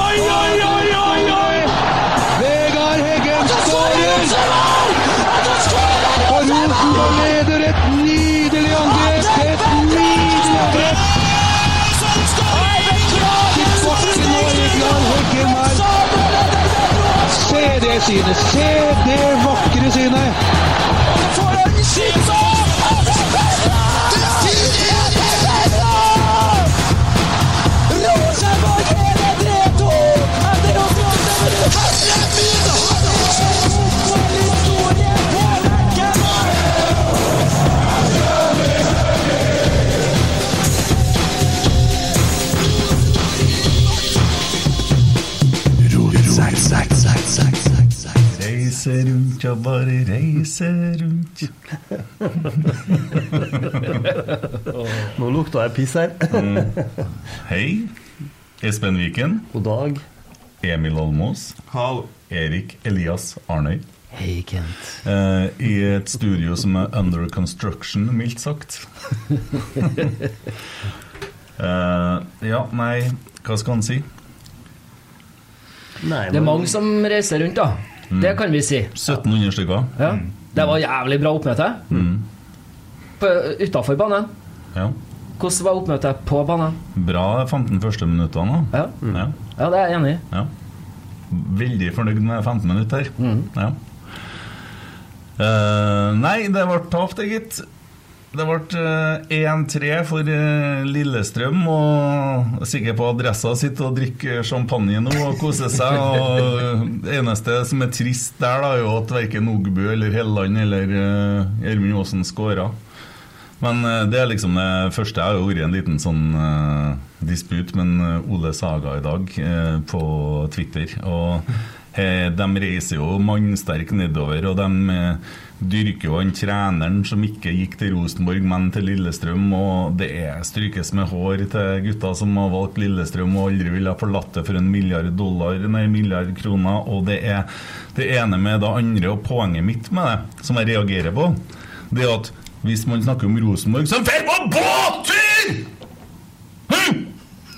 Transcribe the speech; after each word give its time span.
Oi, 0.00 0.18
oi, 0.20 0.62
oi, 0.62 0.88
oi, 0.94 1.22
oi! 1.32 1.58
Vegard 2.40 3.00
Heggen 3.06 3.46
skårer! 3.48 4.20
Og 6.30 6.40
Rosenborg 6.50 7.12
leder 7.20 7.60
et 7.70 7.80
nydelig 7.96 8.74
angrep! 8.76 9.24
Et 9.46 9.60
nydelig 9.88 10.58
angrep! 10.60 10.98
Og. 13.80 14.20
Se 17.28 17.64
det 17.86 17.96
synet! 18.02 18.36
Se 18.36 18.68
det 19.08 19.24
vakre 19.46 19.88
synet! 19.96 20.99
Ja, 49.50 49.56
bare 49.56 50.04
reise 50.06 50.68
rundt. 51.00 51.42
Nå 55.18 55.30
lukta 55.34 55.64
jeg 55.66 55.74
piss 55.74 55.96
her. 55.98 56.14
Hei. 57.50 57.88
Espen 58.62 58.98
Viken. 59.00 59.40
God 59.54 59.66
dag. 59.66 59.98
Emil 60.62 60.98
Almås. 61.00 61.54
Hallo. 61.74 62.06
Erik 62.30 62.76
Elias 62.86 63.32
Arnøy. 63.50 63.80
Hei, 64.14 64.42
Kent. 64.46 64.86
Uh, 65.06 65.48
I 65.62 65.72
et 65.96 66.10
studio 66.10 66.54
som 66.58 66.76
er 66.78 66.90
under 66.98 67.26
construction, 67.30 68.06
mildt 68.14 68.42
sagt. 68.42 68.80
uh, 71.58 72.22
ja, 72.52 72.64
nei, 72.74 73.10
hva 73.46 73.58
skal 73.58 73.78
han 73.78 73.86
si? 73.86 74.00
Nei, 76.06 76.26
Det 76.30 76.38
er 76.38 76.46
mange 76.46 76.70
som 76.70 76.86
reiser 77.06 77.42
rundt, 77.42 77.58
da. 77.58 77.89
Mm. 78.10 78.20
Det 78.24 78.32
kan 78.38 78.52
vi 78.52 78.60
si. 78.62 78.78
1700 78.92 79.52
stykker. 79.54 79.84
Ja. 80.00 80.12
Det 80.56 80.66
var 80.66 80.80
jævlig 80.82 81.20
bra 81.22 81.32
oppmøte. 81.38 81.68
Mm. 81.90 82.22
Utafor 83.60 83.96
banen. 84.00 84.26
Ja. 84.74 84.88
Hvordan 85.40 85.64
var 85.64 85.78
oppmøtet 85.78 86.24
på 86.28 86.40
banen? 86.48 86.74
Bra 87.06 87.26
de 87.40 87.46
15 87.48 87.80
første 87.80 88.06
minuttene. 88.06 88.64
Ja, 88.74 88.86
Ja. 89.02 89.26
ja 89.58 89.70
det 89.70 89.78
er 89.78 89.86
jeg 89.86 90.00
enig 90.00 90.10
i. 90.16 90.18
Ja. 90.34 90.44
Veldig 91.62 91.92
fornøyd 91.94 92.20
med 92.20 92.42
15 92.44 92.68
minutter. 92.68 93.06
Ja. 93.56 93.70
Uh, 95.40 96.10
nei, 96.20 96.48
det 96.52 96.66
ble 96.68 96.80
tapt, 96.92 97.22
gitt. 97.24 97.62
Det 98.30 98.44
ble 98.46 98.58
eh, 98.78 99.40
1-3 99.42 99.88
for 100.06 100.28
eh, 100.30 100.84
Lillestrøm. 100.86 101.64
Og 101.66 102.60
er 102.62 102.70
sikker 102.70 102.94
på 102.98 103.08
adressa 103.10 103.56
sitt 103.58 103.80
og 103.82 103.96
drikker 103.98 104.44
champagne 104.46 105.02
nå 105.02 105.14
og 105.24 105.40
koser 105.40 105.72
seg. 105.72 105.98
Og 105.98 106.84
det 107.06 107.18
eneste 107.18 107.58
som 107.66 107.82
er 107.82 107.90
trist 107.94 108.38
der, 108.38 108.62
da, 108.62 108.76
er 108.76 108.84
jo 108.84 108.94
at 109.00 109.16
verken 109.16 109.50
Ogbu 109.50 109.82
eller 109.90 110.14
Helland 110.14 110.62
eller 110.62 110.94
eh, 111.02 111.50
Gjermund 111.66 111.98
Aasen 111.98 112.26
skåra. 112.28 112.70
Men 113.60 113.82
eh, 113.84 114.06
det 114.12 114.22
er 114.22 114.30
liksom 114.30 114.54
det 114.60 114.70
første. 114.94 115.18
Jeg 115.18 115.40
har 115.40 115.48
vært 115.50 115.62
i 115.64 115.66
en 115.66 115.78
liten 115.80 115.98
sånn 116.00 116.26
uh, 116.38 116.98
disput 117.20 117.74
med 117.76 118.00
eh, 118.00 118.32
Ole 118.32 118.52
Saga 118.56 118.96
i 118.98 119.04
dag 119.04 119.34
eh, 119.38 119.76
på 119.90 120.02
Twitter. 120.54 120.92
Og 121.04 121.42
eh, 121.98 122.28
de 122.32 122.48
reiser 122.64 123.00
jo 123.00 123.18
mannsterk 123.22 123.92
nedover, 123.96 124.50
og 124.50 124.58
de 124.60 124.96
eh, 124.96 125.36
dyrker 125.60 126.08
jo 126.08 126.16
han 126.16 126.32
treneren 126.34 127.00
som 127.04 127.22
ikke 127.24 127.52
gikk 127.52 127.76
til 127.80 127.94
Rosenborg, 127.94 128.44
men 128.48 128.68
til 128.74 128.86
Lillestrøm. 128.88 129.50
Og 129.56 129.96
det 130.00 130.08
er 130.22 130.40
strykes 130.46 130.92
med 130.96 131.10
hår 131.12 131.44
til 131.52 131.82
gutta 131.86 132.12
som 132.18 132.36
har 132.40 132.52
valgt 132.52 132.80
Lillestrøm 132.80 133.36
og 133.36 133.50
aldri 133.50 133.74
ville 133.76 133.92
ha 133.92 134.00
forlatt 134.00 134.32
det 134.38 134.46
for 134.48 134.58
en 134.60 134.70
milliard 134.72 135.10
dollar, 135.18 135.60
nei, 135.68 135.86
milliard 135.92 136.32
kroner. 136.38 136.88
Og 136.88 137.04
det 137.10 137.20
er 137.28 137.44
det 137.96 138.08
ene 138.16 138.40
med 138.40 138.62
det 138.64 138.72
andre, 138.80 139.12
og 139.12 139.24
poenget 139.26 139.66
mitt 139.66 139.90
med 139.94 140.08
det, 140.08 140.46
som 140.46 140.60
jeg 140.60 140.72
reagerer 140.72 141.14
på, 141.14 141.30
det 141.90 142.06
er 142.06 142.14
at 142.14 142.32
hvis 142.64 142.84
man 142.88 143.02
snakker 143.02 143.28
om 143.28 143.38
Rosenborg, 143.40 143.88
så 143.88 144.02
drar 144.04 144.24
på 144.26 144.40
båttur! 144.52 145.60
Hm! 146.70 147.04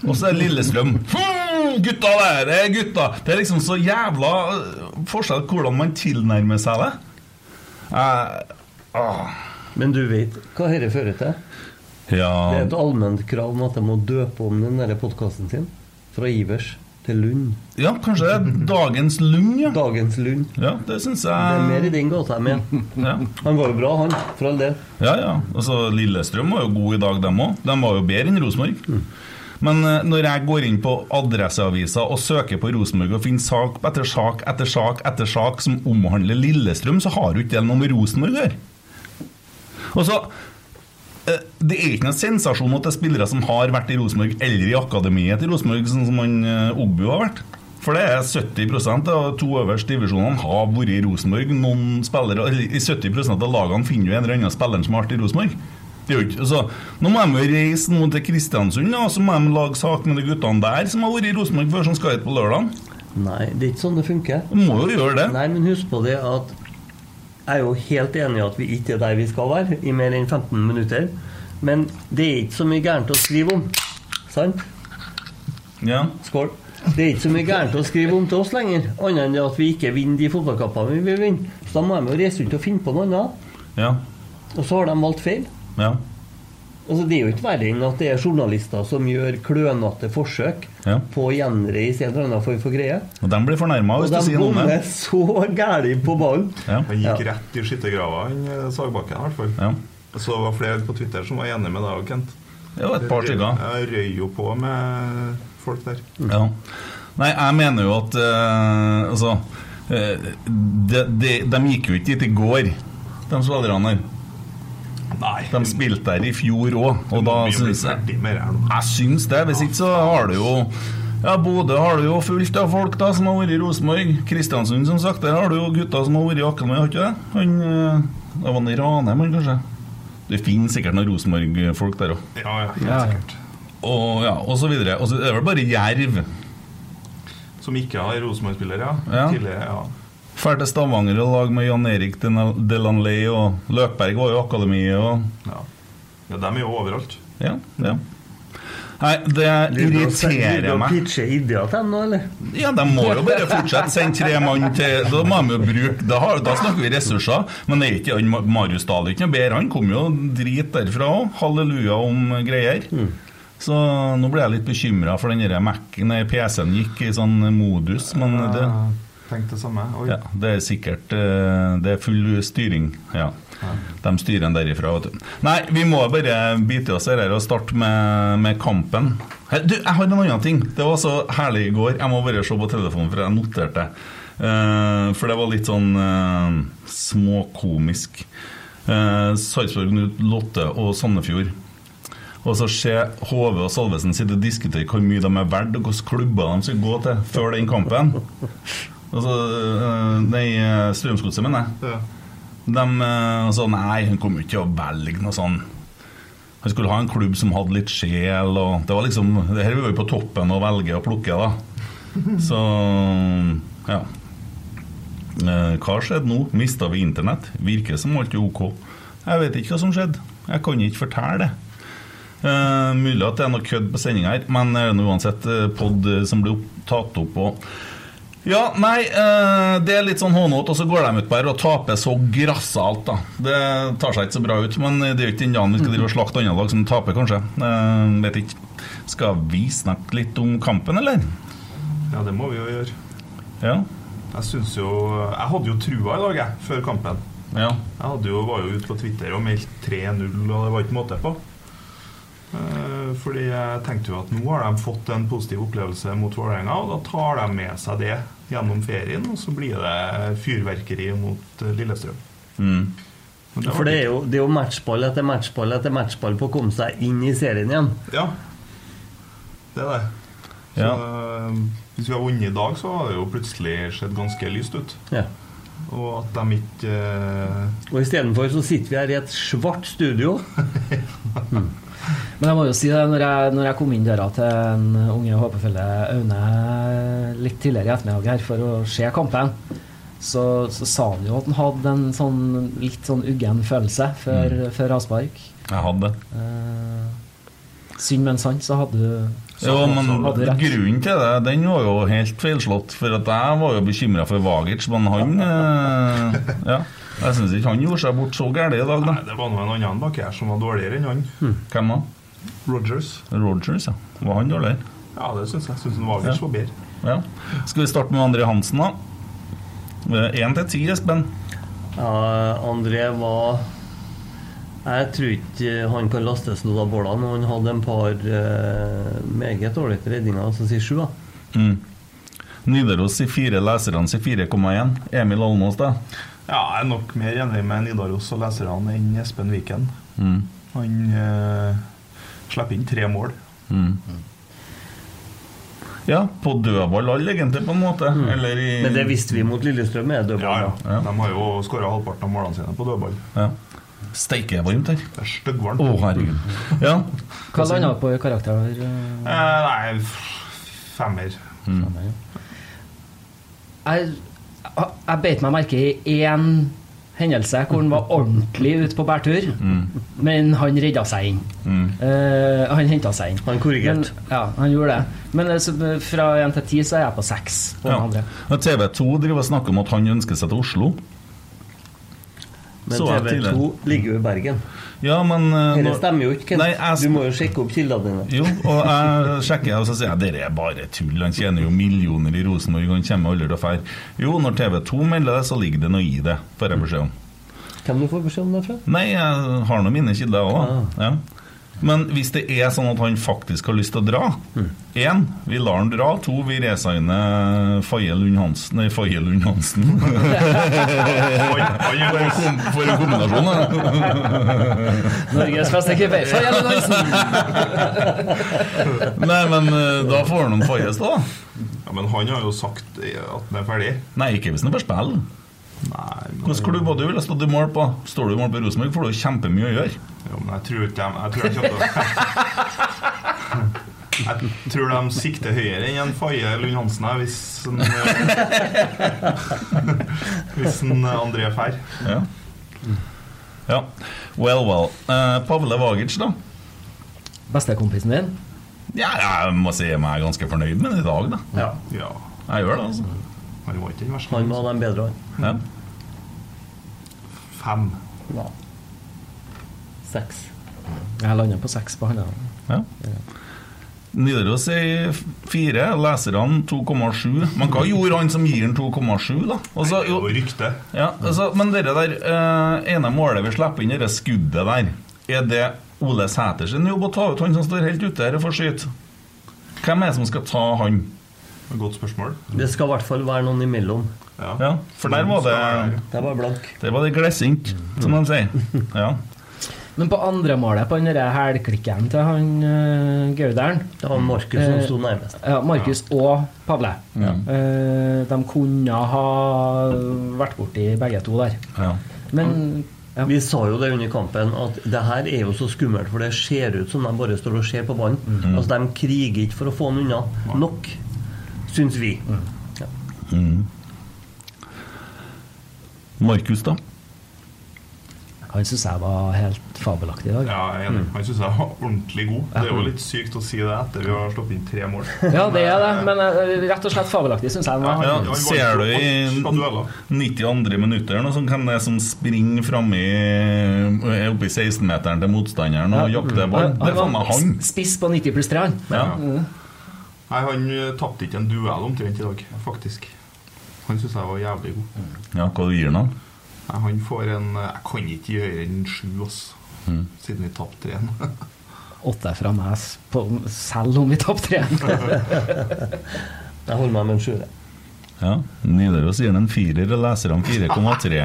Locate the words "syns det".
21.02-21.32, 118.88-119.44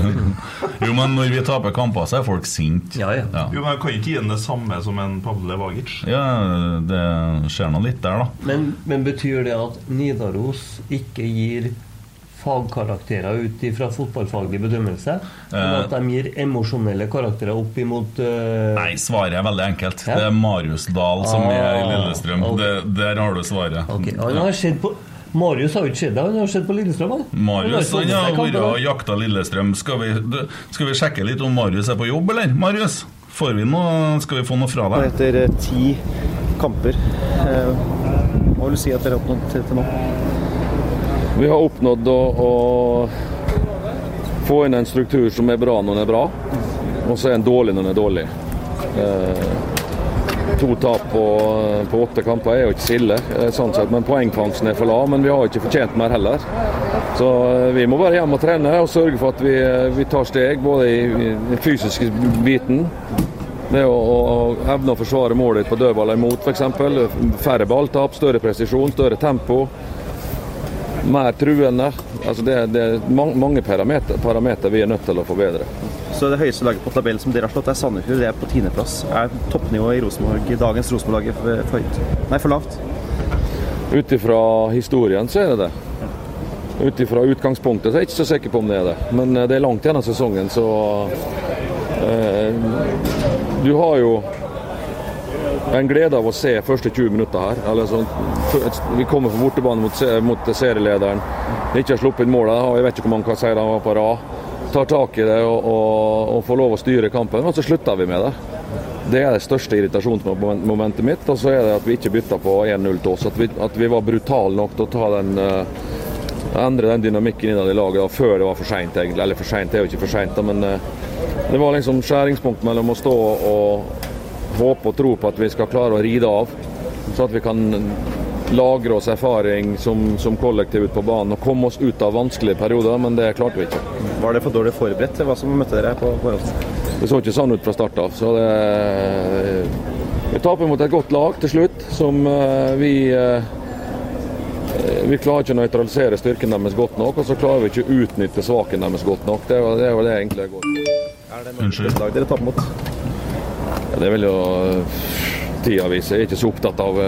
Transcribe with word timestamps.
jo, 0.84 0.92
men 0.96 1.14
når 1.16 1.32
vi 1.32 1.42
taper 1.46 1.72
kamper, 1.76 2.06
så 2.10 2.20
er 2.20 2.26
folk 2.26 2.46
sinte. 2.48 3.00
Ja, 3.00 3.10
ja. 3.16 3.24
Ja. 3.32 3.46
Jo, 3.54 3.62
men 3.64 3.72
Jeg 3.74 3.80
kan 3.82 3.94
ikke 3.96 4.10
gi 4.12 4.16
den 4.20 4.28
det 4.34 4.40
samme 4.44 4.80
som 4.84 4.98
en 5.00 5.18
Pavle 5.24 5.56
Vagic. 5.60 5.94
ja, 6.08 6.24
det 6.86 7.04
skjer 7.52 7.72
nå 7.72 7.80
litt 7.88 8.02
der, 8.04 8.24
da. 8.24 8.28
Men, 8.48 8.74
men 8.88 9.06
betyr 9.06 9.44
det 9.48 9.56
at 9.56 9.80
Nidaros 9.90 10.66
ikke 10.92 11.24
gir 11.24 11.70
fagkarakterer 12.40 13.36
ut 13.44 13.62
ifra 13.68 13.90
fotballfaglig 13.92 14.60
bedømmelse? 14.62 15.18
Men 15.52 15.74
at 15.82 15.90
de 15.92 15.98
gir 16.14 16.30
emosjonelle 16.40 17.04
karakterer 17.12 17.52
opp 17.52 17.76
imot 17.82 18.16
uh... 18.22 18.70
Nei, 18.78 18.94
svaret 19.00 19.36
er 19.36 19.44
veldig 19.44 19.66
enkelt. 19.74 20.04
Ja. 20.08 20.16
Det 20.16 20.24
er 20.30 20.32
Marius 20.38 20.86
Dahl 20.88 21.26
som 21.28 21.44
er 21.50 21.60
i 21.60 21.82
Ah, 21.82 21.90
Lillestrøm. 21.90 22.46
Okay. 22.54 22.80
Det, 22.80 22.94
der 22.96 23.20
har 23.20 23.36
du 23.36 23.42
svaret. 23.44 23.92
Ok, 23.92 24.08
Han 24.16 24.40
har 24.40 24.56
sett 24.56 24.80
på 24.80 24.94
Marius 25.32 25.74
har 25.74 25.86
jo 25.86 25.92
ikke 25.92 26.00
sett 26.00 26.14
det, 26.16 26.22
han 26.26 26.38
har 26.40 26.50
sett 26.50 26.66
på 26.66 26.74
Lillestrøm. 26.74 27.10
Han. 27.14 27.24
Marius 27.46 27.92
Han 27.94 28.10
har 28.10 28.34
vært 28.34 28.58
og 28.58 28.80
jakta 28.82 29.16
Lillestrøm. 29.18 29.72
Skal 29.78 30.00
vi, 30.02 30.10
skal 30.74 30.90
vi 30.90 30.96
sjekke 30.98 31.26
litt 31.26 31.42
om 31.44 31.54
Marius 31.54 31.90
er 31.92 31.98
på 32.00 32.08
jobb, 32.08 32.32
eller? 32.34 32.54
Marius, 32.58 33.04
får 33.40 33.54
vi 33.60 33.66
noe, 33.68 34.18
skal 34.24 34.40
vi 34.40 34.46
få 34.48 34.58
noe 34.58 34.70
fra 34.70 34.88
deg? 34.94 35.06
etter 35.12 35.38
eh, 35.44 35.54
ti 35.62 35.94
kamper, 36.60 36.98
eh, 37.46 37.70
hva 38.56 38.66
vil 38.66 38.74
du 38.74 38.80
si 38.80 38.92
at 38.92 39.06
dere 39.06 39.16
har 39.16 39.22
oppnådd 39.22 39.46
til 39.54 39.78
nå? 39.78 39.86
Vi 41.40 41.48
har 41.48 41.66
oppnådd 41.70 42.10
å, 42.10 42.20
å 42.44 42.50
få 44.50 44.64
inn 44.66 44.74
en 44.76 44.88
struktur 44.88 45.30
som 45.32 45.48
er 45.48 45.60
bra 45.62 45.78
når 45.80 45.94
den 45.94 46.02
er 46.02 46.10
bra, 46.10 46.24
og 47.06 47.14
så 47.16 47.30
er 47.30 47.38
den 47.38 47.46
dårlig 47.46 47.76
når 47.76 47.86
den 47.86 47.92
er 47.94 48.00
dårlig. 48.02 48.26
Eh, 48.98 49.79
to 50.58 50.74
tap 50.80 51.12
på, 51.12 51.24
på 51.90 52.02
åtte 52.02 52.22
kamper 52.22 52.54
er 52.54 52.62
jo 52.64 52.74
ikke 52.74 52.84
så 52.84 52.96
ille, 52.96 53.18
eh, 53.38 53.50
sånn 53.54 53.72
sett, 53.76 53.90
men 53.92 54.06
poengfangsten 54.06 54.70
er 54.70 54.78
for 54.78 54.90
lav. 54.90 55.08
Men 55.12 55.24
vi 55.24 55.32
har 55.32 55.46
ikke 55.46 55.62
fortjent 55.66 55.96
mer 56.00 56.14
heller. 56.14 56.42
Så 57.18 57.28
eh, 57.50 57.66
vi 57.76 57.86
må 57.90 57.98
bare 58.00 58.18
hjem 58.18 58.36
og 58.36 58.42
trene 58.42 58.74
og 58.80 58.90
sørge 58.90 59.20
for 59.20 59.34
at 59.34 59.44
vi, 59.44 59.54
eh, 59.60 59.88
vi 59.96 60.06
tar 60.10 60.28
steg 60.28 60.64
både 60.64 60.88
i, 60.88 61.00
den 61.50 61.62
fysiske 61.62 62.10
biten 62.46 62.86
det 63.70 63.84
å, 63.86 63.94
å, 63.94 64.38
evne 64.72 64.96
å 64.96 64.98
forsvare 64.98 65.36
målet 65.38 65.68
på 65.70 65.78
dødball 65.78 66.16
imot, 66.16 66.42
f.eks. 66.42 66.64
Færre 67.44 67.68
balltap, 67.70 68.16
større 68.18 68.42
presisjon, 68.42 68.90
større 68.96 69.18
tempo 69.20 69.62
mer 71.06 71.32
truende. 71.32 71.92
Altså 72.26 72.42
det, 72.42 72.56
det 72.74 72.82
er 72.82 73.08
mange, 73.08 73.38
mange 73.38 73.62
parameter, 73.62 74.18
parameter 74.22 74.74
vi 74.74 74.82
er 74.82 74.90
nødt 74.90 75.06
til 75.06 75.22
å 75.22 75.26
forbedre. 75.28 75.68
Så 76.12 76.28
det 76.28 76.38
høyeste 76.40 76.66
laget 76.66 76.82
på 76.84 76.92
tabellen 76.92 77.20
som 77.22 77.32
dere 77.32 77.48
har 77.48 77.54
slått, 77.54 77.70
er 77.70 77.78
Sandefjord. 77.78 78.18
Det 78.20 78.26
er 78.28 78.36
på 78.36 78.48
tiendeplass. 78.50 79.04
Er 79.16 79.30
toppnivået 79.52 80.00
i 80.00 80.02
Rosenborg, 80.04 80.50
dagens 80.60 80.90
Rosenborg-lag, 80.92 81.36
for, 81.38 81.62
for? 81.70 82.26
Nei, 82.32 82.40
for 82.42 82.52
lavt? 82.52 82.80
Ut 83.92 84.12
ifra 84.12 84.40
historien 84.74 85.28
så 85.28 85.40
er 85.40 85.54
det 85.54 85.56
det. 85.64 85.70
Ut 86.80 87.00
ifra 87.00 87.22
utgangspunktet 87.28 87.92
så 87.92 87.98
er 87.98 88.04
jeg 88.04 88.10
ikke 88.10 88.18
så 88.18 88.28
sikker 88.28 88.52
på 88.52 88.60
om 88.62 88.68
det 88.70 88.76
er 88.80 88.90
det. 88.90 88.96
Men 89.16 89.36
eh, 89.36 89.48
det 89.50 89.56
er 89.58 89.64
langt 89.64 89.84
igjen 89.84 90.00
av 90.00 90.04
sesongen, 90.06 90.50
så 90.52 90.66
eh, 92.00 92.54
Du 93.64 93.74
har 93.76 93.96
jo 94.00 94.12
en 95.76 95.88
glede 95.88 96.16
av 96.16 96.26
å 96.26 96.32
se 96.34 96.54
første 96.66 96.90
20 96.90 97.12
minutter 97.14 97.42
her. 97.50 97.82
Sånn, 97.86 98.06
vi 98.96 99.04
kommer 99.08 99.30
på 99.30 99.42
bortebane 99.44 99.84
mot, 99.84 100.04
mot 100.26 100.52
serielederen. 100.56 101.20
Ikke 101.76 101.94
har 101.94 102.00
sluppet 102.00 102.30
målet. 102.30 102.58
Jeg 102.78 102.86
vet 102.86 102.98
ikke 102.98 103.06
hvor 103.06 103.16
mange 103.18 103.36
seire 103.38 103.60
han 103.60 103.74
var 103.76 103.84
på 103.84 103.94
rad. 103.98 104.39
Tar 104.70 104.84
tak 104.86 105.18
i 105.18 105.26
det 105.26 105.40
og, 105.42 105.64
og, 105.66 106.34
og 106.36 106.44
får 106.46 106.58
lov 106.60 106.74
å 106.76 106.78
styre 106.78 107.10
kampen, 107.10 107.42
og 107.42 107.56
så 107.56 107.64
slutter 107.66 107.96
vi 107.98 108.06
med 108.06 108.22
det. 108.22 108.32
Det 109.10 109.22
er 109.24 109.34
det 109.34 109.42
største 109.42 109.74
irritasjonsmomentet 109.80 111.02
mitt. 111.02 111.24
Og 111.26 111.38
så 111.40 111.50
er 111.50 111.64
det 111.66 111.72
at 111.80 111.88
vi 111.88 111.96
ikke 111.98 112.12
bytta 112.14 112.38
på 112.38 112.60
1-0 112.70 113.00
til 113.02 113.16
oss. 113.16 113.26
At 113.26 113.40
vi, 113.40 113.48
at 113.50 113.78
vi 113.80 113.88
var 113.90 114.04
brutale 114.06 114.54
nok 114.54 114.76
til 114.76 114.86
å 114.86 114.92
ta 114.92 115.08
den 115.16 115.32
uh, 115.40 115.90
endre 116.58 116.92
den 116.92 117.00
dynamikken 117.00 117.50
innad 117.50 117.70
i 117.70 117.74
laget 117.74 118.02
da, 118.02 118.08
før 118.08 118.38
det 118.38 118.46
var 118.46 118.58
for 118.58 118.70
seint. 118.70 118.96
Eller 118.96 119.38
for 119.38 119.48
seint 119.48 119.74
er 119.74 119.82
jo 119.82 119.90
ikke 119.90 120.02
for 120.04 120.12
seint, 120.14 120.38
men 120.46 120.64
eh, 120.66 120.88
det 121.50 121.60
var 121.60 121.74
liksom 121.76 122.02
skjæringspunkt 122.02 122.64
mellom 122.66 122.90
å 122.90 122.98
stå 122.98 123.14
og 123.50 124.58
håpe 124.58 124.90
og 124.90 124.96
tro 124.98 125.14
på 125.16 125.30
at 125.30 125.38
vi 125.40 125.50
skal 125.52 125.70
klare 125.70 125.96
å 125.96 126.02
ride 126.02 126.28
av, 126.28 126.50
så 127.14 127.26
at 127.26 127.34
vi 127.34 127.42
kan 127.44 127.62
lagre 128.52 128.94
oss 128.96 129.06
erfaring 129.08 129.76
som, 129.78 130.18
som 130.18 130.36
kollektiv 130.36 130.82
ute 130.88 130.94
på 130.94 131.02
banen 131.06 131.36
og 131.36 131.40
komme 131.44 131.68
oss 131.70 131.76
ut 131.80 132.02
av 132.02 132.12
vanskelige 132.16 132.58
perioder, 132.58 132.98
men 132.98 133.14
det 133.18 133.28
klarte 133.38 133.60
vi 133.60 133.66
ikke. 133.68 133.80
Var 134.22 134.34
det 134.36 134.42
for 134.42 134.54
dårlig 134.54 134.72
forberedt 134.74 135.14
til 135.18 135.28
hva 135.28 135.36
som 135.38 135.52
møtte 135.54 135.76
dere 135.78 135.92
på 136.00 136.10
forhånd? 136.24 136.66
Det 137.00 137.08
så 137.08 137.20
ikke 137.22 137.32
sånn 137.36 137.54
ut 137.54 137.62
fra 137.64 137.72
start 137.76 138.00
av. 138.02 138.10
Så 138.16 138.32
det, 138.36 138.48
vi 140.34 140.40
taper 140.42 140.68
mot 140.68 140.80
et 140.82 140.90
godt 140.92 141.14
lag 141.14 141.38
til 141.40 141.52
slutt, 141.54 141.86
som 141.94 142.20
eh, 142.26 142.74
vi 142.80 142.92
eh, 143.14 143.56
Vi 145.10 145.16
klarer 145.18 145.42
ikke 145.44 145.54
å 145.54 145.58
nøytralisere 145.60 146.18
styrken 146.20 146.52
deres 146.54 146.74
godt 146.78 146.98
nok, 147.00 147.18
og 147.22 147.26
så 147.26 147.34
klarer 147.38 147.64
vi 147.64 147.70
ikke 147.72 147.86
å 147.86 147.96
utnytte 148.04 148.42
svaken 148.44 148.84
deres 148.84 149.02
godt 149.06 149.24
nok. 149.28 149.46
Det 149.48 149.56
er 149.56 149.62
jo 149.64 149.72
det, 149.78 149.88
er 149.90 150.02
det 150.06 150.14
egentlig 150.18 150.44
det 150.44 150.52
går 150.52 150.68
Er 151.38 151.46
det 151.48 151.54
Unnskyld. 151.64 151.90
et 151.90 152.02
lag 152.02 152.14
dere 152.14 152.28
taper 152.30 152.46
mot? 152.50 152.60
ja, 153.94 153.98
Det 154.04 154.10
vil 154.14 154.26
jo 154.28 154.34
eh, 154.58 155.00
tida 155.64 155.88
vise. 155.92 156.14
Jeg 156.16 156.24
er 156.24 156.28
ikke 156.30 156.40
så 156.42 156.50
opptatt 156.52 156.80
av 156.84 157.00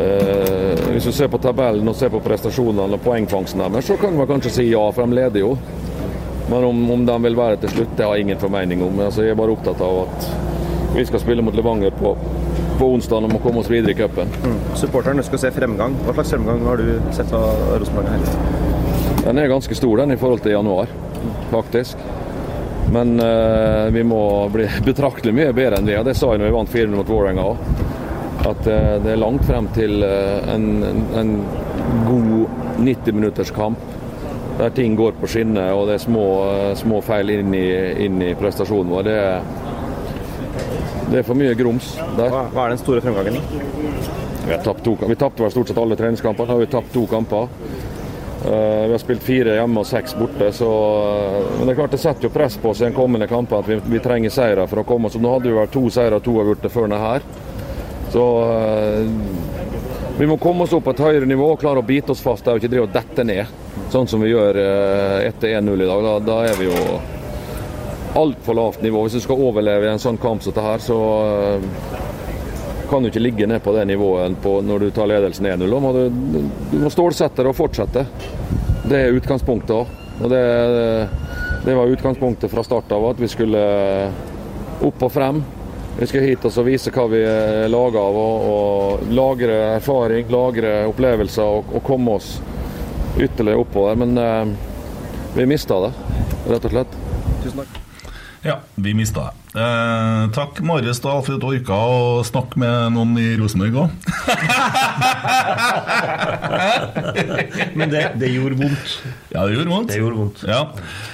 eh, 0.00 0.82
Hvis 0.94 1.08
du 1.08 1.12
ser 1.12 1.30
på 1.32 1.38
tabellen 1.42 1.88
og 1.88 1.96
ser 1.96 2.12
på 2.12 2.22
prestasjonene 2.24 2.98
og 2.98 3.04
poengfangsten 3.04 3.62
deres, 3.64 3.86
så 3.86 3.96
kan 4.00 4.16
man 4.16 4.28
kanskje 4.30 4.54
si 4.58 4.68
ja, 4.70 4.82
for 4.94 5.06
de 5.06 5.18
leder 5.20 5.44
jo. 5.44 5.54
Men 6.50 6.64
om, 6.66 6.78
om 6.90 7.04
de 7.06 7.16
vil 7.22 7.36
være 7.38 7.60
til 7.62 7.76
slutt, 7.76 7.92
det 7.96 8.06
har 8.06 8.16
jeg 8.16 8.26
ingen 8.26 8.40
formening 8.42 8.82
om. 8.82 8.98
Altså, 9.04 9.22
jeg 9.22 9.36
er 9.36 9.38
bare 9.38 9.54
opptatt 9.54 9.82
av 9.86 10.00
at 10.08 10.30
vi 10.96 11.04
skal 11.06 11.22
spille 11.22 11.44
mot 11.46 11.54
Levanger 11.54 11.94
på, 11.94 12.16
på 12.78 12.88
onsdag 12.96 13.28
og 13.28 13.30
må 13.30 13.38
komme 13.44 13.62
oss 13.62 13.70
videre 13.70 13.94
i 13.94 13.98
cupen. 13.98 14.32
Supporteren 14.78 15.22
ønsker 15.22 15.38
å 15.38 15.42
se 15.44 15.52
fremgang. 15.54 15.94
Hva 16.02 16.16
slags 16.16 16.34
fremgang 16.34 16.64
har 16.66 16.82
du 16.82 17.12
sett 17.14 17.30
av 17.36 17.76
Rosenborg 17.78 18.10
her? 18.10 19.20
Den 19.20 19.38
er 19.38 19.52
ganske 19.52 19.78
stor 19.78 20.02
den 20.02 20.16
i 20.16 20.18
forhold 20.18 20.42
til 20.42 20.56
januar, 20.56 20.90
faktisk. 21.52 22.02
Men 22.90 23.20
eh, 23.22 23.86
vi 23.94 24.02
må 24.02 24.48
bli 24.50 24.66
betraktelig 24.90 25.34
mye 25.36 25.54
bedre 25.54 25.78
enn 25.78 25.86
vi 25.86 25.94
er. 25.94 26.02
Det 26.06 26.16
sa 26.18 26.32
jeg 26.32 26.42
når 26.42 26.50
vi 26.50 26.56
vant 26.58 26.74
4-0 26.74 26.96
mot 26.98 27.14
Vålerenga 27.14 27.46
òg. 27.52 27.62
At 28.48 28.66
eh, 28.66 28.96
det 29.04 29.12
er 29.12 29.20
langt 29.20 29.44
frem 29.44 29.68
til 29.76 30.02
eh, 30.06 30.52
en, 30.54 30.66
en, 31.18 31.32
god 32.06 32.80
90 32.80 33.16
minutters 33.16 33.50
kamp. 33.54 33.78
Der 34.58 34.72
ting 34.76 34.96
går 34.96 35.16
på 35.20 35.28
skinner 35.30 35.72
og 35.72 35.86
det 35.88 35.96
er 35.98 36.04
små, 36.04 36.26
eh, 36.48 36.72
små 36.78 37.00
feil 37.04 37.32
inn 37.34 37.54
i, 37.56 37.66
inn 38.06 38.20
i 38.24 38.34
prestasjonen 38.38 38.92
vår. 38.92 39.08
Det 39.08 39.18
det 41.10 41.18
er 41.18 41.24
for 41.26 41.34
mye 41.34 41.56
grums 41.58 41.96
der. 42.14 42.30
Hva, 42.30 42.44
er 42.64 42.70
den 42.70 42.78
store 42.78 43.00
fremgangen? 43.02 43.40
Vi 44.44 44.52
har 44.52 44.60
tapte 44.62 45.42
vel 45.42 45.50
stort 45.50 45.72
sett 45.72 45.80
alle 45.82 45.96
treningskamper. 45.98 46.46
Da 46.46 46.54
har 46.54 46.60
vi 46.60 46.68
tapt 46.70 46.92
to 46.94 47.02
kamper. 47.10 47.48
Vi 48.44 48.92
har 48.92 49.02
spilt 49.02 49.24
fire 49.26 49.56
hjemme 49.56 49.82
og 49.82 49.88
seks 49.90 50.14
borte. 50.14 50.52
Så, 50.54 50.68
men 51.56 51.66
det 51.66 51.74
er 51.74 51.80
klart 51.80 51.96
det 51.96 52.00
setter 52.04 52.28
jo 52.28 52.30
press 52.30 52.60
på 52.62 52.70
oss 52.70 52.84
i 52.84 52.86
den 52.86 52.94
kommende 52.94 53.26
kampen 53.30 53.58
at 53.58 53.66
vi, 53.66 53.80
vi 53.90 54.02
trenger 54.04 54.30
seire 54.30 54.68
for 54.70 54.84
å 54.84 54.86
komme 54.86 55.10
oss. 55.10 55.18
Nå 55.18 55.34
hadde 55.34 55.50
vi 55.50 55.58
vel 55.58 55.72
to 55.74 55.82
seire 55.90 56.20
og 56.20 56.24
to 56.28 56.36
avgjorte 56.44 56.70
før 56.70 56.86
denne 56.86 57.02
her. 57.02 57.26
Så 58.12 58.24
eh, 58.52 59.06
vi 60.18 60.26
må 60.26 60.36
komme 60.36 60.66
oss 60.66 60.74
opp 60.76 60.84
på 60.84 60.94
et 60.96 61.02
høyere 61.04 61.28
nivå 61.28 61.52
og 61.52 61.60
klare 61.62 61.80
å 61.80 61.86
bite 61.86 62.12
oss 62.12 62.22
fast 62.24 62.44
der 62.44 62.56
og 62.56 62.60
ikke 62.60 62.72
drive 62.72 62.88
og 62.88 62.94
dette 62.94 63.24
ned. 63.24 63.56
Sånn 63.90 64.08
som 64.10 64.22
vi 64.22 64.32
gjør 64.32 64.58
eh, 64.60 65.28
etter 65.30 65.56
1-0 65.60 65.84
i 65.84 65.88
dag. 65.88 66.04
Da, 66.06 66.14
da 66.26 66.38
er 66.50 66.58
vi 66.58 66.68
jo 66.68 66.82
altfor 68.20 68.58
lavt 68.58 68.82
nivå. 68.82 69.04
Hvis 69.06 69.20
du 69.20 69.24
skal 69.24 69.42
overleve 69.46 69.86
i 69.86 69.92
en 69.92 70.02
sånn 70.02 70.18
kamp 70.20 70.42
som 70.42 70.52
dette 70.52 70.66
her, 70.66 70.82
så 70.82 70.98
eh, 71.28 71.68
kan 72.90 73.02
du 73.02 73.10
ikke 73.12 73.22
ligge 73.22 73.46
ned 73.46 73.62
på 73.62 73.72
det 73.76 73.86
nivået 73.86 74.34
på 74.42 74.56
når 74.66 74.86
du 74.86 74.90
tar 74.94 75.08
ledelsen 75.10 75.46
1-0. 75.52 75.78
Da 75.86 75.92
du, 75.94 76.50
du 76.72 76.76
må 76.82 76.90
stålsette 76.90 77.44
deg 77.44 77.52
og 77.52 77.58
fortsette. 77.58 78.04
Det 78.90 78.98
er 78.98 79.14
utgangspunktet 79.14 79.76
òg. 79.76 79.96
Og 80.20 80.28
det, 80.28 80.42
det 81.64 81.78
var 81.78 81.94
utgangspunktet 81.94 82.52
fra 82.52 82.66
start 82.66 82.90
av, 82.92 83.06
at 83.12 83.22
vi 83.22 83.30
skulle 83.30 83.62
opp 84.84 85.06
og 85.06 85.12
frem. 85.14 85.40
Vi 85.98 86.06
skal 86.06 86.24
hit 86.24 86.46
og 86.46 86.56
vise 86.64 86.92
hva 86.94 87.06
vi 87.10 87.20
er 87.26 87.66
laga 87.68 88.00
av, 88.00 88.16
og, 88.16 88.46
og 88.50 89.10
lagre 89.14 89.58
erfaring, 89.76 90.30
lagre 90.32 90.72
opplevelser 90.88 91.58
og, 91.58 91.74
og 91.76 91.84
komme 91.86 92.16
oss 92.20 92.36
ytterligere 93.18 93.64
oppover. 93.64 93.98
Men 94.00 94.16
eh, 94.18 94.56
vi 95.36 95.50
mista 95.50 95.82
det, 95.86 95.92
rett 96.48 96.70
og 96.70 96.76
slett. 96.76 96.98
Tusen 97.44 97.62
takk. 97.64 97.78
Ja, 98.46 98.60
vi 98.74 98.96
mista 98.96 99.28
det. 99.28 99.39
Eh, 99.50 100.30
takk, 100.30 100.60
Marius 100.62 101.02
Dahl, 101.02 101.24
for 101.26 101.34
at 101.34 101.42
du 101.42 101.46
orka 101.48 101.74
å 101.74 102.22
snakke 102.22 102.54
med 102.62 102.94
noen 102.94 103.18
i 103.18 103.34
Rosenborg 103.40 103.74
òg. 103.82 103.90
Men 107.80 107.90
det, 107.90 108.14
det 108.20 108.28
gjorde 108.30 108.54
vondt. 108.60 108.92
Ja, 109.32 109.42
det 109.42 109.56
gjorde 109.56 109.72
vondt. 109.72 109.90
Det 109.90 109.98
gjorde 109.98 110.18
vondt. 110.20 110.44
Ja. 110.46 110.60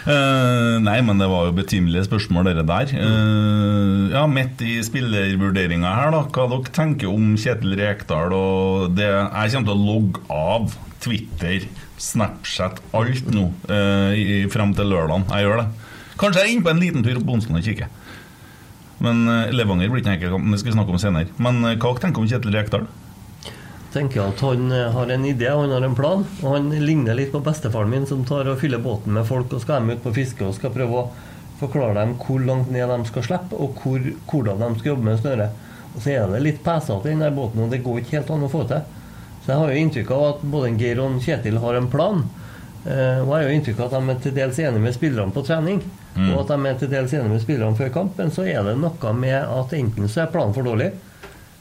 Eh, 0.04 0.76
nei, 0.84 0.98
men 1.06 1.16
det 1.22 1.28
var 1.32 1.46
jo 1.48 1.54
betimelige 1.56 2.04
spørsmål, 2.10 2.44
dere 2.50 2.64
der. 2.68 2.86
Eh, 2.92 4.12
ja, 4.12 4.26
Midt 4.28 4.60
i 4.64 4.84
spillervurderinga 4.84 5.88
her, 5.96 6.10
da. 6.12 6.20
Hva 6.28 6.44
dere 6.52 6.72
tenker 6.76 7.08
om 7.12 7.36
Kjetil 7.40 7.72
Rekdal 7.80 8.32
og 8.36 8.92
det 8.98 9.08
Jeg 9.08 9.50
kommer 9.56 9.68
til 9.70 9.72
å 9.72 9.80
logge 9.80 10.20
av 10.32 10.76
Twitter, 11.06 11.60
Snapchat, 12.02 12.80
alt 12.96 13.26
nå 13.32 13.44
eh, 13.72 14.44
frem 14.52 14.74
til 14.76 14.86
lørdag. 14.92 15.24
Jeg 15.32 15.42
gjør 15.48 15.56
det. 15.62 15.68
Kanskje 16.20 16.40
jeg 16.42 16.48
er 16.48 16.52
inne 16.56 16.66
på 16.66 16.72
en 16.72 16.82
liten 16.82 17.02
tur 17.04 17.16
på 17.20 17.32
onsdag 17.38 17.58
og 17.60 17.64
kikker. 17.64 17.88
Men 19.04 19.26
eh, 19.28 19.52
Levanger 19.52 19.90
blir 19.90 20.00
ikke 20.00 20.12
en 20.12 20.18
enkel 20.18 20.36
kamp, 20.36 20.52
det 20.52 20.60
skal 20.62 20.72
vi 20.72 20.78
snakke 20.78 20.94
om 20.94 21.02
senere. 21.02 21.34
Men 21.42 21.60
eh, 21.64 21.76
hva 21.80 21.92
tenker 22.00 22.20
du 22.20 22.24
om 22.24 22.30
Kjetil 22.30 22.56
Rekdal? 22.56 22.86
tenker 23.96 24.26
at 24.28 24.40
han 24.44 24.72
eh, 24.72 24.90
har 24.92 25.10
en 25.10 25.24
idé, 25.24 25.48
han 25.48 25.70
har 25.70 25.82
en 25.82 25.94
plan. 25.96 26.24
Og 26.42 26.50
han 26.52 26.70
ligner 26.70 27.16
litt 27.16 27.32
på 27.32 27.42
bestefaren 27.44 27.90
min 27.92 28.06
som 28.08 28.24
tar 28.28 28.48
og 28.50 28.60
fyller 28.60 28.82
båten 28.82 29.16
med 29.16 29.26
folk 29.28 29.52
og 29.52 29.62
skal 29.64 29.80
dem 29.80 29.96
ut 29.96 30.04
på 30.04 30.14
fiske 30.16 30.44
og 30.44 30.56
skal 30.56 30.74
prøve 30.74 31.00
å 31.00 31.06
forklare 31.60 31.96
dem 31.96 32.16
hvor 32.20 32.42
langt 32.44 32.72
ned 32.72 32.90
de 32.92 33.08
skal 33.08 33.24
slippe, 33.24 33.56
og 33.56 33.78
hvor, 33.80 34.02
hvordan 34.28 34.60
de 34.60 34.80
skal 34.80 34.92
jobbe 34.92 35.08
med 35.08 35.20
snøret. 35.22 35.62
Og 35.94 36.02
så 36.04 36.12
er 36.12 36.32
det 36.32 36.42
litt 36.44 36.64
pesete 36.64 37.08
i 37.08 37.14
den 37.14 37.24
der 37.24 37.36
båten, 37.36 37.62
og 37.64 37.72
det 37.72 37.84
går 37.84 38.02
ikke 38.02 38.18
helt 38.18 38.32
an 38.34 38.44
å 38.44 38.52
få 38.52 38.66
til. 38.68 38.82
Så 39.44 39.52
jeg 39.52 39.62
har 39.62 39.72
jo 39.72 39.84
inntrykk 39.84 40.10
av 40.12 40.24
at 40.26 40.42
både 40.52 40.74
Geir 40.76 41.00
og 41.00 41.16
Kjetil 41.24 41.62
har 41.62 41.78
en 41.78 41.88
plan. 41.88 42.26
Og 42.86 42.90
jeg 42.90 43.30
har 43.30 43.46
jo 43.46 43.54
inntrykk 43.54 43.80
av 43.80 43.86
at 43.86 43.94
de 43.94 44.12
er 44.12 44.18
til 44.24 44.34
dels 44.36 44.58
enige 44.60 44.82
med 44.82 44.94
spillerne 44.94 45.32
på 45.32 45.44
trening. 45.46 45.80
Og 46.16 46.38
at 46.42 46.52
de 46.52 46.68
er 46.68 46.78
til 46.80 46.92
dels 46.92 47.12
enige 47.12 47.32
med 47.34 47.42
spillerne 47.42 47.76
før 47.76 47.92
kamp. 47.94 48.16
Men 48.20 48.32
så 48.32 48.46
er 48.48 48.62
det 48.66 48.76
noe 48.80 49.12
med 49.16 49.36
at 49.36 49.76
enten 49.76 50.08
så 50.08 50.24
er 50.24 50.32
planen 50.32 50.56
for 50.56 50.66
dårlig. 50.66 50.92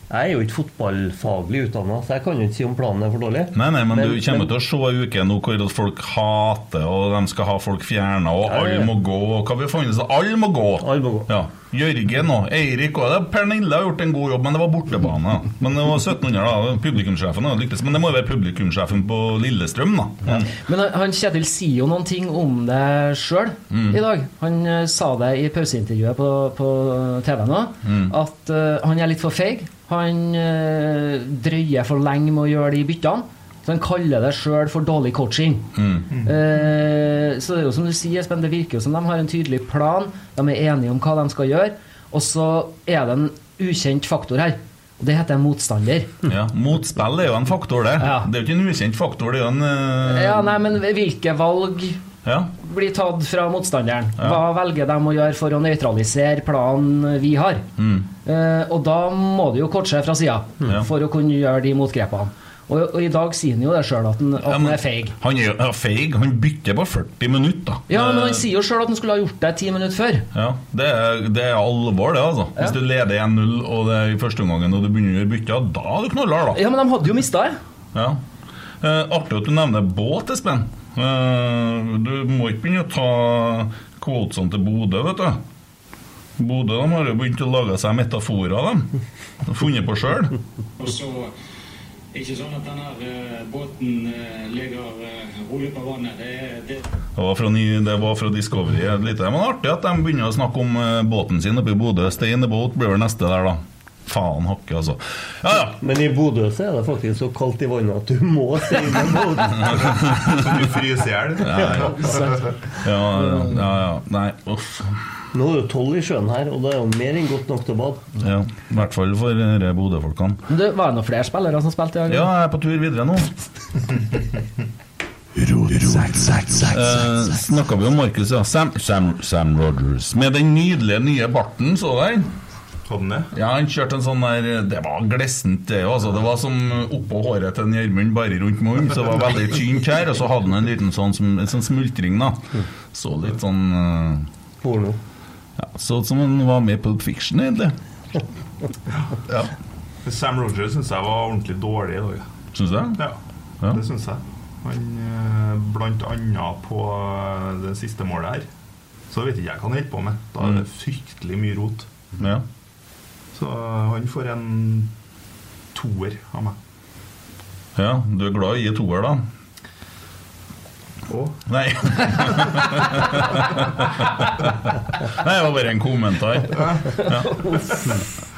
Jeg 0.05 0.29
er 0.29 0.33
jo 0.35 0.41
ikke 0.45 0.55
fotballfaglig 0.61 1.63
utdanna, 1.65 1.95
så 2.05 2.13
jeg 2.13 2.23
kan 2.23 2.37
jo 2.37 2.45
ikke 2.45 2.55
si 2.59 2.63
om 2.67 2.75
planen 2.77 3.03
er 3.03 3.09
for 3.11 3.23
dårlig. 3.25 3.43
Nei, 3.57 3.69
nei, 3.73 3.83
men, 3.83 3.97
Men- 3.97 4.09
du 4.13 4.21
kommer 4.21 4.39
men- 4.45 4.47
til 4.47 4.57
å 4.57 4.61
se 4.61 4.77
ei 4.77 5.05
uke 5.07 5.23
nå 5.25 5.41
hvor 5.41 5.69
folk 5.71 5.99
hater, 5.99 6.85
og 6.85 7.15
de 7.19 7.27
skal 7.27 7.45
ha 7.45 7.57
folk 7.57 7.81
fjerna, 7.81 8.29
og 8.31 8.51
alle 8.51 8.85
må 8.85 9.01
gå. 9.01 9.17
Og 9.39 9.45
hva 9.49 9.57
vi 9.57 9.67
fant 9.67 9.87
ut? 9.89 10.05
Alle 10.09 10.35
må 10.37 10.51
gå! 10.53 10.79
Alle 10.87 11.01
må 11.01 11.11
gå. 11.19 11.29
Ja. 11.29 11.45
Jørgen 11.75 12.29
og 12.31 12.45
Eirik 12.55 12.95
og 12.97 13.25
Pernille 13.33 13.73
har 13.73 13.83
gjort 13.83 13.99
en 14.05 14.13
god 14.13 14.31
jobb, 14.31 14.43
men 14.43 14.53
det 14.53 14.61
var 14.61 14.69
bortebane. 14.71 15.33
Men 15.59 15.73
det 15.75 15.83
var 15.83 15.97
1700, 15.99 16.45
da. 16.45 16.77
Publikumssjefen 16.85 17.43
har 17.43 17.57
lyktes. 17.57 17.83
Men 17.83 17.93
det 17.93 18.01
må 18.01 18.11
jo 18.13 18.21
være 18.21 18.29
publikumssjefen 18.29 19.03
på 19.09 19.41
Lillestrøm, 19.41 19.97
da. 19.97 20.05
Ja. 20.27 20.39
Men 20.69 20.79
han- 20.79 20.93
han 20.93 21.11
Kjetil 21.11 21.43
sier 21.45 21.75
jo 21.81 21.87
noen 21.87 22.05
ting 22.05 22.29
om 22.29 22.65
det 22.65 23.17
sjøl 23.17 23.49
i 23.73 23.99
dag. 23.99 24.23
Han 24.39 24.65
eh, 24.65 24.85
sa 24.85 25.15
det 25.17 25.33
i 25.43 25.49
pauseintervjuet 25.49 26.15
på, 26.15 26.55
på 26.55 27.21
TV 27.25 27.45
nå, 27.45 27.67
at 28.13 28.49
uh, 28.51 28.79
han 28.87 28.99
er 28.99 29.07
litt 29.07 29.19
for 29.19 29.31
feig. 29.31 29.65
Han 29.91 30.21
eh, 30.39 31.23
drøyer 31.45 31.85
for 31.87 32.01
lenge 32.01 32.31
med 32.33 32.47
å 32.47 32.49
gjøre 32.49 32.75
de 32.77 32.83
byttene. 32.89 33.31
Så 33.65 33.73
han 33.73 33.81
kaller 33.81 34.21
det 34.21 34.29
sjøl 34.37 34.69
for 34.69 34.85
dårlig 34.85 35.09
coaching. 35.17 35.55
Eh, 35.75 37.31
så 37.41 37.55
det 37.55 37.63
er 37.63 37.65
jo 37.65 37.73
som 37.73 37.87
du 37.87 37.93
sier, 37.97 38.19
Espen, 38.21 38.43
det 38.43 38.51
virker 38.53 38.77
jo 38.77 38.83
som 38.85 38.93
de 38.93 39.01
har 39.07 39.17
en 39.21 39.29
tydelig 39.29 39.63
plan. 39.71 40.05
De 40.37 40.45
er 40.53 40.69
enige 40.69 40.93
om 40.93 41.01
hva 41.01 41.15
de 41.17 41.33
skal 41.33 41.49
gjøre. 41.49 41.71
Og 42.13 42.21
så 42.21 42.45
er 42.85 43.09
det 43.09 43.15
en 43.17 43.27
ukjent 43.65 44.05
faktor 44.09 44.41
her. 44.41 44.57
Og 44.95 45.09
det 45.09 45.17
heter 45.17 45.39
motstander. 45.41 46.05
Ja, 46.31 46.45
Motspill 46.55 47.19
er 47.19 47.31
jo 47.31 47.35
en 47.35 47.49
faktor, 47.49 47.83
det. 47.83 47.97
Ja. 47.99 48.19
Det 48.29 48.37
er 48.37 48.43
jo 48.43 48.47
ikke 48.47 48.59
en 48.61 48.69
ukjent 48.71 48.95
faktor, 48.95 49.33
det 49.33 49.41
er 49.41 49.43
jo 49.43 49.51
en 49.51 49.65
eh, 49.67 50.21
Ja, 50.23 50.37
nei, 50.45 50.55
men 50.63 50.77
hvilke 50.85 51.33
valg 51.35 51.83
ja. 52.25 52.39
blir 52.75 52.93
tatt 52.95 53.23
fra 53.29 53.47
motstanderen. 53.53 54.11
Ja. 54.17 54.29
Hva 54.31 54.53
velger 54.57 54.89
de 54.89 54.97
å 54.97 55.13
gjøre 55.15 55.37
for 55.37 55.53
å 55.55 55.59
nøytralisere 55.63 56.43
planen 56.45 57.19
vi 57.21 57.35
har? 57.39 57.59
Eh, 57.77 58.63
og 58.73 58.81
da 58.85 58.97
må 59.13 59.51
du 59.53 59.61
jo 59.61 59.69
coache 59.71 60.01
fra 60.05 60.15
sida 60.17 60.41
Mm. 60.59 60.81
For 60.87 61.03
å 61.03 61.07
kunne 61.11 61.35
gjøre 61.37 61.61
de 61.63 61.73
motgrepene. 61.77 62.41
Og, 62.65 62.79
og 62.95 63.01
i 63.03 63.09
dag 63.13 63.33
sier 63.37 63.53
han 63.53 63.61
jo 63.61 63.73
det 63.75 63.83
sjøl, 63.85 64.07
at, 64.09 64.21
han, 64.21 64.31
at 64.39 64.45
Ja, 64.47 64.53
han 64.55 64.65
er 64.73 64.79
feig. 64.81 65.11
Han 65.21 65.37
er 65.37 65.51
ja, 65.51 65.67
feig. 65.77 66.15
Han 66.17 66.31
bytter 66.41 66.73
på 66.79 66.85
40 66.95 67.29
minutter. 67.29 67.77
Ja, 67.93 68.07
men 68.09 68.23
Eh, 68.23 68.29
han 68.31 68.37
sier 68.37 68.57
jo 68.57 68.63
sjøl 68.65 68.81
at 68.81 68.89
han 68.89 68.97
skulle 68.97 69.17
ha 69.17 69.21
gjort 69.21 69.37
det 69.43 69.51
ti 69.61 69.69
minutter 69.69 69.93
før. 69.93 70.17
Ja, 70.33 70.47
det 70.73 70.87
er, 70.89 71.21
det 71.35 71.43
er 71.51 71.59
alvor, 71.59 72.15
det. 72.17 72.23
altså 72.25 72.47
Hvis 72.57 72.73
du 72.73 72.81
leder 72.81 73.21
1-0 73.21 73.59
og 73.61 73.91
det 73.91 73.99
er 73.99 74.15
i 74.15 74.17
første 74.21 74.41
omgangen 74.41 74.73
og 74.73 74.81
du 74.81 74.89
begynner 74.89 75.13
å 75.13 75.21
gjøre 75.21 75.33
bytter, 75.35 75.67
da 75.77 75.85
er 75.99 76.07
du 76.07 76.15
knallhard, 76.15 76.49
da. 76.49 76.55
Ja, 76.63 76.71
men 76.73 76.81
de 76.81 76.95
hadde 76.95 77.11
jo 77.13 77.17
mista 77.19 77.45
det. 77.45 77.53
Ja. 77.99 78.07
Eh, 78.81 79.03
artig 79.19 79.37
at 79.43 79.45
du 79.45 79.53
nevner 79.53 79.85
båt, 79.85 80.33
Espen. 80.33 80.65
Eh, 80.95 81.95
du 81.99 82.13
må 82.29 82.49
ikke 82.51 82.63
begynne 82.63 82.85
å 82.85 82.91
ta 82.91 83.09
kvotene 84.03 84.51
til 84.53 84.63
Bodø, 84.63 85.01
vet 85.09 85.19
du. 85.19 86.45
Bodø 86.45 86.77
de 86.81 86.87
har 86.91 87.09
jo 87.09 87.17
begynt 87.19 87.43
å 87.43 87.49
lage 87.51 87.79
seg 87.81 87.97
metaforer, 87.97 88.55
de. 88.55 89.01
De 89.41 89.49
har 89.49 89.59
Funnet 89.59 89.87
på 89.87 89.97
sjøl. 89.99 90.31
Og 90.79 90.89
så 90.91 91.11
ikke 92.15 92.35
sånn 92.37 92.53
at 92.55 92.63
denne 92.63 92.93
eh, 93.03 93.43
båten 93.51 94.07
eh, 94.07 94.45
ligger 94.55 94.87
rolig 95.49 95.73
på 95.75 95.83
vannet. 95.83 96.15
Det, 96.15 96.31
det, 96.69 96.79
Det 96.87 97.27
var 97.27 97.35
fra, 97.35 97.51
det 97.51 97.99
var 98.05 98.19
fra 98.19 98.31
Discovery. 98.31 98.87
Litt. 99.03 99.19
Men 99.19 99.41
artig 99.41 99.73
at 99.73 99.83
de 99.83 99.95
begynner 99.99 100.29
å 100.31 100.35
snakke 100.35 100.63
om 100.63 100.79
båten 101.11 101.43
sin 101.43 101.59
oppe 101.59 101.75
i 101.75 101.79
Bodø. 101.79 102.07
Stay 102.15 102.31
in 102.31 102.45
the 102.45 102.51
boat 102.51 102.75
blir 102.79 102.95
vel 102.95 103.03
neste 103.03 103.27
der, 103.27 103.51
da. 103.51 103.74
Faen 104.05 104.45
hakke, 104.49 104.77
altså. 104.77 104.95
Ja, 105.43 105.51
ja. 105.57 105.65
Men 105.81 106.01
i 106.01 106.09
Bodø 106.13 106.49
så 106.53 106.67
er 106.67 106.77
det 106.77 106.85
faktisk 106.87 107.19
så 107.19 107.29
kaldt 107.35 107.63
i 107.65 107.69
vannet 107.69 107.95
at 107.97 108.13
du 108.13 108.21
må 108.25 108.59
se 108.61 108.79
inn 108.79 108.93
i 108.93 109.03
båten. 109.15 109.65
Så 110.45 110.55
du 110.59 110.65
fryser 110.75 111.07
i 111.07 111.11
hjel. 111.11 111.35
Ja, 111.41 111.57
ja. 112.85 113.01
ja. 113.57 113.93
Nei, 114.13 114.29
uff. 114.51 114.81
Nå 115.35 115.49
er 115.51 115.57
det 115.59 115.65
tolv 115.73 115.97
i 115.99 116.03
sjøen 116.05 116.29
her, 116.31 116.47
og 116.53 116.63
det 116.63 116.71
er 116.71 116.79
jo 116.79 116.85
mer 116.95 117.17
enn 117.19 117.27
godt 117.27 117.49
nok 117.51 117.65
til 117.67 117.75
å 117.75 117.79
bade. 117.81 118.23
Ja, 118.23 118.39
I 118.45 118.77
hvert 118.79 118.95
fall 118.95 119.17
for 119.19 119.35
disse 119.35 119.73
Bodø-folkene. 119.81 120.37
Men 120.47 120.77
var 120.77 120.93
det 120.93 120.99
noen 120.99 121.09
flere 121.09 121.27
spillere 121.27 121.61
som 121.65 121.73
spilte 121.73 121.99
i 121.99 122.05
dag? 122.05 122.15
Ja, 122.21 122.29
jeg 122.39 122.47
er 122.47 122.53
på 122.53 122.63
tur 122.63 122.77
videre 122.79 123.07
nå. 123.09 123.19
Uh, 125.35 127.33
Snakka 127.35 127.75
vi 127.75 127.87
om 127.89 127.97
Markus, 127.99 128.31
ja. 128.31 128.43
Sam, 128.47 128.71
Sam, 128.79 129.17
Sam 129.21 129.57
Rogers. 129.59 130.13
Med 130.15 130.33
den 130.33 130.53
nydelige 130.55 130.99
nye 131.03 131.27
barten, 131.27 131.75
så 131.77 131.91
du 131.91 132.05
den? 132.07 132.23
Hadde 132.85 133.07
det? 133.09 133.19
Ja, 133.39 133.47
han 133.55 133.65
kjørte 133.71 133.97
en 133.97 134.03
sånn 134.05 134.21
der 134.21 134.61
Det 134.69 134.81
var 134.85 135.07
glissent, 135.09 135.63
det 135.71 135.79
òg. 135.87 135.95
Altså. 135.95 136.11
Det 136.13 136.21
var 136.21 136.35
som 136.37 136.57
oppå 136.93 137.21
håret 137.25 137.55
til 137.57 137.65
en 137.65 137.73
Gjermund, 137.73 138.13
bare 138.13 138.37
rundt 138.43 138.61
munnen. 138.61 138.91
Så 138.93 139.01
det 139.01 139.07
var 139.09 139.23
veldig 139.23 139.47
tynt 139.55 139.89
her, 139.89 140.11
og 140.11 140.19
så 140.19 140.29
hadde 140.29 140.51
han 140.51 140.59
en 140.59 140.69
liten 140.69 140.91
sånn, 140.93 141.15
en 141.41 141.49
sånn 141.49 141.65
smultring, 141.65 142.19
da. 142.21 142.29
Så 142.93 143.15
litt 143.23 143.41
sånn 143.41 143.63
uh, 143.73 144.45
Porno. 144.61 144.93
ja, 145.57 145.67
Så 145.81 145.97
ut 146.03 146.07
som 146.11 146.21
han 146.21 146.37
var 146.45 146.61
med 146.61 146.83
på 146.85 146.93
Fiction, 147.01 147.41
egentlig. 147.41 147.71
Ja, 149.33 149.41
Sam 150.13 150.39
Rogers 150.39 150.75
syns 150.75 150.91
jeg 150.93 151.01
var 151.03 151.25
ordentlig 151.31 151.57
dårlig 151.61 151.97
i 151.97 152.03
dag. 152.05 152.25
Syns 152.55 152.69
du? 152.71 152.77
Ja, 153.01 153.11
Ja. 153.63 153.71
det 153.73 153.85
syns 153.87 154.05
jeg. 154.05 154.17
Han 154.65 154.85
eh, 154.97 155.57
blant 155.73 156.03
annet 156.09 156.61
på 156.65 156.79
eh, 156.85 157.49
det 157.65 157.73
siste 157.77 158.05
målet 158.07 158.29
her. 158.37 158.45
Så 159.13 159.25
vet 159.25 159.37
ikke 159.37 159.49
jeg 159.49 159.59
hva 159.59 159.67
han 159.69 159.75
holder 159.77 159.89
på 159.91 160.01
med. 160.05 160.21
Da 160.33 160.45
er 160.47 160.55
det 160.59 160.67
fryktelig 160.71 161.37
mye 161.41 161.57
rot. 161.57 161.85
Ja. 162.21 162.39
Så 163.35 163.49
han 163.91 164.07
får 164.07 164.31
en 164.35 164.45
toer 165.75 166.15
av 166.31 166.45
meg. 166.47 166.53
Ja, 167.75 168.03
du 168.07 168.27
er 168.29 168.31
glad 168.35 168.61
i 168.61 168.69
toer, 168.75 169.03
da? 169.03 169.17
Å? 171.13 171.25
Nei. 171.51 171.65
Nei, 175.25 175.33
det 175.35 175.43
var 175.43 175.51
bare 175.53 175.73
en 175.73 175.81
kommentar. 175.83 176.39
Ja, 176.47 177.19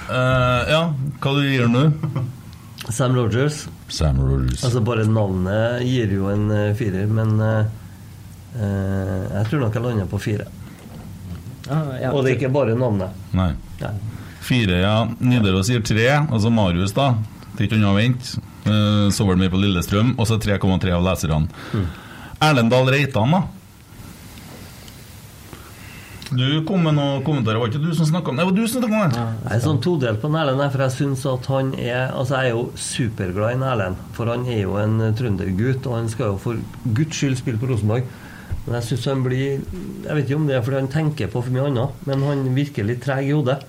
uh, 0.10 0.62
ja 0.68 0.82
hva 1.22 1.32
du 1.38 1.42
gir 1.46 1.68
nå? 1.72 1.86
Sam 2.90 3.16
Rogers. 3.16 3.68
Sam 3.94 4.20
Rogers. 4.20 4.64
Altså 4.66 4.82
Bare 4.84 5.06
navnet 5.08 5.86
gir 5.86 6.12
jo 6.18 6.28
en 6.32 6.52
eh, 6.52 6.76
firer, 6.78 7.08
men 7.12 7.40
uh, 7.40 7.66
eh, 8.58 9.24
jeg 9.38 9.50
tror 9.50 9.66
nok 9.66 9.76
jeg 9.76 9.84
lander 9.86 10.08
på 10.12 10.20
fire. 10.24 10.46
Ah, 11.68 11.98
ja. 12.00 12.12
Og 12.14 12.24
det 12.24 12.32
er 12.34 12.38
ikke 12.40 12.54
bare 12.56 12.78
navnet. 12.80 13.12
Nei. 13.36 13.52
Nei. 13.84 14.17
Fire, 14.48 14.80
ja. 14.80 14.98
Nidaros 15.20 15.68
sier 15.68 15.84
tre. 15.84 16.08
Altså 16.22 16.52
Marius, 16.54 16.96
da. 16.96 17.12
Det 17.54 17.66
er 17.66 17.68
ikke 17.68 17.80
unna 17.82 17.92
å 17.92 17.98
vente. 17.98 18.40
Uh, 18.68 19.08
så 19.12 19.28
var 19.28 19.36
det 19.36 19.46
med 19.46 19.52
på 19.52 19.60
Lillestrøm. 19.60 20.16
Og 20.16 20.30
så 20.30 20.40
3,3 20.40 20.96
av 20.96 21.04
leserne. 21.04 21.48
Mm. 21.74 21.88
Erlendal 22.48 22.92
Reitan, 22.94 23.34
da? 23.36 23.46
Du 26.28 26.64
kom 26.68 26.84
med 26.84 26.98
noen 26.98 27.22
kommentarer. 27.24 27.60
Var 27.62 27.72
ikke 27.72 27.84
du 27.86 27.94
som 27.96 28.08
snakka 28.10 28.32
om 28.32 28.38
det? 28.38 28.44
Det 28.44 28.50
var 28.50 28.56
du 28.58 28.68
som 28.68 28.82
snakka 28.84 28.98
om 28.98 29.14
det! 29.14 29.26
Jeg 29.46 29.56
er 29.56 29.64
sånn 29.64 29.80
todelt 29.84 30.20
på 30.20 30.32
Erlend, 30.32 30.64
for 30.74 30.84
jeg 30.84 30.96
synes 30.98 31.24
at 31.32 31.48
han 31.54 31.70
er 31.80 32.12
Altså, 32.12 32.36
jeg 32.36 32.50
er 32.50 32.58
jo 32.58 32.64
superglad 32.76 33.56
i 33.56 33.70
Erlend, 33.72 34.02
for 34.18 34.32
han 34.32 34.44
er 34.44 34.60
jo 34.66 34.76
en 34.82 34.98
eh, 35.06 35.14
trøndergutt, 35.16 35.88
og 35.88 35.96
han 35.96 36.12
skal 36.12 36.34
jo 36.34 36.42
for 36.44 36.60
guds 36.98 37.16
skyld 37.16 37.40
spille 37.40 37.62
på 37.62 37.70
Rosenborg. 37.72 38.12
Men 38.66 38.76
jeg 38.76 38.88
synes 38.90 39.08
han 39.08 39.24
blir 39.24 39.64
Jeg 39.64 40.12
vet 40.12 40.26
ikke 40.26 40.40
om 40.42 40.48
det 40.50 40.58
er 40.58 40.66
fordi 40.66 40.82
han 40.82 40.92
tenker 40.92 41.32
på 41.32 41.46
for 41.46 41.56
mye 41.56 41.70
annet, 41.72 42.06
men 42.10 42.28
han 42.28 42.44
virker 42.58 42.88
litt 42.88 43.06
treg 43.08 43.30
i 43.30 43.32
hodet. 43.32 43.62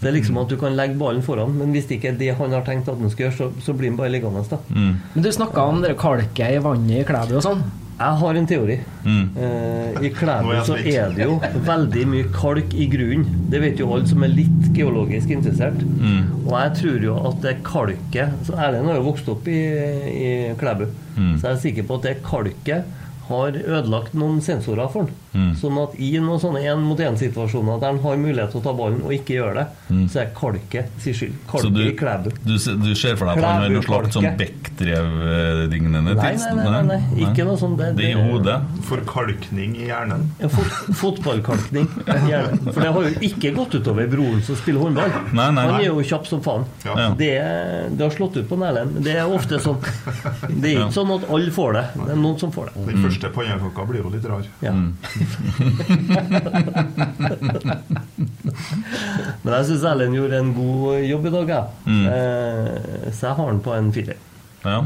Det 0.00 0.10
er 0.10 0.12
liksom 0.18 0.36
at 0.42 0.50
du 0.52 0.58
kan 0.60 0.76
legge 0.76 0.98
ballen 1.00 1.24
foran, 1.24 1.54
men 1.56 1.72
hvis 1.72 1.88
det 1.88 1.96
ikke 1.98 2.12
er 2.12 2.20
det 2.20 2.34
han 2.36 2.52
har 2.52 2.66
tenkt 2.66 2.90
at 2.92 3.00
han 3.00 3.10
skal 3.12 3.28
gjøre, 3.28 3.36
så, 3.38 3.48
så 3.64 3.72
blir 3.76 3.92
han 3.92 3.96
bare 3.96 4.12
liggende. 4.12 4.44
da. 4.50 4.58
Mm. 4.68 4.94
Men 5.14 5.24
du 5.24 5.32
snakka 5.32 5.64
om 5.72 5.82
det 5.84 5.96
kalket 6.00 6.58
i 6.58 6.62
vannet 6.62 7.00
i 7.00 7.06
Klæbu 7.08 7.38
og 7.38 7.44
sånn. 7.46 7.64
Jeg 7.96 8.20
har 8.20 8.36
en 8.36 8.46
teori. 8.46 8.74
Mm. 9.06 9.22
Eh, 9.40 10.02
I 10.04 10.10
Klæbu 10.12 10.50
så 10.68 10.76
er 10.76 11.14
det 11.16 11.24
jo 11.24 11.38
veldig 11.64 12.02
mye 12.12 12.26
kalk 12.34 12.74
i 12.76 12.90
grunnen. 12.92 13.24
Det 13.48 13.62
vet 13.62 13.80
jo 13.80 13.88
alle 13.94 14.10
som 14.10 14.26
er 14.26 14.34
litt 14.36 14.68
geologisk 14.76 15.32
interessert. 15.32 15.80
Mm. 15.80 16.42
Og 16.42 16.52
jeg 16.58 16.74
tror 16.82 17.08
jo 17.08 17.16
at 17.30 17.40
det 17.46 17.54
kalket 17.64 18.36
så 18.44 18.58
Erlend 18.66 18.92
har 18.92 19.00
jo 19.00 19.06
vokst 19.08 19.32
opp 19.32 19.48
i, 19.48 19.62
i 20.12 20.28
Klæbu. 20.60 20.84
Mm. 21.16 21.32
Så 21.38 21.46
jeg 21.46 21.54
er 21.54 21.62
sikker 21.64 21.88
på 21.88 21.96
at 21.96 22.10
det 22.10 22.14
kalket 22.26 22.92
har 23.28 23.56
ødelagt 23.58 24.14
noen 24.14 24.40
sensorer 24.44 24.88
for 24.92 25.06
han. 25.06 25.12
Mm. 25.36 25.50
Sånn 25.60 25.76
at 25.82 25.94
i 26.00 26.12
noen 26.22 26.40
sånne 26.40 26.62
én-mot-én-situasjoner 26.64 27.80
der 27.82 27.90
han 27.92 27.98
har 28.00 28.16
mulighet 28.20 28.54
til 28.54 28.60
å 28.62 28.64
ta 28.64 28.72
ballen 28.78 29.02
og 29.04 29.12
ikke 29.12 29.34
gjør 29.36 29.58
det, 29.58 29.64
så 30.12 30.22
er 30.22 30.30
kalket 30.36 30.94
sin 31.04 31.16
skyld. 31.18 31.34
Mm. 31.36 31.42
Kalket 31.50 31.74
du, 31.76 31.82
i 31.84 31.96
Klæbu. 31.98 32.30
du, 32.46 32.54
du 32.86 32.92
ser 32.96 33.18
for 33.20 33.28
deg 33.28 33.42
at 33.42 33.44
han 33.44 33.62
har 33.66 33.74
noe 33.74 33.84
slags 33.84 34.16
sånn 34.16 34.28
Bekkdrev-lignende 34.40 36.14
tilstand? 36.16 36.56
nei, 36.62 36.70
nei, 36.70 36.82
nei, 36.82 36.96
nei. 36.96 37.26
Ikke 37.26 37.46
noe 37.48 37.58
sånt. 37.60 37.78
Det 37.80 38.06
er 38.10 38.16
i 38.16 38.30
hodet. 38.30 38.56
Forkalkning 38.88 39.76
i 39.80 39.88
hjernen. 39.90 40.26
Ja, 40.40 40.48
fot 40.52 40.96
fotballkalkning. 41.00 41.88
Gjerne. 42.06 42.72
For 42.72 42.80
det 42.82 42.92
har 42.96 43.08
jo 43.10 43.12
ikke 43.28 43.52
gått 43.56 43.76
utover 43.78 44.08
broren 44.12 44.42
som 44.46 44.58
spiller 44.58 44.86
håndball. 44.86 45.12
Nei, 45.36 45.48
nei. 45.56 45.66
Han 45.68 45.80
er 45.80 45.88
jo 45.90 46.04
kjapp 46.06 46.26
som 46.30 46.42
faen. 46.44 46.64
Ja. 46.86 47.10
Det, 47.18 47.30
det 47.96 48.06
har 48.06 48.14
slått 48.16 48.36
ut 48.40 48.48
på 48.50 48.58
Erlend. 48.66 48.98
Det 49.04 49.14
er 49.20 49.28
ofte 49.30 49.60
sånn. 49.62 49.78
Det 49.82 50.72
er 50.72 50.74
Ja. 50.76 50.86
ikke 50.88 50.96
sånn 50.98 51.12
at 51.14 51.22
alle 51.32 51.52
får 51.54 51.76
det. 51.76 51.84
Det 51.96 52.10
er 52.12 52.18
noen 52.20 52.36
som 52.40 52.50
får 52.52 52.68
det. 52.72 52.82
Den 52.90 53.04
første 53.16 53.32
pannekaka 53.34 53.84
blir 53.88 54.00
jo 54.04 54.10
litt 54.12 54.24
rar. 54.28 54.44
Ja. 54.62 54.72
Mm. 54.72 54.96
Men 59.42 59.54
jeg 59.54 59.64
syns 59.70 59.84
Erlend 59.88 60.14
gjorde 60.16 60.36
en 60.40 60.50
god 60.56 60.94
jobb 61.06 61.26
i 61.26 61.30
dag, 61.34 61.46
jeg. 61.52 61.64
Mm. 61.86 62.06
Eh, 62.12 62.76
så 63.12 63.20
jeg 63.28 63.34
har 63.38 63.46
den 63.52 63.60
på 63.64 63.70
en 63.76 63.92
firer. 63.94 64.18
Ja. 64.66 64.78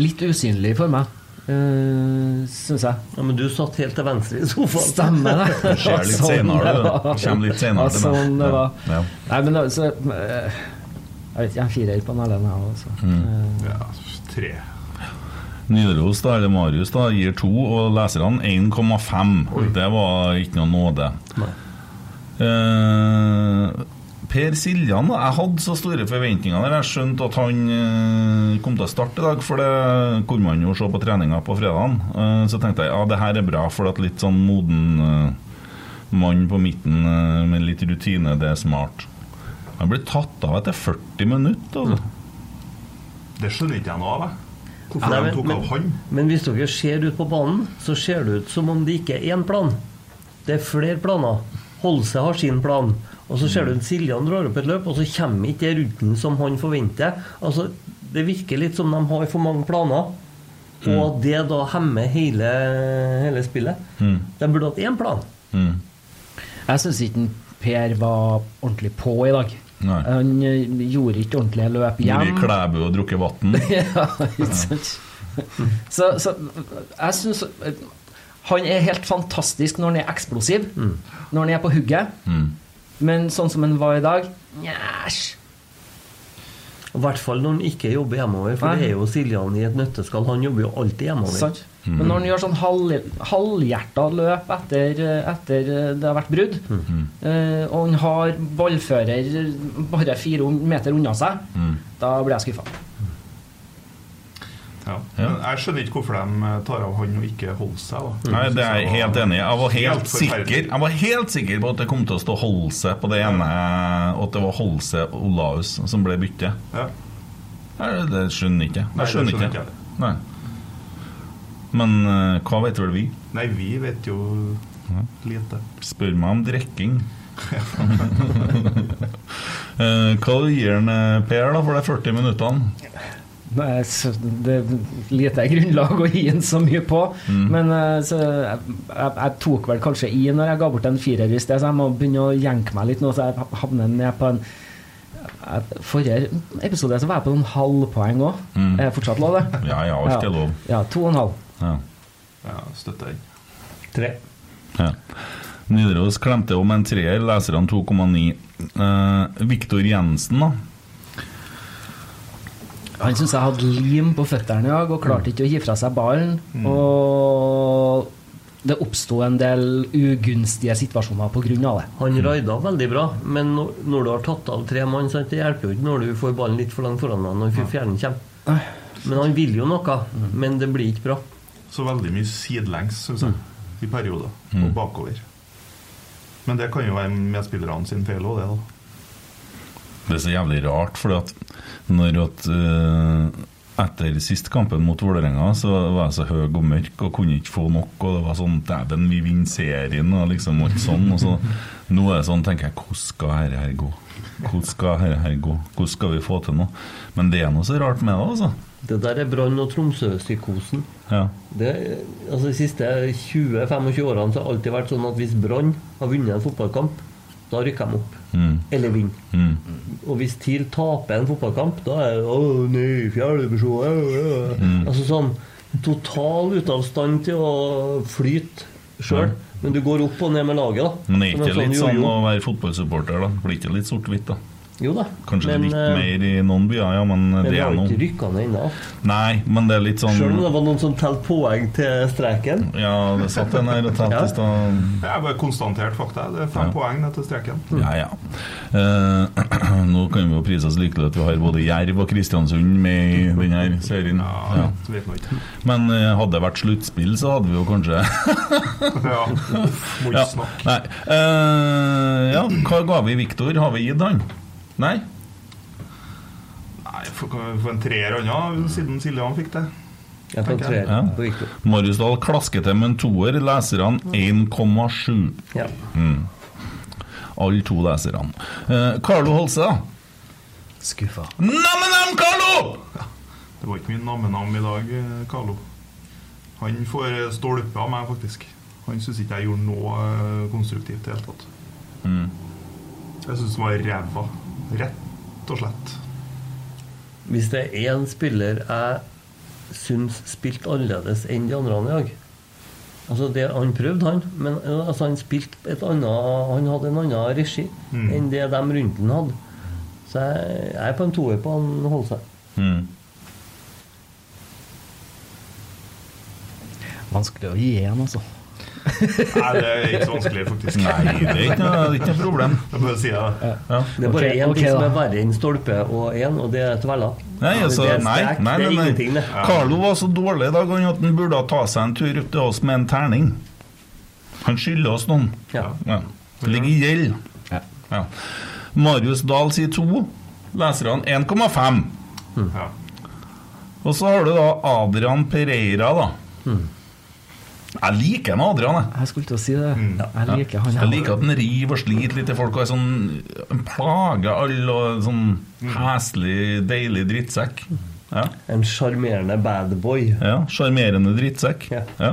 Litt 0.00 0.20
usynlig 0.24 0.72
for 0.78 0.88
meg, 0.90 1.04
uh, 1.46 2.38
syns 2.50 2.82
jeg. 2.82 2.94
Ja, 3.14 3.22
men 3.22 3.36
du 3.38 3.44
satt 3.52 3.76
helt 3.78 3.94
til 3.94 4.04
venstre 4.08 4.38
i 4.42 4.46
sofaen. 4.50 4.88
Stemmer 4.88 5.34
det. 5.44 5.48
Det 5.62 5.74
skjer 5.84 5.98
litt 6.08 6.18
Sånn 6.18 6.30
senere, 6.32 6.70
du. 6.80 6.84
Kommer 7.22 7.44
litt 7.46 7.60
senere 7.62 7.88
til 7.94 8.02
meg. 8.02 8.10
sånn 8.18 8.34
det 8.40 8.48
var. 8.56 8.68
Ja. 8.90 9.00
Nei, 9.30 9.40
men 9.46 9.54
altså 9.62 9.82
eh, 9.92 10.50
Jeg 11.34 11.38
vet 11.38 11.50
ikke, 11.52 11.62
en 11.66 11.74
firer 11.76 12.00
på 12.08 12.12
en 12.16 12.22
Erlend, 12.26 12.46
jeg 12.50 12.58
også. 12.72 12.90
Mm. 13.04 13.22
Uh, 13.22 13.28
Ja, 13.68 13.78
tre. 14.32 14.52
Nidaros 15.72 16.20
da, 16.24 16.36
eller 16.36 16.52
Marius 16.52 16.92
da, 16.92 17.08
gir 17.14 17.32
to, 17.38 17.48
og 17.48 17.94
leserne 17.96 18.42
1,5. 18.44 19.36
Det 19.74 19.86
var 19.94 20.40
ikke 20.40 20.60
noe 20.60 20.70
nåde. 20.72 21.10
Eh, 22.44 23.84
per 24.34 24.56
Siljan, 24.58 25.06
da, 25.08 25.20
jeg 25.28 25.36
hadde 25.38 25.62
så 25.62 25.76
store 25.78 26.06
forventninger 26.10 26.64
der. 26.64 26.76
Jeg 26.80 26.88
skjønte 26.90 27.28
at 27.28 27.38
han 27.38 27.62
eh, 27.70 28.58
kom 28.64 28.76
til 28.76 28.86
å 28.86 28.90
starte 28.90 29.22
i 29.22 29.26
dag, 29.28 29.42
for 29.46 29.62
det 29.62 30.26
kunne 30.30 30.50
man 30.50 30.64
jo 30.64 30.74
se 30.76 30.88
på 30.90 31.00
treninga 31.02 31.40
på 31.46 31.56
fredagen. 31.60 31.98
Eh, 32.12 32.44
så 32.50 32.60
tenkte 32.62 32.86
jeg 32.86 32.92
ja, 32.92 33.02
det 33.08 33.20
her 33.20 33.40
er 33.40 33.46
bra, 33.46 33.66
for 33.72 33.90
at 33.90 34.00
litt 34.02 34.22
sånn 34.24 34.40
moden 34.48 35.04
eh, 35.04 35.58
mann 36.14 36.44
på 36.50 36.60
midten 36.62 37.04
eh, 37.06 37.44
med 37.50 37.64
litt 37.68 37.84
rutine, 37.88 38.36
det 38.40 38.52
er 38.52 38.58
smart. 38.58 39.06
Han 39.78 39.90
ble 39.90 40.02
tatt 40.06 40.44
av 40.46 40.60
etter 40.60 40.76
40 40.76 41.30
minutter, 41.30 41.94
altså. 41.94 42.10
Det 43.40 43.48
skjønner 43.50 43.80
ikke 43.80 43.90
jeg 43.90 44.00
noe 44.00 44.12
av. 44.14 44.43
Hvorfor 44.90 45.10
Nei, 45.10 45.16
de 45.18 45.24
men- 45.24 45.34
tok 45.34 45.46
men- 45.46 45.56
av 45.56 45.64
han? 45.68 45.92
Men 46.10 46.28
hvis 46.28 46.44
dere 46.44 46.66
ser 46.68 46.98
ut 47.04 47.16
på 47.16 47.28
banen, 47.28 47.66
så 47.80 47.96
ser 47.96 48.24
det 48.24 48.42
ut 48.42 48.48
som 48.48 48.68
om 48.68 48.84
det 48.84 49.00
ikke 49.00 49.16
er 49.18 49.36
én 49.36 49.44
plan. 49.46 49.72
Det 50.46 50.54
er 50.54 50.64
flere 50.64 50.96
planer. 51.00 51.40
Holse 51.82 52.20
har 52.20 52.34
sin 52.34 52.60
plan. 52.62 52.94
Og 53.28 53.38
så 53.38 53.48
ser 53.48 53.64
du 53.64 53.72
at 53.72 53.82
Siljan 53.82 54.26
drar 54.26 54.46
opp 54.46 54.56
et 54.56 54.66
løp, 54.66 54.86
og 54.86 54.96
så 54.96 55.04
kommer 55.16 55.48
ikke 55.48 55.60
det 55.74 55.76
ruten 55.78 56.16
som 56.16 56.36
han 56.36 56.56
forventer. 56.58 57.22
Altså, 57.42 57.70
Det 58.14 58.24
virker 58.26 58.56
litt 58.58 58.76
som 58.76 58.92
de 58.92 58.96
har 59.08 59.26
for 59.26 59.40
mange 59.40 59.64
planer, 59.66 60.12
og 60.86 61.16
at 61.16 61.22
det 61.22 61.48
da 61.48 61.64
hemmer 61.66 62.06
hele, 62.06 62.50
hele 63.24 63.42
spillet. 63.42 63.76
Mm. 63.98 64.20
De 64.38 64.46
burde 64.46 64.64
hatt 64.70 64.76
én 64.76 64.96
plan. 64.96 65.18
Mm. 65.52 65.80
Jeg 66.68 66.78
syns 66.78 67.00
ikke 67.00 67.28
Per 67.60 67.94
var 67.96 68.42
ordentlig 68.62 68.92
på 68.96 69.26
i 69.26 69.32
dag. 69.32 69.50
Nei. 69.84 70.00
Han 70.06 70.32
eh, 70.42 70.64
gjorde 70.92 71.20
ikke 71.22 71.40
ordentlige 71.40 71.72
løp 71.74 72.00
hjem. 72.02 72.22
Vært 72.22 72.32
i. 72.32 72.38
Klæbu 72.40 72.78
og 72.86 72.94
drukket 72.96 73.20
vann. 73.20 73.58
ja, 73.76 74.06
ikke 74.30 74.50
sant? 74.62 74.94
Så, 75.90 76.12
så 76.22 76.34
jeg 76.36 77.14
syns 77.18 77.42
han 78.44 78.66
er 78.68 78.84
helt 78.84 79.06
fantastisk 79.08 79.80
når 79.80 79.90
han 79.90 80.02
er 80.02 80.10
eksplosiv. 80.12 80.66
Når 80.76 81.38
han 81.40 81.54
er 81.56 81.62
på 81.62 81.72
hugget. 81.74 82.12
Mm. 82.28 82.52
Men 83.04 83.30
sånn 83.32 83.50
som 83.50 83.64
han 83.66 83.78
var 83.80 83.98
i 83.98 84.04
dag 84.04 84.28
Njæsj. 84.62 85.22
I 86.94 87.00
hvert 87.02 87.18
fall 87.18 87.40
når 87.42 87.56
han 87.56 87.64
ikke 87.66 87.90
jobber 87.90 88.20
hjemover, 88.20 88.58
for 88.60 88.70
Nei. 88.70 88.78
det 88.78 88.86
er 88.86 88.92
jo 88.94 89.06
Siljan 89.10 89.56
i 89.58 89.64
et 89.66 89.74
nøtteskall. 89.74 90.28
Han 90.28 90.44
jobber 90.46 90.68
jo 90.68 90.70
alltid 90.78 91.08
hjemover. 91.08 91.40
Sant? 91.40 91.64
Men 91.86 92.06
når 92.08 92.14
han 92.16 92.26
gjør 92.30 92.40
sånn 92.44 92.54
halv, 92.56 92.92
halvhjerta 93.30 94.04
løp 94.16 94.48
etter, 94.56 95.02
etter 95.34 95.66
det 96.00 96.06
har 96.08 96.14
vært 96.16 96.30
brudd, 96.32 96.54
eh, 97.20 97.66
og 97.68 97.78
han 97.90 97.94
har 98.00 98.32
ballfører 98.56 99.52
bare 99.92 100.16
fire 100.16 100.48
meter 100.50 100.92
unna 100.96 101.12
seg, 101.14 101.38
Mm. 101.54 101.76
da 102.00 102.22
blir 102.22 102.38
jeg 102.38 102.54
skuffa. 102.54 102.64
Ja. 104.86 104.98
Ja. 105.16 105.28
Men 105.30 105.36
jeg 105.40 105.60
skjønner 105.62 105.84
ikke 105.86 105.94
hvorfor 105.96 106.16
de 106.18 106.48
tar 106.68 106.82
av 106.84 106.96
han 106.98 107.14
og 107.16 107.24
ikke 107.24 107.54
holder 107.56 107.78
seg. 107.80 108.08
da. 108.24 108.32
Nei, 108.34 108.42
det 108.52 108.64
er 108.64 108.74
jeg 108.82 108.90
helt 108.92 109.16
enig 109.22 109.38
i. 109.38 109.40
Jeg 109.40 109.60
var 109.62 109.70
helt, 109.72 109.94
Helt 109.94 110.10
sikker 110.12 110.50
Jeg 110.68 110.80
var 110.82 110.88
helt 111.04 111.30
sikker 111.32 111.62
på 111.62 111.70
at 111.70 111.76
det 111.80 111.86
kom 111.88 112.04
til 112.04 112.16
å 112.18 112.20
stå 112.20 112.36
Holse 112.42 112.92
på 113.00 113.08
det 113.12 113.22
ene, 113.24 113.48
og 114.18 114.26
at 114.26 114.36
det 114.36 114.42
var 114.44 114.52
Holse 114.58 115.06
Olaus 115.16 115.80
som 115.88 116.04
ble 116.04 116.18
byttet. 116.20 116.52
Ja. 116.74 116.88
Det 117.78 118.26
skjønner 118.30 118.68
ikke 118.68 118.82
jeg. 118.84 118.88
Nei, 118.94 119.04
det 119.04 119.08
skjønner 119.14 119.32
skjønner 119.32 119.48
ikke. 119.48 119.64
ikke 119.64 120.00
Nei. 120.04 120.14
Men 121.74 121.98
eh, 122.06 122.38
hva 122.46 122.62
vet 122.64 122.78
vel 122.80 122.94
vi? 122.94 123.08
Nei, 123.34 123.48
vi 123.50 123.74
vet 123.82 124.06
jo 124.06 124.18
lite. 125.26 125.60
Spør 125.84 126.16
meg 126.16 126.38
om 126.38 126.46
drikking. 126.46 126.98
Eh, 129.74 130.12
hva 130.22 130.34
gir 130.46 130.68
han 130.70 130.86
eh, 130.86 131.24
Per 131.26 131.48
da 131.50 131.58
for 131.66 131.74
de 131.74 131.80
40 131.82 132.14
minuttene? 132.14 132.68
Nei, 133.58 133.80
Det 134.46 134.54
er 134.54 134.68
lite 135.10 135.46
grunnlag 135.50 136.02
å 136.04 136.06
gi 136.06 136.22
en 136.30 136.38
så 136.46 136.60
mye 136.62 136.78
på. 136.86 137.00
Men 137.26 137.72
eh, 137.74 137.98
så 138.06 138.20
jeg, 138.22 138.76
jeg, 138.86 139.32
tok 139.42 139.66
vel 139.72 139.82
kanskje 139.82 140.12
i 140.14 140.28
når 140.30 140.52
jeg 140.52 140.60
ga 140.62 140.70
bort 140.76 140.86
en 140.86 141.00
firer 141.02 141.34
i 141.34 141.42
sted, 141.42 141.58
så 141.58 141.72
jeg 141.72 141.78
må 141.80 141.88
begynne 141.90 142.28
å 142.28 142.36
jenke 142.38 142.78
meg 142.78 142.92
litt 142.92 143.02
nå, 143.02 143.10
så 143.16 143.32
jeg 143.32 143.48
havner 143.64 143.90
ned 143.90 144.14
på 144.20 144.30
en 144.36 144.44
Forrige 145.84 146.28
episode 146.64 146.96
så 147.00 147.08
var 147.08 147.18
jeg 147.18 147.26
på 147.26 147.32
en 147.34 147.46
halvpoeng 147.50 148.22
òg. 148.28 148.38
Mm. 148.54 148.74
Er 148.80 148.94
fortsatt 148.94 149.18
lov, 149.20 149.40
det? 149.40 149.64
Ja, 149.68 149.82
ja, 149.88 149.98
alt 149.98 150.22
er 150.22 150.32
lov. 150.32 150.54
Ja, 150.70 150.84
to 150.92 151.02
og 151.02 151.10
en 151.10 151.18
halv. 151.18 151.34
Ja. 151.64 151.74
Ja, 152.44 152.60
støtter 152.76 153.12
den. 153.12 153.20
Tre. 153.94 154.14
Ja. 154.76 154.90
Nidaros 155.72 156.18
klemte 156.20 156.58
om 156.60 156.72
en 156.74 156.84
treer, 156.84 157.22
leserne 157.24 157.64
2,9. 157.70 158.24
Eh, 158.64 159.44
Viktor 159.48 159.84
Jensen, 159.84 160.42
da? 160.44 160.52
Han 163.00 163.16
syns 163.18 163.32
jeg 163.34 163.42
hadde 163.42 163.70
lim 163.84 164.12
på 164.16 164.26
føttene 164.28 164.68
i 164.68 164.72
dag 164.72 164.92
og 164.92 165.02
klarte 165.02 165.32
ikke 165.32 165.44
å 165.46 165.48
gi 165.50 165.62
fra 165.62 165.74
seg 165.78 165.96
ballen. 165.96 166.36
Og 166.68 168.12
det 168.64 168.78
oppsto 168.80 169.18
en 169.24 169.36
del 169.40 169.84
ugunstige 169.92 170.76
situasjoner 170.78 171.32
pga. 171.34 171.56
det. 171.58 171.88
Han 171.98 172.22
raida 172.24 172.56
veldig 172.64 172.88
bra, 172.88 173.04
men 173.24 173.52
når, 173.56 174.04
du 174.04 174.10
har 174.10 174.24
tatt 174.24 174.48
av 174.48 174.64
tre 174.68 174.86
mann, 174.88 175.10
sant, 175.12 175.28
det 175.28 175.42
hjelper 175.42 175.68
jo 175.68 175.74
ikke 175.74 175.88
når 175.88 176.06
du 176.06 176.14
får 176.16 176.38
ballen 176.38 176.56
litt 176.60 176.72
for 176.72 176.86
langt 176.86 177.02
foran 177.02 177.26
deg 177.26 177.36
når 177.42 177.68
fjerde 177.72 177.98
kommer. 178.00 178.72
Men 179.04 179.20
han 179.20 179.36
vil 179.36 179.58
jo 179.58 179.68
noe, 179.68 179.98
men 180.32 180.56
det 180.62 180.70
blir 180.72 180.94
ikke 180.94 181.08
bra. 181.10 181.18
Så 181.74 181.86
veldig 181.86 182.12
mye 182.14 182.28
sidelengs, 182.28 183.00
syns 183.08 183.24
jeg, 183.26 183.38
i 183.82 183.90
perioder. 183.90 184.30
Og 184.60 184.68
bakover. 184.76 185.18
Men 186.44 186.60
det 186.60 186.70
kan 186.70 186.86
jo 186.86 186.94
være 186.94 187.10
medspillerne 187.10 187.88
sin 187.88 188.04
feil 188.06 188.26
òg, 188.28 188.38
det. 188.38 188.46
da 188.52 190.06
Det 190.06 190.14
er 190.18 190.22
så 190.22 190.34
jævlig 190.36 190.60
rart, 190.68 191.00
at 191.16 191.34
når 191.88 192.22
at 192.28 192.46
uh 192.52 193.50
etter 193.74 194.14
sist 194.22 194.48
kampen 194.54 194.84
mot 194.86 195.00
Vålerenga, 195.02 195.48
så 195.58 195.70
var 195.96 196.06
jeg 196.06 196.16
så 196.18 196.26
høy 196.28 196.44
og 196.44 196.60
mørk 196.62 197.00
og 197.02 197.12
kunne 197.16 197.38
ikke 197.40 197.54
få 197.56 197.66
nok. 197.74 197.96
Og 197.98 198.18
det 198.18 198.22
var 198.28 198.36
sånn 198.38 198.60
Dæven, 198.68 199.08
vi 199.10 199.20
vinner 199.24 199.50
serien 199.50 200.12
og 200.14 200.28
liksom 200.30 200.62
alt 200.66 200.78
sånn. 200.82 201.08
Og 201.14 201.22
så 201.22 201.34
nå 201.90 202.06
er 202.10 202.20
det 202.20 202.28
sånn, 202.28 202.44
tenker 202.46 202.70
jeg, 202.70 202.76
hvordan 202.78 203.00
skal 203.02 203.34
dette 203.34 203.64
her 203.64 203.74
gå? 203.82 203.90
Hvordan 204.44 204.68
skal 204.68 205.02
dette 205.02 205.22
her 205.24 205.34
gå? 205.48 205.56
Hvordan 205.74 205.94
skal 205.96 206.14
vi 206.14 206.22
få 206.22 206.38
til 206.46 206.58
noe? 206.60 206.84
Men 207.14 207.30
det 207.30 207.44
er 207.44 207.52
noe 207.54 207.66
så 207.66 207.78
rart 207.80 208.02
med 208.02 208.14
det, 208.14 208.28
altså. 208.34 208.52
Det 208.84 208.98
der 209.00 209.22
er 209.22 209.30
Brann- 209.30 209.60
og 209.62 209.70
Tromsø-psykosen. 209.72 210.82
Ja. 211.08 211.28
Altså 212.28 212.50
De 212.50 212.54
siste 212.56 212.90
20-25 213.30 214.02
årene 214.04 214.34
så 214.34 214.42
har 214.42 214.44
det 214.44 214.50
alltid 214.50 214.74
vært 214.74 214.92
sånn 214.92 215.08
at 215.08 215.18
hvis 215.20 215.34
Brann 215.40 215.72
har 216.00 216.10
vunnet 216.10 216.34
en 216.36 216.44
fotballkamp, 216.44 217.00
da 217.52 217.62
rykker 217.64 217.90
de 217.90 218.00
opp. 218.00 218.18
Mm. 218.34 218.54
Eller 218.74 218.92
vinner. 218.92 219.24
Mm. 219.32 219.56
Og 220.08 220.18
hvis 220.20 220.36
TIL 220.42 220.66
taper 220.74 221.20
en 221.20 221.28
fotballkamp, 221.30 221.80
da 221.86 221.98
er 222.02 222.18
det 222.18 222.28
åh, 222.34 222.64
nei, 222.72 222.86
fjerdedivisjon 223.14 224.00
mm. 224.58 224.78
Altså 224.90 225.06
sånn 225.08 225.34
total 225.84 226.54
ute 226.54 226.70
av 226.74 226.84
stand 226.86 227.24
til 227.26 227.40
å 227.40 227.52
flyte 228.06 228.68
sjøl. 229.02 229.32
Men 229.62 229.72
du 229.72 229.80
går 229.84 230.02
opp 230.04 230.20
og 230.26 230.34
ned 230.34 230.44
med 230.46 230.58
laget, 230.58 230.84
da. 230.84 231.12
Men 231.14 231.22
er 231.24 231.38
ikke 231.38 231.54
sånn, 231.54 231.60
litt 231.62 231.78
sånn 231.80 231.96
jojo. 231.96 232.10
å 232.10 232.24
være 232.26 232.42
fotballsupporter, 232.44 233.22
da? 233.24 233.30
Blir 233.44 233.56
ikke 233.56 233.72
litt 233.72 233.88
sort-hvitt, 233.88 234.26
da? 234.28 234.36
Jo 234.82 234.90
da. 234.96 235.04
Kanskje 235.28 235.52
men, 235.54 235.68
litt 235.68 235.74
eh, 235.78 235.92
mer 235.94 236.22
i 236.26 236.30
noen 236.42 236.64
byer, 236.66 236.96
ja, 236.96 237.02
men 237.06 237.28
Men 237.30 237.44
det 237.46 237.52
vi 237.54 237.58
er 237.60 237.68
har 237.68 237.76
noe 237.76 237.86
ikke 237.86 237.98
rykka 238.00 238.30
ned 238.34 238.42
ennå. 238.48 238.62
Nei, 239.06 239.36
men 239.46 239.68
det 239.70 239.76
er 239.76 239.84
litt 239.84 240.02
sånn 240.02 240.16
Selv 240.18 240.34
om 240.34 240.40
det 240.42 240.50
var 240.56 240.64
noen 240.66 240.80
som 240.82 240.96
telte 240.98 241.22
poeng 241.28 241.68
til 241.76 242.08
streken. 242.10 242.64
Ja, 242.82 242.94
det 243.20 243.28
satt 243.30 243.54
en 243.54 243.70
her 243.70 243.86
og 243.86 243.94
telte 243.94 244.24
i 244.26 244.32
stad. 244.32 244.80
Jeg 245.04 245.12
er 245.12 245.22
bare 245.28 245.38
konstatert 245.38 245.94
fakta. 245.94 246.26
Det 246.34 246.42
er 246.48 246.50
fem 246.56 246.66
Ja. 246.66 246.74
poeng 246.74 247.00
ned 247.04 247.14
til 247.14 247.28
streken. 247.28 247.62
Ja, 247.78 247.94
ja. 248.02 248.10
Uh, 248.74 249.86
nå 249.94 250.08
kan 250.10 250.26
vi 250.26 250.34
jo 250.40 250.42
prise 250.42 250.66
oss 250.66 250.78
lykkelige 250.80 251.12
at 251.12 251.18
vi 251.20 251.26
har 251.28 251.38
både 251.46 251.62
Jerv 251.62 252.02
og 252.02 252.10
Kristiansund 252.10 252.74
med 252.82 253.14
i 253.14 253.48
denne 253.54 253.78
serien. 253.84 254.18
Ja. 254.18 254.68
Det 254.88 254.96
vet 254.98 255.06
man 255.06 255.22
ikke. 255.22 255.38
Men 255.70 255.86
uh, 255.92 256.16
hadde 256.18 256.34
det 256.34 256.42
vært 256.48 256.64
sluttspill, 256.64 257.14
så 257.20 257.36
hadde 257.38 257.52
vi 257.52 257.60
jo 257.60 257.66
kanskje 257.68 258.02
Ja, 259.14 259.22
må 260.02 260.10
ikke 260.10 260.28
snakke. 260.34 260.64
Nei. 260.66 260.80
Uh, 261.06 262.24
ja, 262.34 262.48
hva 262.66 262.82
ga 262.90 263.04
vi 263.06 263.20
Viktor? 263.22 263.54
Har 263.54 263.70
vi 263.78 263.86
gitt 263.86 264.02
han? 264.02 264.24
Nei? 264.82 264.96
Nei, 266.84 267.04
for, 267.14 267.28
for 267.32 267.70
en 267.72 267.80
treer 267.82 268.16
anna 268.20 268.68
siden 268.72 269.00
Siljan 269.02 269.36
fikk 269.38 269.52
det. 269.54 269.64
Jeg 270.34 270.44
tar 270.44 270.52
en 270.56 270.62
treer 270.64 270.88
Ja. 270.90 271.00
på 271.14 271.22
Victor. 271.28 271.50
Marius 271.62 271.98
Dahl 272.00 272.16
klasker 272.22 272.62
til 272.64 272.74
med 272.78 272.88
en 272.90 272.96
toer. 272.98 273.38
Leserne 273.38 274.00
1,7. 274.10 275.32
Ja. 275.54 275.68
Mm. 275.94 276.24
Alle 277.38 277.62
to 277.66 277.76
leserne. 277.82 278.32
Eh, 278.68 278.98
Carlo 279.06 279.32
Holse, 279.36 279.60
da? 279.62 279.78
Skuffa. 280.84 281.24
Neimen, 281.38 282.16
Carlo! 282.18 282.76
Det 283.60 283.68
var 283.70 283.78
ikke 283.80 283.94
mye 283.94 284.04
navmenavn 284.04 284.58
i 284.58 284.64
dag, 284.64 284.90
eh, 284.98 285.22
Carlo. 285.30 285.54
Han 286.60 286.82
får 286.86 287.30
stolpe 287.34 287.78
av 287.80 287.90
meg, 287.90 288.06
faktisk. 288.10 288.44
Han 288.86 289.00
syns 289.00 289.22
ikke 289.22 289.38
jeg 289.38 289.48
gjorde 289.48 289.64
noe 289.64 289.94
eh, 290.04 290.50
konstruktivt 290.52 291.06
i 291.06 291.10
det 291.10 291.14
hele 291.14 291.24
tatt. 291.30 291.46
Mm. 292.04 292.26
Jeg 293.24 293.38
syns 293.40 293.54
det 293.56 293.62
var 293.62 293.78
ræva. 293.86 294.26
Rett 294.80 295.50
og 295.52 295.58
slett. 295.60 295.94
Hvis 297.30 297.48
det 297.52 297.60
er 297.72 297.94
én 297.94 298.04
spiller 298.08 298.60
jeg 298.68 299.00
syns 299.74 300.20
spilte 300.28 300.68
annerledes 300.70 301.24
enn 301.32 301.48
de 301.48 301.56
andre 301.56 301.78
i 301.88 301.94
dag 301.94 302.12
Altså 303.10 303.28
det, 303.32 303.50
Han 303.52 303.72
prøvde, 303.76 304.04
han, 304.08 304.22
men 304.40 304.54
altså, 304.64 305.04
han 305.10 305.16
spilte 305.20 305.58
et 305.68 305.82
annet 305.84 306.08
Han 306.50 306.68
hadde 306.72 306.88
en 306.88 307.00
annen 307.02 307.36
regi 307.36 307.66
Mm. 307.92 308.08
enn 308.12 308.30
det 308.32 308.50
de 308.50 308.60
rundt 308.60 308.96
han 308.98 309.10
hadde. 309.12 309.34
Så 310.10 310.18
jeg, 310.20 310.72
jeg 310.74 310.88
er 310.88 310.96
på 310.98 311.04
en 311.04 311.12
toer 311.12 311.36
på 311.42 311.52
han 311.52 311.90
Holse. 311.92 312.18
Mm. 312.56 312.88
Vanskelig 317.12 317.50
å 317.52 317.56
gi 317.58 317.70
en, 317.84 318.00
altså. 318.00 318.20
Nei, 318.84 319.50
det 319.56 319.68
er 319.68 319.84
ikke 319.88 320.06
så 320.06 320.14
vanskelig, 320.14 320.44
faktisk. 320.48 320.80
Nei, 320.82 320.96
det 321.04 321.28
er 321.30 321.40
ikke 321.44 321.58
noe, 321.60 321.70
det 321.74 321.84
er 321.84 321.94
ikke 321.98 322.08
noe 322.10 322.18
problem. 322.20 322.56
Jeg 322.72 322.82
bare 322.84 322.96
sier 323.00 323.16
det. 323.16 323.52
Ja. 323.70 323.78
Det 323.96 324.08
er 324.08 324.14
bare 324.16 324.32
én 324.34 324.44
okay, 324.48 324.60
ting 324.60 324.68
som 324.68 324.84
er 324.84 324.92
verre 324.98 325.22
enn 325.22 325.32
stolpe 325.36 325.78
og 325.84 326.18
én, 326.18 326.36
og 326.42 326.52
det 326.52 326.62
er 326.66 326.82
tveller. 326.82 327.24
Nei, 327.40 327.54
altså, 327.66 327.88
nei, 328.04 328.18
nei, 328.44 328.56
nei, 328.64 328.90
nei. 329.16 329.24
Carlo 329.48 329.80
var 329.82 329.96
så 330.00 330.08
dårlig 330.12 330.50
i 330.50 330.54
dag 330.54 330.74
at 330.78 331.02
han 331.04 331.16
burde 331.18 331.40
ta 331.50 331.64
seg 331.70 331.88
en 331.88 331.96
tur 331.98 332.20
opp 332.22 332.30
til 332.34 332.44
oss 332.44 332.62
med 332.64 332.80
en 332.80 332.86
terning. 332.92 333.32
Han 334.44 334.60
skylder 334.60 334.92
oss 334.92 335.08
noen. 335.08 335.30
Ja. 335.54 335.70
Ja. 335.88 336.02
Ligger 336.44 336.68
i 336.68 336.76
gjeld. 336.82 337.14
Ja. 337.50 337.60
Ja. 337.90 338.04
Marius 338.76 339.24
Dahl 339.24 339.52
sier 339.54 339.72
to. 339.72 340.04
Leserne 340.54 341.02
1,5. 341.08 341.84
Ja. 342.36 342.68
Og 343.84 343.96
så 343.96 344.08
har 344.08 344.24
du 344.24 344.32
da 344.36 344.46
Adrian 344.64 345.26
Pereira, 345.30 345.90
da. 345.96 346.08
Jeg 347.74 347.96
liker 347.98 348.36
han 348.36 348.42
Adrian, 348.44 348.76
jeg. 348.78 348.90
Jeg 349.00 349.10
skulle 349.10 349.28
til 349.30 349.36
å 349.36 349.40
si 349.42 349.54
det. 349.58 349.70
Jeg 349.98 350.38
liker 350.38 350.62
han 350.62 350.76
Jeg 350.78 350.90
liker 350.92 351.16
at 351.16 351.24
han 351.24 351.34
river 351.40 351.74
og 351.74 351.80
sliter 351.82 352.20
litt 352.20 352.30
i 352.30 352.36
folk 352.38 352.54
og 352.58 352.62
er 352.62 352.68
sånn 352.70 353.64
plager 353.72 354.30
alle 354.44 354.76
og 354.76 355.02
sånn 355.06 355.24
heslig, 355.74 356.38
deilig 356.70 357.02
drittsekk. 357.10 357.64
Ja. 358.14 358.28
En 358.52 358.62
sjarmerende 358.68 359.36
bad 359.42 359.74
boy. 359.82 360.12
ja 360.20 360.36
Sjarmerende 360.52 361.16
drittsekk. 361.18 361.66
Ja. 361.74 361.82
Ja. 361.98 362.12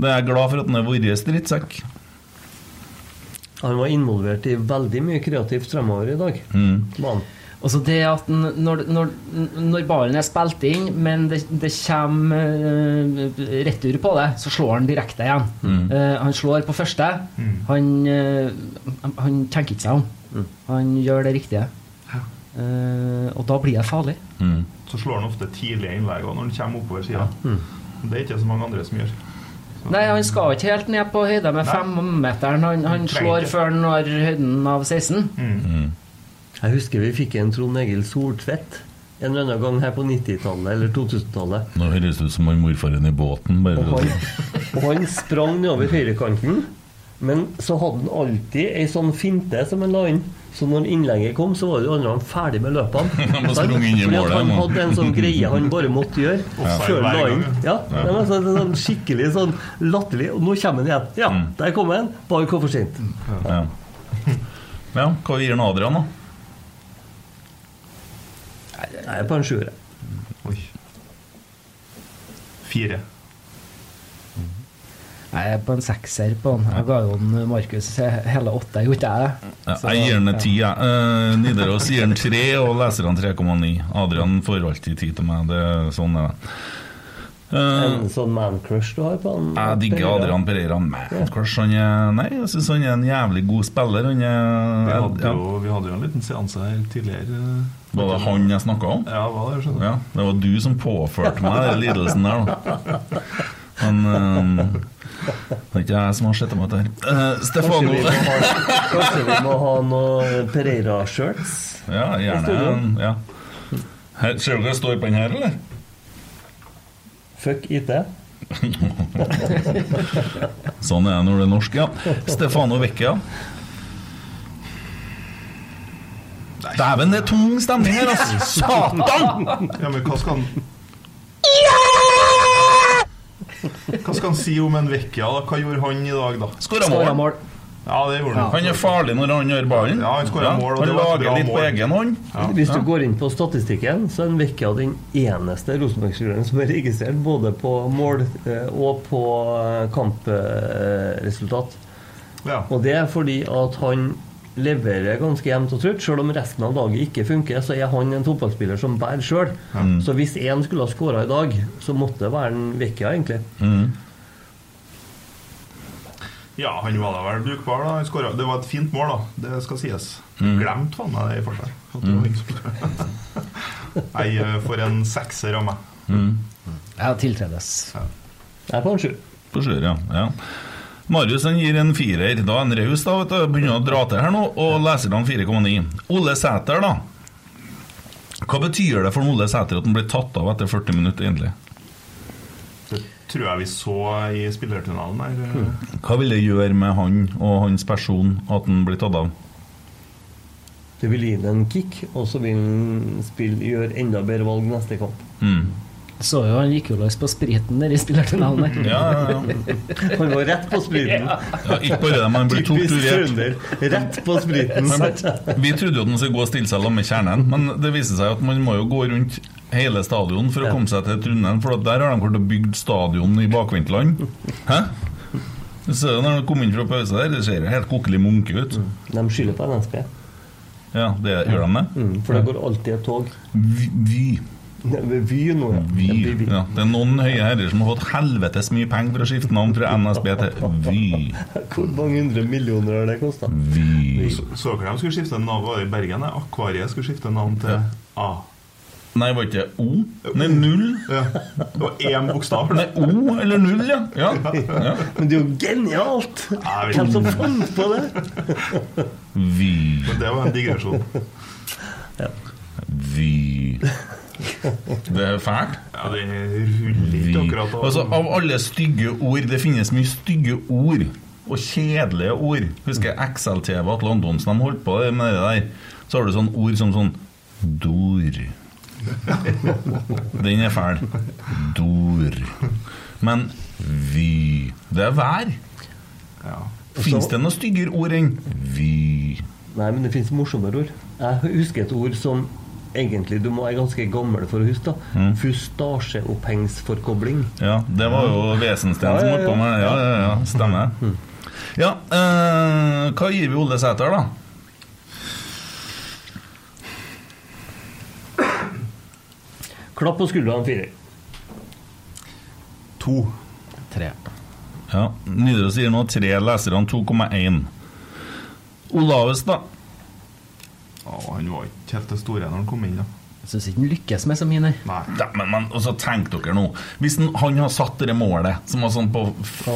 Det 0.00 0.08
er 0.08 0.20
jeg 0.20 0.28
glad 0.30 0.52
for 0.52 0.62
at 0.62 0.70
han 0.70 0.78
er 0.78 0.86
vår 0.86 1.02
drittsekk. 1.26 1.80
Han 3.60 3.76
var 3.76 3.90
involvert 3.92 4.46
i 4.48 4.54
veldig 4.56 5.02
mye 5.04 5.20
kreativt 5.20 5.68
fremover 5.74 6.14
i 6.14 6.16
dag. 6.20 6.38
Mm. 6.54 6.86
Var 7.60 7.66
han. 7.66 7.66
Og 7.66 7.72
så 7.74 7.80
det 7.84 7.98
at 8.08 8.28
når, 8.32 8.84
når, 8.88 9.10
når 9.60 9.88
baren 9.88 10.16
er 10.16 10.24
spilt 10.24 10.64
inn, 10.64 10.86
men 10.96 11.26
det, 11.28 11.42
det 11.50 11.72
kommer 11.76 12.62
uh, 12.64 13.42
retur 13.68 13.98
på 14.00 14.14
det, 14.16 14.28
så 14.40 14.52
slår 14.54 14.78
han 14.78 14.88
direkte 14.88 15.26
igjen. 15.26 15.44
Eh, 15.92 16.16
han 16.22 16.32
slår 16.32 16.64
på 16.64 16.72
første. 16.76 17.10
Han, 17.68 17.90
uh, 18.08 19.12
han 19.20 19.44
tenker 19.52 19.76
ikke 19.76 19.84
seg 19.84 20.00
om. 20.00 20.48
Han 20.70 20.96
gjør 21.04 21.28
det 21.28 21.36
riktige. 21.36 21.66
Eh, 22.58 23.28
og 23.38 23.44
da 23.46 23.58
blir 23.62 23.78
det 23.78 23.86
farlig. 23.86 24.16
Mm. 24.40 24.64
Så 24.90 24.98
slår 24.98 25.20
han 25.20 25.28
ofte 25.28 25.46
tidlige 25.54 26.00
innlegg 26.00 26.24
når 26.26 26.40
han 26.40 26.54
kommer 26.56 26.80
oppover 26.80 27.04
sida. 27.06 27.28
Det 28.02 28.16
er 28.16 28.24
ikke 28.24 28.40
så 28.40 28.48
mange 28.48 28.66
andre 28.66 28.84
som 28.86 28.98
gjør. 28.98 29.12
Nei, 29.90 30.02
han 30.10 30.24
skal 30.26 30.54
ikke 30.54 30.68
helt 30.68 30.90
ned 30.92 31.08
på 31.12 31.22
høyde 31.24 31.52
med 31.56 31.68
femmeteren. 31.68 32.64
Han, 32.66 32.84
han 32.84 33.06
slår 33.08 33.44
ikke. 33.46 33.52
før 33.54 33.70
han 33.70 33.78
når 33.84 34.10
høyden 34.26 34.66
av 34.68 34.84
16. 34.84 35.30
Jeg 36.60 36.76
husker 36.76 37.00
vi 37.00 37.12
fikk 37.16 37.38
en 37.40 37.52
Trond 37.54 37.78
Egil 37.80 38.02
Soltvedt 38.04 38.82
en 39.20 39.34
eller 39.34 39.42
annen 39.44 39.60
gang 39.62 39.78
her 39.82 39.92
på 39.92 40.02
90-tallet 40.08 40.72
eller 40.72 40.92
2000-tallet. 40.96 41.74
Nå 41.76 41.88
høres 41.92 42.20
det 42.20 42.28
ut 42.30 42.32
som 42.32 42.46
han 42.48 42.60
morfaren 42.62 43.04
i 43.04 43.12
båten. 43.12 43.58
Bare 43.66 43.82
Og 43.84 43.98
han, 43.98 44.12
og 44.78 44.84
han 44.86 45.08
sprang 45.12 45.58
nedover 45.60 45.90
høyrekanten, 45.92 46.62
men 47.20 47.42
så 47.60 47.76
hadde 47.76 48.06
han 48.06 48.12
alltid 48.22 48.70
ei 48.80 48.86
sånn 48.88 49.10
finte 49.12 49.60
som 49.68 49.84
han 49.84 49.92
la 49.92 50.06
inn. 50.08 50.22
Så 50.56 50.66
når 50.66 50.88
innlegget 50.90 51.36
kom, 51.36 51.52
så 51.54 51.68
var 51.68 51.84
andre 51.94 52.14
han 52.16 52.22
ferdig 52.26 52.62
med 52.64 52.72
løpene. 52.74 53.26
Han 53.30 53.44
han 54.32 54.48
hadde 54.56 54.80
en 54.82 54.96
sånn 54.96 55.12
greie 55.14 55.46
han 55.52 55.68
bare 55.70 55.86
måtte 55.92 56.18
gjøre 56.24 56.40
Og 56.58 56.80
før 56.88 57.04
han 57.06 57.18
la 57.20 57.28
inn. 57.36 57.44
Ja, 57.62 57.76
det 57.92 58.14
var 58.16 58.26
sånn, 58.26 58.48
sånn 58.56 58.72
skikkelig 58.80 59.28
sånn 59.36 59.52
latterlig. 59.84 60.32
Og 60.34 60.42
nå 60.42 60.56
kommer 60.58 60.82
han 60.82 60.90
igjen. 60.90 61.12
Ja, 61.22 61.28
der 61.60 61.76
kom 61.76 61.92
han. 61.94 62.10
Bare 62.32 62.50
kom 62.50 62.64
for 62.64 62.72
sent. 62.72 62.98
Ja. 63.46 63.60
ja, 64.96 65.06
hva 65.28 65.38
gir 65.38 65.54
han 65.54 65.62
Adrian, 65.68 66.00
da? 66.00 66.19
Jeg 68.88 69.16
er 69.18 69.28
på 69.28 69.38
en 69.38 69.46
sjuer. 69.46 69.72
Oi. 70.48 70.58
Fire. 72.70 73.00
Jeg 75.30 75.52
er 75.54 75.60
på 75.62 75.76
en 75.76 75.84
sekser 75.84 76.32
på 76.42 76.56
han. 76.56 76.64
Jeg 76.74 76.86
ga 76.88 76.96
jo 77.06 77.14
en 77.14 77.34
Markus 77.46 77.88
hele 78.02 78.50
åtte, 78.50 78.82
gjorde 78.82 78.96
ikke 78.98 79.10
jeg 79.12 79.28
det? 79.28 79.50
Ja, 79.68 79.76
jeg 79.92 80.00
gir 80.02 80.16
han 80.18 80.40
ti. 80.42 80.54
jeg. 80.58 80.88
Eh, 80.88 81.36
Nidaros 81.38 81.86
gir 81.86 82.02
han 82.02 82.16
tre, 82.18 82.42
og 82.58 82.72
leserne 82.80 83.14
3,9. 83.20 83.70
Adrian 84.02 84.40
får 84.42 84.66
alltid 84.72 84.98
ti 84.98 85.12
til 85.14 85.28
meg. 85.28 85.46
Det 85.52 85.62
sånn 85.94 86.18
er 86.18 86.32
det. 86.32 86.50
Eh, 87.50 87.84
En 87.96 88.04
sånn 88.14 88.30
man-crush 88.30 88.92
du 88.94 89.00
har 89.02 89.16
på 89.18 89.32
han? 89.34 89.48
jeg 89.56 89.78
digger 89.80 89.96
Pereira. 90.04 90.20
Adrian 90.22 90.44
Pereira. 90.46 90.76
Man 90.78 91.30
crush, 91.34 91.56
han 91.58 91.72
er 91.74 92.12
Nei, 92.14 92.28
jeg 92.36 92.48
syns 92.52 92.68
han 92.70 92.84
er 92.86 92.92
en 92.94 93.02
jævlig 93.08 93.42
god 93.48 93.64
spiller. 93.66 94.04
Han 94.10 94.20
Vi 94.22 94.26
er 94.28 95.00
hadde, 95.00 95.24
ja. 95.24 95.32
jo, 95.34 95.58
vi 95.64 95.72
hadde 95.74 95.90
jo 95.90 95.94
en 95.96 96.04
liten 96.06 96.22
seanse 96.22 96.62
her 96.62 96.76
tidligere. 96.92 97.40
Var 97.98 98.12
det 98.12 98.20
han 98.22 98.46
jeg 98.52 98.60
snakka 98.62 98.86
om? 98.94 99.02
Ja, 99.10 99.24
var 99.34 99.56
det. 99.56 99.72
Ja, 99.82 99.94
det 100.14 100.26
var 100.28 100.38
du 100.44 100.60
som 100.62 100.76
påførte 100.78 101.42
meg 101.42 101.58
den 101.66 101.80
lidelsen 101.82 102.22
der, 102.22 102.46
da. 102.46 102.78
Men 103.80 103.98
um, 104.06 104.56
Det 104.60 105.74
er 105.74 105.82
ikke 105.82 105.96
jeg 105.96 106.14
som 106.20 106.26
har 106.30 106.34
sett 106.38 106.54
på 106.54 106.66
dette 106.70 107.10
Uh, 107.10 107.40
Stefano 107.44 107.90
Kanskje 107.90 107.96
vi, 107.96 108.04
må 108.04 108.36
ha, 108.36 108.78
kanskje 108.92 109.24
vi 109.26 109.38
må 109.44 109.56
ha 109.64 109.74
noe 109.90 110.44
Pereira-shirts? 110.54 111.56
Ja, 111.90 112.06
gjerne. 112.20 113.00
Ja. 113.00 113.14
Her, 114.20 114.38
ser 114.38 114.56
du 114.60 114.62
hva 114.62 114.70
det 114.70 114.78
står 114.78 115.00
på 115.00 115.08
den 115.10 115.16
her, 115.18 115.32
eller? 115.34 115.58
Fuck 117.40 117.70
IT. 117.72 117.88
Sånn 120.84 121.06
er 121.06 121.20
det 121.20 121.24
når 121.24 121.36
det 121.40 121.44
er 121.46 121.50
norsk, 121.50 121.74
ja. 121.78 121.86
Stefano 122.28 122.78
Vecchia. 122.82 123.14
Dæven, 126.76 127.10
det 127.12 127.18
er 127.22 127.26
tung 127.28 127.60
stemning 127.62 127.94
her, 127.96 128.08
altså! 128.12 128.38
Satan! 128.60 129.46
Ja, 129.80 129.88
men 129.88 130.02
hva 130.04 130.16
skal 130.20 130.32
han 130.36 130.44
Hva 134.04 134.12
skal 134.14 134.28
han 134.30 134.38
si 134.38 134.60
om 134.60 134.74
en 134.76 134.90
Vecchia? 134.92 135.26
Hva 135.48 135.56
gjorde 135.60 135.80
han 135.84 136.04
i 136.04 136.12
dag, 136.12 136.34
da? 136.40 136.46
Skåra 136.64 137.14
mål. 137.16 137.32
Ja, 137.86 138.00
det 138.10 138.18
gjorde 138.20 138.36
han. 138.36 138.50
Han 138.52 138.66
er 138.70 138.76
farlig 138.76 139.14
når 139.16 139.30
han 139.32 139.52
gjør 139.54 139.68
ballen. 139.70 140.00
Ja, 140.04 140.12
han 140.18 140.28
skårer 140.28 140.58
mål, 140.60 140.74
og 140.76 140.82
han 140.82 140.90
det 140.90 140.94
var 140.94 141.00
et 141.00 141.22
bra 141.22 141.32
lager 141.32 141.38
litt 141.40 141.50
på 141.50 141.60
egen 141.64 141.94
hånd. 141.96 142.16
Hvis 142.58 142.72
du 142.74 142.80
går 142.86 143.04
inn 143.06 143.14
på 143.18 143.30
statistikken, 143.32 144.04
så 144.12 144.26
er 144.26 144.34
Vecchia 144.40 144.72
den 144.76 144.92
eneste 145.16 145.78
Rosenborg-spilleren 145.80 146.46
som 146.46 146.60
er 146.60 146.70
registrert 146.70 147.22
både 147.24 147.52
på 147.56 147.72
mål 147.94 148.26
eh, 148.44 148.66
og 148.70 149.00
på 149.08 149.22
eh, 149.58 149.86
kampresultat. 149.96 151.78
Ja. 152.48 152.62
Og 152.68 152.82
det 152.84 152.94
er 153.00 153.08
fordi 153.10 153.40
at 153.48 153.80
han 153.80 154.10
leverer 154.60 155.20
ganske 155.20 155.46
jevnt 155.48 155.72
og 155.72 155.80
trutt. 155.80 156.02
Selv 156.04 156.20
om 156.24 156.32
resten 156.36 156.64
av 156.66 156.76
laget 156.76 157.06
ikke 157.08 157.24
funker, 157.28 157.62
så 157.64 157.76
er 157.78 157.88
han 157.92 158.12
en 158.16 158.26
fotballspiller 158.26 158.78
som 158.80 158.98
bærer 159.00 159.24
sjøl. 159.24 159.52
Så 160.04 160.14
hvis 160.18 160.36
én 160.40 160.62
skulle 160.66 160.84
ha 160.84 160.92
skåra 160.92 161.24
i 161.24 161.30
dag, 161.30 161.56
så 161.80 161.96
måtte 161.96 162.26
det 162.26 162.32
være 162.34 162.52
en 162.54 162.70
Vecchia, 162.80 163.14
egentlig. 163.16 163.40
Ja, 166.56 166.72
han 166.82 166.96
var 167.00 167.12
da 167.14 167.22
vel 167.28 167.42
brukbar, 167.46 167.84
da. 167.84 167.92
Han 167.98 168.04
skåret- 168.08 168.36
Det 168.36 168.44
var 168.46 168.58
et 168.58 168.66
fint 168.66 168.92
mål, 168.92 169.08
da. 169.08 169.48
Det 169.48 169.62
skal 169.64 169.78
sies. 169.78 170.08
Glemt 170.38 170.94
faen 170.96 171.12
meg 171.14 171.28
det 171.30 171.38
i 171.38 171.44
farta. 171.46 171.70
Nei, 174.14 174.26
eh, 174.38 174.58
for 174.64 174.80
en 174.80 175.04
sekser 175.08 175.54
av 175.58 175.64
meg. 175.66 175.76
Ja, 176.98 177.14
tiltredes. 177.18 177.70
Jeg 178.68 178.76
er 178.78 178.82
på 178.84 178.92
en 178.94 178.98
sju. 179.02 179.14
På 179.54 179.62
sju, 179.64 179.72
ja. 179.82 179.96
ja. 180.14 180.26
Marius 181.10 181.44
han 181.48 181.58
gir 181.58 181.74
en 181.80 181.94
firer. 181.96 182.38
Da 182.46 182.58
er 182.60 182.64
han 182.64 182.76
raus, 182.78 183.02
da. 183.06 183.16
vet 183.22 183.32
du. 183.32 183.46
Begynner 183.50 183.78
å 183.80 183.84
dra 183.86 184.04
til 184.10 184.20
her 184.22 184.30
nå, 184.34 184.44
og 184.60 184.76
leserne 184.84 185.24
4,9. 185.26 185.88
Ole 186.14 186.36
Sæter, 186.38 186.82
da. 186.84 186.92
Hva 188.46 188.60
betyr 188.62 189.02
det 189.04 189.10
for 189.14 189.26
Ole 189.26 189.48
Sæter 189.50 189.80
at 189.80 189.88
han 189.88 189.96
blir 189.96 190.06
tatt 190.10 190.36
av 190.40 190.52
etter 190.54 190.70
40 190.70 190.96
minutter, 191.00 191.26
egentlig? 191.26 191.50
Tror 193.30 193.44
jeg 193.46 193.60
vi 193.60 193.66
så 193.70 193.96
i 194.34 194.46
spillertunnelen 194.50 195.20
her. 195.22 195.68
Hva 196.02 196.16
vil 196.18 196.32
det 196.34 196.40
gjøre 196.42 196.74
med 196.74 196.96
han 196.98 197.20
og 197.38 197.60
hans 197.68 197.84
person 197.86 198.32
at 198.50 198.66
han 198.66 198.80
blir 198.88 198.98
tatt 198.98 199.14
av? 199.20 199.30
Det 201.00 201.08
vil 201.12 201.22
gi 201.24 201.36
ham 201.38 201.46
en 201.62 201.68
kick, 201.70 202.02
og 202.12 202.26
så 202.28 202.40
vil 202.42 202.58
han 202.58 203.62
gjøre 203.64 203.94
enda 204.02 204.20
bedre 204.26 204.44
valg 204.48 204.66
neste 204.68 204.98
kamp. 205.00 205.22
Mm. 205.40 205.70
Så 206.20 206.42
jo, 206.44 206.56
han 206.58 206.68
gikk 206.74 206.90
jo 206.92 206.98
løs 207.00 207.14
på 207.16 207.28
spriten 207.32 207.78
der 207.80 207.94
i 207.94 208.00
spillertunnelen. 208.00 208.66
der. 208.66 208.90
Ja, 208.90 208.98
ja, 209.14 209.38
ja. 209.38 209.76
Han 210.20 210.34
var 210.34 210.44
rett 210.50 210.66
på 210.68 210.80
spriten. 210.84 211.24
ja, 211.30 211.78
ikke 211.80 211.96
bare 212.02 212.18
det, 212.18 212.26
men 212.26 212.36
han 212.42 212.50
blir 212.50 212.66
torturert. 212.68 213.80
Rett 213.94 214.18
på 214.26 214.36
spriten. 214.44 214.90
Men 214.90 215.62
Vi 215.64 215.72
trodde 215.80 215.96
jo 215.96 216.04
at 216.04 216.12
han 216.12 216.20
skulle 216.20 216.34
gå 216.36 216.42
og 216.44 216.50
stille 216.50 216.68
seg 216.68 216.76
sammen 216.76 217.00
med 217.00 217.08
kjernen, 217.08 217.46
men 217.48 217.70
det 217.80 217.94
viser 217.96 218.20
seg 218.20 218.34
at 218.36 218.44
man 218.44 218.60
må 218.66 218.76
jo 218.82 218.84
gå 218.92 219.06
rundt 219.14 219.40
hele 219.74 220.02
stadion 220.06 220.50
for 220.54 220.66
å 220.66 220.72
komme 220.74 220.90
seg 220.90 221.06
til 221.06 221.20
Trondheim, 221.24 221.60
for 221.64 221.76
at 221.76 221.86
der 221.86 222.04
har 222.04 222.14
de 222.14 222.24
klart 222.24 222.38
å 222.38 222.44
bygge 222.52 222.76
stadion 222.78 223.38
i 223.42 223.48
bakvendtland. 223.50 224.24
Hæ? 224.68 224.80
Så 225.90 226.20
når 226.22 226.40
de 226.40 226.46
kom 226.46 226.62
inn 226.62 226.72
fra 226.74 226.86
pause 226.86 227.16
der, 227.16 227.32
det 227.32 227.42
ser 227.46 227.66
helt 227.70 227.88
kokkelig 227.90 228.20
munke 228.22 228.54
ut. 228.62 228.78
De 229.10 229.26
skylder 229.32 229.56
på 229.58 229.68
NSB. 229.70 230.00
Ja, 230.94 231.12
det 231.22 231.36
gjør 231.46 231.66
de 231.66 231.74
det? 231.76 231.84
Mm, 231.96 232.14
for 232.26 232.36
det 232.36 232.46
går 232.48 232.64
alltid 232.66 232.94
et 232.96 233.04
tog. 233.06 233.28
Vi, 233.54 233.90
vi, 234.06 234.24
Vy 234.80 235.52
nå, 235.54 235.70
ja. 235.74 235.80
vi. 235.92 236.06
Ja, 236.08 236.34
Vy. 236.38 236.46
Ja, 236.48 236.60
det 236.72 236.82
er 236.82 236.88
noen 236.88 237.18
høye 237.20 237.42
herrer 237.44 237.68
som 237.70 237.82
har 237.84 237.92
fått 237.92 238.06
helvetes 238.14 238.70
mye 238.72 238.88
penger 238.90 239.12
for 239.14 239.24
å 239.24 239.28
skifte 239.28 239.54
navn 239.54 239.74
fra 239.76 239.90
NSB 240.00 240.28
til 240.40 240.70
Vy. 240.86 241.02
Hvor 241.74 241.90
mange 241.98 242.22
hundre 242.22 242.44
millioner 242.48 243.02
har 243.02 243.10
det 243.10 243.18
kosta? 243.20 243.50
Vy. 243.50 244.30
Så, 244.34 244.46
så 244.56 244.76
dere 244.80 244.94
de 244.94 245.02
skulle 245.02 245.16
skifte 245.18 245.40
navn 245.42 245.66
var 245.66 245.80
det 245.80 245.88
i 245.88 245.92
Bergen? 245.92 246.24
Akvariet 246.30 246.92
skulle 246.92 247.10
skifte 247.10 247.32
navn 247.34 247.58
til 247.60 247.76
A. 248.20 248.30
Nei, 249.18 249.32
var 249.34 249.42
ikke 249.42 249.58
det 249.58 249.66
O? 249.82 250.04
Nei, 250.38 250.46
null? 250.54 250.84
Ja. 251.10 251.24
Det 251.58 251.80
var 251.82 251.96
én 251.98 252.28
bokstav. 252.30 252.70
Nei, 252.78 252.86
O 252.94 253.34
eller 253.42 253.58
null, 253.58 253.82
ja. 253.88 254.04
ja. 254.16 254.30
ja. 254.44 254.94
Men 255.18 255.30
det 255.30 255.36
er 255.36 255.40
jo 255.40 255.56
genialt! 255.58 256.44
Hvem 256.94 257.10
som 257.16 257.26
fant 257.26 257.72
på 257.74 257.88
det? 257.90 259.06
Vy. 259.34 259.72
Men 260.06 260.20
det 260.22 260.30
var 260.30 260.46
en 260.46 260.54
digresjon. 260.54 261.02
Vy. 263.16 263.80
Det 265.10 265.24
er 265.26 265.38
fælt. 265.42 265.74
Ja, 265.94 266.06
det 266.14 266.22
ruller 266.30 267.16
ikke 267.18 267.42
akkurat 267.42 267.74
av 267.74 267.84
Altså, 267.84 268.00
av 268.00 268.30
alle 268.36 268.56
stygge 268.58 269.10
ord 269.20 269.48
Det 269.50 269.58
finnes 269.60 269.90
mye 269.92 270.08
stygge 270.08 270.54
ord 270.68 271.04
og 271.50 271.58
kjedelige 271.58 272.32
ord. 272.32 272.66
Husker 272.86 273.10
jeg 273.10 273.34
XLTV 273.34 273.80
at 273.80 273.88
Atle 273.96 274.12
Antonsen 274.14 274.52
de 274.52 274.62
holdt 274.62 274.84
på 274.86 275.00
med 275.10 275.34
det 275.34 275.40
der. 275.42 275.64
Så 276.06 276.18
har 276.20 276.28
du 276.28 276.32
sånne 276.36 276.54
ord 276.54 276.76
som 276.78 276.92
sånn 276.94 277.10
Dor. 277.60 278.36
Den 280.44 280.60
er 280.66 280.70
fæl. 280.74 280.96
Dor. 281.76 282.34
Men 283.20 283.50
vy 284.12 284.72
Det 284.90 285.04
er 285.08 285.12
vær. 285.16 285.46
Ja. 286.44 286.56
Fins 287.00 287.28
det 287.30 287.38
noe 287.40 287.50
styggere 287.54 287.90
ord 287.94 288.12
enn 288.16 288.32
vy? 288.74 289.38
Nei, 289.76 289.90
men 289.94 290.02
det 290.04 290.10
fins 290.12 290.30
morsommere 290.34 290.76
ord. 290.84 290.90
Jeg 291.20 291.34
husker 291.54 291.82
et 291.84 291.92
ord 291.94 292.14
som 292.18 292.46
egentlig 292.96 293.38
du 293.44 293.50
må 293.54 293.62
være 293.68 293.78
ganske 293.78 294.06
gammel 294.10 294.46
for 294.50 294.58
å 294.60 294.64
huske. 294.66 294.84
da 294.90 294.94
Mm. 295.18 295.34
Fustasjeopphengsforkobling. 295.38 297.44
Ja, 297.60 297.76
det 297.86 298.08
var 298.10 298.22
jo 298.26 298.56
Vesensten 298.60 299.06
som 299.06 299.14
Ja, 299.14 299.20
ja, 299.22 299.30
holdt 299.36 299.46
på 299.46 299.54
med 299.56 299.72
det. 299.72 299.80
Ja, 299.84 299.94
ja, 299.98 300.16
ja, 300.24 300.44
stemmer. 300.44 300.90
Ja, 301.78 301.90
øh, 302.10 303.12
hva 303.14 303.30
gir 303.30 303.48
vi 303.48 303.54
Ole 303.56 303.78
Sæter, 303.78 304.10
da? 304.10 304.24
Klapp 310.00 310.16
på 310.18 310.26
skuldra 310.26 310.54
en 310.56 310.64
firer. 310.64 310.88
To. 313.04 313.26
Tre. 313.92 314.10
Ja, 314.92 315.12
Nidaros 315.24 315.74
sier 315.76 315.92
nå 315.92 316.06
tre 316.08 316.30
leserne 316.40 316.86
2,1. 316.88 317.58
Olaves, 318.96 319.42
da? 319.44 319.58
Ja, 321.04 321.18
han 321.26 321.50
var 321.52 321.68
ikke 321.68 321.98
helt 321.98 322.14
det 322.14 322.18
store 322.22 322.48
når 322.48 322.62
han 322.62 322.68
kom 322.70 322.88
inn. 322.88 322.96
da 323.02 323.04
Jeg 323.42 323.52
syns 323.52 323.68
ikke 323.68 323.82
han 323.82 323.92
lykkes 323.92 324.26
med 324.30 324.40
så 324.40 324.48
mye, 324.48 324.64
nei. 324.64 324.72
Nei. 324.88 325.02
men, 325.36 325.52
men 325.52 325.68
og 325.68 325.84
så 325.84 325.92
tenk 326.00 326.32
dere 326.32 326.56
nå. 326.56 326.64
Hvis 327.04 327.20
han, 327.20 327.34
han 327.42 327.60
har 327.60 327.74
satt 327.76 328.00
det 328.00 328.16
målet, 328.16 328.64
som 328.72 328.86
var 328.86 328.96
sånn 328.96 329.12
på 329.12 329.26
f 329.44 329.68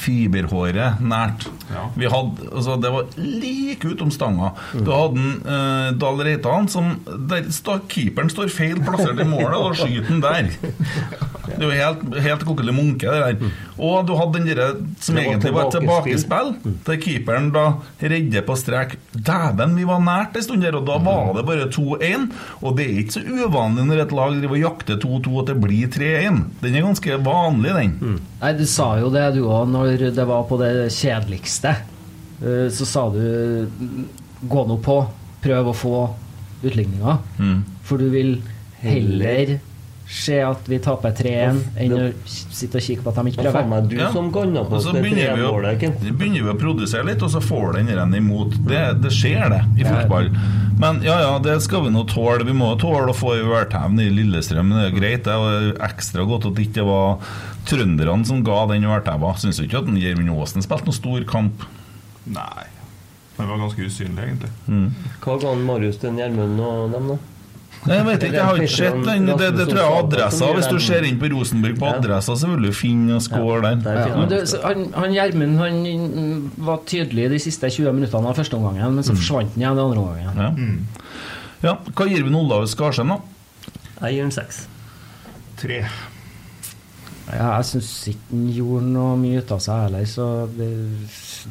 fiberhåret 0.00 1.00
nært 1.00 1.46
Ja. 1.70 1.84
Vi 1.94 2.08
hadde, 2.10 2.48
altså 2.50 2.74
Det 2.82 2.90
var 2.90 3.04
like 3.16 3.86
utom 3.92 4.10
stanga. 4.10 4.48
Du 4.74 4.90
hadde 4.90 5.20
en, 5.20 5.34
uh, 5.46 5.90
Dahl 6.00 6.18
Reitan 6.26 6.66
som 6.68 6.96
der 7.30 7.46
sta, 7.54 7.76
Keeperen 7.88 8.30
står 8.32 8.50
feil 8.50 8.80
plassert 8.82 9.20
i 9.22 9.26
målet, 9.28 9.54
og 9.54 9.76
skyter 9.78 10.08
den 10.08 10.22
der. 10.24 10.50
Det 11.50 11.58
er 11.58 11.64
jo 11.66 11.70
helt, 11.74 12.02
helt 12.24 12.44
kokkelig 12.46 12.74
munke, 12.74 13.10
det 13.10 13.38
der. 13.40 13.52
Og 13.78 14.06
du 14.08 14.12
hadde 14.18 14.38
den 14.38 14.48
der 14.50 14.74
som 15.02 15.16
var 15.18 15.22
egentlig 15.28 15.52
var 15.54 15.68
et 15.68 15.76
tilbakespill. 15.78 16.50
mm. 16.64 16.74
der 16.86 16.98
keeperen 17.02 17.48
da 17.54 17.64
redder 18.02 18.44
på 18.46 18.56
strek. 18.58 18.96
Dæven, 19.14 19.76
vi 19.78 19.86
var 19.88 20.02
nært 20.04 20.36
en 20.38 20.46
stund 20.46 20.62
der, 20.66 20.76
og 20.78 20.86
da 20.90 20.98
var 21.02 21.32
det 21.38 21.46
bare 21.48 21.68
2-1. 21.70 22.26
Og 22.62 22.76
det 22.78 22.86
er 22.86 23.00
ikke 23.04 23.16
så 23.18 23.24
uvanlig 23.26 23.86
når 23.88 24.04
et 24.04 24.14
lag 24.16 24.36
driver 24.40 24.58
og 24.58 24.64
jakter 24.64 25.00
2-2 25.02 25.40
at 25.44 25.52
det 25.52 25.58
blir 25.62 25.90
3-1. 25.96 26.42
Den 26.62 26.78
er 26.78 26.86
ganske 26.86 27.20
vanlig, 27.26 27.74
den. 27.78 28.18
Nei, 28.40 28.52
Du 28.60 28.66
sa 28.66 28.92
jo 29.00 29.10
det 29.12 29.26
du 29.36 29.42
òg 29.46 29.68
når 29.70 29.89
det 29.98 30.24
var 30.28 30.44
på 30.48 30.56
det 30.60 30.90
kjedeligste. 30.92 31.76
Eh, 32.42 32.68
Så 32.70 32.86
sa 32.86 33.08
du 33.10 33.68
gå 34.42 34.66
nå 34.66 34.76
på, 34.84 34.98
prøv 35.42 35.68
å 35.68 35.74
få 35.76 35.94
utligninga. 36.62 37.18
Mm. 37.38 37.64
For 37.84 37.98
du 37.98 38.08
vil 38.10 38.42
heller 38.80 39.58
se 40.10 40.40
at 40.42 40.66
vi 40.66 40.78
taper 40.82 41.12
3-1 41.14 41.58
enn 41.78 41.92
å 41.94 42.06
sitte 42.26 42.80
og 42.80 42.82
kikke 42.82 43.04
på 43.04 43.12
at 43.12 43.18
de 43.20 43.30
ikke 43.30 43.44
prøver. 43.44 43.68
meg 43.70 43.88
du 43.88 43.96
Ja. 43.96 44.08
som 44.10 44.30
på 44.66 44.80
så 44.82 44.92
begynner 44.96 45.36
vi, 45.38 45.44
å, 45.46 45.52
begynner 46.18 46.42
vi 46.48 46.50
å 46.50 46.58
produsere 46.58 47.04
litt, 47.06 47.22
og 47.22 47.30
så 47.30 47.40
får 47.40 47.76
den 47.78 47.86
den 47.86 48.14
imot. 48.18 48.56
Det, 48.66 49.00
det 49.04 49.12
skjer, 49.14 49.48
det, 49.54 49.62
i 49.78 49.86
Ja. 49.86 49.94
fotball. 49.94 50.30
Men 50.80 51.02
ja, 51.02 51.20
ja, 51.20 51.38
det 51.38 51.60
skal 51.62 51.84
vi 51.84 51.90
nå 51.90 52.02
tåle. 52.08 52.42
Vi 52.44 52.52
må 52.56 52.72
tåle 52.80 53.12
å 53.12 53.14
få 53.14 53.36
i 53.38 53.44
værtevn 53.46 54.00
i 54.00 54.08
Lillestrøm. 54.10 54.70
Det 54.74 54.86
er 54.88 54.98
greit. 54.98 55.24
Det 55.24 55.34
er 55.36 55.72
ekstra 55.86 56.24
godt 56.26 56.46
at 56.46 56.54
det 56.56 56.66
ikke 56.70 56.84
var 56.88 57.18
trønderne 57.66 58.26
som 58.26 58.42
ga 58.42 58.66
den 58.66 58.82
værteva. 58.88 59.34
Syns 59.38 59.58
du 59.60 59.66
ikke 59.68 59.84
at 59.84 59.94
Gjermund 59.94 60.30
Aasen 60.40 60.62
spilte 60.64 60.88
noen 60.88 60.96
stor 60.96 61.24
kamp? 61.28 61.62
Nei. 62.26 62.64
Han 63.36 63.48
var 63.48 63.58
ganske 63.62 63.84
usynlig, 63.86 64.24
egentlig. 64.26 64.50
Hva 65.20 65.38
ga 65.40 65.52
han 65.54 65.62
Marius 65.64 65.98
til 66.00 66.16
Gjermund 66.18 66.58
og 66.60 66.90
dem, 66.92 67.12
da? 67.14 67.18
Jeg 67.88 68.04
vet 68.04 68.24
ikke, 68.26 68.36
jeg 68.36 68.44
har 68.44 68.58
ikke 68.60 68.72
sett 68.74 68.98
den. 69.06 69.28
Det, 69.40 69.46
det 69.56 69.64
tror 69.70 69.78
jeg 69.80 69.86
er 69.88 69.98
adressa. 70.02 70.48
Hvis 70.58 70.68
du 70.68 70.78
ser 70.84 71.06
inn 71.08 71.16
på 71.20 71.30
Rosenborg 71.32 71.78
på 71.80 71.88
adressa, 71.88 72.36
så 72.36 72.50
vil 72.50 72.66
du 72.68 72.74
finne 72.76 73.16
og 73.16 73.24
score 73.24 73.62
der. 73.64 73.80
Ja, 74.04 74.26
det, 74.28 74.40
han 74.64 74.90
han 74.92 75.16
Gjermund 75.16 75.56
han 75.62 75.80
mm, 75.86 76.42
var 76.68 76.82
tydelig 76.90 77.30
de 77.32 77.40
siste 77.40 77.70
20 77.72 77.96
minuttene 77.96 78.28
av 78.28 78.36
første 78.36 78.58
omgangen, 78.58 78.98
men 78.98 79.06
så 79.06 79.16
forsvant 79.16 79.56
han 79.56 79.64
igjen 79.64 79.80
i 79.80 79.84
andre 79.86 80.04
omgangen. 80.04 80.44
Ja. 80.44 81.70
ja. 81.70 81.76
Hva 81.96 82.08
gir 82.10 82.28
vi 82.28 82.36
Olav 82.42 82.68
Skarsheim, 82.68 83.16
da? 83.16 83.20
Jeg 84.02 84.18
gir 84.18 84.26
ham 84.26 84.34
seks. 84.34 84.64
Tre. 85.60 85.84
Ja, 87.32 87.48
jeg 87.60 87.66
syns 87.68 87.90
ikke 88.10 88.30
han 88.32 88.46
gjorde 88.54 88.86
noe 88.90 89.16
mye 89.20 89.40
ut 89.42 89.50
av 89.54 89.60
seg 89.62 89.84
heller, 89.86 90.04
så 90.10 90.24
det, 90.56 90.68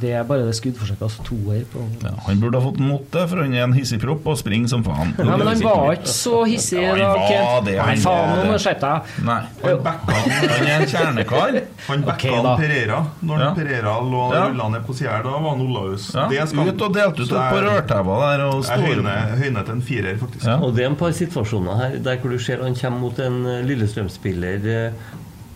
det 0.01 0.11
er 0.19 0.25
bare 0.27 0.45
det 0.47 0.55
skuddforsøket, 0.57 1.01
altså 1.07 1.23
toer 1.27 1.63
på 1.71 1.83
Ja, 2.03 2.11
han 2.27 2.41
burde 2.41 2.59
ha 2.59 2.65
fått 2.65 2.79
en 2.83 2.91
åtte, 2.95 3.23
for 3.31 3.41
han 3.43 3.53
er 3.55 3.63
en 3.65 3.75
hissigpropp 3.77 4.27
og 4.29 4.37
springer 4.41 4.69
som 4.71 4.83
faen. 4.85 5.13
Ja, 5.17 5.37
men 5.39 5.47
han 5.47 5.63
var 5.63 5.93
ikke 5.95 6.11
så 6.13 6.41
hissig 6.49 6.81
Ja, 6.81 6.95
i 6.95 7.03
han 7.03 7.65
dag. 7.65 7.69
Nei, 7.69 7.77
han 7.79 8.03
faen, 8.03 8.33
nå 8.35 8.45
må 8.49 8.57
du 8.57 8.63
skjerpe 8.65 8.89
deg. 8.91 9.13
Nei. 9.29 9.39
Han 9.63 9.83
backa 9.87 10.17
han, 10.19 10.35
Han 10.49 10.67
er 10.69 10.73
en 10.75 10.89
kjernekar. 10.93 11.59
han 11.87 12.05
backa 12.09 12.33
okay. 12.33 12.57
Pereira 12.63 12.99
når 13.21 13.45
Ja. 13.45 13.51
Perera 13.59 13.95
lå 14.03 14.25
Ja. 14.33 14.43
rulla 14.49 14.69
ned 14.75 14.85
på 14.87 14.93
sida 14.99 15.15
her. 15.15 15.23
Da 15.23 15.37
var 15.39 15.55
han 15.55 15.61
Olaus. 15.65 16.09
Ja, 16.13 16.45
skal- 16.45 16.67
ut 16.73 16.81
og 16.81 16.93
delte 16.93 17.23
ut 17.23 17.31
opp 17.31 17.53
på 17.53 17.63
rørtæva 17.65 18.19
der 18.25 18.45
og 18.49 18.65
Jeg 18.65 19.39
høynet 19.39 19.65
til 19.65 19.73
en 19.75 19.81
firer, 19.81 20.17
faktisk. 20.19 20.45
Ja. 20.45 20.57
Og 20.59 20.75
det 20.75 20.83
er 20.83 20.89
en 20.89 20.95
par 20.99 21.11
situasjoner 21.11 21.77
her 21.77 21.97
der 22.03 22.17
hvor 22.17 22.29
du 22.31 22.37
ser 22.39 22.61
han 22.63 22.75
kommer 22.75 22.99
mot 22.99 23.19
en 23.19 23.43
Lillestrøm-spiller 23.67 24.67
eh, 24.69 24.91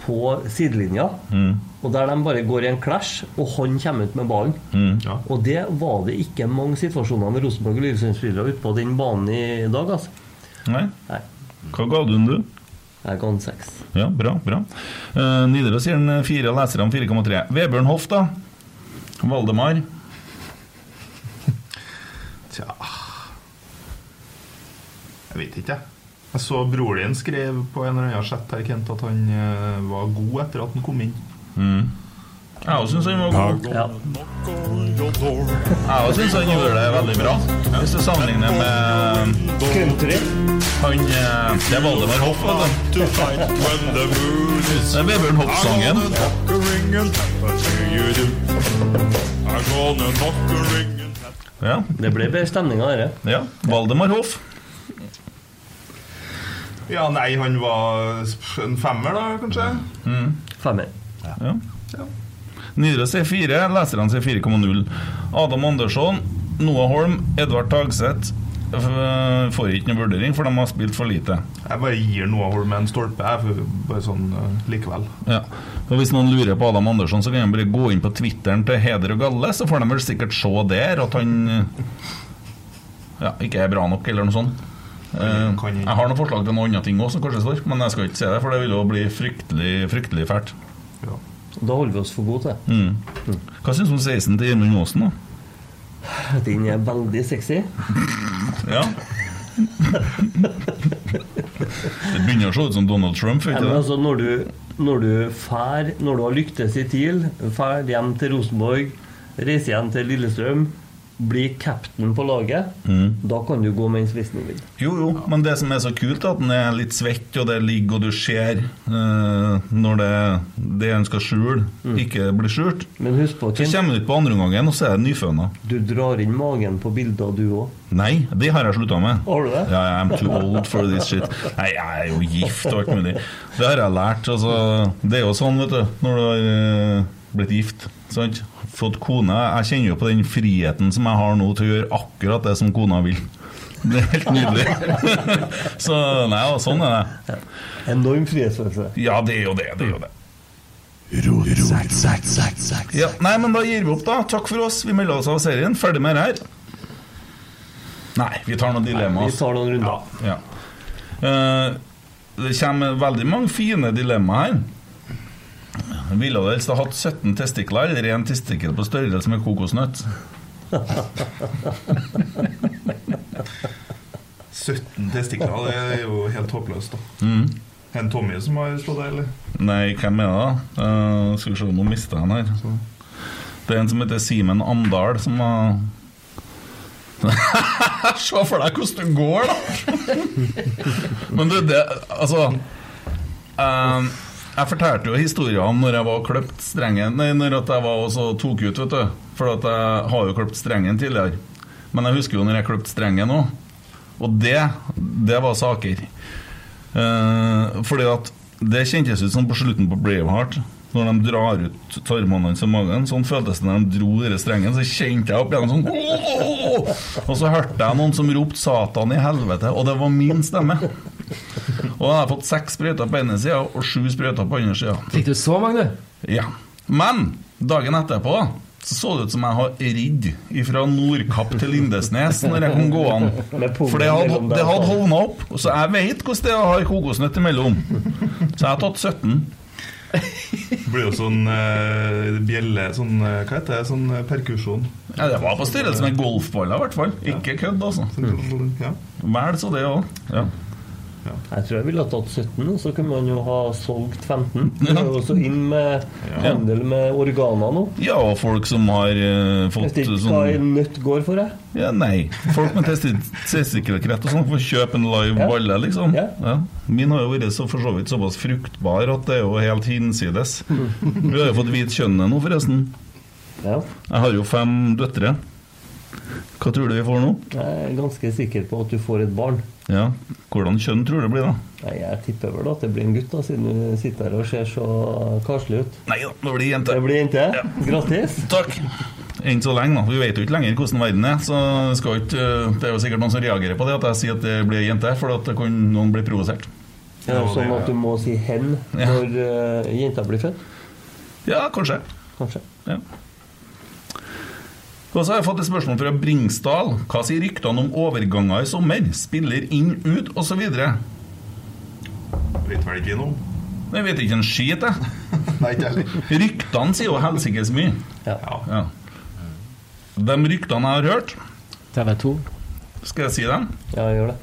på 0.05 0.17
sidelinja, 0.51 1.09
Mm. 1.31 1.59
og 1.83 1.91
der 1.93 2.07
de 2.07 2.15
bare 2.23 2.41
går 2.47 2.63
i 2.63 2.67
en 2.71 2.81
clash, 2.81 3.23
og 3.37 3.47
han 3.57 3.79
kommer 3.79 4.03
ut 4.09 4.15
med 4.15 4.27
ballen. 4.27 4.53
Mm. 4.73 4.99
Ja. 5.05 5.17
Og 5.29 5.43
det 5.43 5.65
var 5.79 6.05
det 6.05 6.15
ikke 6.19 6.47
mange 6.47 6.75
situasjoner 6.77 7.31
med 7.31 7.43
Rosenborg 7.43 7.77
og 7.77 7.81
Lillestrøm-spillere 7.85 8.49
ute 8.51 8.61
på 8.61 8.75
den 8.75 8.97
banen 8.97 9.29
i 9.29 9.67
dag, 9.71 9.89
altså. 9.97 10.09
Nei. 10.67 10.85
Nei. 11.09 11.19
Hva 11.71 11.87
ga 11.89 12.03
du 12.03 12.13
den, 12.17 12.25
du? 12.27 12.43
Jeg 13.03 13.19
ga 13.19 13.27
den 13.31 13.39
seks. 13.43 13.71
Ja, 13.95 14.07
bra. 14.09 14.33
bra. 14.43 14.61
Uh, 15.15 15.45
Nidaros 15.51 15.83
sier 15.83 15.97
den 15.99 16.23
fire, 16.23 16.53
leserne 16.55 16.89
4,3. 16.91 17.45
Vebjørn 17.51 17.85
Hoff, 17.87 18.07
da? 18.11 18.25
Valdemar? 19.23 19.81
Tja 22.53 22.67
Jeg 25.33 25.39
vet 25.39 25.57
ikke, 25.63 25.73
jeg. 25.73 25.92
Jeg 26.33 26.41
så 26.41 26.63
bror 26.65 26.95
din 26.97 27.13
skrev 27.15 27.59
på 27.73 27.83
en 27.85 27.97
eller 27.97 28.09
annen 28.09 28.23
chat 28.25 28.49
her, 28.55 28.63
Kent, 28.65 28.89
at 28.89 29.01
han 29.05 29.19
eh, 29.29 29.81
var 29.85 30.07
god 30.15 30.39
etter 30.47 30.63
at 30.63 30.73
han 30.73 30.81
kom 30.85 31.01
inn. 31.05 31.13
Mm. 31.53 31.83
Jeg 32.63 32.79
òg 32.79 32.87
syns 32.87 33.05
han 33.11 33.19
var 33.19 33.31
god. 33.35 33.65
Ja. 33.69 33.83
Jeg 34.87 36.07
òg 36.07 36.13
syns 36.15 36.33
han 36.37 36.47
gjorde 36.49 36.71
det 36.77 36.85
veldig 36.95 37.15
bra. 37.19 37.33
Hvis 37.75 37.93
du 37.93 37.99
sammenligner 38.01 38.51
med 38.55 39.59
Country. 39.73 40.17
han 40.81 41.03
eh, 41.03 41.51
Det 41.67 41.75
er 41.77 41.83
Valdemar 41.83 42.23
Hoff, 42.23 42.39
vet 42.47 42.95
du. 42.95 43.03
Det 43.03 44.99
er 44.99 45.05
Vebjørn 45.11 45.37
Hoff-sangen. 45.43 45.97
Ja. 51.63 51.77
Det 51.99 52.09
ble 52.15 52.31
bedre 52.31 52.47
stemning 52.49 52.81
av 52.81 52.95
dette. 52.95 53.29
ja. 53.29 53.43
Valdemar 53.69 54.09
Hoff. 54.15 54.39
Ja, 56.91 57.07
nei, 57.13 57.29
han 57.39 57.59
var 57.61 58.23
en 58.63 58.77
femmer, 58.77 59.15
da, 59.15 59.25
kanskje? 59.41 59.69
Femmer. 60.63 60.91
Ja. 61.23 61.55
Nidaros 62.73 63.13
sier 63.13 63.27
4, 63.27 63.65
leserne 63.73 64.09
sier 64.11 64.23
4,0. 64.25 64.85
Adam 65.43 65.67
Andersson, 65.69 66.23
Noah 66.59 66.89
Holm, 66.89 67.19
Edvard 67.37 67.69
Tagseth 67.71 68.33
får 68.73 69.75
ikke 69.77 69.91
noe 69.91 69.99
vurdering, 69.99 70.33
for 70.33 70.47
de 70.47 70.53
har 70.55 70.69
spilt 70.69 70.95
for 70.97 71.09
lite. 71.09 71.37
Jeg 71.61 71.79
bare 71.83 71.97
gir 71.99 72.29
Noah 72.29 72.53
Holm 72.55 72.73
en 72.73 72.89
stolpe, 72.89 73.21
jeg, 73.21 73.43
får 73.43 73.67
bare 73.89 74.01
sånn 74.05 74.25
eh, 74.33 74.55
likevel. 74.73 75.05
Ja. 75.29 75.43
Og 75.89 75.99
Hvis 75.99 76.13
noen 76.15 76.31
lurer 76.33 76.57
på 76.57 76.71
Adam 76.71 76.89
Andersson, 76.89 77.21
så 77.21 77.33
kan 77.33 77.45
han 77.45 77.53
bare 77.53 77.69
gå 77.69 77.91
inn 77.93 78.01
på 78.01 78.13
Twitteren 78.17 78.65
til 78.65 78.81
Heder 78.81 79.13
og 79.13 79.21
Galle, 79.21 79.53
så 79.53 79.67
får 79.69 79.83
de 79.83 79.89
vel 79.93 80.03
sikkert 80.03 80.33
se 80.35 80.53
der 80.71 81.03
at 81.03 81.17
han 81.19 81.33
ja, 83.21 83.35
ikke 83.43 83.61
er 83.61 83.71
bra 83.71 83.85
nok, 83.91 84.07
eller 84.09 84.25
noe 84.27 84.35
sånt. 84.35 84.69
Eh, 85.13 85.49
jeg 85.83 85.85
har 85.93 86.07
noen 86.09 86.17
forslag 86.17 86.45
til 86.47 86.55
noen 86.55 86.71
andre 86.71 86.81
ting 86.85 86.97
også, 87.01 87.17
som 87.19 87.23
kanskje 87.27 87.43
står, 87.43 87.59
men 87.69 87.83
jeg 87.85 87.93
skal 87.93 88.07
ikke 88.09 88.17
se 88.21 88.29
det, 88.33 88.39
for 88.41 88.49
det 88.55 88.61
vil 88.63 88.73
jo 88.73 88.79
bli 88.89 89.03
fryktelig, 89.13 89.73
fryktelig 89.91 90.25
fælt. 90.29 90.53
Ja. 91.05 91.17
Da 91.61 91.75
holder 91.77 91.93
vi 91.93 91.99
oss 92.01 92.13
for 92.15 92.25
gode 92.25 92.41
til. 92.47 92.55
Mm. 92.73 93.37
Hva 93.61 93.75
syns 93.77 93.91
du 93.91 93.93
om 93.93 94.01
16 94.01 94.37
til 94.39 94.47
Gjermund 94.49 94.79
Aasen, 94.81 95.05
da? 95.05 95.11
Den 96.47 96.65
er 96.67 96.81
veldig 96.83 97.21
sexy. 97.29 97.59
Ja. 98.67 98.81
Det 101.13 102.19
begynner 102.25 102.49
å 102.49 102.53
se 102.55 102.65
ut 102.67 102.75
som 102.75 102.87
Donald 102.89 103.15
Trump. 103.19 103.45
Ja, 103.45 103.53
Ikke 103.53 103.63
men 103.67 103.69
det? 103.71 103.77
altså, 103.83 103.97
når 104.01 104.15
du, 104.19 104.29
når 104.81 105.03
du 105.03 105.11
fær, 105.37 105.91
når 106.01 106.17
du 106.19 106.23
har 106.25 106.37
lyktes 106.39 106.77
i 106.81 106.85
TIL, 106.89 107.23
fær 107.55 107.85
hjem 107.89 108.13
til 108.19 108.33
Rosenborg, 108.35 108.93
reiser 109.37 109.75
hjem 109.75 109.91
til 109.93 110.09
Lillestrøm, 110.09 110.65
blir 111.17 111.53
captain 111.59 112.13
på 112.15 112.23
laget, 112.25 112.65
Mm. 112.83 113.15
da 113.23 113.39
kan 113.47 113.61
du 113.61 113.71
gå 113.71 113.87
mens 113.89 114.11
sveisen 114.11 114.41
vil. 114.47 114.57
Jo, 114.81 114.91
jo, 114.97 115.09
men 115.29 115.41
det 115.43 115.57
som 115.59 115.71
er 115.71 115.79
så 115.79 115.91
kult, 115.95 116.23
er 116.25 116.31
at 116.33 116.39
den 116.39 116.51
er 116.51 116.71
litt 116.75 116.91
svett, 116.91 117.29
og 117.39 117.47
det 117.47 117.61
ligger, 117.63 117.95
og 117.95 118.01
du 118.01 118.11
ser 118.11 118.63
uh, 118.87 119.59
når 119.71 119.95
det, 120.01 120.09
det 120.81 120.91
en 120.95 121.05
skal 121.05 121.19
skjule, 121.23 121.65
ikke 121.97 122.31
blir 122.35 122.49
skjult. 122.51 122.85
Men 122.99 123.15
husk 123.21 123.39
på, 123.39 123.53
Så 123.55 123.69
kommer 123.71 123.93
du 123.95 124.01
ut 124.01 124.07
på 124.07 124.17
andreomgangen, 124.17 124.67
og 124.67 124.73
så 124.73 124.89
er 124.91 124.97
det 124.97 125.05
nyføna. 125.07 125.49
du 125.67 125.79
drar 125.79 126.19
inn 126.19 126.35
magen 126.35 126.79
på 126.79 126.91
bilder, 126.93 127.31
du 127.35 127.45
òg. 127.63 127.69
Nei, 127.93 128.27
det 128.33 128.49
har 128.51 128.65
jeg 128.65 128.73
slutta 128.79 128.99
med. 128.99 129.19
Har 129.27 129.43
du 129.43 129.49
det? 129.53 129.65
Ja, 129.69 129.81
I'm 130.03 130.17
too 130.17 130.31
old 130.33 130.65
for 130.67 130.87
this 130.87 131.05
shit. 131.11 131.23
Nei, 131.57 131.69
jeg 131.75 131.99
er 131.99 132.07
jo 132.09 132.19
gift 132.25 132.65
og 132.73 132.79
alt 132.81 132.95
mulig. 132.97 133.13
Det 133.57 133.67
har 133.67 133.77
jeg 133.77 133.93
lært. 133.93 134.27
Altså, 134.33 134.93
det 135.03 135.19
er 135.19 135.27
jo 135.27 135.33
sånn, 135.37 135.59
vet 135.61 135.69
du, 135.69 135.83
når 136.01 136.15
du 136.17 136.23
har 136.25 136.47
eh, 136.53 137.03
blitt 137.37 137.53
gift. 137.53 137.87
Sant? 138.13 138.41
Fått 138.73 138.99
kone. 139.03 139.35
Jeg 139.59 139.69
kjenner 139.71 139.93
jo 139.93 139.99
på 140.01 140.09
den 140.09 140.23
friheten 140.27 140.91
som 140.95 141.07
jeg 141.09 141.19
har 141.21 141.37
nå 141.39 141.49
til 141.57 141.65
å 141.65 141.71
gjøre 141.71 141.99
akkurat 141.99 142.49
det 142.49 142.55
som 142.59 142.73
kona 142.75 143.01
vil. 143.05 143.19
Det 143.83 143.99
er 143.99 144.09
helt 144.13 144.29
nydelig. 144.31 144.65
Så 145.85 145.95
nei, 146.31 146.43
og 146.53 146.59
sånn 146.63 146.83
er 146.85 146.93
det. 147.27 147.39
Enorm 147.91 148.27
frihetsfølelse. 148.29 148.93
Ja, 149.01 149.19
det 149.25 149.41
er 149.41 149.49
jo 149.49 149.55
det. 149.59 149.71
det, 149.79 149.89
er 149.89 149.95
jo 149.97 150.01
det. 150.03 150.11
Ja, 152.97 153.09
nei, 153.21 153.35
men 153.43 153.53
da 153.53 153.61
gir 153.67 153.83
vi 153.85 153.91
opp, 153.93 154.05
da. 154.07 154.21
Takk 154.29 154.47
for 154.49 154.65
oss. 154.65 154.81
Vi 154.87 154.95
melder 154.97 155.19
oss 155.19 155.29
av 155.29 155.41
serien. 155.43 155.75
Ferdig 155.77 156.01
med 156.01 156.17
det 156.17 156.27
her. 156.29 156.43
Nei, 158.17 158.33
vi 158.47 158.57
tar 158.57 158.73
noen 158.73 158.87
dilemmaer. 158.87 159.29
Vi 159.29 159.37
tar 159.37 159.57
noen 159.57 159.75
runder. 159.75 160.07
Ja. 160.25 160.37
Eh, 161.23 161.75
det 162.39 162.55
kommer 162.57 162.97
veldig 163.01 163.27
mange 163.29 163.51
fine 163.53 163.91
dilemmaer 163.95 164.47
her. 164.47 164.63
Ville 166.11 166.39
du 166.39 166.49
helst 166.49 166.69
ha 166.69 166.75
hatt 166.77 166.95
17 166.95 167.35
testikler 167.39 167.83
eller 167.93 168.03
én 168.13 168.25
testikkel 168.27 168.73
på 168.75 168.83
størrelse 168.87 169.29
med 169.31 169.43
kokosnøtt? 169.45 169.95
17 174.63 175.09
testikler, 175.11 175.65
det 175.67 175.75
er 175.75 176.01
jo 176.05 176.27
helt 176.31 176.51
håpløst, 176.53 176.91
da. 176.93 176.97
Mm. 177.25 177.49
En 177.93 178.09
Tommy 178.09 178.39
som 178.41 178.57
har 178.57 178.77
slått 178.81 178.97
deg, 179.01 179.07
eller? 179.11 179.25
Nei, 179.61 179.95
hvem 179.99 180.19
er 180.23 180.27
det? 180.29 180.37
da? 180.77 180.79
Uh, 180.79 181.37
skal 181.41 181.53
vi 181.53 181.57
se, 181.59 181.65
nå 181.73 181.83
mister 181.87 182.17
jeg 182.17 182.23
den 182.29 182.37
her. 182.37 182.45
Så. 182.61 182.67
Det 183.67 183.73
er 183.75 183.79
en 183.83 183.91
som 183.91 184.01
heter 184.03 184.19
Simen 184.21 184.61
Amdal, 184.65 185.15
som 185.23 185.33
har 185.41 185.59
Se 188.19 188.35
for 188.49 188.57
deg 188.59 188.71
hvordan 188.75 188.97
det 188.99 189.15
går, 189.15 189.41
da! 189.47 189.55
Men 191.37 191.45
du, 191.47 191.55
det 191.69 191.81
Altså 192.11 192.39
eh, 192.51 193.99
Jeg 194.53 194.69
fortalte 194.69 195.09
jo 195.09 195.17
historien 195.17 195.63
om 195.65 195.79
når 195.81 195.95
jeg 195.97 196.05
var 196.05 196.25
kløpt 196.27 196.59
strengen 196.61 197.15
Nei, 197.17 197.31
når 197.33 197.55
jeg 197.57 197.83
var 197.85 198.03
og 198.05 198.35
tok 198.41 198.61
ut, 198.61 198.81
vet 198.83 198.91
du. 198.93 199.01
For 199.33 199.49
jeg 199.49 200.11
har 200.11 200.29
jo 200.29 200.35
kløpt 200.37 200.59
strengen 200.59 200.99
tidligere. 201.01 201.39
Men 201.93 202.09
jeg 202.09 202.19
husker 202.19 202.37
jo 202.37 202.45
når 202.45 202.59
jeg 202.59 202.67
kløpte 202.67 202.93
strengen 202.93 203.33
òg. 203.33 203.49
Og 204.21 204.37
det, 204.41 204.59
det 205.25 205.39
var 205.41 205.57
saker. 205.57 206.05
Eh, 206.93 207.81
fordi 207.89 208.05
at 208.11 208.29
det 208.63 208.85
kjentes 208.87 209.23
ut 209.25 209.33
som 209.33 209.49
på 209.49 209.57
slutten 209.57 209.89
på 209.89 209.97
Braveheart. 209.99 210.59
Når 210.93 211.07
de 211.09 211.25
drar 211.25 211.61
ut 211.63 211.95
tarmene 212.05 212.51
hans 212.51 212.61
i 212.61 212.69
magen. 212.69 213.07
Sånn 213.09 213.25
føltes 213.25 213.63
det 213.63 213.65
når 213.65 213.87
de 213.87 213.97
dro 213.97 214.19
den 214.21 214.37
strengen. 214.37 214.75
Så 214.77 214.85
kjente 214.85 215.33
jeg 215.33 215.41
opp 215.41 215.49
igjen 215.49 215.71
sånn 215.71 215.87
«Åh!» 215.89 216.93
Og 217.25 217.33
så 217.39 217.49
hørte 217.49 217.81
jeg 217.81 217.97
noen 217.97 218.13
som 218.13 218.29
ropte 218.37 218.61
'Satan 218.61 219.15
i 219.15 219.21
helvete', 219.21 219.73
og 219.73 219.89
det 219.89 219.97
var 219.97 220.13
min 220.13 220.45
stemme. 220.45 220.77
Og 222.01 222.07
jeg 222.07 222.17
har 222.17 222.27
fått 222.31 222.49
seks 222.49 222.77
sprøyter 222.77 223.09
på 223.09 223.21
ene 223.21 223.37
sida 223.41 223.61
og 223.63 223.79
sju 223.85 224.03
sprøyter 224.11 224.47
på 224.49 224.59
andre 224.59 224.75
sida. 224.77 224.97
Fikk 225.13 225.31
du 225.31 225.33
så 225.37 225.59
mange, 225.63 225.87
du? 225.87 226.29
Ja. 226.37 226.49
Men 226.87 227.33
dagen 227.63 227.95
etterpå 227.99 228.37
så 228.83 228.95
så 228.95 229.11
det 229.15 229.23
ut 229.23 229.31
som 229.31 229.43
jeg 229.47 229.55
har 229.55 229.69
ridd 229.79 230.25
fra 230.67 230.81
Nordkapp 230.91 231.53
til 231.55 231.69
Lindesnes 231.71 232.41
når 232.43 232.65
jeg 232.65 232.75
kom 232.75 232.89
gående. 232.91 233.45
For 233.79 234.01
det 234.01 234.09
hadde, 234.11 234.39
det 234.51 234.65
hadde 234.67 234.89
hovna 234.89 235.19
opp. 235.29 235.43
Så 235.55 235.71
jeg 235.71 235.93
vet 235.93 236.23
hvordan 236.27 236.43
det 236.43 236.51
er 236.51 236.59
å 236.59 236.71
ha 236.73 236.87
kokosnøtt 236.89 237.39
imellom. 237.39 237.77
Så 238.57 238.65
jeg 238.65 238.67
har 238.67 238.81
tatt 238.83 238.99
17. 238.99 239.37
Det 240.13 240.81
blir 240.93 241.07
jo 241.07 241.13
sånn 241.17 241.39
eh, 241.49 242.35
bjelle 242.45 242.83
Sånn, 242.93 243.15
eh, 243.25 243.39
hva 243.47 243.55
heter 243.55 243.79
det? 243.79 243.79
Sånn 243.89 244.03
eh, 244.13 244.25
perkusjon. 244.29 244.83
Ja, 245.15 245.29
det 245.31 245.39
var 245.41 245.55
på 245.57 245.65
størrelse 245.65 246.03
med 246.05 246.19
golfballer, 246.19 246.75
i 246.75 246.83
hvert 246.83 246.97
fall. 246.99 247.15
Ikke 247.33 247.55
kødd, 247.63 247.81
altså. 247.81 248.05
Vel 249.23 249.57
så 249.61 249.71
det 249.73 249.87
òg. 249.87 250.05
Ja. 250.29 250.45
Jeg 251.23 251.63
tror 251.67 251.77
jeg 251.77 251.85
ville 251.87 252.03
ha 252.03 252.09
tatt 252.11 252.27
17, 252.33 252.67
og 252.73 252.79
så 252.81 252.91
kunne 252.95 253.09
man 253.13 253.27
jo 253.29 253.37
ha 253.45 253.57
solgt 253.77 254.25
15. 254.27 254.71
Det 254.81 254.89
er 254.91 255.03
jo 255.05 255.13
også 255.21 255.35
inn 255.39 255.59
med 255.69 256.03
handel 256.43 256.81
med 256.83 257.15
organer 257.15 257.71
nå. 257.77 257.83
ja, 258.03 258.17
og 258.19 258.37
folk 258.41 258.65
som 258.67 258.87
har 258.91 259.13
Jeg 259.15 259.71
fått 259.71 259.85
vet 259.87 260.01
ikke 260.03 260.17
hva 260.17 260.19
sånn 260.25 260.49
en 260.57 260.67
nøtt 260.75 260.99
går 261.05 261.23
for, 261.23 261.39
jeg. 261.39 261.51
Ja, 261.79 261.91
nei. 261.95 262.27
Folk 262.57 262.75
med 262.75 262.85
testi- 262.89 263.13
testikkelkreft 263.49 264.27
og 264.27 264.35
sånn 264.35 264.49
får 264.51 264.65
kjøpe 264.67 264.99
en 264.99 265.07
live 265.13 265.39
Ja. 265.39 265.47
balle, 265.47 265.79
liksom. 265.85 266.13
Ja. 266.13 266.27
Ja. 266.43 266.57
Min 266.87 267.09
har 267.15 267.21
jo 267.23 267.31
vært 267.37 267.47
så 267.55 267.69
for 267.69 267.79
så 267.79 267.95
vidt 267.95 268.11
såpass 268.11 268.35
fruktbar 268.37 269.07
at 269.13 269.25
det 269.25 269.37
er 269.39 269.41
jo 269.45 269.55
helt 269.57 269.85
hinsides. 269.87 270.63
Vi 270.67 271.39
har 271.39 271.47
jo 271.53 271.57
fått 271.61 271.71
vite 271.71 271.95
kjønnet 271.95 272.29
nå, 272.29 272.41
forresten. 272.43 272.87
Ja. 273.63 273.79
Jeg 274.11 274.19
har 274.27 274.31
jo 274.33 274.43
fem 274.43 274.95
døtre. 274.99 275.37
Hva 276.59 276.71
tror 276.71 276.87
du 276.89 276.95
vi 276.95 277.03
får 277.07 277.19
nå? 277.23 277.31
Jeg 277.53 277.87
er 277.89 277.95
ganske 277.97 278.29
sikker 278.35 278.67
på 278.69 278.81
at 278.83 278.89
du 278.93 278.97
får 279.01 279.23
et 279.25 279.33
barn. 279.35 279.61
Ja, 279.91 280.05
Hvordan 280.53 280.77
kjønn 280.79 281.01
tror 281.03 281.19
du 281.19 281.25
det 281.25 281.31
blir, 281.33 281.47
da? 281.49 281.55
Nei, 281.83 281.95
Jeg 281.99 282.19
tipper 282.27 282.53
vel 282.55 282.69
at 282.71 282.83
det 282.85 282.89
blir 282.95 283.03
en 283.03 283.15
gutt, 283.17 283.27
da, 283.33 283.41
siden 283.43 283.65
du 283.67 283.97
sitter 283.99 284.29
her 284.29 284.37
og 284.39 284.45
ser 284.47 284.69
så 284.69 284.85
karslig 285.43 285.81
ut. 285.83 285.97
Nei 286.07 286.21
da, 286.21 286.29
det 286.39 286.53
blir 286.55 286.69
jente. 286.69 286.95
Det 286.95 287.03
blir 287.03 287.19
jente. 287.19 287.47
Grattis. 287.89 288.37
Takk. 288.53 288.77
Enn 289.43 289.59
så 289.65 289.73
lenge, 289.75 289.97
da. 289.97 290.05
Vi 290.07 290.21
vet 290.21 290.39
jo 290.39 290.45
ikke 290.45 290.55
lenger 290.55 290.77
hvordan 290.79 291.03
verden 291.03 291.27
er. 291.27 291.41
Så 291.43 291.57
skal 291.99 292.21
ikke, 292.21 292.45
det 292.79 292.87
er 292.87 292.95
jo 292.95 293.01
sikkert 293.03 293.23
noen 293.25 293.33
som 293.33 293.43
reagerer 293.43 293.75
på 293.79 293.89
det 293.89 293.97
at 293.97 294.07
jeg 294.11 294.21
sier 294.21 294.37
at 294.37 294.45
det 294.45 294.55
blir 294.69 294.85
jente, 294.85 295.11
for 295.19 295.35
at 295.35 295.51
det 295.51 295.57
kan 295.59 295.75
noen 295.97 296.15
bli 296.15 296.23
provosert. 296.27 296.69
Ja, 297.27 297.41
sånn 297.51 297.71
at 297.71 297.87
du 297.87 297.95
må 297.95 298.17
si 298.19 298.35
'hen' 298.35 298.73
når 298.91 299.35
ja. 299.35 299.83
jenta 299.95 300.23
blir 300.27 300.39
født? 300.43 300.59
Ja, 301.47 301.67
kanskje. 301.75 301.99
Kanskje. 302.37 302.59
Ja. 302.87 302.97
Og 305.13 305.21
så 305.21 305.29
har 305.29 305.39
jeg 305.41 305.45
fått 305.45 305.59
et 305.61 305.67
spørsmål 305.69 305.97
fra 305.99 306.11
Bringsdal. 306.17 306.87
Hva 307.11 307.21
sier 307.25 307.43
ryktene 307.43 307.83
om 307.83 307.91
overganger 308.05 308.65
i 308.65 308.69
sommer? 308.69 309.03
Spiller 309.13 309.67
inn, 309.73 309.91
ut, 310.07 310.31
osv.? 310.39 310.63
Vet 312.65 312.87
vel 312.87 313.01
ikke 313.01 313.17
noe. 313.19 313.35
Jeg 313.93 314.07
vet 314.07 314.21
ikke 314.23 314.37
en 314.39 314.45
skit, 314.47 314.81
jeg. 314.81 315.11
Nei, 315.61 315.75
ikke 315.75 315.91
heller. 315.91 316.15
Ryktene 316.43 316.97
sier 316.97 317.11
jo 317.11 317.19
helsikes 317.21 317.69
mye. 317.75 317.91
Ja. 318.25 318.39
Ja. 318.71 318.81
De 320.17 320.37
ryktene 320.49 320.95
jeg 320.95 321.03
har 321.03 321.09
hørt, 321.13 321.35
TV 321.93 322.09
2. 322.23 322.31
skal 323.09 323.27
jeg 323.27 323.33
si 323.35 323.45
dem? 323.49 323.67
Ja, 323.93 324.07
gjør 324.13 324.33
det. 324.33 324.37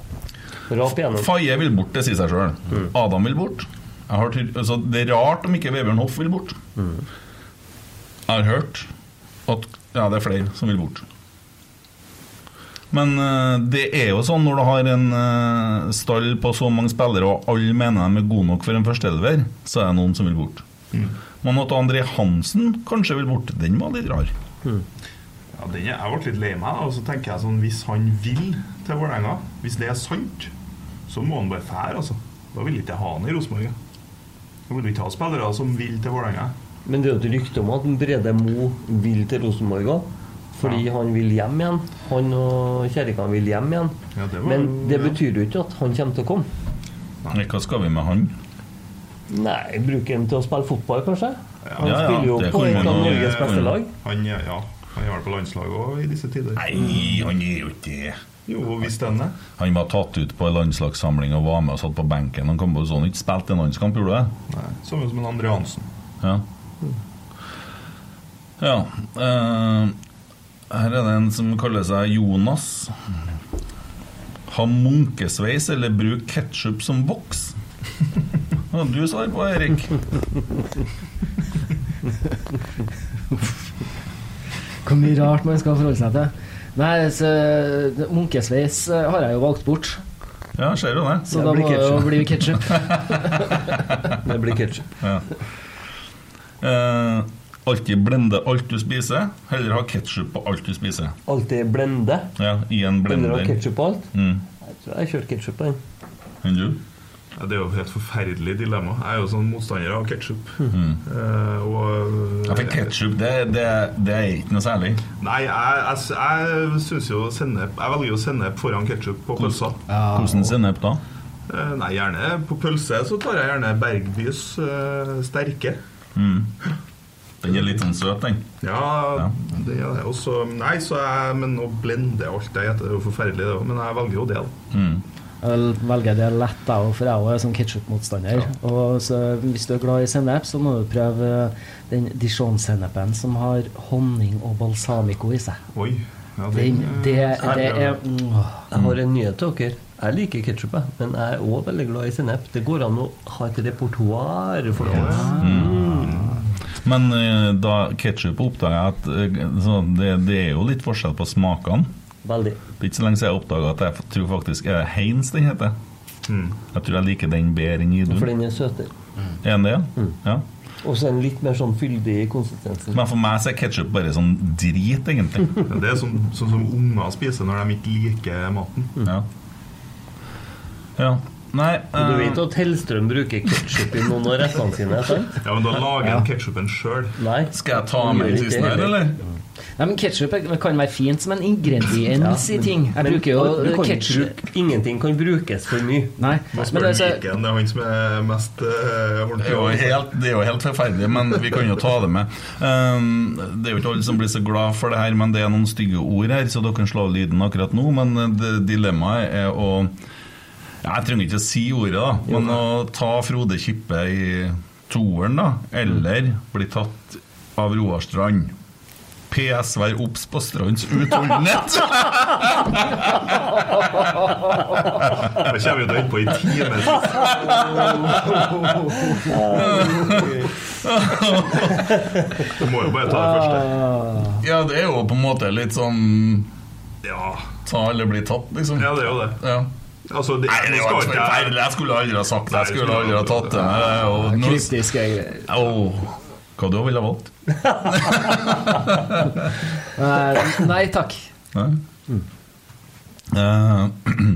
Rap 0.79 0.99
igjennom. 0.99 1.23
Faye 1.27 1.57
vil 1.59 1.73
bort, 1.75 1.91
det 1.97 2.05
sier 2.07 2.19
seg 2.19 2.31
sjøl. 2.31 2.55
Adam 2.99 3.27
vil 3.27 3.35
bort. 3.39 3.67
Jeg 4.07 4.19
har, 4.23 4.39
altså, 4.59 4.79
det 4.91 5.03
er 5.05 5.13
rart 5.15 5.47
om 5.47 5.55
ikke 5.59 5.73
Vebjørn 5.75 5.99
Hoff 6.03 6.19
vil 6.19 6.31
bort. 6.31 6.55
Jeg 6.79 8.31
har 8.31 8.47
hørt 8.47 8.85
at 9.51 9.67
ja, 9.95 10.07
det 10.09 10.21
er 10.21 10.25
flere 10.25 10.53
som 10.59 10.71
vil 10.71 10.79
bort. 10.81 11.03
Men 12.95 13.15
eh, 13.23 13.57
det 13.71 13.85
er 13.95 14.09
jo 14.11 14.23
sånn 14.27 14.43
når 14.47 14.59
du 14.59 14.65
har 14.67 14.89
en 14.95 15.05
eh, 15.15 15.91
stall 15.95 16.33
på 16.43 16.53
så 16.57 16.71
mange 16.75 16.91
spillere, 16.91 17.27
og 17.27 17.51
alle 17.51 17.75
mener 17.77 18.11
de 18.11 18.23
er 18.23 18.31
gode 18.31 18.49
nok 18.51 18.67
for 18.67 18.75
en 18.79 18.87
førsteelver, 18.87 19.45
så 19.65 19.85
er 19.85 19.91
det 19.93 19.99
noen 20.01 20.17
som 20.19 20.27
vil 20.27 20.39
bort. 20.39 20.65
Men 21.47 21.61
at 21.63 21.73
André 21.73 22.03
Hansen 22.17 22.81
kanskje 22.89 23.17
vil 23.21 23.29
bort, 23.31 23.53
den 23.61 23.79
var 23.81 23.95
litt 23.95 24.11
rar. 24.11 24.31
Ja, 24.67 25.69
den 25.69 25.85
er, 25.85 25.93
jeg 25.93 26.11
ble 26.11 26.33
litt 26.33 26.41
lei 26.41 26.51
meg. 26.59 26.81
Og 26.87 26.95
så 26.97 27.05
tenker 27.07 27.35
jeg 27.35 27.43
sånn 27.45 27.61
Hvis 27.63 27.83
han 27.89 28.09
vil 28.25 28.57
til 28.87 28.99
Vålerenga, 28.99 29.37
hvis 29.63 29.79
det 29.81 29.91
er 29.93 29.99
sant, 29.99 30.49
så 31.11 31.23
må 31.25 31.39
han 31.41 31.51
bare 31.53 31.65
fære, 31.67 32.01
altså. 32.01 32.17
Da 32.55 32.65
vil 32.67 32.81
ikke 32.81 32.95
jeg 32.95 33.03
ha 33.03 33.13
han 33.15 33.29
i 33.29 33.35
Rosenborg. 33.37 33.71
Da 34.67 34.75
vil 34.75 34.85
du 34.85 34.91
ikke 34.91 35.07
ha 35.07 35.13
spillere 35.15 35.53
som 35.55 35.77
vil 35.79 36.01
til 36.03 36.15
Vålerenga. 36.17 36.49
Men 36.87 37.03
det 37.03 37.11
er 37.11 37.15
jo 37.15 37.21
et 37.21 37.33
rykte 37.35 37.61
om 37.61 37.71
at 37.71 37.85
Brede 38.01 38.33
Mo 38.33 38.71
vil 38.89 39.27
til 39.29 39.43
Rosenborg 39.45 39.87
òg. 39.87 40.03
Fordi 40.61 40.89
han 40.93 41.13
vil 41.15 41.31
hjem 41.33 41.61
igjen. 41.61 41.79
Han 42.11 42.33
og 42.37 42.89
kjerringa 42.93 43.27
vil 43.31 43.47
hjem 43.49 43.71
igjen. 43.73 43.91
Ja, 44.17 44.27
det 44.27 44.41
var- 44.43 44.49
Men 44.49 44.89
det 44.89 44.99
ja. 45.01 45.09
betyr 45.09 45.33
jo 45.37 45.43
ikke 45.47 45.61
at 45.61 45.73
han 45.81 45.95
kommer 45.95 46.15
til 46.15 46.25
å 46.25 46.27
komme. 46.27 46.45
Nei, 47.35 47.45
Hva 47.45 47.61
skal 47.61 47.81
vi 47.83 47.89
med 47.89 48.05
han? 48.05 48.31
Nei, 49.31 49.79
bruke 49.87 50.13
han 50.17 50.27
til 50.27 50.39
å 50.39 50.43
spille 50.43 50.67
fotball, 50.67 51.03
kanskje? 51.07 51.35
Han 51.77 51.87
Ja, 51.87 51.93
ja, 51.93 52.09
spiller 52.09 52.27
jo 52.27 52.39
på 52.51 52.65
et 52.67 52.77
av 52.77 52.85
Norges 52.85 53.37
beste 53.37 53.63
lag. 53.63 53.85
Han, 54.05 54.27
er- 54.27 54.45
ja, 54.47 54.61
han 54.95 55.05
er 55.05 55.11
vel 55.13 55.23
på 55.25 55.31
landslaget 55.37 55.77
òg 55.85 56.03
i 56.05 56.07
disse 56.07 56.29
tider. 56.33 56.53
Nei, 56.55 57.23
han 57.25 57.41
er 57.43 57.59
jo 57.61 57.69
ikke 57.69 57.85
det. 58.09 58.15
Jo, 58.49 58.61
hvis 58.81 58.99
den 58.99 59.21
er. 59.21 59.31
Han 59.61 59.75
var 59.75 59.85
tatt 59.85 60.17
ut 60.19 60.33
på 60.37 60.47
en 60.49 60.55
landslagssamling 60.55 61.33
og 61.37 61.45
var 61.45 61.61
med 61.61 61.75
og 61.75 61.79
satt 61.79 61.95
på 61.95 62.09
benken. 62.09 62.47
Han 62.47 62.59
kom 62.59 62.75
på 62.75 62.85
sånn, 62.89 63.05
ikke 63.07 63.17
spilte 63.23 63.51
en 63.53 63.59
landskamp, 63.59 63.95
gjorde 63.95 64.11
du 64.11 64.17
det? 64.17 64.57
Nei, 64.57 64.71
Samme 64.83 65.09
som 65.09 65.19
en 65.21 65.27
Andre 65.27 65.49
Hansen. 65.49 65.83
Ja. 66.25 66.41
Ja. 68.61 68.77
eh, 69.17 69.89
her 70.71 70.91
er 70.93 71.03
det 71.07 71.15
en 71.17 71.31
som 71.35 71.53
kaller 71.59 71.83
seg 71.87 72.13
Jonas. 72.15 72.67
Ha 74.57 74.65
munkesveis 74.67 75.71
eller 75.73 75.91
bruk 75.95 76.27
ketsjup 76.31 76.83
som 76.85 77.05
voks? 77.09 77.55
har 78.73 78.85
du 78.95 79.07
svar 79.09 79.29
på, 79.33 79.41
Erik. 79.49 79.89
Hvor 84.87 84.97
mye 84.99 85.17
rart 85.21 85.45
man 85.47 85.59
skal 85.61 85.77
forholde 85.79 85.99
seg 86.01 86.15
til. 86.17 86.29
Nei, 86.81 86.95
så, 87.15 87.29
Munkesveis 88.15 88.85
eh, 88.95 89.07
har 89.11 89.27
jeg 89.27 89.35
jo 89.37 89.43
valgt 89.43 89.65
bort, 89.67 89.91
Ja, 90.59 90.75
ser 90.79 90.95
du 90.95 91.01
det? 91.07 91.17
så 91.27 91.41
Det 91.41 91.47
da 91.47 91.53
må 91.57 91.69
det 91.71 91.81
jo 91.81 91.99
bli 92.05 92.21
ketsjup. 92.29 92.63
Det 94.31 94.39
blir 94.43 94.55
ketsjup. 94.59 94.91
Ja. 95.03 95.17
Eh, 96.63 97.23
alltid 97.71 98.03
blende 98.05 98.41
alt 98.47 98.69
du 98.69 98.79
spiser. 98.83 99.29
Heller 99.51 99.77
ha 99.79 99.83
ketsjup 99.89 100.33
på 100.35 100.43
alt 100.49 100.65
du 100.67 100.75
spiser. 100.77 101.11
Alltid 101.31 101.71
blende. 101.73 102.21
Ja, 102.41 102.59
I 102.71 102.85
en 102.89 103.03
Blender 103.05 103.31
Heller 103.35 103.45
ha 103.45 103.51
ketsjup 103.55 103.77
på 103.79 103.91
alt. 103.93 104.07
Mm. 104.15 104.39
Jeg 104.71 104.79
tror 104.85 105.01
jeg 105.01 105.13
kjører 105.15 105.29
ketsjup 105.35 105.59
på 105.61 105.69
den. 105.71 105.83
Enn 106.45 106.57
du? 106.57 106.67
Ja, 107.41 107.47
det 107.47 107.55
er 107.57 107.61
jo 107.61 107.67
et 107.71 107.77
helt 107.79 107.93
forferdelig 107.95 108.55
dilemma. 108.59 108.97
Jeg 109.01 109.15
er 109.15 109.21
jo 109.23 109.29
sånn 109.31 109.47
motstander 109.53 109.93
av 109.97 110.03
ketsjup. 110.11 110.49
Eh, 110.61 111.63
og 111.65 112.49
Ja, 112.49 112.57
for 112.59 112.73
ketsjup, 112.75 113.15
det, 113.21 113.31
det, 113.55 113.67
det 114.05 114.17
er 114.17 114.27
ikke 114.41 114.57
noe 114.57 114.65
særlig. 114.65 114.91
Nei, 115.25 115.39
jeg, 115.47 115.85
jeg, 115.87 116.19
jeg 116.19 116.83
syns 116.89 117.09
jo 117.13 117.23
sennep 117.33 117.79
Jeg 117.81 117.95
velger 117.95 118.11
jo 118.11 118.19
sennep 118.21 118.59
foran 118.61 118.89
ketsjup 118.89 119.23
på 119.29 119.39
pølsa. 119.41 119.71
Hvordan 119.87 120.45
sennep 120.51 120.83
da? 120.83 120.97
Eh, 121.55 121.73
Nei, 121.81 121.93
gjerne 121.97 122.35
på 122.51 122.59
pølse 122.63 123.01
så 123.09 123.17
tar 123.23 123.39
jeg 123.41 123.49
gjerne 123.55 123.73
Bergbys 123.81 124.43
eh, 124.67 125.15
sterke. 125.27 125.77
Mm. 126.15 126.47
Den 127.41 127.57
er 127.57 127.65
litt 127.65 127.81
sånn 127.81 127.95
søt, 127.97 128.21
den. 128.21 128.43
Ja, 128.67 129.31
det 129.65 129.79
er 129.79 129.95
det. 129.97 130.03
Også, 130.09 130.43
nei, 130.51 130.75
så 130.85 130.99
jeg, 131.01 131.39
men 131.41 131.57
å 131.63 131.71
blende 131.81 132.29
alt 132.29 132.51
det 132.53 132.67
heter 132.67 132.91
er 132.91 132.99
jo 132.99 133.01
forferdelig, 133.07 133.47
det 133.47 133.55
òg. 133.55 133.65
Men 133.71 133.81
jeg 133.81 133.97
velger 133.97 134.19
jo 134.19 134.27
det, 134.29 134.43
da. 134.43 134.77
Mm. 134.77 135.21
Jeg 135.41 135.75
velger 135.89 136.19
det 136.19 136.29
lett, 136.37 136.63
da, 136.67 136.77
for 136.93 137.09
jeg 137.09 137.33
er 137.33 137.41
sånn 137.41 137.57
ketsjup-motstander. 137.57 138.43
Og 138.69 139.01
så 139.01 139.21
Hvis 139.41 139.65
du 139.71 139.75
er 139.79 139.81
glad 139.81 140.05
i 140.05 140.11
sennep, 140.13 140.45
så 140.45 140.61
må 140.61 140.77
du 140.77 140.89
prøve 140.93 141.51
den 141.89 142.11
dijon-sennepen 142.21 143.17
som 143.17 143.39
har 143.41 143.71
honning 143.89 144.37
og 144.45 144.59
balsamico 144.61 145.33
i 145.33 145.41
seg. 145.41 145.71
Oi. 145.81 145.95
Ja, 146.37 146.49
Den, 146.53 146.77
den, 146.81 147.01
det, 147.05 147.17
skal 147.39 147.57
det 147.57 147.65
jeg 147.65 147.87
er 147.89 147.97
prøve. 148.03 148.45
Jeg 148.71 148.85
har 148.85 149.01
en 149.03 149.15
nyhet 149.17 149.41
til 149.41 149.57
dere. 149.57 149.79
Jeg 150.01 150.17
liker 150.17 150.45
ketsjup, 150.45 150.77
men 150.99 151.11
jeg 151.13 151.37
er 151.37 151.43
òg 151.45 151.67
veldig 151.67 151.87
glad 151.91 152.09
i 152.09 152.13
sennep. 152.15 152.47
Det 152.55 152.63
går 152.65 152.87
an 152.87 152.99
å 153.03 153.11
ha 153.37 153.49
et 153.51 153.59
repertoar, 153.67 154.69
folkens. 154.79 156.31
Men 156.89 157.11
eh, 157.13 157.49
da 157.61 157.75
ketsjup 158.01 158.41
oppdaga 158.41 158.79
jeg 158.79 158.95
at 158.95 159.09
eh, 159.13 159.43
så 159.61 159.81
det, 159.99 160.15
det 160.25 160.39
er 160.47 160.55
jo 160.55 160.65
litt 160.65 160.85
forskjell 160.85 161.13
på 161.19 161.27
smakene. 161.29 161.85
Veldig. 162.31 162.55
Det 162.55 162.81
er 162.81 162.89
ikke 162.89 163.01
så 163.01 163.05
lenge 163.05 163.21
siden 163.21 163.29
jeg 163.31 163.41
oppdaga 163.43 163.75
at 163.75 163.85
jeg 163.85 164.07
tror 164.15 164.31
faktisk 164.37 164.71
er 164.71 164.79
det 164.79 164.87
Heinz 164.95 165.33
den 165.35 165.51
heter. 165.51 165.77
Mm. 166.31 166.49
Jeg 166.75 166.87
tror 166.87 166.97
jeg 166.99 167.09
liker 167.11 167.31
den 167.33 167.53
bedre 167.57 167.85
enn 167.85 168.17
For 168.17 168.31
den 168.31 168.47
er 168.47 168.55
søtere. 168.55 168.97
Er 169.45 169.59
den 169.59 169.69
det? 169.69 169.77
Ja. 170.25 170.39
Og 170.89 170.97
så 170.97 171.09
er 171.09 171.13
den 171.13 171.21
litt 171.25 171.43
mer 171.45 171.57
sånn 171.59 171.75
fyldig 171.77 172.15
i 172.23 172.29
konsistensen. 172.31 172.95
Men 172.97 173.09
for 173.09 173.21
meg 173.21 173.41
så 173.43 173.51
er 173.51 173.59
ketsjup 173.59 173.91
bare 173.93 174.13
sånn 174.17 174.33
drit, 174.61 175.05
egentlig. 175.13 175.45
Det 175.83 175.91
er 175.93 175.99
sånn, 176.01 176.17
sånn 176.37 176.55
som 176.55 176.63
unger 176.65 177.13
spiser 177.13 177.49
når 177.49 177.61
de 177.69 177.77
ikke 177.77 177.97
liker 178.07 178.47
maten. 178.57 178.89
Ja. 179.05 179.21
Ja. 181.01 181.13
Nei 181.57 181.73
Og 181.81 181.99
du 181.99 182.13
eh, 182.15 182.21
vet 182.21 182.39
at 182.39 182.57
Hellstrøm 182.61 183.09
bruker 183.11 183.43
ketsjup 183.43 183.97
i 183.99 184.05
noen 184.07 184.29
av 184.31 184.39
rettene 184.45 184.77
sine? 184.77 185.03
sant? 185.09 185.41
Ja, 185.43 185.57
men 185.57 185.67
da 185.67 185.75
lager 185.83 186.13
han 186.13 186.27
ketsjupen 186.29 186.71
sjøl. 186.71 187.11
Skal 187.57 187.81
jeg 187.81 187.91
ta 187.91 188.07
med 188.15 188.37
ikke 188.37 188.47
tusen 188.47 188.69
her, 188.69 188.85
eller? 188.87 189.11
Nei, 189.81 189.87
men 189.87 189.97
Ketsjup 189.97 190.35
kan 190.61 190.77
være 190.77 190.93
fint 190.93 191.23
som 191.25 191.33
en 191.35 191.43
ingrediens 191.45 192.21
Ja, 192.21 192.33
i 192.53 192.59
ting. 192.61 192.87
Jeg 192.91 192.97
men 192.97 193.15
bruker 193.15 193.33
jo 193.33 193.45
du 193.65 193.71
ketsjup 193.85 194.41
Ingenting 194.57 195.01
kan 195.01 195.17
brukes 195.17 195.67
for 195.69 195.85
mye. 195.87 196.07
Nei, 196.21 196.35
Man 196.53 196.61
men 196.61 196.69
spør 196.69 196.89
altså, 196.91 197.09
det 197.23 197.31
er 197.31 197.57
han 197.57 197.69
som 197.71 197.83
er 197.85 198.17
mest 198.29 198.61
uh, 198.61 199.35
Det 199.41 199.49
er, 199.49 199.55
jo 199.55 199.65
helt, 199.83 200.15
det 200.21 200.31
er 200.31 200.37
jo 200.37 200.45
helt 200.45 200.67
forferdelig, 200.69 201.11
men 201.17 201.33
vi 201.41 201.53
kan 201.55 201.69
jo 201.69 201.79
ta 201.81 201.95
det 202.05 202.13
med. 202.13 202.39
Um, 202.61 203.41
det 203.41 203.71
er 203.71 203.77
jo 203.77 203.83
ikke 203.83 203.95
alle 203.95 204.07
som 204.07 204.21
blir 204.21 204.31
så 204.33 204.45
glad 204.45 204.77
for 204.77 204.93
det 204.93 205.01
her, 205.01 205.17
men 205.17 205.33
det 205.33 205.45
er 205.45 205.53
noen 205.53 205.69
stygge 205.69 206.01
ord 206.01 206.33
her, 206.33 206.49
så 206.53 206.61
dere 206.65 206.77
kan 206.77 206.89
slå 206.91 207.09
av 207.09 207.15
lyden 207.17 207.45
akkurat 207.45 207.77
nå. 207.77 207.89
Men 207.97 208.37
dilemmaet 208.69 209.33
er 209.45 209.49
å 209.53 209.87
Jeg 210.81 211.05
trenger 211.07 211.27
ikke 211.27 211.41
å 211.41 211.45
si 211.45 211.65
ordet, 211.77 211.99
da, 212.01 212.13
men 212.31 212.49
å 212.55 212.61
ta 212.97 213.11
Frode 213.27 213.59
Kippe 213.61 214.01
i 214.09 214.23
toeren, 214.91 215.37
da, 215.39 215.49
eller 215.77 216.33
bli 216.55 216.67
tatt 216.73 217.19
av 217.61 217.75
Roar 217.77 218.01
Strand. 218.05 218.57
PS 219.31 219.77
vær 219.79 219.93
obs 220.03 220.25
på 220.27 220.41
Strands 220.43 220.89
utholdenhet. 220.91 221.77
Det 225.37 225.61
kommer 225.63 225.79
vi 225.79 225.87
til 225.87 226.01
å 226.01 226.07
på 226.11 226.19
i 226.19 226.27
timen. 226.41 226.83
Du 232.59 232.65
må 232.73 232.83
jo 232.87 232.91
bare 232.95 233.07
ta 233.11 233.21
det 233.23 233.35
første. 233.37 233.61
ja, 234.49 234.59
det 234.67 234.81
er 234.81 234.89
jo 234.89 235.05
på 235.07 235.15
en 235.17 235.23
måte 235.25 235.51
litt 235.55 235.77
sånn 235.77 236.01
Ja, 237.07 237.37
Ta 237.71 237.85
eller 237.93 238.11
bli 238.11 238.23
tatt, 238.27 238.51
liksom. 238.57 238.81
ja 238.83 238.91
det 238.99 239.05
er 239.07 239.09
jo 239.13 239.19
det. 239.21 239.31
Ja. 239.47 239.59
Altså, 240.11 240.37
det, 240.43 240.49
Nei, 240.51 240.61
det 240.75 240.81
var 240.83 240.97
forferdelig. 241.05 241.61
Jeg 241.61 241.73
skulle 241.77 241.99
aldri 242.01 242.17
ha 242.19 242.25
sagt 242.27 242.49
det. 242.51 242.59
Jeg 242.59 242.67
skulle 242.75 242.97
aldri 242.99 243.15
ha 243.17 243.23
tatt 243.29 243.51
det 243.55 243.65
og 244.11 244.25
nå- 244.41 244.49
Kryptiske 244.49 244.99
greier. 244.99 245.25
Oh. 245.55 245.93
Hva 246.61 246.69
du 246.75 246.79
ville 246.85 247.01
valgt? 247.01 247.31
Eh, 250.01 250.51
Nei 250.69 250.85
takk. 250.93 251.15
Nei? 251.55 251.69
Eh, 253.37 253.83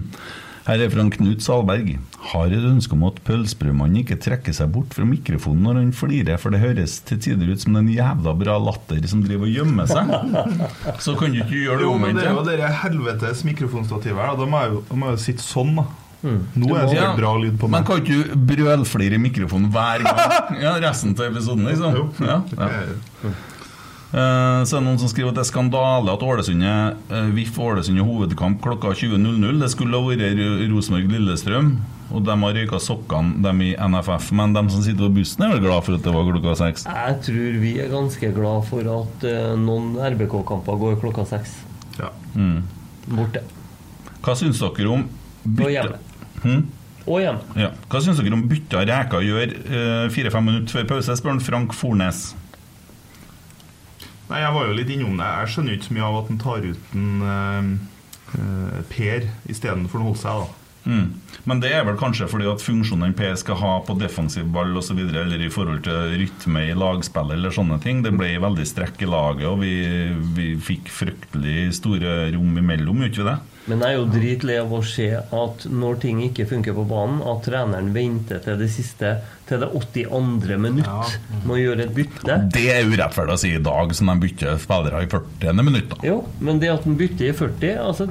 her 0.68 0.82
er 0.84 0.90
fra 0.92 1.06
Knut 1.16 1.42
Salberg. 1.44 1.94
Har 2.32 2.52
et 2.54 2.64
ønske 2.64 2.96
om 2.96 3.02
at 3.08 3.18
pølsebrødmannen 3.26 4.00
ikke 4.00 4.16
trekker 4.22 4.54
seg 4.56 4.70
bort 4.74 4.94
fra 4.96 5.04
mikrofonen 5.08 5.66
når 5.68 5.80
han 5.80 5.90
flirer, 5.96 6.38
for 6.40 6.54
det 6.54 6.62
høres 6.62 6.98
til 7.04 7.20
tider 7.20 7.50
ut 7.52 7.60
som 7.60 7.76
en 7.76 7.90
jævla 7.92 8.32
bra 8.40 8.54
latter 8.62 9.04
som 9.10 9.20
driver 9.26 9.44
og 9.48 9.52
gjemmer 9.58 9.90
seg. 9.90 10.14
Så 11.04 11.16
kan 11.20 11.34
du 11.34 11.42
ikke 11.42 11.60
gjøre 11.66 11.82
det 11.82 11.90
omvendt. 11.90 12.22
det 12.22 12.30
er 12.30 12.38
jo 12.38 12.46
det 12.48 12.72
helvetes 12.84 13.44
mikrofonstativet 13.44 14.24
her. 14.24 14.38
da. 14.40 14.48
Må 14.48 14.62
jeg 14.64 14.72
jo, 14.76 14.82
må 14.96 15.12
jeg 15.12 15.18
jo 15.18 15.24
sitte 15.28 15.44
sånn, 15.44 15.76
da. 15.82 15.86
Nå 16.24 16.70
er 16.72 16.86
det 16.88 16.96
Ja, 16.96 17.10
bra 17.18 17.34
lyd 17.36 17.58
på 17.60 17.68
meg. 17.68 17.82
Men 17.82 17.88
kan 17.88 18.00
ikke 18.00 18.32
du 18.32 18.46
brølflire 18.48 19.18
i 19.18 19.20
mikrofonen 19.20 19.68
hver 19.74 20.04
gang? 20.06 20.22
Ja, 20.64 20.78
Resten 20.80 21.12
av 21.18 21.26
episoden, 21.28 21.66
liksom. 21.68 21.98
Jo. 21.98 22.06
Ja, 22.24 22.38
ja. 22.56 23.34
Uh, 24.14 24.62
Så 24.62 24.76
er 24.76 24.80
det 24.80 24.86
noen 24.86 25.00
som 25.02 25.10
skriver 25.10 25.32
at 25.32 25.38
det 25.40 25.42
er 25.42 25.48
skandale 25.50 26.12
at 26.14 26.22
Ålesundet 26.22 27.00
uh, 27.10 27.28
VIF 27.34 27.56
Ålesund 27.58 27.98
hovedkamp 28.00 28.60
klokka 28.62 28.92
20.00. 28.94 29.58
Det 29.60 29.70
skulle 29.74 29.98
ha 29.98 30.06
vært 30.06 30.70
Rosenborg-Lillestrøm, 30.70 31.72
og 32.12 32.24
de 32.26 32.36
har 32.42 32.56
røyka 32.58 32.78
sokkene, 32.82 33.38
dem 33.44 33.62
i 33.64 33.72
NFF. 33.78 34.30
Men 34.36 34.52
de 34.56 34.62
som 34.72 34.84
sitter 34.84 35.06
på 35.06 35.14
bussen, 35.16 35.44
er 35.46 35.54
vel 35.54 35.64
glad 35.64 35.86
for 35.86 35.96
at 35.96 36.04
det 36.04 36.14
var 36.14 36.28
klokka 36.28 36.54
seks? 36.60 36.86
Jeg 36.90 37.18
tror 37.26 37.58
vi 37.62 37.74
er 37.82 37.92
ganske 37.92 38.30
glad 38.36 38.68
for 38.68 38.92
at 38.98 39.26
uh, 39.28 39.54
noen 39.60 39.94
RBK-kamper 40.14 40.80
går 40.82 41.00
klokka 41.02 41.26
seks. 41.32 41.56
Ja. 41.98 42.12
Borte. 43.08 43.44
Hva 44.24 44.34
syns 44.38 44.62
dere 44.62 44.88
om 44.88 45.04
Og 45.44 45.68
hjemme. 45.68 45.98
Hmm? 46.44 46.62
Og 47.04 47.20
hjemme. 47.20 47.58
Ja. 47.60 47.70
Hva 47.92 48.00
syns 48.00 48.20
dere 48.20 48.36
om 48.36 48.46
bytta 48.48 48.80
reker 48.88 49.24
gjør 49.24 49.52
eh, 49.52 50.06
fire-fem 50.12 50.48
minutter 50.48 50.78
før 50.78 50.86
pause? 50.94 51.16
spør 51.20 51.42
Frank 51.44 51.76
Fornes. 51.76 52.30
Nei, 54.30 54.40
jeg 54.40 54.54
var 54.56 54.68
jo 54.70 54.76
litt 54.78 54.92
innom 54.94 55.18
det. 55.20 55.28
Jeg 55.28 55.52
skjønner 55.52 55.76
ikke 55.76 55.88
så 55.90 55.96
mye 55.98 56.06
av 56.06 56.18
at 56.22 56.30
han 56.32 56.40
tar 56.40 56.64
ut 56.64 56.94
en 56.96 57.10
uh, 58.32 58.78
Per 58.88 59.26
istedenfor 59.52 60.00
da. 60.24 60.46
Mm. 60.84 61.06
Men 61.48 61.60
det 61.60 61.72
er 61.76 61.84
vel 61.86 61.96
kanskje 62.00 62.28
fordi 62.30 62.48
at 62.48 62.62
funksjonen 62.64 63.14
P 63.16 63.30
skal 63.40 63.58
ha 63.60 63.72
på 63.84 63.96
defensiv 64.00 64.48
ball 64.52 64.76
osv., 64.80 65.00
eller 65.04 65.40
i 65.40 65.50
forhold 65.52 65.82
til 65.86 66.14
rytme 66.20 66.66
i 66.68 66.76
lagspillet 66.76 67.38
eller 67.38 67.54
sånne 67.54 67.80
ting. 67.84 68.04
Det 68.04 68.14
ble 68.16 68.34
veldig 68.42 68.68
strekk 68.68 69.02
i 69.04 69.10
laget, 69.10 69.48
og 69.50 69.60
vi, 69.64 69.74
vi 70.36 70.52
fikk 70.60 70.92
fryktelig 70.92 71.72
store 71.80 72.30
rom 72.36 72.62
imellom, 72.62 73.04
gjorde 73.04 73.20
vi 73.22 73.28
det? 73.32 73.40
Men 73.64 73.80
jeg 73.80 73.94
er 73.94 73.96
jo 73.96 74.08
dritlei 74.12 74.56
av 74.60 74.72
å 74.76 74.80
se 74.84 75.06
at 75.16 75.62
når 75.72 76.00
ting 76.02 76.18
ikke 76.26 76.44
funker 76.50 76.74
på 76.76 76.82
banen, 76.88 77.22
at 77.24 77.46
treneren 77.46 77.94
venter 77.94 78.42
til 78.44 78.58
det 78.60 78.68
siste, 78.74 79.14
til 79.48 79.62
det 79.62 79.70
82. 79.72 80.58
minutt, 80.60 81.14
med 81.46 81.54
å 81.54 81.60
gjøre 81.60 81.86
et 81.86 81.94
bytte. 81.96 82.36
Det 82.52 82.66
er 82.74 82.84
urettferdig 82.90 83.36
å 83.36 83.40
si 83.40 83.54
i 83.56 83.62
dag, 83.64 83.94
som 83.96 84.12
de 84.12 84.18
bytter 84.26 84.60
spillere 84.60 85.00
i 85.06 85.08
40. 85.08 85.64
minutt. 85.64 85.88
da. 85.94 86.00
Jo, 86.04 86.18
men 86.44 86.60
det 86.60 86.74
at 86.74 86.84
han 86.84 86.98
bytter 87.00 87.30
i 87.30 87.32
40 87.38 87.80
altså, 87.86 88.08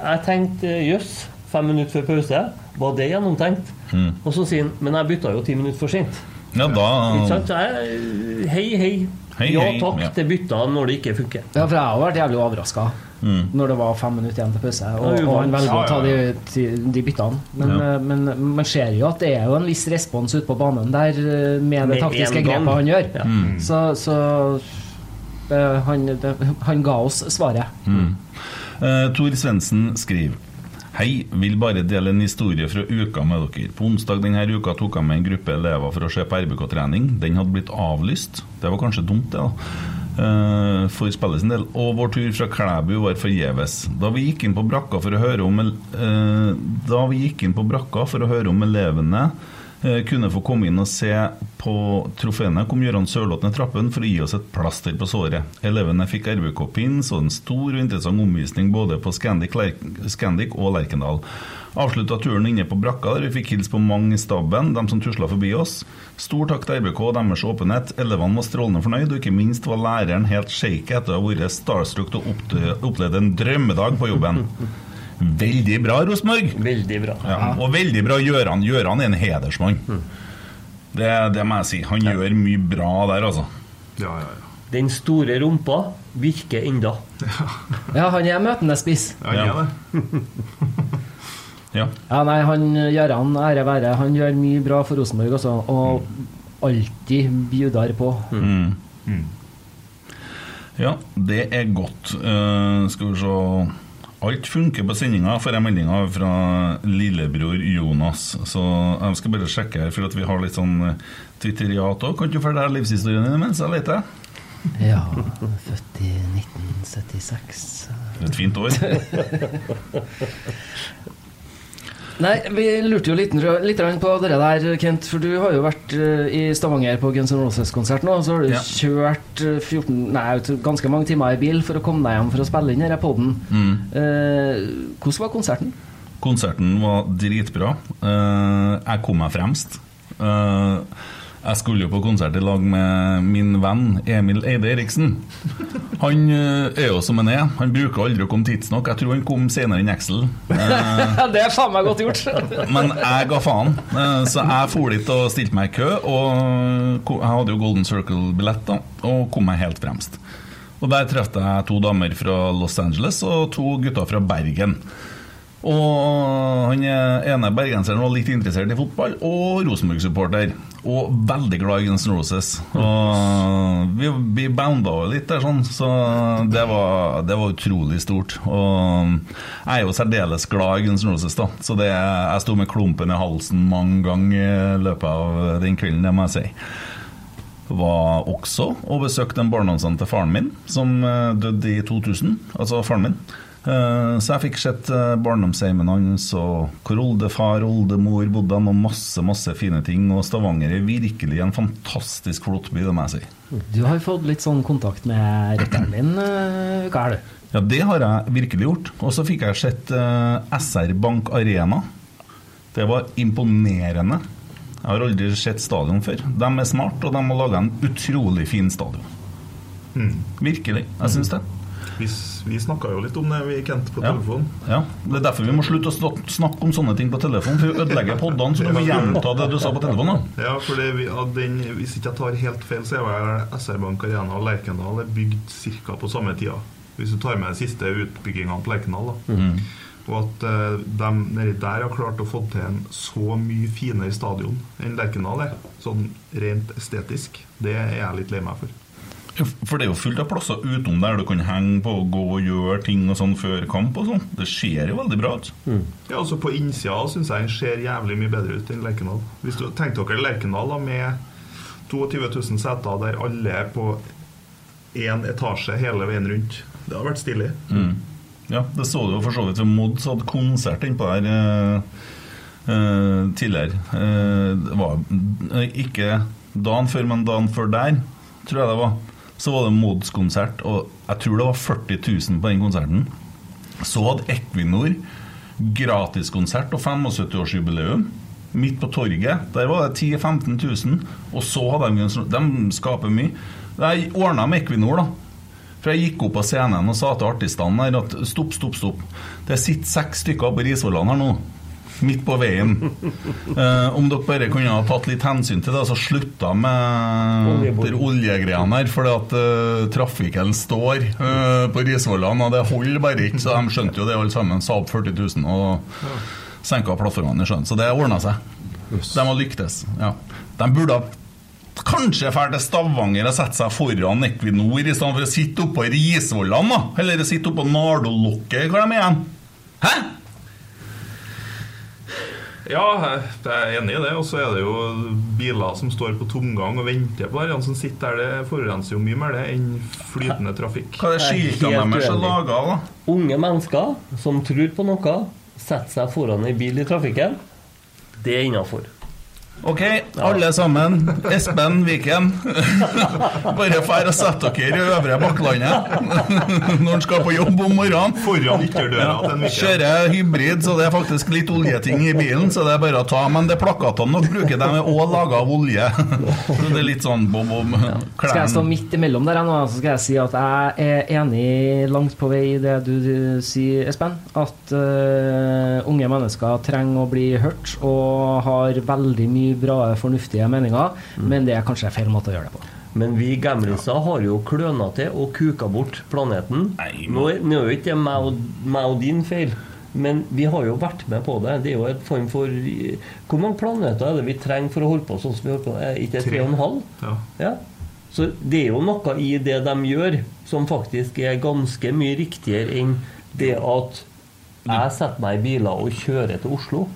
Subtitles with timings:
[0.00, 1.12] Jeg tenkte jøss,
[1.50, 2.42] fem minutter før pause,
[2.80, 3.72] var det gjennomtenkt?
[3.92, 4.10] Mm.
[4.24, 6.22] Og så sier han men jeg bytta jo ti minutter for sent.
[6.54, 7.50] Ja, da Ikke sant?
[7.54, 8.94] Jeg, hei, hei.
[9.38, 10.08] Hei, ja hei, takk ja.
[10.14, 11.44] til bytta når det ikke funker.
[11.54, 12.90] Ja, for jeg har vært jævlig overraska
[13.20, 13.50] Mm.
[13.52, 15.88] når det var fem minutter igjen til pause, og, Ja, og han velger ja, å
[15.88, 17.40] ta de, de byttene.
[17.52, 17.88] Men, Ja.
[17.94, 20.90] eh, men man ser jo at det er jo en viss respons ute på banen
[20.90, 23.10] der eh, med det Med taktiske grepet han gjør.
[23.14, 23.24] Ja.
[23.24, 23.58] Mm.
[23.60, 24.16] Så, så
[25.50, 26.32] eh, han, det,
[26.64, 27.66] han ga oss svaret.
[27.84, 28.16] Mm.
[28.80, 30.32] Uh, Tor Svendsen skriver
[30.90, 33.70] Hei, vil bare dele en historie fra uka med dere.
[33.78, 37.06] På onsdag denne uka tok jeg med en gruppe elever for å se på RBK-trening.
[37.22, 38.42] Den hadde blitt avlyst.
[38.60, 39.52] Det var kanskje dumt, det, da.
[40.24, 41.68] eh, For spillet sin del.
[41.78, 43.84] Og vår tur fra Klæbu var forgjeves.
[44.02, 46.50] Da vi gikk inn på brakka for å høre om eh,
[46.90, 49.28] Da vi gikk inn på brakka for å høre om elevene
[49.80, 51.08] kunne få komme inn og se
[51.60, 51.72] på
[52.20, 55.56] trofeene, kom Gøran Sørloth ned trappen for å gi oss et plaster på såret.
[55.64, 59.56] Elevene fikk RBK-pins og en stor og interessant omvisning både på Scandic,
[60.12, 61.22] Scandic og Lerkendal.
[61.80, 65.00] Avslutta turen inne på brakka, der vi fikk hilse på mange i staben, de som
[65.00, 65.78] tusla forbi oss.
[66.20, 67.94] Stor takk til RBK og deres åpenhet.
[68.02, 71.54] Elevene var strålende fornøyd, og ikke minst var læreren helt shaky etter å ha vært
[71.54, 72.56] starstruck og opp-
[72.90, 74.44] opplevd en drømmedag på jobben.
[75.20, 76.54] Veldig bra, Rosenborg!
[76.64, 77.16] Veldig bra.
[77.28, 78.64] Ja, og veldig bra Gjøran.
[78.64, 79.80] Gjøran er en hedersmann.
[80.96, 81.80] Det, det må jeg si.
[81.86, 83.44] Han gjør mye bra der, altså.
[84.00, 84.46] Ja, ja, ja.
[84.70, 85.80] Den store rumpa
[86.22, 86.94] virker enda.
[87.94, 89.12] Ja, han er møtende spiss.
[89.20, 89.70] Ja, han.
[91.70, 91.84] Ja.
[92.08, 97.28] Ja, nei, han Gøran, ære være, han gjør mye bra for Rosenborg også, og alltid
[97.52, 98.08] bjuder på.
[98.34, 99.20] Mm.
[100.80, 102.16] Ja, det er godt.
[102.16, 103.36] Uh, skal vi se
[104.20, 106.30] Alt funker på sendinga, får jeg meldinga fra
[106.84, 108.34] lillebror Jonas.
[108.44, 110.98] Så jeg skal bare sjekke her, for at vi har litt sånn eh,
[111.40, 112.18] twitteriat òg.
[112.18, 114.04] Kan du fortelle livshistorien din mens jeg leter?
[114.82, 115.06] Ja,
[115.64, 117.88] født i 1976.
[118.18, 118.76] Det er et fint år.
[122.20, 123.32] Nei, vi lurte jo litt,
[123.64, 125.06] litt på det der, Kent.
[125.08, 128.18] For du har jo vært eh, i Stavanger på Guns N' Roses-konsert nå.
[128.22, 128.60] Så har du Ja.
[128.60, 130.24] kjørt eh, 14, nei,
[130.64, 132.98] ganske mange timer i bil for å komme deg hjem for å spille inn denne
[133.00, 133.32] poden.
[133.48, 133.72] Mm.
[133.96, 134.60] Eh,
[135.00, 135.72] hvordan var konserten?
[136.20, 137.72] Konserten var dritbra.
[138.02, 139.80] Eh, jeg kom meg fremst.
[140.20, 140.76] Eh,
[141.40, 145.14] jeg skulle jo på konsert i lag med min venn Emil Eide Eriksen.
[146.02, 147.46] Han eh, er jo som han er.
[147.58, 148.88] Han bruker aldri å komme tidsnok.
[148.92, 150.26] Jeg tror han kom senere enn Excel.
[150.60, 152.20] Eh, det er faen meg godt gjort!
[152.74, 153.72] men jeg ga faen.
[153.92, 155.88] Eh, Så jeg for dit og stilte meg i kø.
[156.04, 158.70] Og jeg hadde jo Golden Circle-billett,
[159.08, 160.20] og kom meg helt fremst.
[160.80, 164.78] Og der traff jeg to damer fra Los Angeles og to gutter fra Bergen.
[165.60, 170.54] Og Han ene bergenseren var litt interessert i fotball, og Rosenborg-supporter.
[170.88, 172.52] Og veldig glad i Guns N' Roses.
[172.72, 174.08] Og vi,
[174.38, 175.88] vi bounda litt der, sånn, så
[176.48, 178.38] det var, det var utrolig stort.
[178.48, 181.50] Og jeg er jo særdeles glad i Guns N' Roses, da.
[181.60, 186.06] Så det, jeg sto med klumpen i halsen mange ganger i løpet av den kvelden,
[186.06, 186.48] det må jeg si
[187.70, 192.32] var også og besøkte en barndomshjem til faren min, som eh, døde i 2000.
[192.58, 193.14] Altså faren min.
[193.60, 198.70] Eh, Så jeg fikk sett eh, barndomshjemmet hans, og hvor oldefar og oldemor bodde og
[198.76, 200.06] masse masse fine ting.
[200.14, 203.60] Og Stavanger er virkelig en fantastisk flott by, det må jeg si.
[203.74, 207.20] Du har fått litt sånn kontakt med rytteren din uh, er det?
[207.50, 208.90] Ja, det har jeg virkelig gjort.
[209.02, 211.82] Og så fikk jeg sett eh, SR Bank Arena.
[212.76, 214.20] Det var imponerende.
[214.80, 216.22] Jeg har aldri sett stadion før.
[216.22, 219.02] De er smart, og de har laga en utrolig fin stadion.
[220.40, 220.86] Virkelig.
[220.86, 221.42] Jeg syns det.
[222.00, 222.06] Vi,
[222.48, 224.46] vi snakka jo litt om det, vi Kent, på telefonen.
[224.68, 227.58] Ja, Det er derfor vi må slutte å snak- snakke om sånne ting på telefon,
[227.60, 228.56] for vi ødelegger podene.
[228.56, 230.24] Så du må gjenta det du sa på telefonen.
[230.40, 234.02] Ja, for det, vi, den, Hvis ikke jeg tar helt feil, så er SR Bank
[234.08, 235.52] Arena og Lerkendal er bygd
[235.86, 235.96] ca.
[236.00, 236.56] på samme tida.
[236.96, 239.12] Hvis du tar med de siste utbyggingene på Lerkendal.
[239.12, 239.34] da.
[239.36, 239.60] Mhm.
[240.10, 244.10] Og at eh, de nedi der har klart å få til en så mye finere
[244.16, 245.52] stadion enn Lerkendal er.
[245.84, 247.38] Sånn rent estetisk.
[247.60, 248.72] Det er jeg litt lei meg for.
[249.38, 252.22] For det er jo fullt av plasser utom der du kan henge på og gå
[252.36, 254.24] og gjøre ting og sånn før kamp og sånn.
[254.36, 255.50] Det ser jo veldig bra ut.
[255.66, 259.22] Ja, altså På innsida syns jeg den ser jævlig mye bedre ut enn Lerkendal.
[259.44, 261.26] Hvis du tenker dere Lerkendal da, med
[261.90, 263.92] 22 000 seter der alle er på
[264.98, 266.62] én etasje hele veien rundt.
[266.86, 267.50] Det har vært stilig.
[267.70, 267.92] Mm.
[268.50, 272.00] Ja, det så du jo for så vidt ved Mods hadde konsert innpå der eh,
[272.66, 273.78] eh, tidligere.
[273.94, 274.98] Eh, det var
[275.70, 276.22] ikke
[276.54, 278.00] dagen før, men dagen før der,
[278.48, 278.96] tror jeg det var.
[279.40, 283.06] Så var det Mods-konsert, og jeg tror det var 40 000 på den konserten.
[283.80, 284.92] Så hadde Equinor
[285.76, 288.04] gratiskonsert og 75-årsjubileum
[288.52, 289.48] midt på torget.
[289.54, 291.00] Der var det 10 000-15 000.
[291.32, 293.32] Og så hadde de De skaper mye.
[293.80, 295.06] Jeg ordna med Equinor, da.
[295.80, 299.00] For jeg gikk opp på scenen og sa til artistene der at stopp, stopp, stopp.
[299.48, 301.30] Det sitter seks stykker på Risvollan her nå.
[302.06, 302.76] Midt på veien.
[303.50, 308.78] Eh, om dere bare kunne ha tatt litt hensyn til det, så slutta med oljegreiene
[308.80, 308.90] her.
[308.90, 313.42] Fordi at eh, trafikken står eh, på Risvollan, og det holder bare ikke.
[313.42, 314.62] Så de skjønte jo det alle sammen.
[314.64, 316.04] Sa opp 40 000 og
[316.66, 317.66] senka plattformene i sjøen.
[317.68, 318.38] Så det ordna seg.
[318.90, 319.82] De har lyktes.
[320.00, 320.14] Ja.
[320.60, 321.18] De burde ha
[321.80, 325.86] Kanskje dra til Stavanger og sette seg foran Equinor i stedet for å sitte oppå
[325.88, 326.80] Risvollan, da.
[327.00, 328.66] Eller sitte oppå Nardolokket.
[328.68, 329.20] Hva er de igjen?
[329.80, 329.92] Hæ?
[332.70, 334.12] Ja, jeg er enig i det.
[334.18, 334.74] Og så er det jo
[335.38, 337.56] biler som står på tomgang og venter på der.
[337.64, 339.72] som sitter der, det forurenser jo mye mer det enn
[340.12, 341.00] flytende trafikk.
[341.00, 342.78] Hva er det skiltene deres er laga av, da?
[343.10, 345.16] Unge mennesker som tror på noe,
[345.60, 347.36] setter seg foran ei bil i trafikken.
[348.22, 348.86] Det er innafor.
[349.62, 349.80] Ok,
[350.16, 351.10] alle sammen.
[351.30, 352.30] Espen Viken.
[353.58, 355.98] Bare fær og sett dere i Øvre Bakklandet
[356.80, 358.16] når han skal på jobb om morgenen.
[358.24, 359.56] Foran ytterdøra til en Viken.
[359.58, 363.08] Kjører hybrid, så det er faktisk litt oljeting i bilen, så det er bare å
[363.08, 363.26] ta.
[363.32, 365.90] Men det plakatene dere bruker, de er òg laga av olje.
[366.50, 367.74] Så det er litt sånn bom, bom.
[368.18, 371.88] Skal jeg stå midt imellom der nå, så skal jeg si at jeg er enig
[371.90, 374.16] langt på vei i det du, du sier, Espen.
[374.38, 380.98] At uh, unge mennesker trenger å bli hørt og har veldig mye bra, fornuftige meninger,
[381.22, 382.68] men det er kanskje feil måte å gjøre det på.
[383.00, 386.72] Men vi gamliser har jo kløna til og kuka bort planeten.
[386.80, 389.54] Nei, Nå er nå er jo ikke det meg og, meg og din feil,
[389.92, 391.60] men vi har jo vært med på det.
[391.64, 392.50] Det er jo et form for
[393.30, 395.66] Hvor mange planeter er det vi trenger for å holde på sånn som vi holder
[395.66, 395.76] på?
[395.82, 396.82] Er ikke det tre og en halv?
[397.02, 397.14] Ja.
[397.42, 397.54] Ja.
[398.10, 400.20] Så det er jo noe i det de gjør,
[400.50, 402.96] som faktisk er ganske mye riktigere enn
[403.38, 404.02] det at
[404.66, 406.88] jeg setter meg i biler og kjører til Oslo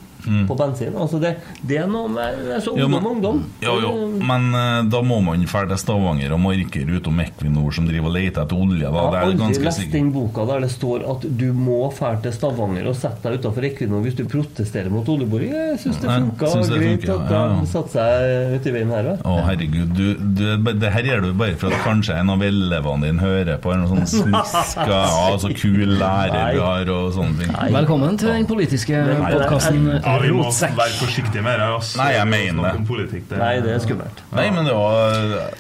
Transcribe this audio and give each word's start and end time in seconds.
på 0.49 0.57
bensin. 0.59 0.95
Altså 0.97 1.19
det, 1.23 1.35
det 1.63 1.79
er 1.83 1.89
noe 1.91 2.09
med 2.09 2.39
det 2.47 2.55
er 2.57 2.63
så 2.65 2.73
Jo, 2.79 2.87
ungdom 2.87 2.95
men- 2.95 3.05
og 3.05 3.15
ungdom. 3.17 3.41
Jo, 3.65 3.75
jo, 3.83 3.93
men 4.25 4.47
uh, 4.55 4.83
da 4.91 5.01
må 5.05 5.21
man 5.25 5.45
dra 5.45 5.65
til 5.69 5.79
Stavanger 5.81 6.33
og 6.37 6.41
markere 6.41 6.97
utom 6.99 7.21
Equinor 7.25 7.73
som 7.77 7.87
driver 7.89 8.09
og 8.11 8.15
leter 8.17 8.43
etter 8.45 8.57
olje. 8.57 8.81
Da. 8.85 8.89
Jeg 8.89 8.95
Det 8.95 9.05
har 9.05 9.15
er 9.15 9.27
aldri 9.29 9.43
ganske 9.45 9.65
lest 9.69 9.79
sikkert. 9.83 9.93
den 9.99 10.13
boka 10.15 10.47
der 10.51 10.61
det 10.65 10.71
står 10.73 11.05
at 11.15 11.27
du 11.45 11.47
må 11.53 11.81
dra 11.99 12.15
til 12.25 12.33
Stavanger 12.33 12.89
og 12.91 12.97
sette 12.97 13.23
deg 13.29 13.39
utafor 13.41 13.69
Equinor 13.69 14.05
hvis 14.07 14.17
du 14.19 14.25
protesterer 14.31 14.91
mot 14.91 15.09
oljeboring. 15.09 15.53
Jeg 15.55 15.79
syns 15.85 16.01
det 16.03 16.11
funka 16.11 16.53
greit 16.75 17.05
at 17.05 17.31
ja, 17.31 17.43
ja. 17.45 17.61
de 17.61 17.67
satte 17.71 17.95
seg 17.95 18.57
ute 18.59 18.69
i 18.71 18.75
veien 18.79 18.91
her. 18.95 19.11
Å, 19.25 19.37
herregud. 19.49 19.93
Du, 19.95 20.07
du, 20.41 20.73
det 20.81 20.93
her 20.95 21.09
gjør 21.11 21.27
du 21.29 21.33
bare 21.39 21.57
for 21.61 21.73
at 21.75 21.85
kanskje 21.85 22.17
en 22.21 22.31
av 22.35 22.43
elevene 22.45 23.07
dine 23.09 23.21
hører 23.23 23.59
på. 23.63 23.73
En 23.75 23.87
sånn 23.91 24.07
smiska, 24.09 24.87
ja, 24.89 25.37
så 25.43 25.51
kul 25.57 25.97
lærer 26.01 26.55
vi 26.55 26.61
har, 26.65 26.91
og 26.95 27.13
sånne 27.17 27.45
ting. 27.45 27.55
Velkommen 27.75 28.19
til 28.21 28.33
den 28.33 28.47
politiske 28.49 29.05
podkasten 29.21 29.89
Ja, 29.95 30.14
vi 30.23 30.31
må 30.35 30.45
Rotsekk. 30.45 30.77
være 30.77 30.95
forsiktige 31.01 31.43
med 31.43 31.59
det. 31.59 31.67
Altså. 31.75 31.99
Nei, 32.03 32.13
jeg 32.15 32.27
mener 32.31 32.63
det. 32.71 32.87
politikk, 32.89 33.29
det. 33.31 33.39
Nei, 33.39 33.55
det 33.65 33.75
er 33.75 33.79
skummelt. 33.85 34.23
Nei, 34.33 34.51
men 34.51 34.65
det 34.65 34.75
var 34.75 35.51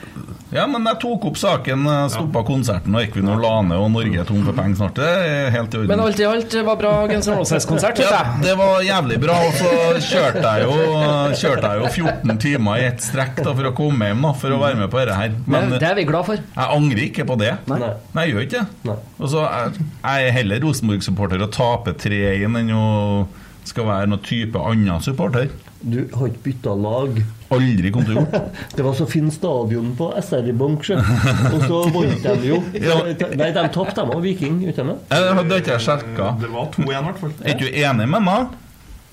Ja, 0.54 0.68
men 0.70 0.84
jeg 0.86 0.98
tok 1.02 1.24
opp 1.26 1.38
saken, 1.40 1.80
stoppa 2.12 2.44
konserten, 2.46 2.94
og 2.94 3.02
Equinor 3.02 3.40
la 3.42 3.54
ned, 3.66 3.74
og 3.80 3.88
Norge 3.90 4.20
er 4.22 4.24
tom 4.28 4.44
for 4.46 4.54
penger 4.54 4.76
snart. 4.78 4.94
Det 5.00 5.08
er 5.08 5.48
helt 5.50 5.74
i 5.74 5.78
orden. 5.80 5.88
Men 5.90 6.02
alt 6.04 6.20
i 6.22 6.26
alt 6.30 6.54
var 6.68 6.76
bra 6.78 6.92
Guns 7.10 7.26
Roses-konsert, 7.32 7.98
syns 7.98 8.12
Ja, 8.12 8.20
det 8.44 8.54
var 8.60 8.78
jævlig 8.86 9.18
bra. 9.24 9.34
Og 9.48 9.56
så 9.58 9.72
kjørte 10.12 10.44
jeg 10.44 10.68
jo, 10.68 10.76
kjørte 11.40 11.72
jeg 11.72 11.82
jo 11.82 11.90
14 12.06 12.38
timer 12.44 12.78
i 12.78 12.86
ett 12.92 13.02
strekk 13.02 13.42
da, 13.42 13.50
for 13.50 13.66
å 13.66 13.74
komme 13.74 14.12
hjem 14.12 14.22
da, 14.28 14.32
for 14.44 14.54
å 14.54 14.60
være 14.62 14.78
med 14.84 14.92
på 14.94 15.02
dette 15.02 15.18
her. 15.18 15.34
Men 15.50 15.70
Det, 15.74 15.80
det 15.82 15.90
er 15.90 15.98
vi 15.98 16.04
glad 16.12 16.28
for. 16.30 16.38
jeg 16.38 16.70
angrer 16.78 17.02
ikke 17.08 17.26
på 17.32 17.38
det. 17.42 17.50
Nei. 17.72 17.80
Nei. 17.82 17.92
Jeg 18.28 18.34
gjør 18.36 18.46
ikke 18.46 18.66
det. 18.86 18.98
Og 19.18 19.32
så 19.34 19.42
er 19.48 19.72
jeg 19.74 20.28
er 20.30 20.36
heller 20.38 20.62
Rosenborg-supporter 20.68 21.42
og 21.42 21.50
taper 21.58 21.98
3-1 21.98 22.60
enn 22.62 22.70
å 22.78 22.86
skal 23.68 23.88
være 23.88 24.10
noen 24.10 24.24
type 24.24 24.60
annen 24.60 25.00
supporter. 25.04 25.52
Du 25.84 25.98
har 26.14 26.30
ikke 26.30 26.42
bytta 26.46 26.72
lag. 26.80 27.18
Aldri 27.52 27.90
kom 27.92 28.06
til 28.06 28.16
å 28.16 28.22
gjøre. 28.22 28.40
Det 28.72 28.84
var 28.86 28.96
så 28.96 29.06
fin 29.08 29.28
stadion 29.32 29.90
på 29.98 30.08
SR 30.20 30.48
Bank, 30.56 30.86
sjø. 30.86 30.96
Og 31.50 31.64
så 31.68 31.80
vant 31.92 32.24
de 32.24 32.48
jo. 32.48 32.60
Nei, 33.40 33.50
de 33.52 33.64
tapte, 33.74 34.00
de 34.00 34.16
òg, 34.16 34.22
Viking. 34.24 34.62
Det 34.64 34.76
har 34.80 35.44
ikke 35.58 35.74
jeg 35.76 35.84
sjekka. 35.84 36.34
Det 36.40 36.52
var 36.54 36.70
2-1, 36.72 36.88
i 36.88 37.02
hvert 37.08 37.20
fall. 37.20 37.34
Er 37.44 37.58
du 37.60 37.66
enig 37.68 38.08
med 38.16 38.24
meg? 38.24 38.54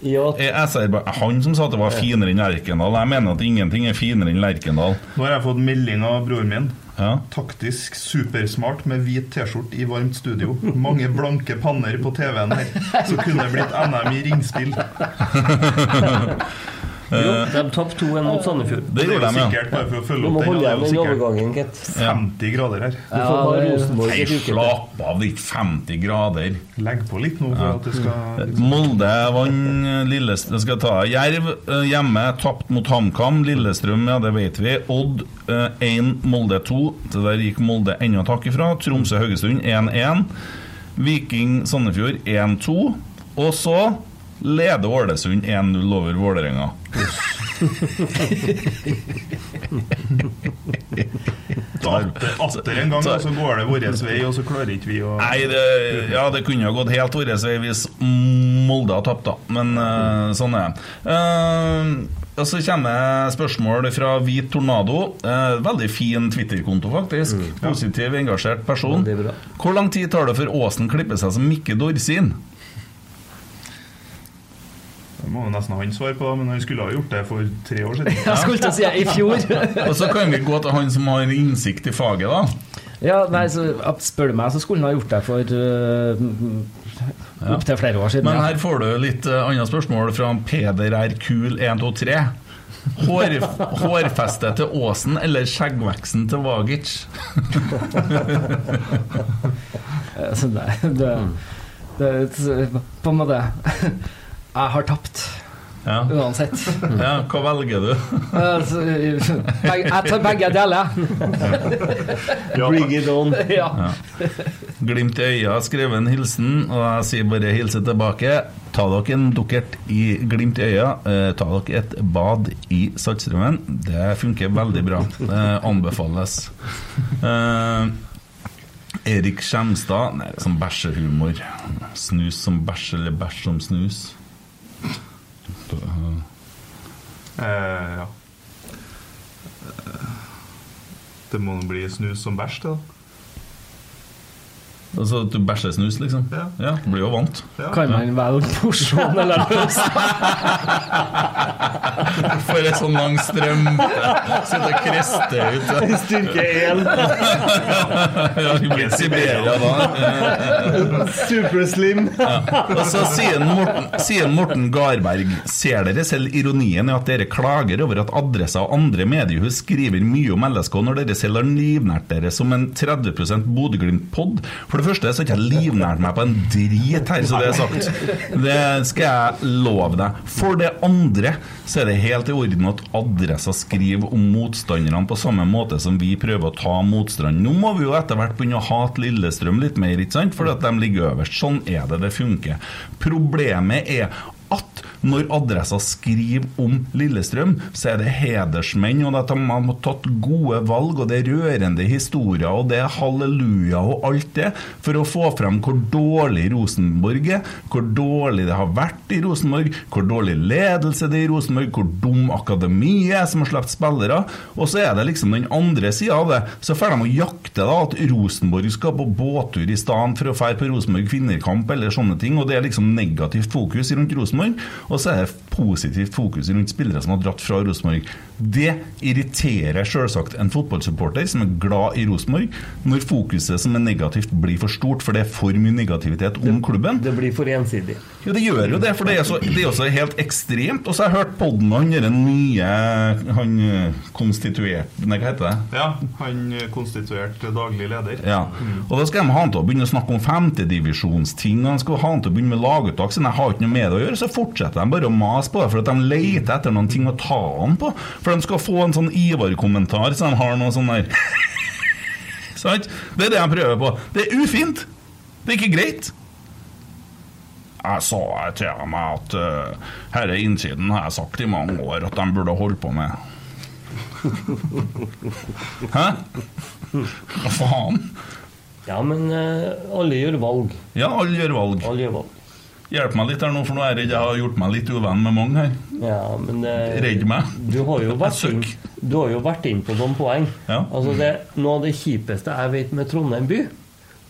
Ja, 0.01 0.31
Er 0.41 0.55
SR 0.65 0.89
Han 1.21 1.41
som 1.45 1.53
sa 1.55 1.67
at 1.67 1.75
det 1.75 1.79
var 1.81 1.93
finere 1.93 2.33
enn 2.33 2.41
Lerkendal. 2.41 2.95
Jeg 2.97 3.09
mener 3.11 3.35
at 3.35 3.43
ingenting 3.45 3.87
er 3.89 3.97
finere 3.97 4.33
enn 4.33 4.41
Lerkendal. 4.41 4.95
Nå 5.15 5.25
har 5.27 5.35
jeg 5.37 5.45
fått 5.45 5.61
melding 5.61 6.05
av 6.07 6.25
broren 6.25 6.49
min. 6.49 6.71
Ja. 6.97 7.11
Taktisk 7.33 7.95
supersmart 7.97 8.83
med 8.89 9.05
hvit 9.07 9.31
T-skjorte 9.33 9.77
i 9.79 9.87
varmt 9.89 10.17
studio. 10.17 10.57
Mange 10.61 11.07
blanke 11.13 11.55
panner 11.61 11.97
på 12.01 12.11
TV-en 12.17 12.53
her. 12.53 12.73
Så 13.09 13.17
kunne 13.21 13.45
det 13.45 13.53
blitt 13.55 13.73
NM 13.73 14.11
i 14.17 14.23
ringspill. 14.27 14.75
jo, 17.11 17.31
de 17.51 17.61
tapte 17.75 17.97
2-1 17.99 18.23
mot 18.23 18.45
Sandefjord. 18.45 18.85
Det 18.95 19.05
gjorde 19.07 19.27
de, 19.27 19.39
ja. 19.41 19.45
sikkert, 19.47 19.71
bare 19.73 19.87
for 19.89 19.99
å 19.99 20.05
følge 20.07 20.29
opp 20.29 20.37
den. 20.39 20.59
Det 20.61 20.69
er 20.69 20.77
jo 20.77 20.91
sikkert 20.91 21.81
50 21.97 22.53
grader 22.55 22.85
her. 22.85 22.97
Du 23.01 23.15
får 23.17 23.35
ha 23.35 23.55
Rosenborg 23.65 24.13
Nei, 24.13 24.37
slapp 24.45 25.01
av, 25.01 25.19
det 25.19 25.27
er 25.27 25.31
ikke 25.31 25.45
50 25.47 26.01
grader. 26.05 26.57
Legg 26.87 27.03
på 27.09 27.21
litt 27.23 27.41
nå 27.43 27.51
for 27.55 27.67
at 27.73 27.89
det 27.89 27.95
skal 27.97 28.55
Molde 28.61 29.09
vant 29.35 30.09
Lillestrøm 30.09 30.61
Skal 30.63 30.79
ta 30.81 30.93
Jerv 31.09 31.49
eh, 31.51 31.83
hjemme, 31.91 32.23
tapt 32.41 32.71
mot 32.73 32.87
HamKam. 32.87 33.43
Lillestrøm, 33.47 34.07
ja, 34.11 34.19
det 34.23 34.33
vet 34.37 34.61
vi. 34.63 34.77
Odd 34.91 35.25
1, 35.51 36.13
Molde 36.27 36.61
2. 36.67 36.81
Så 37.11 37.25
der 37.25 37.43
gikk 37.43 37.59
Molde 37.63 37.97
ennå 38.03 38.23
takk 38.27 38.47
ifra. 38.49 38.71
Tromsø-Haugesund 38.81 39.65
1-1. 39.67 40.25
Viking 41.01 41.61
Sandefjord 41.67 42.23
1-2. 42.29 42.77
Og 43.41 43.53
så 43.55 43.77
leder 44.41 44.89
Ålesund 44.89 45.45
1-0 45.45 45.93
over 45.95 46.13
Vålerenga. 46.13 46.69
Atter, 52.39 52.79
en 52.81 52.89
gang, 52.89 52.99
og 52.99 53.21
så 53.21 53.33
går 53.35 53.61
det 53.61 53.65
vår 53.69 53.85
vei, 54.05 54.17
og 54.25 54.33
så 54.35 54.43
klarer 54.45 54.71
ikke 54.75 54.89
vi 54.89 55.01
å 55.05 55.17
Nei, 55.19 55.43
det, 55.49 55.61
ja, 56.13 56.25
det 56.33 56.43
kunne 56.47 56.65
jo 56.65 56.73
gått 56.79 56.93
helt 56.93 57.17
vår 57.17 57.33
vei 57.35 57.57
hvis 57.67 57.85
Molde 58.01 58.97
har 58.97 59.05
tapt, 59.05 59.27
da. 59.27 59.37
Men 59.53 59.75
uh, 59.77 60.33
sånn 60.37 60.57
er 60.57 60.73
det. 60.73 60.81
Uh, 61.05 62.21
og 62.41 62.47
så 62.47 62.61
kommer 62.63 63.29
spørsmål 63.33 63.89
fra 63.93 64.13
Hvit 64.23 64.47
Tornado. 64.53 65.11
Eh, 65.19 65.57
veldig 65.61 65.89
fin 65.91 66.29
Twitter-konto, 66.31 66.89
faktisk. 66.93 67.41
Positiv, 67.59 68.15
engasjert 68.17 68.63
person. 68.65 69.03
Hvor 69.59 69.75
lang 69.75 69.91
tid 69.91 70.09
tar 70.13 70.29
det 70.29 70.37
før 70.39 70.53
Åsen 70.63 70.87
klipper 70.89 71.19
seg 71.19 71.35
som 71.35 71.45
Mikke 71.45 71.75
Dorsin? 71.77 72.31
Det 75.21 75.29
må 75.29 75.43
jo 75.45 75.51
nesten 75.53 75.77
han 75.77 75.91
svare 75.93 76.15
på, 76.17 76.31
men 76.39 76.49
han 76.49 76.61
skulle 76.63 76.87
ha 76.87 76.91
gjort 76.95 77.11
det 77.13 77.21
for 77.29 77.39
tre 77.67 77.83
år 77.85 77.93
siden. 77.99 78.15
Jeg 78.25 78.37
skulle 78.41 78.61
til 78.61 78.71
å 78.71 78.77
si 78.77 78.85
i 78.89 79.05
fjor. 79.05 79.37
Og 79.89 79.95
så 79.99 80.05
kan 80.13 80.25
vi 80.33 80.37
gå 80.45 80.55
til 80.63 80.71
han 80.75 80.87
som 80.93 81.03
har 81.11 81.19
innsikt 81.35 81.87
i 81.91 81.93
faget, 81.95 82.29
da. 82.31 82.41
Ja, 83.01 83.25
nei, 83.33 83.47
så 83.49 83.63
Spør 84.01 84.27
du 84.29 84.35
meg, 84.37 84.51
så 84.53 84.59
skulle 84.61 84.81
han 84.83 84.89
ha 84.91 84.93
gjort 84.93 85.09
det 85.09 85.21
for 85.25 85.39
uh, 85.41 85.47
opptil 87.55 87.77
flere 87.81 87.97
år 88.01 88.09
siden. 88.13 88.27
Men 88.29 88.37
ja. 88.37 88.43
her 88.49 88.57
får 88.61 88.75
du 88.83 88.89
litt 89.01 89.25
uh, 89.29 89.47
annet 89.47 89.67
spørsmål 89.69 90.13
fra 90.17 90.27
Peder 90.45 90.91
R. 90.97 91.11
Kul 91.21 91.53
123. 91.57 92.17
Hår, 93.05 93.29
hårfeste 93.77 94.49
til 94.57 94.65
Åsen 94.73 95.17
eller 95.21 95.45
skjeggveksten 95.49 96.29
til 96.29 96.39
Vagic? 96.45 96.87
altså, 100.29 100.47
nei, 100.49 100.71
det, 100.81 101.29
det, 101.99 102.29
det 102.33 102.69
På 103.03 103.09
en 103.13 103.17
måte 103.21 103.39
Jeg 104.51 104.71
har 104.75 104.83
tapt. 104.83 105.21
Ja. 105.81 106.03
Uansett. 106.13 106.53
ja, 106.99 107.11
hva 107.25 107.39
velger 107.47 107.81
du? 107.81 107.91
Altså, 108.37 108.83
Jeg 108.85 109.87
tar 109.89 110.19
begge 110.21 110.49
deler. 110.53 110.91
Bring 112.53 112.91
it 112.93 113.07
on. 113.09 113.33
Ja. 113.49 113.69
Glimt 114.85 115.17
i 115.17 115.25
øya 115.39 115.55
har 115.55 115.63
skrevet 115.65 115.97
en 115.97 116.11
hilsen, 116.11 116.51
og 116.69 116.83
jeg 116.83 117.07
sier 117.09 117.31
bare 117.31 117.55
hilse 117.55 117.81
tilbake. 117.87 118.35
Ta 118.75 118.85
dere 118.93 119.15
en 119.17 119.25
dukkert 119.35 119.79
i 119.91 120.03
glimt 120.29 120.61
i 120.61 120.67
øya. 120.69 120.91
Eh, 121.09 121.31
ta 121.39 121.49
dere 121.49 121.81
et 121.81 121.97
bad 122.13 122.51
i 122.69 122.83
Saltstraumen. 123.01 123.57
Det 123.87 124.13
funker 124.21 124.53
veldig 124.53 124.85
bra. 124.85 125.01
Det 125.17 125.41
anbefales. 125.65 126.37
Eh, 127.25 127.89
Erik 129.09 129.41
Skjemstad 129.41 130.19
Nei, 130.21 130.29
som 130.37 130.59
bæsjehumor. 130.61 131.41
Snus 131.97 132.37
som 132.45 132.61
bæsj 132.67 132.99
eller 133.01 133.17
bæsj 133.17 133.45
som 133.49 133.61
snus. 133.63 134.03
Eh, 137.39 137.93
ja. 137.97 138.07
Eh, 139.67 140.07
Det 141.31 141.39
må 141.39 141.53
nå 141.55 141.63
bli 141.69 141.85
snus 141.89 142.19
som 142.25 142.35
bæsj, 142.37 142.57
da. 142.65 142.73
Altså 144.97 145.21
at 145.23 145.31
du 145.31 145.39
bæsjer 145.47 145.71
snus, 145.71 145.99
liksom? 146.01 146.25
Ja. 146.31 146.45
ja 146.59 146.71
du 146.83 146.89
blir 146.91 147.05
jo 147.05 147.11
vant. 147.13 147.43
Ja. 147.57 147.69
Kan 147.71 147.91
man 147.93 148.11
velge 148.17 148.49
porsjon 148.59 149.19
eller 149.19 149.45
løs? 149.47 149.77
For 152.47 152.59
en 152.59 152.75
sånn 152.75 152.97
lang 152.97 153.15
strøm. 153.23 153.67
Sitter 154.49 154.67
og 154.67 154.79
krister 154.83 155.55
ut. 155.55 155.67
Styrke 156.03 156.43
1. 156.43 156.81
Ja, 158.41 158.55
vi 158.59 158.67
blir 158.71 158.87
i 158.87 158.91
Siberia 158.91 159.55
da. 159.61 161.05
Superslim. 161.29 162.09
Og 162.17 162.83
så 162.91 163.05
sier 163.15 163.39
Morten, 163.45 163.87
sier 164.01 164.29
Morten 164.31 164.67
Garberg 164.73 165.29
Ser 165.49 165.85
dere 165.87 166.03
selv 166.07 166.35
ironien 166.37 166.89
i 166.89 166.95
at 166.95 167.07
dere 167.07 167.27
klager 167.31 167.83
over 167.85 168.03
at 168.03 168.11
Adressa 168.17 168.65
og 168.65 168.75
andre 168.75 169.07
mediehus 169.09 169.61
skriver 169.61 170.03
mye 170.03 170.33
om 170.35 170.45
LSK 170.51 170.77
når 170.83 171.01
dere 171.01 171.17
selv 171.17 171.39
har 171.39 171.47
livnært 171.47 172.09
dere 172.11 172.31
som 172.33 172.51
en 172.55 172.69
30 172.77 173.45
Bodø-Glimt-pod? 173.51 174.41
For 174.71 174.80
det 174.81 174.89
første 174.89 175.11
så 175.13 175.21
har 175.21 175.27
ikke 175.27 175.37
jeg 175.37 175.51
livnært 175.51 176.01
meg 176.03 176.15
på 176.17 176.25
en 176.25 176.33
drit 176.51 177.11
her, 177.13 177.25
så 177.27 177.41
det 177.41 177.51
er 177.51 177.57
sagt. 177.57 177.89
Det 178.43 178.57
skal 178.89 179.05
jeg 179.05 179.51
love 179.65 179.99
deg. 179.99 180.19
For 180.35 180.59
det 180.59 180.73
andre 180.85 181.35
så 181.69 181.83
er 181.83 181.91
det 181.91 181.99
helt 182.03 182.31
i 182.31 182.35
orden 182.35 182.69
at 182.71 182.83
Adressa 182.97 183.53
skriver 183.55 184.11
om 184.11 184.27
motstanderne 184.33 185.05
på 185.09 185.19
samme 185.19 185.45
måte 185.49 185.79
som 185.81 185.99
vi 186.01 186.13
prøver 186.19 186.49
å 186.49 186.55
ta 186.57 186.75
motstand. 186.85 187.41
Nå 187.45 187.55
må 187.57 187.75
vi 187.77 187.87
jo 187.87 187.95
etter 187.97 188.19
hvert 188.19 188.37
begynne 188.39 188.59
å 188.59 188.65
hate 188.65 189.03
Lillestrøm 189.03 189.61
litt 189.63 189.79
mer, 189.81 190.01
ikke 190.01 190.19
sant? 190.19 190.37
Fordi 190.37 190.55
at 190.55 190.65
de 190.65 190.73
ligger 190.81 191.11
øverst. 191.13 191.37
Sånn 191.41 191.61
er 191.69 191.87
det 191.89 192.01
det 192.03 192.13
funker. 192.15 192.61
Problemet 193.01 193.89
er 193.91 194.11
at 194.51 194.81
når 195.01 195.25
Adressa 195.33 195.79
skriver 195.81 196.45
om 196.61 196.75
Lillestrøm, 196.97 197.55
så 197.73 197.93
er 197.93 198.01
det 198.01 198.13
hedersmenn, 198.19 199.01
og 199.07 199.17
at 199.17 199.31
de 199.31 199.37
har 199.49 199.69
tatt 199.81 200.05
gode 200.21 200.61
valg, 200.69 201.01
og 201.01 201.09
det 201.09 201.21
er 201.21 201.31
rørende 201.31 201.85
historier, 201.89 202.49
og 202.51 202.69
det 202.69 202.81
er 202.83 202.91
halleluja 202.99 203.81
og 203.81 204.05
alt 204.11 204.29
det, 204.37 204.51
for 204.85 204.99
å 204.99 205.07
få 205.07 205.31
frem 205.37 205.57
hvor 205.63 205.79
dårlig 205.93 206.49
Rosenborg 206.53 207.31
er, 207.37 207.47
hvor 207.71 207.85
dårlig 207.97 208.45
det 208.49 208.57
har 208.57 208.75
vært 208.77 209.15
i 209.15 209.21
Rosenborg, 209.25 209.73
hvor 209.93 210.05
dårlig 210.09 210.37
ledelse 210.37 211.09
det 211.09 211.23
er 211.23 211.25
i 211.25 211.31
Rosenborg, 211.31 211.71
hvor 211.73 211.89
dum 212.03 212.29
akademiet 212.35 213.17
er 213.23 213.27
som 213.29 213.43
har 213.43 213.51
sluppet 213.51 213.73
spillere, 213.73 214.21
og 214.53 214.69
så 214.69 214.83
er 214.85 214.93
det 214.97 215.07
liksom 215.09 215.33
den 215.33 215.49
andre 215.53 215.91
sida 215.95 216.19
av 216.19 216.29
det. 216.29 216.41
Så 216.61 216.77
får 216.77 216.93
de 216.93 217.07
å 217.07 217.11
jakte 217.23 217.65
da 217.65 217.79
at 217.87 217.97
Rosenborg 218.11 218.69
skal 218.73 218.95
på 218.97 219.07
båttur 219.17 219.65
i 219.65 219.79
stedet 219.79 220.19
for 220.19 220.29
å 220.29 220.35
dra 220.37 220.53
på 220.57 220.69
Rosenborg 220.69 221.09
kvinnerkamp 221.09 221.71
eller 221.73 221.93
sånne 221.93 222.17
ting, 222.21 222.37
og 222.37 222.47
det 222.49 222.59
er 222.59 222.65
liksom 222.67 222.93
negativt 222.97 223.51
fokus 223.51 223.91
rundt 223.95 224.13
Rosenborg. 224.17 224.40
Og 224.89 225.01
så 225.01 225.13
er 225.13 225.25
det 225.25 225.49
positivt 225.51 226.15
fokus 226.15 226.49
rundt 226.51 226.73
spillere 226.73 227.01
som 227.03 227.15
har 227.15 227.23
dratt 227.23 227.43
fra 227.43 227.61
Rosenborg. 227.65 228.09
Det 228.41 228.73
irriterer 229.05 229.85
selvsagt 229.87 230.35
en 230.41 230.49
fotballsupporter 230.51 231.27
som 231.29 231.43
er 231.45 231.51
glad 231.61 231.97
i 232.01 232.05
Rosenborg, 232.09 232.49
når 232.87 233.05
fokuset 233.05 233.61
som 233.61 233.75
er 233.77 233.83
negativt 233.83 234.31
blir 234.43 234.59
for 234.61 234.71
stort, 234.71 235.05
for 235.05 235.15
det 235.15 235.25
er 235.25 235.31
for 235.31 235.55
mye 235.57 235.75
negativitet 235.75 236.39
om 236.41 236.61
klubben. 236.65 237.01
Det 237.03 237.13
blir 237.17 237.33
for 237.35 237.49
ensidig. 237.51 237.97
Ja, 238.25 238.33
det 238.35 238.43
gjør 238.43 238.75
jo 238.75 238.79
det, 238.81 238.93
for 238.97 239.09
det 239.09 239.17
er, 239.17 239.25
så, 239.27 239.39
det 239.41 239.63
er 239.63 239.69
også 239.69 239.89
helt 239.93 240.17
ekstremt. 240.21 240.87
Og 240.87 240.97
så 240.97 241.05
har 241.05 241.11
jeg 241.11 241.17
hørt 241.21 241.37
podden 241.39 241.69
med 241.69 241.81
han 241.81 242.05
den 242.05 242.19
nye 242.25 242.67
Han 243.35 243.53
eh, 243.65 243.95
konstituert 244.15 244.99
Nei, 245.01 245.17
hva 245.19 245.31
heter 245.31 245.47
det? 245.47 245.77
Ja, 245.77 245.87
han 246.19 246.43
konstituert 246.73 247.41
daglig 247.41 247.89
leder. 247.91 248.21
Ja. 248.27 248.43
Og 248.87 248.99
da 248.99 249.07
skal 249.09 249.25
de 249.25 249.33
ha 249.33 249.43
han 249.43 249.53
til 249.53 249.61
å 249.61 249.65
begynne 249.67 249.87
å 249.87 249.91
snakke 249.91 250.15
om 250.15 250.21
femtedivisjonsting. 250.23 251.63
Han 251.67 251.81
skal 251.81 251.99
ha 252.01 252.13
han 252.13 252.23
til 252.23 252.31
å 252.31 252.35
begynne 252.35 252.55
med 252.55 252.63
laguttak, 252.63 253.13
siden 253.13 253.29
jeg 253.29 253.37
har 253.39 253.53
ikke 253.53 253.65
noe 253.65 253.73
med 253.73 253.87
det 253.87 253.97
å 253.97 254.03
gjøre. 254.03 254.19
Så 254.21 254.29
fortsetter 254.31 254.81
de 254.81 254.93
bare 254.93 255.09
å 255.09 255.13
mase 255.13 255.53
på 255.53 255.63
det, 255.63 255.69
for 255.73 255.81
at 255.81 255.89
de 255.89 256.09
leter 256.13 256.53
etter 256.55 256.75
noen 256.75 256.89
ting 256.91 257.09
å 257.09 257.15
ta 257.19 257.41
han 257.61 257.77
på. 257.81 257.91
For 258.21 258.30
de 258.31 258.45
skal 258.45 258.61
få 258.61 258.79
en 258.85 258.95
sånn 258.95 259.11
Ivar-kommentar, 259.15 260.15
så 260.15 260.31
de 260.31 260.39
har 260.39 260.57
noe 260.59 260.73
sånn 260.73 260.89
der 260.91 261.07
Sant? 262.61 262.87
Det 263.17 263.27
er 263.27 263.33
det 263.33 263.39
jeg 263.39 263.53
prøver 263.55 263.77
på. 263.81 263.91
Det 264.13 264.25
er 264.27 264.41
ufint. 264.43 264.83
Det 265.41 265.53
er 265.53 265.57
ikke 265.57 265.73
greit. 265.73 266.11
Jeg 267.81 268.03
sa 268.05 268.19
til 268.53 268.83
meg 268.91 269.15
at 269.17 269.35
uh, 269.41 269.93
herre 270.13 270.35
innsiden 270.37 270.91
har 270.93 271.07
jeg 271.07 271.15
sagt 271.17 271.41
i 271.41 271.49
mange 271.49 271.79
år 271.81 272.05
at 272.05 272.19
de 272.19 272.27
burde 272.35 272.53
holde 272.59 272.77
på 272.83 272.91
med. 272.93 273.15
Hæ? 275.95 276.05
Hva 276.91 277.53
faen? 277.55 277.97
Ja, 278.85 278.99
men 279.01 279.31
uh, 279.33 279.97
alle 279.97 280.21
gjør 280.21 280.37
valg. 280.43 280.77
Ja, 280.93 281.09
alle 281.09 281.41
gjør 281.41 281.57
valg. 281.57 281.81
Alle 281.89 282.05
gjør 282.05 282.15
valg. 282.19 282.37
Hjelp 282.91 283.13
meg 283.15 283.29
litt 283.29 283.43
her 283.45 283.53
nå, 283.55 283.61
for 283.63 283.77
nå 283.77 283.83
er 283.85 283.93
jeg 283.93 283.99
redd 284.01 284.09
jeg 284.11 284.19
har 284.19 284.39
gjort 284.41 284.57
meg 284.59 284.71
litt 284.73 284.89
uvenn 284.91 285.21
med 285.23 285.35
mange 285.37 285.61
her. 285.61 285.75
Ja, 286.01 286.17
men 286.41 286.65
eh, 286.67 286.97
Redd 287.05 287.21
meg. 287.29 287.53
Du 287.71 287.77
har 287.87 288.03
jo 288.03 288.17
vært 288.19 288.41
inn, 288.49 288.65
du 288.99 289.15
har 289.15 289.29
jo 289.31 289.39
vært 289.45 289.67
inn 289.69 289.79
på 289.87 289.95
noen 289.95 290.15
poeng. 290.17 290.47
Ja. 290.67 290.81
Altså 290.91 291.13
det, 291.15 291.29
noe 291.55 291.77
av 291.77 291.85
det 291.87 291.93
kjipeste 291.95 292.51
jeg 292.57 292.73
vet 292.73 292.91
med 292.97 293.07
Trondheim 293.13 293.47
by, 293.47 293.61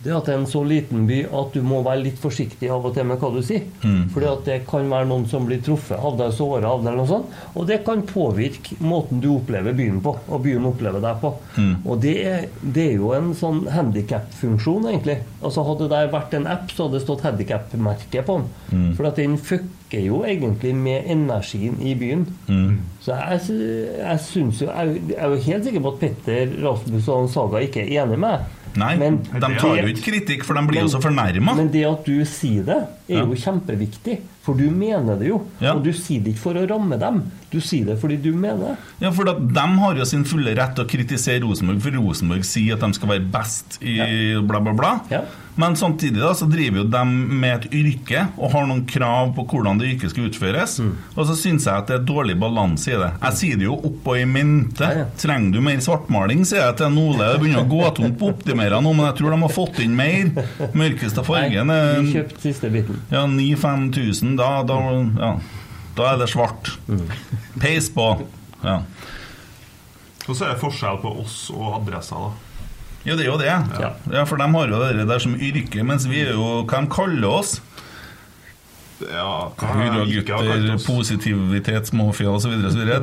det 0.04 0.14
at 0.16 0.26
det 0.26 0.34
er 0.34 0.40
en 0.42 0.50
så 0.50 0.64
liten 0.66 1.06
by 1.10 1.20
at 1.30 1.54
du 1.54 1.62
må 1.66 1.82
være 1.86 2.04
litt 2.08 2.20
forsiktig 2.22 2.70
av 2.74 2.86
og 2.88 2.96
til 2.96 3.08
med 3.10 3.22
hva 3.22 3.30
du 3.34 3.42
sier. 3.46 3.68
Mm. 3.84 4.08
Fordi 4.14 4.30
at 4.32 4.48
det 4.48 4.58
kan 4.70 4.90
være 4.90 5.10
noen 5.10 5.28
som 5.30 5.46
blir 5.48 5.62
truffet 5.66 6.00
av 6.00 6.18
deg, 6.20 6.34
såret 6.38 6.66
av 6.66 6.82
deg, 6.82 6.92
eller 6.92 7.02
noe 7.04 7.12
sånt. 7.12 7.36
Og 7.54 7.68
det 7.70 7.82
kan 7.88 8.02
påvirke 8.10 8.78
måten 8.82 9.22
du 9.22 9.30
opplever 9.36 9.76
byen 9.78 10.00
på, 10.04 10.16
og 10.28 10.46
byen 10.46 10.70
opplever 10.72 11.04
deg 11.04 11.20
på. 11.22 11.34
Mm. 11.58 11.74
Og 11.86 12.02
det 12.06 12.16
er, 12.26 12.48
det 12.62 12.88
er 12.88 12.96
jo 12.98 13.14
en 13.18 13.34
sånn 13.38 13.66
handikap-funksjon, 13.72 14.90
egentlig. 14.94 15.20
Altså 15.42 15.68
Hadde 15.72 15.92
det 15.92 16.00
vært 16.12 16.34
en 16.36 16.50
app, 16.50 16.72
så 16.74 16.88
hadde 16.88 16.98
det 16.98 17.06
stått 17.06 17.28
handikap-merke 17.28 18.26
på 18.26 18.40
den. 18.42 18.50
Mm. 18.72 18.90
For 18.98 19.08
at 19.12 19.22
den 19.22 19.38
fucker 19.38 20.02
jo 20.02 20.24
egentlig 20.26 20.74
med 20.76 21.06
energien 21.12 21.78
i 21.84 21.94
byen. 22.00 22.26
Mm. 22.48 22.82
Så 23.04 23.16
jeg, 23.18 23.60
jeg 23.98 24.22
syns 24.24 24.60
jo 24.62 24.68
Jeg 24.70 25.02
jeg 25.12 25.18
er 25.18 25.32
jo 25.32 25.40
helt 25.46 25.66
sikker 25.66 25.84
på 25.84 25.92
at 25.94 26.02
Petter, 26.02 26.52
Rasmus 26.64 27.08
og 27.12 27.30
Saga 27.32 27.62
ikke 27.66 27.84
er 27.84 28.04
enig 28.04 28.18
med 28.18 28.26
meg. 28.26 28.50
Nei, 28.80 28.94
Men 29.00 29.18
de 29.34 29.40
tar 29.60 29.80
jo 29.82 29.88
ikke 29.92 30.06
kritikk, 30.06 30.46
for 30.48 30.56
de 30.56 30.64
blir 30.70 30.86
jo 30.86 30.92
så 30.94 31.02
fornærma. 31.04 31.56
Men 31.58 31.72
det 31.74 31.84
at 31.90 32.06
du 32.08 32.22
sier 32.30 32.64
det, 32.68 32.80
er 33.12 33.26
jo 33.26 33.36
kjempeviktig. 33.36 34.20
For 34.42 34.58
du 34.58 34.72
mener 34.74 35.20
det 35.20 35.28
jo. 35.30 35.44
Ja. 35.62 35.76
Og 35.76 35.84
du 35.86 35.92
sier 35.94 36.24
det 36.24 36.34
ikke 36.34 36.46
for 36.48 36.58
å 36.58 36.66
ramme 36.66 36.98
dem. 37.02 37.20
Du 37.52 37.60
sier 37.62 37.86
det 37.92 37.98
fordi 38.02 38.16
du 38.24 38.32
mener 38.34 38.72
det. 38.72 38.76
Ja, 39.04 39.12
for 39.14 39.28
De 39.28 39.66
har 39.84 40.00
jo 40.00 40.08
sin 40.08 40.24
fulle 40.26 40.56
rett 40.58 40.74
til 40.78 40.86
å 40.88 40.90
kritisere 40.90 41.44
Rosenborg, 41.44 41.82
for 41.84 41.98
Rosenborg 42.00 42.48
sier 42.48 42.78
at 42.78 42.82
de 42.86 42.98
skal 42.98 43.12
være 43.14 43.28
best 43.34 43.78
i 43.84 44.00
bla, 44.48 44.62
bla, 44.64 44.74
bla. 44.74 44.92
Ja. 45.12 45.22
Men 45.60 45.76
samtidig 45.76 46.22
da, 46.22 46.32
så 46.34 46.46
driver 46.48 46.80
jo 46.80 46.86
de 46.88 47.02
med 47.12 47.52
et 47.66 47.74
yrke 47.76 48.22
og 48.40 48.54
har 48.54 48.70
noen 48.70 48.86
krav 48.88 49.34
på 49.36 49.44
hvordan 49.52 49.82
det 49.82 49.90
yrket 49.92 50.14
skal 50.14 50.30
utføres. 50.30 50.78
Mm. 50.80 50.94
Og 51.18 51.28
så 51.28 51.36
syns 51.38 51.68
jeg 51.68 51.76
at 51.76 51.92
det 51.92 51.98
er 52.00 52.06
dårlig 52.08 52.38
balanse 52.40 52.94
i 52.94 52.98
det. 52.98 53.10
Jeg 53.20 53.38
sier 53.42 53.60
det 53.60 53.68
jo 53.68 53.76
oppå 53.92 54.16
i 54.22 54.24
mente. 54.26 54.88
Ja, 54.88 55.04
ja. 55.04 55.10
Trenger 55.20 55.58
du 55.58 55.62
mer 55.68 55.84
svartmaling, 55.84 56.46
sier 56.48 56.64
jeg 56.64 56.78
til 56.80 56.98
Ole. 57.04 57.34
Det 57.34 57.44
begynner 57.44 57.66
å 57.66 57.70
gå 57.70 57.84
tomt 58.00 58.18
på 58.22 58.32
optimera 58.32 58.80
nå, 58.82 58.96
men 58.96 59.10
jeg 59.10 59.20
tror 59.20 59.36
de 59.36 59.42
har 59.44 59.54
fått 59.58 59.84
inn 59.84 59.98
mer. 60.00 60.32
Mørkeste 60.78 61.26
fargen 61.28 61.68
Nei, 61.70 61.80
er 61.98 62.02
vi 62.08 62.16
kjøpte 62.16 62.42
siste 62.48 62.72
biten. 62.72 63.04
ja, 63.12 63.26
9000-5000, 64.38 64.38
da, 64.38 64.52
da, 64.68 64.78
ja, 65.26 65.32
da 65.98 66.12
er 66.14 66.22
det 66.22 66.30
svart. 66.32 66.72
Peis 67.60 67.90
på. 67.94 68.08
Ja. 68.64 68.82
Og 70.28 70.36
så 70.38 70.46
er 70.46 70.54
det 70.54 70.62
forskjell 70.62 71.02
på 71.02 71.12
oss 71.24 71.44
og 71.54 71.82
adressa, 71.82 72.16
da. 72.16 72.32
Jo, 73.04 73.16
det 73.18 73.26
er 73.26 73.32
jo 73.32 73.38
det. 73.42 73.50
Ja. 73.50 73.92
Ja, 74.14 74.26
For 74.30 74.38
de 74.38 74.46
har 74.54 74.70
jo 74.70 74.82
det 74.86 75.08
der 75.10 75.24
som 75.24 75.34
yrke, 75.36 75.84
mens 75.84 76.06
vi 76.10 76.22
er 76.22 76.36
jo 76.38 76.62
hva 76.70 76.84
de 76.84 76.92
kaller 76.94 77.30
oss. 77.32 77.56
Ja, 79.10 79.52
Hurragutter, 79.58 80.78
positivitetsmafia 80.86 82.30
osv. 82.32 82.54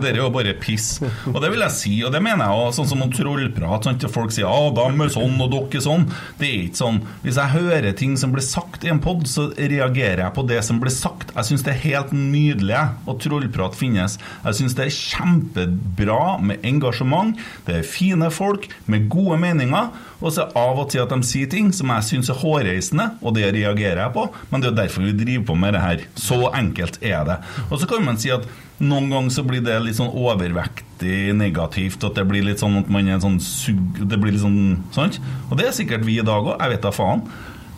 Det 0.03 0.11
er 0.13 0.21
jo 0.21 0.29
bare 0.35 0.55
piss. 0.61 0.99
Og 1.31 1.41
det 1.43 1.51
vil 1.53 1.65
jeg 1.65 1.75
si, 1.75 1.95
og 2.07 2.13
det 2.15 2.23
mener 2.25 2.45
jeg 2.47 2.63
òg. 2.63 2.73
sånn 2.77 2.91
som 2.93 3.03
om 3.05 3.13
trollprat. 3.13 3.89
Sant? 3.89 4.07
Folk 4.15 4.35
sier 4.35 4.47
ja, 4.47 4.71
dem 4.77 5.03
er 5.05 5.13
sånn, 5.13 5.37
og 5.43 5.53
dere 5.55 5.81
er 5.81 5.85
sånn. 5.85 6.07
Det 6.39 6.49
er 6.49 6.67
ikke 6.69 6.81
sånn. 6.83 7.01
Hvis 7.25 7.41
jeg 7.41 7.55
hører 7.57 7.97
ting 7.99 8.17
som 8.21 8.35
blir 8.35 8.45
sagt 8.47 8.87
i 8.87 8.93
en 8.93 9.03
pod, 9.05 9.27
så 9.31 9.49
reagerer 9.57 10.25
jeg 10.27 10.37
på 10.39 10.47
det 10.49 10.61
som 10.67 10.81
blir 10.83 10.95
sagt. 10.95 11.33
Jeg 11.35 11.51
syns 11.51 11.67
det 11.67 11.75
er 11.75 11.83
helt 11.87 12.15
nydelig 12.15 12.79
at 12.79 13.25
trollprat 13.25 13.79
finnes. 13.79 14.19
Jeg 14.45 14.61
syns 14.61 14.77
det 14.79 14.87
er 14.89 14.95
kjempebra 14.99 16.21
med 16.45 16.65
engasjement. 16.67 17.39
Det 17.67 17.81
er 17.81 17.89
fine 17.89 18.31
folk 18.35 18.69
med 18.87 19.09
gode 19.13 19.41
meninger. 19.43 19.91
Og 20.19 20.33
så 20.35 20.49
av 20.59 20.79
og 20.83 20.89
til 20.91 20.99
at 21.05 21.13
de 21.15 21.23
sier 21.23 21.47
ting 21.47 21.69
som 21.73 21.93
jeg 21.95 22.03
syns 22.09 22.29
er 22.33 22.39
hårreisende, 22.41 23.05
og 23.23 23.37
det 23.37 23.53
reagerer 23.55 24.01
jeg 24.03 24.13
på. 24.17 24.25
Men 24.51 24.61
det 24.61 24.67
er 24.67 24.73
jo 24.73 24.79
derfor 24.81 25.05
vi 25.07 25.13
driver 25.15 25.45
på 25.53 25.55
med 25.63 25.77
det 25.77 25.83
her. 25.85 26.01
Så 26.19 26.41
enkelt 26.59 26.99
er 27.07 27.21
det. 27.29 27.37
Og 27.71 27.79
så 27.79 27.87
kan 27.87 28.03
man 28.05 28.19
si 28.19 28.33
at 28.35 28.49
noen 28.83 29.07
ganger 29.13 29.31
så 29.31 29.45
blir 29.47 29.63
det 29.63 29.77
litt 29.85 29.95
sånn 29.99 30.11
overvektig 30.11 31.35
negativt, 31.39 32.03
at 32.07 32.19
det 32.19 32.25
blir 32.31 32.43
litt 32.47 32.59
sånn 32.63 32.81
at 32.81 32.91
man 32.91 33.07
er 33.11 33.21
sånn 33.23 33.39
sug... 33.43 33.79
Det 34.11 34.19
blir 34.19 34.35
litt 34.35 34.43
sånn 34.43 34.83
Sant? 34.95 35.21
Og 35.51 35.59
det 35.61 35.69
er 35.69 35.77
sikkert 35.77 36.03
vi 36.07 36.19
i 36.19 36.25
dag 36.27 36.43
òg. 36.47 36.57
Jeg 36.59 36.75
vet 36.75 36.87
da 36.89 36.93
faen. 36.95 37.23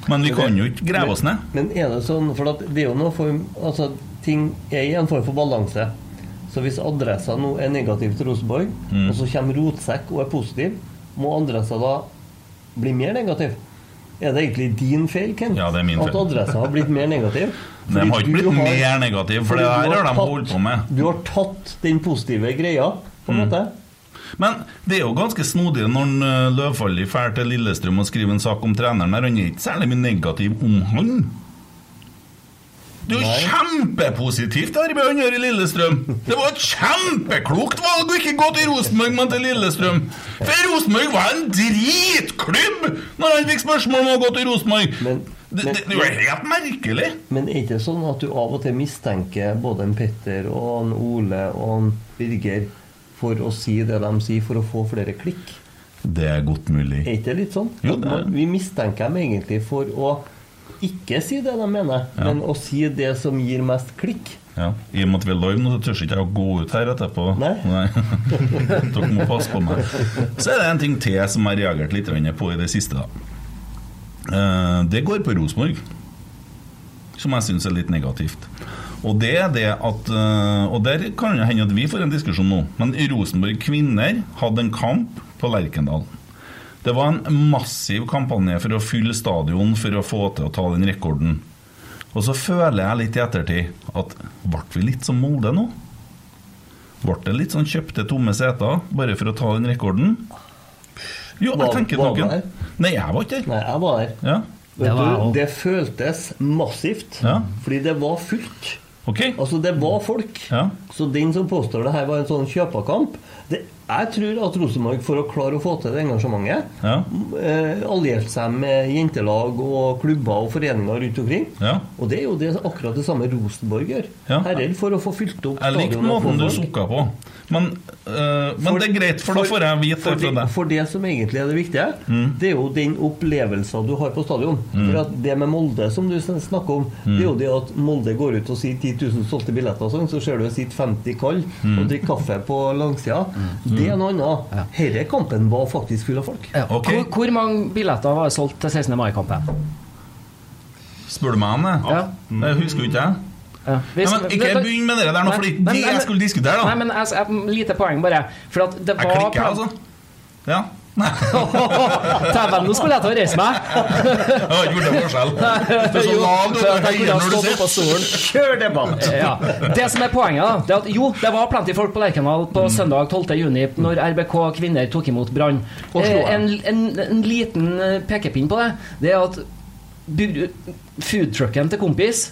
Men 0.08 0.24
vi 0.24 0.32
kan 0.32 0.56
jo 0.56 0.64
ikke 0.70 0.86
grave 0.88 1.12
oss 1.12 1.22
ned. 1.26 1.42
Men 1.52 1.68
er 1.76 1.90
det 1.92 2.00
sånn, 2.06 2.30
for 2.38 2.48
at 2.54 2.62
det 2.72 2.86
er 2.86 2.88
jo 2.88 2.96
noe 2.96 3.12
form 3.12 3.42
Altså, 3.60 3.90
ting 4.24 4.48
er 4.72 4.86
i 4.88 4.94
en 4.96 5.08
form 5.10 5.24
for 5.28 5.36
balanse. 5.36 5.90
Så 6.50 6.64
hvis 6.64 6.80
adressa 6.82 7.36
nå 7.38 7.52
er 7.62 7.68
negativ 7.70 8.16
til 8.18 8.26
Rosenborg, 8.32 8.72
Mm. 8.90 9.10
og 9.10 9.14
så 9.14 9.28
kommer 9.30 9.54
rotsekk 9.60 10.08
og 10.10 10.24
er 10.24 10.30
positiv, 10.32 10.72
må 11.20 11.36
adressa 11.36 11.76
da 11.78 11.92
bli 12.76 12.92
mer 12.92 13.12
negativ? 13.16 13.56
Er 14.20 14.32
det 14.36 14.42
egentlig 14.44 14.76
din 14.76 15.06
feil, 15.08 15.34
Ken? 15.34 15.54
Ja, 15.56 15.70
det 15.72 15.80
er 15.80 15.84
min 15.88 15.98
At 16.00 16.10
feil. 16.12 16.20
adressa 16.26 16.58
har 16.60 16.68
blitt 16.68 16.88
mer 16.92 17.06
negativ? 17.08 17.54
De 17.90 17.98
har 17.98 18.20
ikke 18.20 18.30
blitt 18.32 18.44
blitt 18.50 18.58
mer 18.62 18.98
negativ, 19.00 19.44
for 19.48 19.56
det 19.56 19.64
her 19.66 19.88
har 19.90 20.04
de 20.04 20.14
holdt 20.20 20.50
på 20.52 20.58
med. 20.62 20.78
Du 20.94 21.04
har 21.08 21.16
tatt 21.26 21.76
den 21.82 21.98
positive 22.04 22.52
greia, 22.58 22.92
på 23.26 23.32
en 23.32 23.40
Mm. 23.40 23.48
måte. 23.48 23.62
Men 24.38 24.54
det 24.86 24.98
er 25.00 25.00
jo 25.00 25.14
ganske 25.14 25.42
snodig 25.42 25.88
når 25.90 26.02
en, 26.06 26.22
uh, 26.22 26.50
Løvfalli 26.54 27.04
drar 27.10 27.32
til 27.34 27.48
Lillestrøm 27.50 27.98
og 27.98 28.06
skriver 28.06 28.30
en 28.30 28.38
sak 28.38 28.62
om 28.62 28.74
treneren 28.78 29.12
her. 29.12 29.22
Han 29.26 29.36
er 29.38 29.50
ikke 29.50 29.64
særlig 29.64 29.88
mye 29.88 30.02
negativ 30.04 30.52
om 30.62 30.82
han. 30.92 31.30
Det 33.08 33.16
er 33.16 33.22
jo 33.24 33.48
kjempepositivt 33.50 34.74
det 34.76 34.94
han 35.00 35.18
gjør 35.18 35.34
i 35.34 35.40
Lillestrøm! 35.42 35.96
Det 36.26 36.36
var 36.36 36.52
et 36.52 36.62
kjempeklokt 36.62 37.80
valg 37.82 38.12
å 38.12 38.18
ikke 38.20 38.34
gå 38.38 38.48
til 38.58 38.68
Rosenborg, 38.70 39.14
men 39.16 39.30
til 39.32 39.44
Lillestrøm. 39.46 40.00
For 40.38 40.62
Rosenborg 40.70 41.12
var 41.16 41.32
en 41.34 41.46
dritklubb 41.50 42.86
når 43.18 43.36
han 43.36 43.48
fikk 43.50 43.62
spørsmål 43.64 44.00
om 44.04 44.10
å 44.14 44.18
gå 44.24 44.32
til 44.38 44.50
Rosenborg! 44.52 44.96
Men- 45.06 45.22
Det, 45.50 45.64
men- 45.64 45.74
det, 45.74 45.80
det 45.88 45.96
jo 45.96 46.04
helt 46.06 46.44
merkelig! 46.46 47.06
Men 47.34 47.48
er 47.48 47.54
det 47.56 47.62
ikke 47.64 47.80
sånn 47.82 48.04
at 48.06 48.20
du 48.22 48.28
av 48.30 48.52
og 48.54 48.60
til 48.62 48.76
mistenker 48.78 49.56
både 49.58 49.82
en 49.88 49.94
Petter 49.98 50.46
og 50.46 50.84
en 50.84 50.92
Ole 50.94 51.40
og 51.58 51.72
en 51.80 51.88
Birger 52.20 52.68
for 53.18 53.34
å 53.42 53.50
si 53.52 53.80
det 53.82 53.98
de 54.00 54.12
sier, 54.22 54.44
for 54.46 54.60
å 54.60 54.62
få 54.62 54.84
flere 54.92 55.16
klikk? 55.18 55.56
Det 56.06 56.28
er 56.36 56.44
godt 56.46 56.70
mulig. 56.70 57.02
Er 57.02 57.16
ikke 57.18 57.32
det 57.32 57.36
litt 57.40 57.56
sånn? 57.58 57.72
Jo, 57.82 57.96
det 57.96 58.12
er- 58.14 58.30
Vi 58.30 58.46
mistenker 58.46 59.08
dem 59.10 59.16
egentlig 59.24 59.58
for 59.66 59.84
å 59.90 60.12
ikke 60.82 61.20
si 61.24 61.40
det 61.44 61.52
de 61.58 61.66
mener, 61.70 62.06
Ja. 62.16 62.24
men 62.30 62.40
å 62.42 62.54
si 62.56 62.86
det 62.88 63.16
som 63.20 63.38
gir 63.40 63.62
mest 63.62 63.92
klikk. 64.00 64.36
Ja, 64.56 64.72
I 64.92 65.04
og 65.04 65.08
med 65.12 65.20
at 65.20 65.26
vi 65.28 65.32
er 65.32 65.38
live 65.40 65.60
nå, 65.62 65.70
så 65.76 65.80
tør 65.84 65.94
ikke 66.04 66.16
jeg 66.16 66.24
å 66.26 66.32
gå 66.34 66.46
ut 66.62 66.72
her 66.74 66.90
etterpå. 66.92 67.26
Nei. 67.38 67.86
Dere 68.92 69.10
må 69.14 69.26
passe 69.30 69.48
på 69.52 69.60
meg. 69.64 69.78
Så 70.40 70.50
er 70.52 70.58
det 70.60 70.66
en 70.70 70.80
ting 70.82 70.96
til 71.00 71.20
som 71.30 71.46
jeg 71.48 71.60
reagert 71.62 71.94
litt 71.96 72.10
på 72.36 72.50
i 72.52 72.56
det 72.60 72.68
siste. 72.72 72.94
da. 72.98 73.06
Eh, 74.30 74.82
Det 74.90 75.04
går 75.06 75.22
på 75.24 75.34
Rosenborg, 75.38 75.78
som 77.16 77.32
jeg 77.32 77.42
syns 77.46 77.66
er 77.66 77.76
litt 77.76 77.90
negativt. 77.92 78.38
Og 79.02 79.16
det 79.22 79.32
er 79.40 79.48
det 79.48 79.64
at 79.80 80.10
eh, 80.12 80.64
Og 80.74 80.82
der 80.84 81.06
kan 81.16 81.38
det 81.38 81.46
hende 81.48 81.62
at 81.64 81.72
vi 81.72 81.86
får 81.88 82.02
en 82.04 82.10
diskusjon 82.12 82.48
nå, 82.50 82.66
men 82.78 82.92
Rosenborg 83.12 83.58
kvinner 83.62 84.22
hadde 84.42 84.58
en 84.66 84.70
kamp 84.74 85.20
på 85.40 85.48
Lerkendal. 85.48 86.04
Det 86.82 86.92
var 86.96 87.10
en 87.12 87.40
massiv 87.50 88.06
kampanje 88.08 88.56
for 88.62 88.72
å 88.76 88.80
fylle 88.82 89.14
stadion 89.16 89.74
for 89.76 89.96
å 90.00 90.04
få 90.06 90.20
til 90.36 90.48
å 90.48 90.52
ta 90.54 90.64
den 90.72 90.86
rekorden. 90.88 91.38
Og 92.16 92.24
så 92.26 92.34
føler 92.34 92.82
jeg 92.82 93.00
litt 93.02 93.18
i 93.18 93.22
ettertid 93.22 93.90
at 93.94 94.14
ble 94.48 94.62
vi 94.74 94.86
litt 94.88 95.04
som 95.06 95.20
Molde 95.20 95.52
nå? 95.54 95.66
Ble 97.04 97.16
det 97.26 97.34
litt 97.36 97.54
sånn 97.54 97.68
kjøpte 97.68 98.06
tomme 98.08 98.32
seter 98.36 98.80
bare 98.96 99.14
for 99.16 99.30
å 99.30 99.36
ta 99.36 99.52
den 99.58 99.68
rekorden? 99.70 100.16
Jo, 101.40 101.54
jeg 101.56 101.70
tenker 101.72 102.00
var 102.00 102.16
noen 102.16 102.32
der? 102.34 102.42
Nei, 102.80 102.94
jeg 102.96 103.14
var 103.16 103.24
ikke 103.24 103.38
der. 103.38 103.46
Nei, 103.52 103.60
jeg 103.64 103.84
var 103.84 104.00
der. 104.00 104.16
Ja, 104.26 104.38
Vet 104.80 104.86
Det 104.86 104.92
var 104.96 105.16
du, 105.20 105.32
det 105.36 105.46
føltes 105.52 106.20
massivt, 106.40 107.20
Ja. 107.24 107.40
fordi 107.64 107.78
det 107.84 107.94
var 108.00 108.16
fullt. 108.16 108.68
Okay. 109.08 109.32
Altså, 109.36 109.58
det 109.60 109.74
var 109.80 110.00
folk. 110.04 110.38
Ja. 110.50 110.70
Så 110.96 111.08
den 111.12 111.32
som 111.36 111.48
påstår 111.48 111.84
det 111.84 111.92
her 111.92 112.06
var 112.08 112.20
en 112.20 112.28
sånn 112.28 112.46
kjøpekamp 112.48 113.16
det, 113.50 113.64
Jeg 113.90 114.10
tror 114.14 114.38
at 114.46 114.56
Rosenborg, 114.60 115.00
for 115.02 115.18
å 115.18 115.24
klare 115.26 115.58
å 115.58 115.62
få 115.62 115.72
til 115.82 115.90
det 115.92 116.04
engasjementet, 116.04 116.64
Ja. 116.82 117.02
eh, 117.40 117.82
allierte 117.90 118.28
seg 118.30 118.52
med 118.52 118.90
jentelag 118.94 119.58
og 119.60 120.00
klubber 120.02 120.44
og 120.44 120.52
foreninger 120.52 121.00
rundt 121.02 121.18
omkring. 121.18 121.46
Ja. 121.60 121.80
Og 121.98 122.08
det 122.08 122.20
er 122.20 122.22
jo 122.28 122.36
det, 122.38 122.52
akkurat 122.64 122.94
det 122.94 123.04
samme 123.04 123.26
Rosenborg 123.32 123.88
gjør. 123.90 124.06
Ja. 124.28 124.40
Jeg 124.44 124.54
er 124.54 124.60
redd 124.62 124.76
for 124.76 124.90
å 124.94 125.00
få 125.02 125.12
fylt 125.14 125.44
opp 125.44 125.58
Jeg 125.60 125.74
likte 125.74 125.98
stadionet 125.98 126.10
måten 126.10 126.38
du 126.38 126.48
sukka 126.50 126.86
på. 126.86 127.08
Men, 127.50 127.64
øh, 128.06 128.54
men 128.62 128.76
det 128.78 128.88
er 128.88 128.92
greit, 128.94 129.20
for, 129.26 129.34
da 129.34 129.42
får 129.42 129.60
jeg 129.66 129.78
vite 129.80 129.98
for 130.04 130.14
det 130.14 130.20
fra 130.20 130.30
deg. 130.40 130.50
for 130.54 130.64
det 130.70 130.84
som 130.88 131.02
egentlig 131.02 131.40
er 131.40 131.48
det 131.48 131.56
viktige, 131.56 131.94
Mm. 132.06 132.38
det 132.38 132.48
er 132.50 132.54
jo 132.54 132.68
den 132.72 132.94
opplevelsen 132.96 133.86
du 133.88 133.96
har 133.96 134.10
på 134.10 134.22
stadion. 134.24 134.58
For 134.72 135.00
at 135.00 135.10
Det 135.20 135.36
med 135.36 135.48
Molde 135.48 135.90
som 135.90 136.08
du 136.08 136.14
snakker 136.20 136.70
om, 136.70 136.84
Mm. 137.04 137.16
det 137.18 137.20
er 137.24 137.28
jo 137.28 137.34
det 137.34 137.48
at 137.50 137.76
Molde 137.76 138.14
går 138.16 138.36
ut 138.36 138.50
og 138.50 138.56
sier 138.56 138.76
10 138.80 138.92
000 139.02 139.24
solgte 139.24 139.52
billetter, 139.52 139.82
og 139.82 139.90
sånn, 139.92 140.08
så 140.08 140.22
ser 140.22 140.38
du 140.38 140.44
det 140.44 140.52
sitter 140.52 140.76
50 140.76 141.14
kall 141.18 141.42
Mm. 141.64 141.78
og 141.80 141.88
drikker 141.88 142.06
kaffe 142.06 142.38
på 142.46 142.56
langsida. 142.78 143.26
Det 143.80 143.90
er 143.94 143.98
noe 144.00 144.12
annet. 144.12 144.54
Denne 144.78 145.04
kampen 145.10 145.50
var 145.52 145.66
faktisk 145.70 146.10
full 146.10 146.20
av 146.20 146.28
folk. 146.30 146.48
Ja. 146.54 146.66
Okay. 146.68 147.00
Hvor, 147.00 147.10
hvor 147.16 147.34
mange 147.36 147.68
billetter 147.74 148.16
var 148.20 148.32
solgt 148.34 148.60
til 148.62 148.70
16. 148.70 148.96
mai-kampen? 149.00 149.50
Spør 151.10 151.34
du 151.34 151.40
meg 151.42 151.58
om 151.58 151.66
det? 151.66 151.76
Ja. 151.90 152.00
Det 152.44 152.54
husker 152.62 152.84
jo 152.84 152.90
ikke 152.90 153.02
jeg. 153.02 153.18
Ja. 153.66 153.76
Ja, 153.76 154.10
men 154.16 154.30
ikke 154.32 154.52
begynn 154.62 154.86
med 154.88 154.96
det 154.96 155.10
der 155.10 155.24
nå, 155.24 155.32
for 155.34 155.44
det 155.44 155.50
er 155.58 155.74
det 155.74 155.80
jeg 155.84 156.02
skulle 156.02 156.22
diskutere, 156.22 156.54
da 156.56 156.68
Nei, 156.70 156.76
men 156.80 156.92
jeg, 156.94 157.10
jeg, 157.12 157.40
Lite 157.58 157.74
poeng, 157.76 158.00
bare. 158.02 158.22
For 158.50 158.64
at 158.64 158.78
det 158.78 158.94
Jeg 158.96 159.10
klikker, 159.10 159.42
altså. 159.50 159.66
Ja. 160.48 160.62
Dæven, 161.00 162.64
nå 162.68 162.74
skulle 162.76 162.94
jeg 162.96 163.02
ta 163.04 163.10
og 163.10 163.16
reise 163.18 163.36
meg! 163.40 163.52
Jeg 164.40 164.48
har 164.50 164.64
ikke 164.64 164.76
blitt 164.76 164.96
forskjell. 165.04 165.30
Du 165.36 165.98
er 166.00 166.04
så 166.06 166.16
lav, 166.20 166.54
du 166.54 166.60
er 166.64 166.84
høyere 166.86 167.16
når 167.20 167.28
du 167.30 167.38
sitter. 167.44 168.06
Kjør 168.26 168.56
debatt! 168.64 169.08
Ja. 169.20 169.32
Det 169.76 169.86
som 169.92 170.02
er 170.06 170.12
poenget, 170.12 170.42
da, 170.44 170.52
det 170.66 170.74
er 170.74 170.80
at 170.84 170.90
jo, 170.94 171.10
det 171.20 171.30
var 171.34 171.48
plenty 171.52 171.74
folk 171.76 171.92
på 171.94 172.02
Lerkendal 172.04 172.46
på 172.54 172.60
Mm. 172.66 172.72
søndag 172.74 173.08
12. 173.10 173.34
juni, 173.40 173.66
når 173.80 173.98
RBK 174.12 174.34
kvinner 174.58 174.86
tok 174.92 175.08
imot 175.10 175.30
Brann. 175.34 175.62
Eh, 175.94 176.34
En, 176.34 176.44
en, 176.68 176.82
en 177.00 177.22
liten 177.24 177.70
eh, 177.80 177.96
pekepinn 178.06 178.48
på 178.50 178.58
det, 178.60 178.68
det 179.00 179.12
er 179.14 179.24
at 179.24 179.40
foodtrucken 181.00 181.70
til 181.70 181.80
kompis 181.80 182.24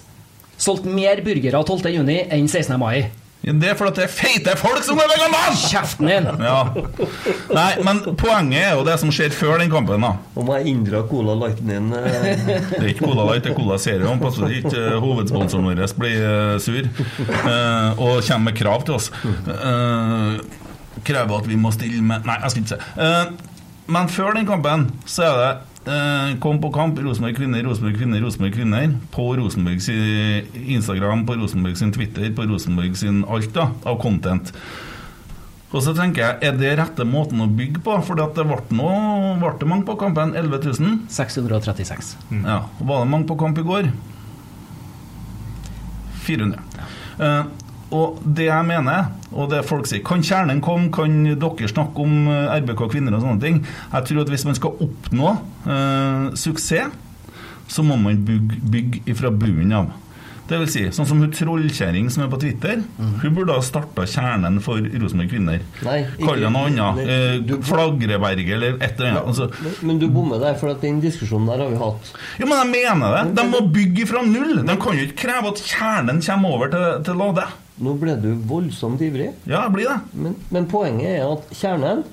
solgte 0.58 0.90
mer 0.90 1.20
burgere 1.24 1.60
12. 1.64 1.88
juni 1.94 2.18
enn 2.34 2.48
16. 2.50 2.74
mai. 2.80 3.06
Det 3.42 3.68
er 3.70 3.76
fordi 3.78 3.90
at 3.92 3.96
det 3.96 4.04
er 4.04 4.10
feite 4.12 4.54
folk 4.58 4.82
som 4.84 4.98
er 5.00 5.08
veganere! 5.08 5.54
Kjeften 5.56 6.08
din! 6.10 6.26
Ja. 6.42 6.56
Nei, 7.54 7.68
men 7.86 8.00
poenget 8.18 8.58
er 8.66 8.72
jo 8.76 8.82
det 8.84 8.96
som 9.00 9.12
skjer 9.14 9.32
før 9.32 9.62
den 9.62 9.70
kampen, 9.72 10.02
da. 10.04 10.10
Om 10.36 10.48
må 10.50 10.56
jeg 10.58 10.72
inndra 10.74 11.04
Cola 11.08 11.36
Lighten 11.38 11.70
din. 11.70 11.86
eh. 11.96 12.42
Det 12.74 12.80
er 12.82 12.88
ikke 12.90 13.06
Cola 13.06 13.24
Light, 13.30 13.46
det 13.46 13.52
er 13.54 13.56
Cola 13.60 13.78
Zero. 13.80 14.16
Pass 14.20 14.36
på 14.42 14.50
ikke 14.58 14.82
eh, 14.82 14.98
hovedsponsoren 15.04 15.68
vår 15.70 15.94
blir 16.02 16.18
eh, 16.28 16.58
sur 16.60 16.80
eh, 16.82 18.02
og 18.02 18.20
kommer 18.26 18.44
med 18.50 18.58
krav 18.58 18.84
til 18.88 18.98
oss. 18.98 19.08
Eh, 19.22 20.42
krever 21.08 21.38
at 21.38 21.46
vi 21.48 21.56
må 21.56 21.70
stille 21.72 22.02
med 22.04 22.26
Nei, 22.26 22.40
jeg 22.42 22.50
skal 22.52 22.64
ikke 22.66 22.74
si 22.74 23.04
Eh, 23.06 23.54
Men 23.88 24.08
før 24.12 24.34
den 24.36 24.44
kampen 24.50 24.88
så 25.08 25.24
er 25.30 25.38
det 25.40 25.52
Kom 26.42 26.58
på 26.60 26.68
kamp, 26.74 26.98
Rosenborg 27.00 27.38
kvinner, 27.38 27.62
Rosenborg 27.64 27.96
kvinner, 27.96 28.20
Rosenborg 28.20 28.52
kvinner. 28.58 28.90
På 29.14 29.30
Rosenborg 29.38 29.80
sin 29.80 30.66
Instagram, 30.76 31.24
på 31.26 31.38
Rosenborg 31.40 31.78
sin 31.80 31.94
Twitter, 31.94 32.28
på 32.36 32.44
Rosenborg 32.50 32.96
sin 32.98 33.22
alt 33.24 33.54
da, 33.56 33.70
av 33.88 33.96
content. 34.02 34.52
Og 35.68 35.82
så 35.84 35.92
tenker 35.96 36.22
jeg, 36.22 36.36
Er 36.48 36.56
det 36.56 36.74
rette 36.80 37.04
måten 37.04 37.40
å 37.44 37.48
bygge 37.48 37.82
på? 37.84 37.96
For 38.06 38.16
det 38.16 38.28
ble, 38.36 38.58
noe, 38.76 39.34
ble 39.40 39.52
det 39.60 39.68
mange 39.68 39.84
på 39.88 39.98
kampen? 40.00 40.32
11 40.36 40.62
000? 40.80 40.94
636. 41.12 42.14
Ja. 42.40 42.62
Var 42.80 43.04
det 43.04 43.10
mange 43.12 43.28
på 43.28 43.36
kamp 43.40 43.60
i 43.60 43.66
går? 43.66 43.90
400. 46.24 46.64
Eh, 47.18 47.44
og 47.94 48.18
det 48.36 48.48
jeg 48.50 48.66
mener, 48.68 49.06
og 49.32 49.48
det 49.52 49.62
folk 49.68 49.86
sier 49.88 50.02
Kan 50.04 50.20
kjernen 50.24 50.60
komme? 50.64 50.90
Kan 50.92 51.22
dere 51.24 51.68
snakke 51.70 52.04
om 52.04 52.28
eh, 52.28 52.56
RBK 52.60 52.82
kvinner 52.92 53.16
og 53.16 53.22
sånne 53.24 53.40
ting? 53.44 53.62
Jeg 53.92 54.08
tror 54.10 54.24
at 54.24 54.32
hvis 54.34 54.44
man 54.48 54.58
skal 54.58 54.82
oppnå 54.88 55.30
eh, 55.68 56.26
suksess, 56.36 56.92
så 57.68 57.84
må 57.84 57.96
man 58.00 58.20
bygge, 58.24 58.60
bygge 58.72 59.00
ifra 59.12 59.28
bunnen 59.32 59.72
av. 59.76 59.90
Det 60.48 60.56
vil 60.62 60.68
si, 60.72 60.82
sånn 60.96 61.04
som 61.04 61.18
hun 61.20 61.28
trollkjerring 61.36 62.06
som 62.08 62.22
er 62.24 62.30
på 62.32 62.38
Twitter, 62.40 62.78
hun 62.96 63.34
burde 63.36 63.52
ha 63.52 63.60
starta 63.60 64.06
kjernen 64.08 64.54
for 64.64 64.80
Rosenborg 64.80 65.28
kvinner. 65.28 65.60
Kall 65.82 66.40
det 66.40 66.48
noe 66.54 66.70
annet. 66.70 67.02
Eh, 67.04 67.52
Flagreberget 67.68 68.54
eller 68.56 68.78
et 68.80 68.94
eller 68.96 69.10
annet. 69.10 69.28
Altså, 69.28 69.50
Men, 69.60 69.76
men 69.90 70.00
du 70.00 70.06
bommer 70.08 70.40
der, 70.40 70.56
for 70.56 70.72
den 70.80 71.02
diskusjonen 71.04 71.50
der 71.52 71.60
har 71.66 71.68
vi 71.74 71.76
hatt. 71.82 72.12
ja, 72.40 72.48
men 72.48 72.56
jeg 72.62 72.70
mener 72.72 73.16
det. 73.18 73.24
De 73.36 73.44
må 73.52 73.60
bygge 73.76 74.08
fra 74.08 74.24
null. 74.24 74.62
De 74.64 74.78
kan 74.80 74.96
jo 74.96 75.04
ikke 75.10 75.20
kreve 75.26 75.52
at 75.52 75.60
kjernen 75.68 76.24
kommer 76.24 76.56
over 76.56 76.72
til, 76.72 76.86
til 77.10 77.20
Lade. 77.20 77.44
Nå 77.80 77.94
ble 78.00 78.16
du 78.20 78.32
voldsomt 78.50 79.00
ivrig. 79.00 79.30
Ja, 79.46 79.64
jeg 79.66 79.72
blir 79.76 79.88
det. 79.88 79.98
Men, 80.14 80.34
men 80.50 80.66
poenget 80.66 81.12
er 81.20 81.26
at 81.32 81.50
Kjernen 81.54 82.04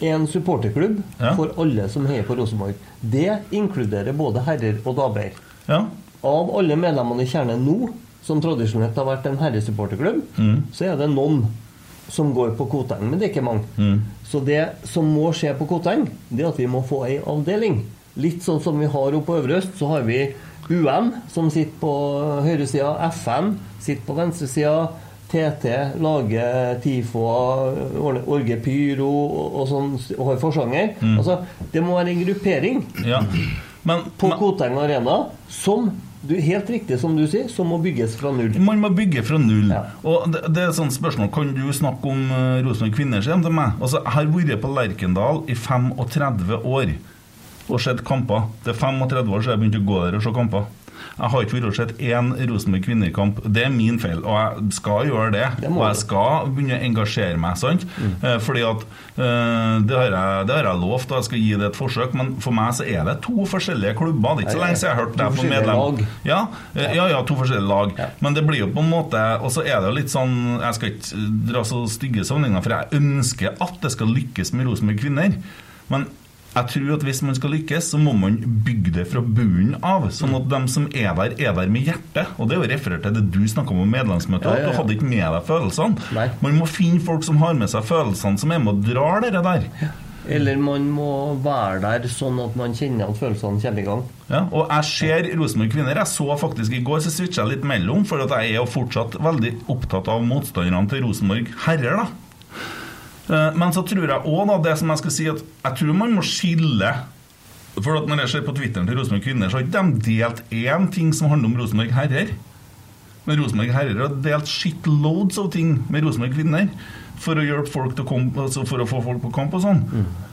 er 0.00 0.14
en 0.16 0.26
supporterklubb 0.30 1.00
Ja. 1.20 1.34
for 1.36 1.50
alle 1.60 1.88
som 1.92 2.06
heier 2.06 2.22
på 2.28 2.36
Rosenborg. 2.38 2.74
Det 3.02 3.40
inkluderer 3.50 4.12
både 4.16 4.44
herrer 4.46 4.78
og 4.86 4.96
damer. 4.96 5.32
Ja. 5.68 5.82
Av 6.22 6.52
alle 6.56 6.76
medlemmene 6.76 7.24
i 7.24 7.26
Kjernen 7.28 7.64
nå, 7.66 7.90
som 8.22 8.40
tradisjonelt 8.40 8.94
har 8.96 9.04
vært 9.08 9.26
en 9.26 9.38
herresupporterklubb, 9.40 10.22
Mm. 10.38 10.62
så 10.72 10.84
er 10.92 10.96
det 10.96 11.08
noen 11.10 11.46
som 12.10 12.32
går 12.34 12.56
på 12.58 12.66
Koteng, 12.68 13.08
men 13.10 13.18
det 13.18 13.28
er 13.28 13.32
ikke 13.34 13.44
mange. 13.46 13.64
Mm. 13.78 14.00
Så 14.26 14.40
det 14.44 14.68
som 14.84 15.04
må 15.06 15.32
skje 15.32 15.54
på 15.58 15.66
Koteng, 15.68 16.08
det 16.30 16.44
er 16.44 16.48
at 16.48 16.56
vi 16.58 16.66
må 16.66 16.82
få 16.86 17.04
ei 17.06 17.18
avdeling. 17.22 17.84
Litt 18.16 18.42
sånn 18.42 18.60
som 18.62 18.78
vi 18.78 18.86
har 18.86 19.12
oppe 19.14 19.26
på 19.26 19.36
Øvre 19.42 19.58
Øst, 19.60 19.76
så 19.78 19.86
har 19.88 20.02
vi 20.02 20.34
UM, 20.70 21.12
som 21.28 21.50
sitter 21.50 21.76
på 21.82 21.92
høyresida, 22.46 22.94
FN 23.10 23.56
sitter 23.82 24.04
på 24.06 24.16
venstresida, 24.18 24.90
TT 25.30 25.66
lager 26.02 26.78
TIFO-er, 26.82 28.20
Orge 28.26 28.58
Pyro 28.64 29.10
og, 29.10 29.64
sånn, 29.70 29.92
og 30.16 30.30
har 30.32 30.38
forsanger. 30.42 30.94
Mm. 30.98 31.18
Altså, 31.20 31.40
det 31.70 31.82
må 31.86 31.98
være 31.98 32.14
en 32.14 32.22
gruppering 32.24 32.80
ja. 33.06 33.20
Men, 33.86 34.08
på 34.18 34.28
men 34.28 34.40
Koteng 34.40 34.78
Arena 34.80 35.22
som 35.48 35.92
du, 36.20 36.34
Helt 36.36 36.68
riktig 36.68 36.98
som 37.00 37.14
du 37.16 37.22
sier, 37.30 37.46
som 37.48 37.70
må 37.72 37.78
bygges 37.80 38.12
fra 38.20 38.28
null. 38.36 38.52
man 38.60 38.82
må 38.82 38.90
bygge 38.92 39.22
fra 39.24 39.38
null. 39.40 39.70
Ja. 39.72 39.86
Og 40.04 40.26
det, 40.28 40.42
det 40.52 40.66
er 40.66 40.74
et 40.74 40.92
spørsmål 40.92 41.30
Kan 41.32 41.54
du 41.56 41.62
snakke 41.72 42.12
om 42.12 42.26
uh, 42.28 42.58
Rosenborg 42.66 42.98
kvinner 42.98 43.24
sier 43.24 43.40
de 43.40 43.48
til 43.48 43.54
meg? 43.56 43.78
Altså, 43.80 44.02
Jeg 44.04 44.12
har 44.18 44.28
vært 44.34 44.60
på 44.60 44.74
Lerkendal 44.76 45.40
i 45.48 45.56
35 45.56 46.60
år 46.60 46.92
og 47.70 47.82
sett 47.82 48.04
kamper. 48.06 48.48
Det 48.64 48.74
er 48.74 48.80
35 48.80 49.32
år 49.34 49.44
siden 49.46 49.56
jeg 49.56 49.62
begynte 49.64 49.82
å 49.82 49.88
gå 49.90 50.04
der 50.04 50.18
og 50.20 50.26
se 50.26 50.34
kamper. 50.36 50.68
Jeg 51.20 51.32
har 51.32 51.44
ikke 51.44 51.56
vært 51.58 51.66
og 51.68 51.76
sett 51.76 51.90
én 52.00 52.30
Rosenborg 52.48 52.84
kvinnekamp. 52.86 53.40
Det 53.44 53.64
er 53.66 53.72
min 53.74 53.98
feil, 54.00 54.22
og 54.24 54.36
jeg 54.38 54.76
skal 54.78 55.08
gjøre 55.10 55.32
det. 55.34 55.46
Det 55.60 55.70
og 55.70 55.82
jeg 55.84 55.98
skal 56.00 56.50
begynne 56.54 56.78
å 56.78 56.86
engasjere 56.86 57.40
meg, 57.40 57.58
sant? 57.60 57.84
Eh, 58.00 58.38
fordi 58.40 58.62
at 58.64 58.84
eh, 58.86 59.74
det, 59.84 59.96
har 59.98 60.14
jeg, 60.14 60.46
det 60.48 60.56
har 60.56 60.68
jeg 60.70 60.80
lovt, 60.80 61.12
og 61.12 61.20
jeg 61.20 61.28
skal 61.28 61.42
gi 61.42 61.50
det 61.60 61.68
et 61.68 61.80
forsøk. 61.80 62.16
Men 62.16 62.32
for 62.44 62.56
meg 62.56 62.72
så 62.78 62.86
er 62.88 63.04
det 63.08 63.18
to 63.26 63.46
forskjellige 63.50 63.96
klubber. 64.00 64.38
Det 64.38 64.46
er 64.46 64.48
ikke 64.48 64.56
så 64.56 64.62
lenge 64.64 64.80
siden 64.80 64.90
jeg 64.90 64.96
har 64.96 65.02
hørt 65.02 65.18
deg 65.20 65.36
på 65.40 65.48
medlem. 65.50 65.82
lag. 65.82 66.04
Ja, 66.30 66.40
eh, 66.74 66.96
ja, 66.96 67.08
ja, 67.12 67.20
to 67.28 67.36
forskjellige 67.40 67.68
lag. 67.68 67.94
Ja. 68.00 68.08
Men 68.24 68.38
det 68.38 68.46
blir 68.48 68.64
jo 68.64 68.70
på 68.72 68.84
en 68.84 68.90
måte 68.90 69.20
Og 69.44 69.52
så 69.52 69.62
er 69.64 69.80
det 69.80 69.90
jo 69.90 69.96
litt 69.96 70.10
sånn 70.12 70.32
Jeg 70.60 70.76
skal 70.76 70.90
ikke 70.90 71.24
dra 71.50 71.62
så 71.66 71.82
stygge 71.90 72.24
sammenligninger, 72.26 72.64
for 72.64 72.76
jeg 72.76 73.00
ønsker 73.00 73.60
at 73.60 73.76
det 73.84 73.92
skal 73.92 74.12
lykkes 74.14 74.54
med 74.56 74.70
Rosenborg 74.70 75.02
kvinner. 75.02 75.36
Men 75.90 76.06
jeg 76.50 76.66
tror 76.72 76.88
at 76.96 77.04
hvis 77.06 77.20
man 77.22 77.36
skal 77.38 77.52
lykkes, 77.54 77.92
så 77.92 77.98
må 78.00 78.12
man 78.18 78.40
bygge 78.66 78.90
det 78.96 79.06
fra 79.12 79.22
bunnen 79.22 79.76
av. 79.86 80.08
Sånn 80.14 80.34
at 80.34 80.48
de 80.50 80.60
som 80.72 80.88
er 80.90 81.14
der, 81.14 81.36
er 81.38 81.54
der 81.54 81.70
med 81.70 81.86
hjertet. 81.86 82.34
Og 82.42 82.50
det 82.50 82.56
er 82.56 82.64
jo 82.64 82.70
referert 82.72 83.06
til 83.06 83.14
det 83.14 83.24
du 83.30 83.40
snakka 83.46 83.70
om 83.76 83.94
medlemsmøtet. 83.94 84.50
Ja, 84.50 84.56
ja, 84.58 84.66
At 84.66 84.74
du 84.74 84.80
hadde 84.80 84.96
ikke 84.96 85.10
med 85.12 85.22
deg 85.22 85.46
følelsene. 85.46 86.10
Nei. 86.16 86.28
Man 86.42 86.58
må 86.58 86.66
finne 86.70 87.02
folk 87.06 87.22
som 87.26 87.38
har 87.44 87.54
med 87.58 87.70
seg 87.70 87.86
følelsene, 87.86 88.40
som 88.42 88.54
er 88.54 88.62
med 88.64 88.74
og 88.74 88.86
drar 88.88 89.22
det 89.22 89.34
der. 89.38 89.68
Eller 90.30 90.58
man 90.60 90.84
må 90.92 91.10
være 91.42 91.80
der 91.84 92.10
sånn 92.12 92.42
at 92.42 92.58
man 92.58 92.74
kjenner 92.76 93.08
at 93.08 93.18
følelsene 93.18 93.62
kommer 93.62 93.80
i 93.80 93.86
gang. 93.86 94.02
Ja, 94.30 94.42
og 94.50 94.66
jeg 94.74 94.88
ser 94.90 95.30
Rosenborg 95.38 95.72
kvinner. 95.72 96.02
Jeg 96.02 96.12
så 96.12 96.36
faktisk 96.42 96.74
i 96.76 96.82
går, 96.86 97.00
så 97.06 97.14
switcha 97.14 97.44
jeg 97.44 97.54
litt 97.54 97.70
mellom, 97.70 98.04
for 98.06 98.26
at 98.26 98.34
jeg 98.36 98.52
er 98.52 98.58
jo 98.58 98.66
fortsatt 98.70 99.16
veldig 99.22 99.54
opptatt 99.72 100.10
av 100.12 100.26
motstanderne 100.26 100.90
til 100.90 101.06
Rosenborg 101.06 101.54
herrer, 101.64 102.02
da. 102.02 102.66
Eh, 103.28 103.56
Men 103.56 103.72
så 103.72 103.82
tror 103.86 104.06
jeg 104.08 104.24
òg, 104.24 104.62
det 104.64 104.78
som 104.78 104.88
jeg 104.88 104.98
skal 104.98 105.10
si, 105.10 105.26
at 105.28 105.42
jeg 105.64 105.76
tror 105.80 105.94
man 105.94 106.14
må 106.16 106.22
skille 106.22 106.92
For 107.80 108.06
når 108.06 108.24
jeg 108.24 108.28
ser 108.32 108.46
på 108.46 108.54
Twitteren 108.56 108.86
til 108.88 108.98
Rosenborg 108.98 109.22
kvinner, 109.22 109.48
så 109.48 109.58
har 109.60 109.64
ikke 109.64 109.82
de 110.02 110.16
delt 110.18 110.40
én 110.50 110.88
ting 110.92 111.12
som 111.14 111.30
handler 111.30 111.48
om 111.52 111.60
Rosenborg 111.60 111.92
herrer. 111.94 112.32
Men 113.24 113.38
Rosenborg 113.40 113.70
herrer 113.72 114.00
har 114.00 114.16
delt 114.24 114.48
shitloads 114.50 115.38
av 115.38 115.50
ting 115.54 115.76
med 115.88 116.04
Rosenborg 116.04 116.34
kvinner 116.34 116.66
for 117.20 117.38
å 117.38 117.44
hjelpe 117.44 117.70
folk 117.70 117.94
til 117.94 118.04
å 118.04 118.08
komme, 118.08 118.32
altså 118.42 118.66
for 118.66 118.82
å 118.82 118.88
få 118.90 119.00
folk 119.04 119.22
på 119.22 119.30
kamp 119.32 119.54
og 119.54 119.62
sånn. 119.62 119.84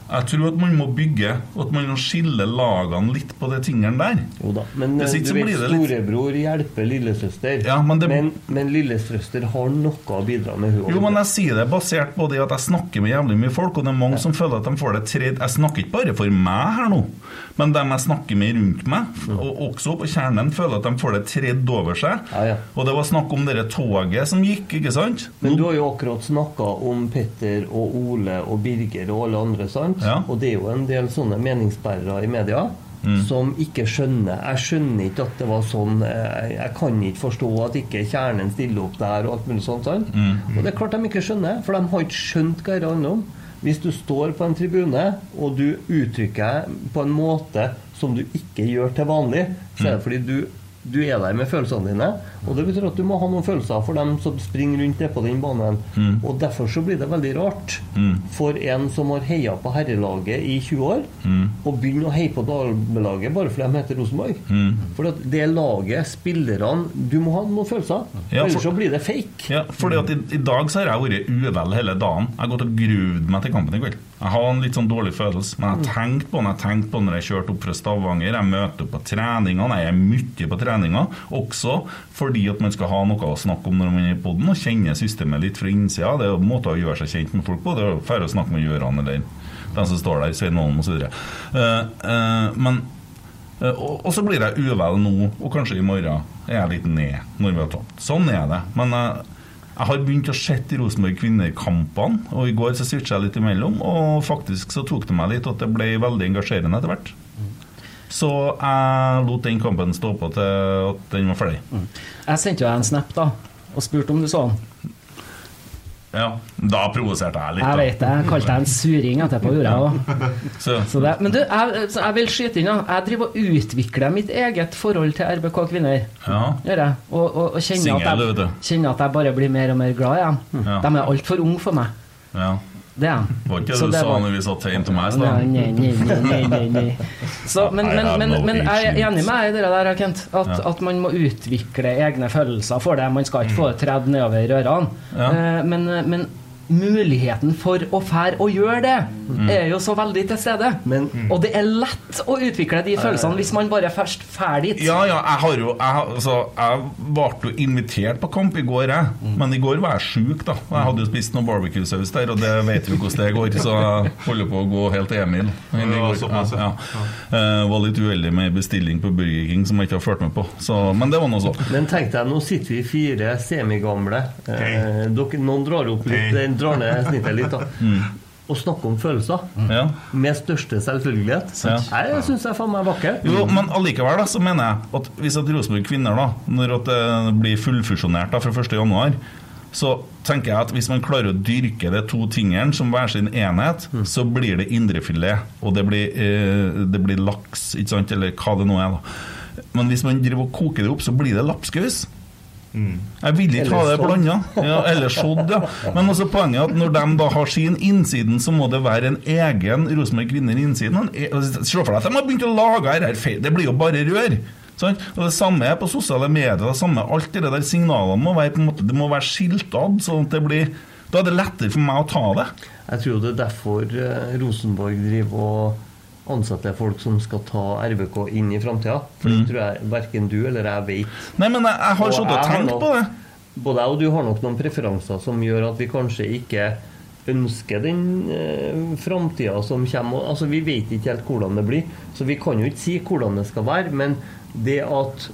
Jeg 0.07 0.27
tror 0.31 0.47
at 0.47 0.57
man 0.61 0.75
må 0.77 0.85
bygge, 0.95 1.33
og 1.55 1.65
at 1.65 1.71
man 1.75 1.87
må 1.91 1.95
skille 1.99 2.45
lagene 2.47 3.13
litt 3.13 3.33
på 3.39 3.49
de 3.51 3.57
tingene 3.65 3.97
der. 3.99 4.21
Jo 4.43 4.53
da. 4.55 4.63
Men 4.79 4.95
eh, 5.01 5.11
du 5.11 5.33
vet, 5.35 5.49
litt- 5.49 5.57
storebror 5.67 6.37
hjelper 6.39 6.87
lillesøster. 6.87 7.65
Ja, 7.67 7.81
men 7.81 7.99
det- 7.99 8.07
men, 8.09 8.31
men 8.47 8.71
lillesøster 8.71 9.43
har 9.51 9.69
noe 9.69 9.97
å 10.07 10.21
bidra 10.25 10.55
med, 10.57 10.73
hun 10.77 10.93
Jo, 10.93 11.01
men 11.03 11.19
jeg 11.19 11.25
sier 11.33 11.55
det 11.59 11.67
basert 11.69 12.15
på 12.15 12.29
det 12.31 12.39
at 12.39 12.49
jeg 12.55 12.65
snakker 12.69 13.01
med 13.03 13.11
jævlig 13.11 13.37
mye 13.41 13.51
folk, 13.51 13.77
og 13.77 13.83
det 13.83 13.93
er 13.93 13.99
mange 13.99 14.19
som 14.23 14.31
føler 14.33 14.57
at 14.61 14.63
de 14.69 14.75
får 14.79 14.93
det 14.93 15.03
tredd. 15.11 15.39
Jeg 15.43 15.55
snakker 15.57 15.83
ikke 15.83 15.91
bare 15.97 16.15
for 16.15 16.29
meg 16.31 16.73
her 16.77 16.89
nå, 16.89 17.01
men 17.57 17.73
dem 17.73 17.89
jeg 17.97 18.05
snakker 18.07 18.37
med 18.37 18.55
rundt 18.55 18.87
meg, 18.87 19.05
og 19.35 19.61
også 19.71 19.97
på 19.99 20.07
kjernen, 20.07 20.51
føler 20.55 20.77
at 20.79 20.83
de 20.87 20.95
får 21.03 21.17
det 21.17 21.23
tredd 21.33 21.69
over 21.69 21.95
seg. 21.99 22.23
Ja, 22.31 22.43
ja. 22.53 22.57
Og 22.77 22.85
det 22.87 22.95
var 22.95 23.03
snakk 23.03 23.33
om 23.33 23.45
det 23.45 23.69
toget 23.75 24.27
som 24.31 24.43
gikk, 24.45 24.71
ikke 24.79 24.91
sant? 24.95 25.27
Men 25.41 25.57
du 25.57 25.65
har 25.67 25.73
jo 25.75 25.91
akkurat 25.91 26.23
snakka 26.23 26.63
om 26.87 27.07
Petter 27.11 27.65
og 27.67 27.95
Ole 27.95 28.39
og 28.47 28.63
Birger 28.63 29.11
og 29.11 29.27
alle 29.27 29.37
andre, 29.49 29.67
sant? 29.67 29.96
Ja. 30.01 30.23
Og 30.27 30.39
det 30.39 30.49
er 30.53 30.59
jo 30.59 30.69
en 30.69 30.85
del 30.87 31.07
sånne 31.09 31.37
meningsbærere 31.39 32.23
i 32.23 32.27
media 32.27 32.69
Mm. 33.05 33.19
som 33.27 33.51
ikke 33.61 33.83
skjønner 33.85 34.39
Jeg 34.41 34.57
skjønner 34.57 35.03
ikke 35.05 35.21
at 35.21 35.37
det 35.37 35.47
var 35.47 35.61
sånn. 35.61 35.99
Jeg, 36.01 36.55
jeg 36.57 36.71
kan 36.75 37.03
ikke 37.03 37.21
forstå 37.21 37.49
at 37.65 37.75
ikke 37.75 38.01
kjernen 38.09 38.49
stiller 38.51 38.81
opp 38.83 38.97
der 38.97 39.27
og 39.27 39.33
alt 39.33 39.47
mulig 39.47 39.61
sånt. 39.63 39.83
sant? 39.85 40.09
Mm. 40.15 40.57
Og 40.57 40.63
det 40.63 40.73
er 40.73 40.77
klart 40.77 40.91
de 40.91 41.03
ikke 41.05 41.21
skjønner, 41.21 41.61
for 41.63 41.73
de 41.77 41.87
har 41.87 41.99
ikke 42.01 42.17
skjønt 42.17 42.63
hva 42.65 42.79
det 42.79 42.89
handler 42.89 43.09
om. 43.11 43.23
Hvis 43.61 43.79
du 43.83 43.91
står 43.91 44.33
på 44.37 44.45
en 44.45 44.55
tribune 44.55 45.05
og 45.39 45.55
du 45.57 45.77
uttrykker 45.87 46.65
på 46.93 47.01
en 47.05 47.13
måte 47.13 47.69
som 47.97 48.15
du 48.17 48.23
ikke 48.33 48.65
gjør 48.65 48.93
til 48.97 49.05
vanlig, 49.05 49.45
så 49.77 49.83
Mm. 49.83 49.87
er 49.87 49.91
det 49.95 50.03
fordi 50.03 50.17
du 50.25 50.47
du 50.91 50.99
er 51.03 51.19
der 51.19 51.33
med 51.33 51.47
følelsene 51.51 51.91
dine, 51.91 52.07
og 52.47 52.55
det 52.55 52.65
betyr 52.67 52.87
at 52.87 52.95
du 52.95 53.03
må 53.03 53.17
ha 53.19 53.27
noen 53.27 53.43
følelser 53.43 53.81
for 53.85 53.93
dem 53.97 54.15
som 54.23 54.37
springer 54.39 54.79
rundt 54.83 54.99
det 55.01 55.09
på 55.13 55.23
den 55.25 55.41
banen. 55.43 55.77
Mm. 55.95 56.19
Og 56.23 56.37
Derfor 56.39 56.67
så 56.71 56.81
blir 56.85 56.97
det 56.99 57.09
veldig 57.11 57.33
rart 57.37 57.79
for 58.37 58.57
en 58.57 58.89
som 58.93 59.09
har 59.15 59.25
heia 59.27 59.55
på 59.59 59.71
herrelaget 59.75 60.43
i 60.47 60.59
20 60.61 60.83
år, 60.93 61.03
Mm. 61.27 61.49
å 61.65 61.71
begynne 61.81 62.07
å 62.07 62.13
heie 62.13 62.29
på 62.33 62.43
damelaget 62.47 63.33
bare 63.33 63.49
fordi 63.49 63.71
de 63.71 63.77
heter 63.81 63.95
Rosenborg. 63.99 64.35
Mm. 64.49 64.73
For 64.95 65.07
at 65.11 65.21
det 65.31 65.47
laget, 65.53 66.07
spillerne 66.07 66.85
Du 67.09 67.19
må 67.19 67.31
ha 67.33 67.41
noen 67.47 67.65
følelser, 67.67 68.05
Ja, 68.31 68.43
for- 68.43 68.47
ellers 68.47 68.63
så 68.63 68.71
blir 68.75 68.91
det 68.91 69.01
fake. 69.01 69.49
Ja, 69.49 69.63
fordi 69.69 69.97
at 69.99 70.09
i, 70.09 70.17
i 70.35 70.37
dag 70.37 70.69
så 70.69 70.79
har 70.85 70.93
jeg 70.93 71.01
vært 71.11 71.29
uvel 71.29 71.73
hele 71.75 71.95
dagen. 71.99 72.27
Jeg 72.31 72.39
har 72.39 72.47
gått 72.53 72.61
og 72.61 72.75
gruvd 72.77 73.29
meg 73.29 73.41
til 73.43 73.51
kampen 73.51 73.75
i 73.75 73.79
kveld. 73.83 73.97
Jeg 74.17 74.33
har 74.33 74.47
en 74.49 74.61
litt 74.63 74.73
sånn 74.73 74.87
dårlig 74.89 75.11
følelse, 75.13 75.59
men 75.61 75.83
jeg 75.83 75.91
tenkte 75.93 76.31
på 76.31 76.39
den 76.39 76.49
jeg 76.49 76.59
tenkte 76.63 76.89
på 76.93 77.01
når 77.05 77.17
jeg 77.19 77.25
kjørte 77.27 77.53
opp 77.53 77.65
fra 77.67 77.75
Stavanger. 77.77 78.31
Jeg 78.31 78.49
møter 78.49 78.85
opp 78.87 78.93
på 78.95 79.01
treningene, 79.11 79.77
jeg 79.77 79.91
er 79.91 79.99
mye 79.99 80.47
på 80.53 80.59
treninger. 80.63 81.19
Også 81.37 81.75
fordi 82.17 82.47
at 82.49 82.63
man 82.63 82.73
skal 82.73 82.89
ha 82.89 83.03
noe 83.05 83.29
å 83.29 83.37
snakke 83.37 83.69
om 83.69 83.77
når 83.77 83.93
man 83.93 84.07
er 84.07 84.15
i 84.15 84.19
poden, 84.23 84.49
og 84.49 84.57
kjenne 84.57 84.97
systemet 84.97 85.45
litt 85.45 85.61
fra 85.61 85.69
innsida. 85.69 86.15
Det 86.17 86.25
er 86.25 86.33
jo 86.33 86.41
måter 86.41 86.73
å 86.73 86.81
gjøre 86.81 87.03
seg 87.03 87.13
kjent 87.13 87.37
med 87.37 87.45
folk 87.45 87.61
på. 87.61 87.77
Det 87.77 87.85
er 87.85 88.03
færre 88.09 88.25
å 88.25 88.33
snakke 88.33 88.55
med 88.55 88.65
Gjøran 88.65 89.03
eller 89.03 89.21
den 89.77 89.89
som 89.93 90.01
står 90.01 90.25
der, 90.25 90.33
Svein 90.33 90.57
Holm 90.57 90.81
osv. 90.81 90.97
Uh, 91.53 91.61
uh, 92.01 92.57
men 92.57 92.81
uh, 93.61 93.73
og, 93.75 94.09
så 94.15 94.25
blir 94.25 94.41
jeg 94.41 94.65
uvel 94.65 94.97
nå, 95.03 95.31
og 95.37 95.53
kanskje 95.53 95.77
i 95.77 95.85
morgen 95.85 96.25
er 96.47 96.63
jeg 96.63 96.73
litt 96.73 96.89
ned 96.89 97.37
når 97.37 97.53
vi 97.53 97.61
har 97.67 97.73
tapt. 97.77 97.99
Sånn 98.01 98.31
er 98.33 98.49
det. 98.49 98.63
Men 98.79 98.97
uh, 98.97 99.36
jeg 99.77 99.85
har 99.91 99.99
begynt 100.01 100.29
å 100.31 100.33
se 100.33 100.55
Rosenborg 100.79 101.19
kvinner-kampene, 101.19 102.23
og 102.33 102.49
i 102.49 102.55
går 102.57 102.73
så 102.79 102.85
switcha 102.87 103.15
jeg 103.15 103.27
litt 103.27 103.37
imellom, 103.37 103.77
og 103.85 104.23
faktisk 104.25 104.73
så 104.73 104.81
tok 104.87 105.05
det 105.05 105.17
meg 105.17 105.35
litt 105.35 105.49
at 105.49 105.61
det 105.61 105.69
ble 105.69 105.91
veldig 106.01 106.31
engasjerende 106.31 106.79
etter 106.79 106.93
hvert. 106.93 107.11
Så 108.09 108.29
jeg 108.55 109.25
lot 109.27 109.43
den 109.45 109.59
kampen 109.61 109.93
stå 109.93 110.13
på 110.17 110.31
til 110.33 110.91
at 110.93 111.09
den 111.11 111.29
var 111.29 111.37
ferdig. 111.37 111.59
Jeg 112.25 112.41
sendte 112.41 112.63
jo 112.63 112.69
deg 112.69 112.79
en 112.79 112.87
snap 112.87 113.13
da 113.13 113.29
og 113.77 113.83
spurte 113.85 114.15
om 114.15 114.23
du 114.23 114.29
så 114.31 114.47
den. 114.47 114.93
Ja, 116.13 116.27
Da 116.71 116.85
provoserte 116.95 117.41
jeg 117.41 117.57
litt. 117.57 117.65
Jeg 117.67 117.77
vet 117.81 117.99
det. 117.99 118.11
Jeg 118.15 118.27
kalte 118.29 118.47
deg 118.47 118.61
en 118.63 118.69
suring 118.71 119.23
etterpå, 119.25 119.51
gjorde 119.57 119.73
jeg 119.73 119.87
òg. 119.87 120.29
Så, 120.65 120.77
Så 120.93 121.01
det, 121.03 121.11
men 121.21 121.33
du, 121.35 121.39
jeg, 121.41 121.89
jeg 121.97 122.15
vil 122.15 122.29
skyte 122.31 122.61
inn. 122.63 122.69
Jeg 122.71 123.05
driver 123.09 123.27
og 123.27 123.35
utvikler 123.57 124.15
mitt 124.15 124.31
eget 124.31 124.77
forhold 124.79 125.13
til 125.19 125.25
RBK 125.41 125.59
kvinner. 125.73 126.07
ja. 126.27 126.39
Gjør 126.63 126.81
jeg. 126.85 126.95
Og, 127.11 127.27
og, 127.27 127.43
og 127.51 127.59
kjenner, 127.59 127.83
Singel, 127.83 128.07
at 128.07 128.41
jeg, 128.45 128.49
kjenner 128.69 128.95
at 128.95 129.03
jeg 129.05 129.15
bare 129.19 129.35
blir 129.35 129.51
mer 129.53 129.75
og 129.75 129.77
mer 129.83 129.93
glad 129.99 130.17
igjen. 130.23 130.39
Ja. 130.63 130.79
De 130.87 130.93
er 130.95 131.03
altfor 131.11 131.43
unge 131.43 131.59
for 131.67 131.77
meg. 131.81 131.93
ja. 132.33 132.55
Det 132.97 133.07
er. 133.11 133.27
Var 133.45 133.59
ikke 133.61 133.75
det 133.77 133.87
du 133.91 133.93
sa 133.93 134.13
når 134.23 134.31
vi 134.33 134.39
satt 134.41 134.63
tegn 134.65 134.85
til 134.87 134.95
meg 134.97 135.07
i 135.07 135.11
stad? 135.13 135.43
nei, 135.53 135.65
nei, 135.69 135.91
nei, 136.25 136.39
nei, 136.49 136.61
nei. 136.73 136.85
Så, 137.45 137.67
men, 137.77 137.91
men, 137.93 138.07
men, 138.23 138.33
men 138.47 138.61
jeg 138.63 138.87
er 138.89 138.97
enig 139.05 139.21
med 139.27 139.29
deg 139.29 139.51
i 139.51 139.53
det 139.59 139.69
der, 139.75 139.89
Kent. 139.99 140.23
At, 140.33 140.49
Ja. 140.49 140.57
at 140.71 140.81
man 140.81 140.99
må 141.03 141.11
utvikle 141.13 141.93
egne 142.07 142.29
følelser 142.33 142.81
for 142.81 142.97
det. 142.97 143.05
Man 143.13 143.25
skal 143.29 143.45
ikke 143.45 143.57
få 143.59 143.69
det 143.69 143.77
tredd 143.85 144.09
nedover 144.09 144.49
rørene. 144.49 144.89
Ja. 145.13 145.29
Eh, 145.29 145.63
Men, 145.69 145.85
men 146.09 146.25
muligheten 146.69 147.53
for 147.57 147.79
å 147.91 148.01
fære 148.03 148.39
og 148.39 148.51
gjøre 148.51 148.81
det, 148.83 148.97
Mm. 149.27 149.49
er 149.51 149.65
jo 149.69 149.75
så 149.83 149.93
veldig 149.95 150.21
til 150.29 150.37
stede. 150.39 150.69
Men 150.85 151.09
Og 151.31 151.41
det 151.41 151.51
er 151.53 151.63
lett 151.63 152.21
å 152.27 152.37
utvikle 152.39 152.81
de 152.85 152.95
følelsene 152.95 153.35
hvis 153.35 153.51
man 153.53 153.67
bare 153.69 153.89
først 153.91 154.21
fær 154.23 154.61
dit. 154.61 154.79
Ja, 154.79 155.03
ja, 155.05 155.17
jeg 155.19 155.39
har 155.41 155.57
jo 155.57 155.67
Jeg, 155.77 155.95
altså, 156.15 156.35
jeg 156.57 156.79
ble 157.13 157.27
jo 157.43 157.49
invitert 157.57 158.19
på 158.21 158.29
kamp 158.31 158.55
i 158.57 158.61
går, 158.61 158.87
jeg. 158.87 159.05
Men 159.37 159.53
i 159.53 159.57
går 159.59 159.81
var 159.81 159.97
jeg 159.99 160.07
sjuk, 160.07 160.45
da. 160.45 160.53
Jeg 160.71 160.83
hadde 160.87 160.99
jo 161.03 161.05
spist 161.05 161.33
noe 161.35 161.43
barbecue-saus 161.43 162.11
der, 162.11 162.31
og 162.31 162.39
det 162.39 162.53
vet 162.65 162.87
vi 162.87 162.95
hvordan 162.97 163.17
det 163.25 163.33
går. 163.35 163.49
Så 163.59 163.73
jeg 163.75 164.11
holder 164.25 164.45
på 164.45 164.63
å 164.63 164.69
gå 164.71 164.91
helt 164.93 165.11
Emil. 165.11 165.51
inn 165.73 165.93
i 165.93 165.97
Ja, 165.97 166.13
ja, 166.13 166.43
ja. 166.43 166.57
ja. 166.57 166.71
Eh, 167.37 167.67
var 167.69 167.79
litt 167.83 167.97
uheldig 167.99 168.31
med 168.33 168.53
bestilling 168.55 168.99
på 169.01 169.11
Burger 169.15 169.47
King 169.51 169.65
som 169.65 169.77
jeg 169.79 169.89
ikke 169.89 169.99
har 169.99 170.05
fulgt 170.07 170.21
med 170.21 170.33
på. 170.33 170.45
Så, 170.59 170.93
men 170.95 171.09
det 171.11 171.19
var 171.19 171.27
nå 171.27 171.39
så. 171.41 171.53
Men 171.71 171.85
tenk 171.85 172.11
deg, 172.11 172.27
nå 172.27 172.39
sitter 172.41 172.75
vi 172.77 172.83
fire 172.83 173.35
semigamle. 173.43 174.23
Eh, 174.47 175.07
dere, 175.11 175.39
noen 175.43 175.65
drar 175.67 175.87
opp 175.91 176.05
litt, 176.07 176.31
Hei. 176.31 176.43
eh, 176.45 176.56
drar 176.59 176.79
ned 176.81 177.07
snittet 177.09 177.37
litt, 177.37 177.53
da. 177.53 177.63
Mm. 177.79 178.23
Å 178.47 178.55
snakke 178.55 178.87
om 178.87 178.93
følelser. 178.99 179.41
Ja. 179.67 179.81
Med 180.15 180.37
største 180.39 180.79
selvfølgelighet. 180.83 181.49
Ja. 181.67 181.79
Jeg 182.07 182.21
syns 182.29 182.45
jeg 182.45 182.53
er 182.53 182.59
faen 182.59 182.71
meg 182.71 182.85
vakker. 182.87 183.17
Jo, 183.27 183.43
men 183.51 183.67
allikevel 183.75 184.21
da, 184.21 184.27
så 184.29 184.39
mener 184.39 184.69
jeg 184.69 185.01
at 185.01 185.09
hvis 185.19 185.39
at 185.41 185.51
Rosenborg 185.51 185.89
kvinner 185.89 186.15
da, 186.15 186.29
når 186.47 186.77
at 186.77 186.87
det 186.87 187.35
blir 187.41 187.59
fullfusjonert 187.59 188.31
da 188.31 188.39
fra 188.43 188.53
1. 188.55 188.77
januar, 188.79 189.19
så 189.75 189.97
tenker 190.27 190.51
jeg 190.53 190.59
at 190.65 190.73
hvis 190.75 190.89
man 190.91 191.03
klarer 191.03 191.31
å 191.31 191.35
dyrke 191.35 191.91
de 191.93 192.01
to 192.09 192.25
tingene 192.31 192.75
som 192.75 192.91
hver 192.93 193.11
sin 193.11 193.29
enhet, 193.35 193.87
så 194.07 194.23
blir 194.23 194.59
det 194.61 194.69
indrefilet, 194.73 195.43
og 195.61 195.75
det 195.75 195.83
blir, 195.87 196.07
eh, 196.15 196.85
det 196.87 197.01
blir 197.03 197.19
laks, 197.19 197.73
ikke 197.75 197.93
sant, 197.97 198.13
eller 198.15 198.31
hva 198.31 198.55
det 198.59 198.67
nå 198.69 198.79
er 198.79 198.95
da. 198.95 199.63
Men 199.77 199.89
hvis 199.91 200.05
man 200.05 200.21
driver 200.23 200.47
og 200.47 200.53
koker 200.55 200.85
det 200.85 200.93
opp, 200.93 201.03
så 201.03 201.13
blir 201.15 201.35
det 201.37 201.45
lapskaus. 201.45 202.05
Jeg 203.23 203.35
vil 203.37 203.55
ikke 203.61 203.73
ha 203.73 203.83
det 203.89 203.97
blanda. 204.01 204.35
Ja, 204.55 204.77
eller 204.91 205.09
sådd, 205.13 205.49
ja. 205.51 205.59
Men 205.95 206.11
også 206.13 206.27
poenget 206.31 206.59
er 206.61 206.67
at 206.69 206.75
når 206.77 206.93
de 206.97 207.03
da 207.19 207.27
har 207.33 207.51
sin 207.53 207.75
innsiden, 207.83 208.39
så 208.43 208.53
må 208.55 208.67
det 208.71 208.83
være 208.85 209.11
en 209.13 209.17
egen 209.25 209.87
Rosenborg 209.97 210.29
Kvinner 210.31 210.59
innsiden. 210.61 211.09
E- 211.13 211.29
Se 211.63 211.77
for 211.81 211.91
deg 211.91 211.99
at 212.01 212.07
de 212.09 212.15
har 212.15 212.27
begynt 212.27 212.45
å 212.47 212.53
lage 212.57 212.93
her, 212.99 213.15
feil. 213.19 213.41
Det 213.43 213.53
blir 213.55 213.69
jo 213.69 213.75
bare 213.77 214.03
rør. 214.07 214.37
Sånn? 214.77 214.97
Og 215.15 215.23
Det 215.25 215.33
samme 215.33 215.65
er 215.65 215.75
på 215.81 215.89
sosiale 215.89 216.29
medier. 216.29 216.57
Det 216.61 216.75
samme, 216.77 217.01
alt 217.09 217.31
det 217.33 217.41
der 217.47 217.63
signalene 217.65 218.19
må 218.21 218.35
være 218.37 218.61
måte, 218.61 218.85
det 218.85 218.93
må 218.95 219.07
være 219.09 219.25
skiltad, 219.25 219.97
sånn 220.05 220.27
at 220.27 220.35
det 220.37 220.43
blir 220.45 220.69
Da 221.09 221.21
er 221.21 221.23
det 221.29 221.37
lettere 221.37 221.71
for 221.71 221.79
meg 221.79 222.01
å 222.03 222.07
ta 222.11 222.23
det. 222.35 222.47
Jeg 222.91 222.99
tror 223.05 223.19
det 223.23 223.29
er 223.31 223.37
derfor 223.45 223.83
eh, 223.95 224.33
Rosenborg 224.41 224.97
driver 225.05 225.39
og 225.39 225.77
ansetter 226.33 226.73
folk 226.77 226.99
som 226.99 227.19
skal 227.23 227.39
ta 227.47 227.63
RBK 227.87 228.17
inn 228.37 228.51
i 228.51 228.59
framtida. 228.63 228.99
For 229.21 229.29
det 229.31 229.47
tror 229.49 229.59
jeg 229.63 229.89
verken 229.91 230.27
du 230.31 230.39
eller 230.47 230.63
jeg 230.67 230.85
vet. 230.87 231.15
Nei, 231.39 231.49
men 231.53 231.63
jeg, 231.63 231.79
jeg 231.79 231.97
har 232.01 232.11
sittet 232.17 232.35
og 232.37 232.51
tenkt 232.51 232.71
nok- 232.71 232.81
på 232.83 232.91
det. 232.97 233.05
Både 233.57 233.81
jeg 233.81 233.89
og 233.95 233.99
du 233.99 234.11
har 234.13 234.23
nok 234.27 234.41
noen 234.43 234.57
preferanser 234.59 235.19
som 235.23 235.39
gjør 235.41 235.71
at 235.71 235.79
vi 235.81 235.87
kanskje 235.89 236.27
ikke 236.37 236.67
ønsker 237.27 237.81
den 237.83 238.01
eh, 238.31 238.83
framtida 239.01 239.57
som 239.65 239.83
kommer. 239.89 240.27
Altså, 240.31 240.45
vi 240.47 240.61
vet 240.63 240.91
ikke 240.95 241.09
helt 241.11 241.25
hvordan 241.27 241.57
det 241.59 241.65
blir, 241.67 241.83
så 242.15 242.23
vi 242.27 242.37
kan 242.39 242.59
jo 242.61 242.69
ikke 242.69 242.79
si 242.83 242.99
hvordan 243.03 243.35
det 243.41 243.47
skal 243.49 243.65
være. 243.67 243.91
Men 243.91 244.15
det 244.53 244.77
at 244.85 245.25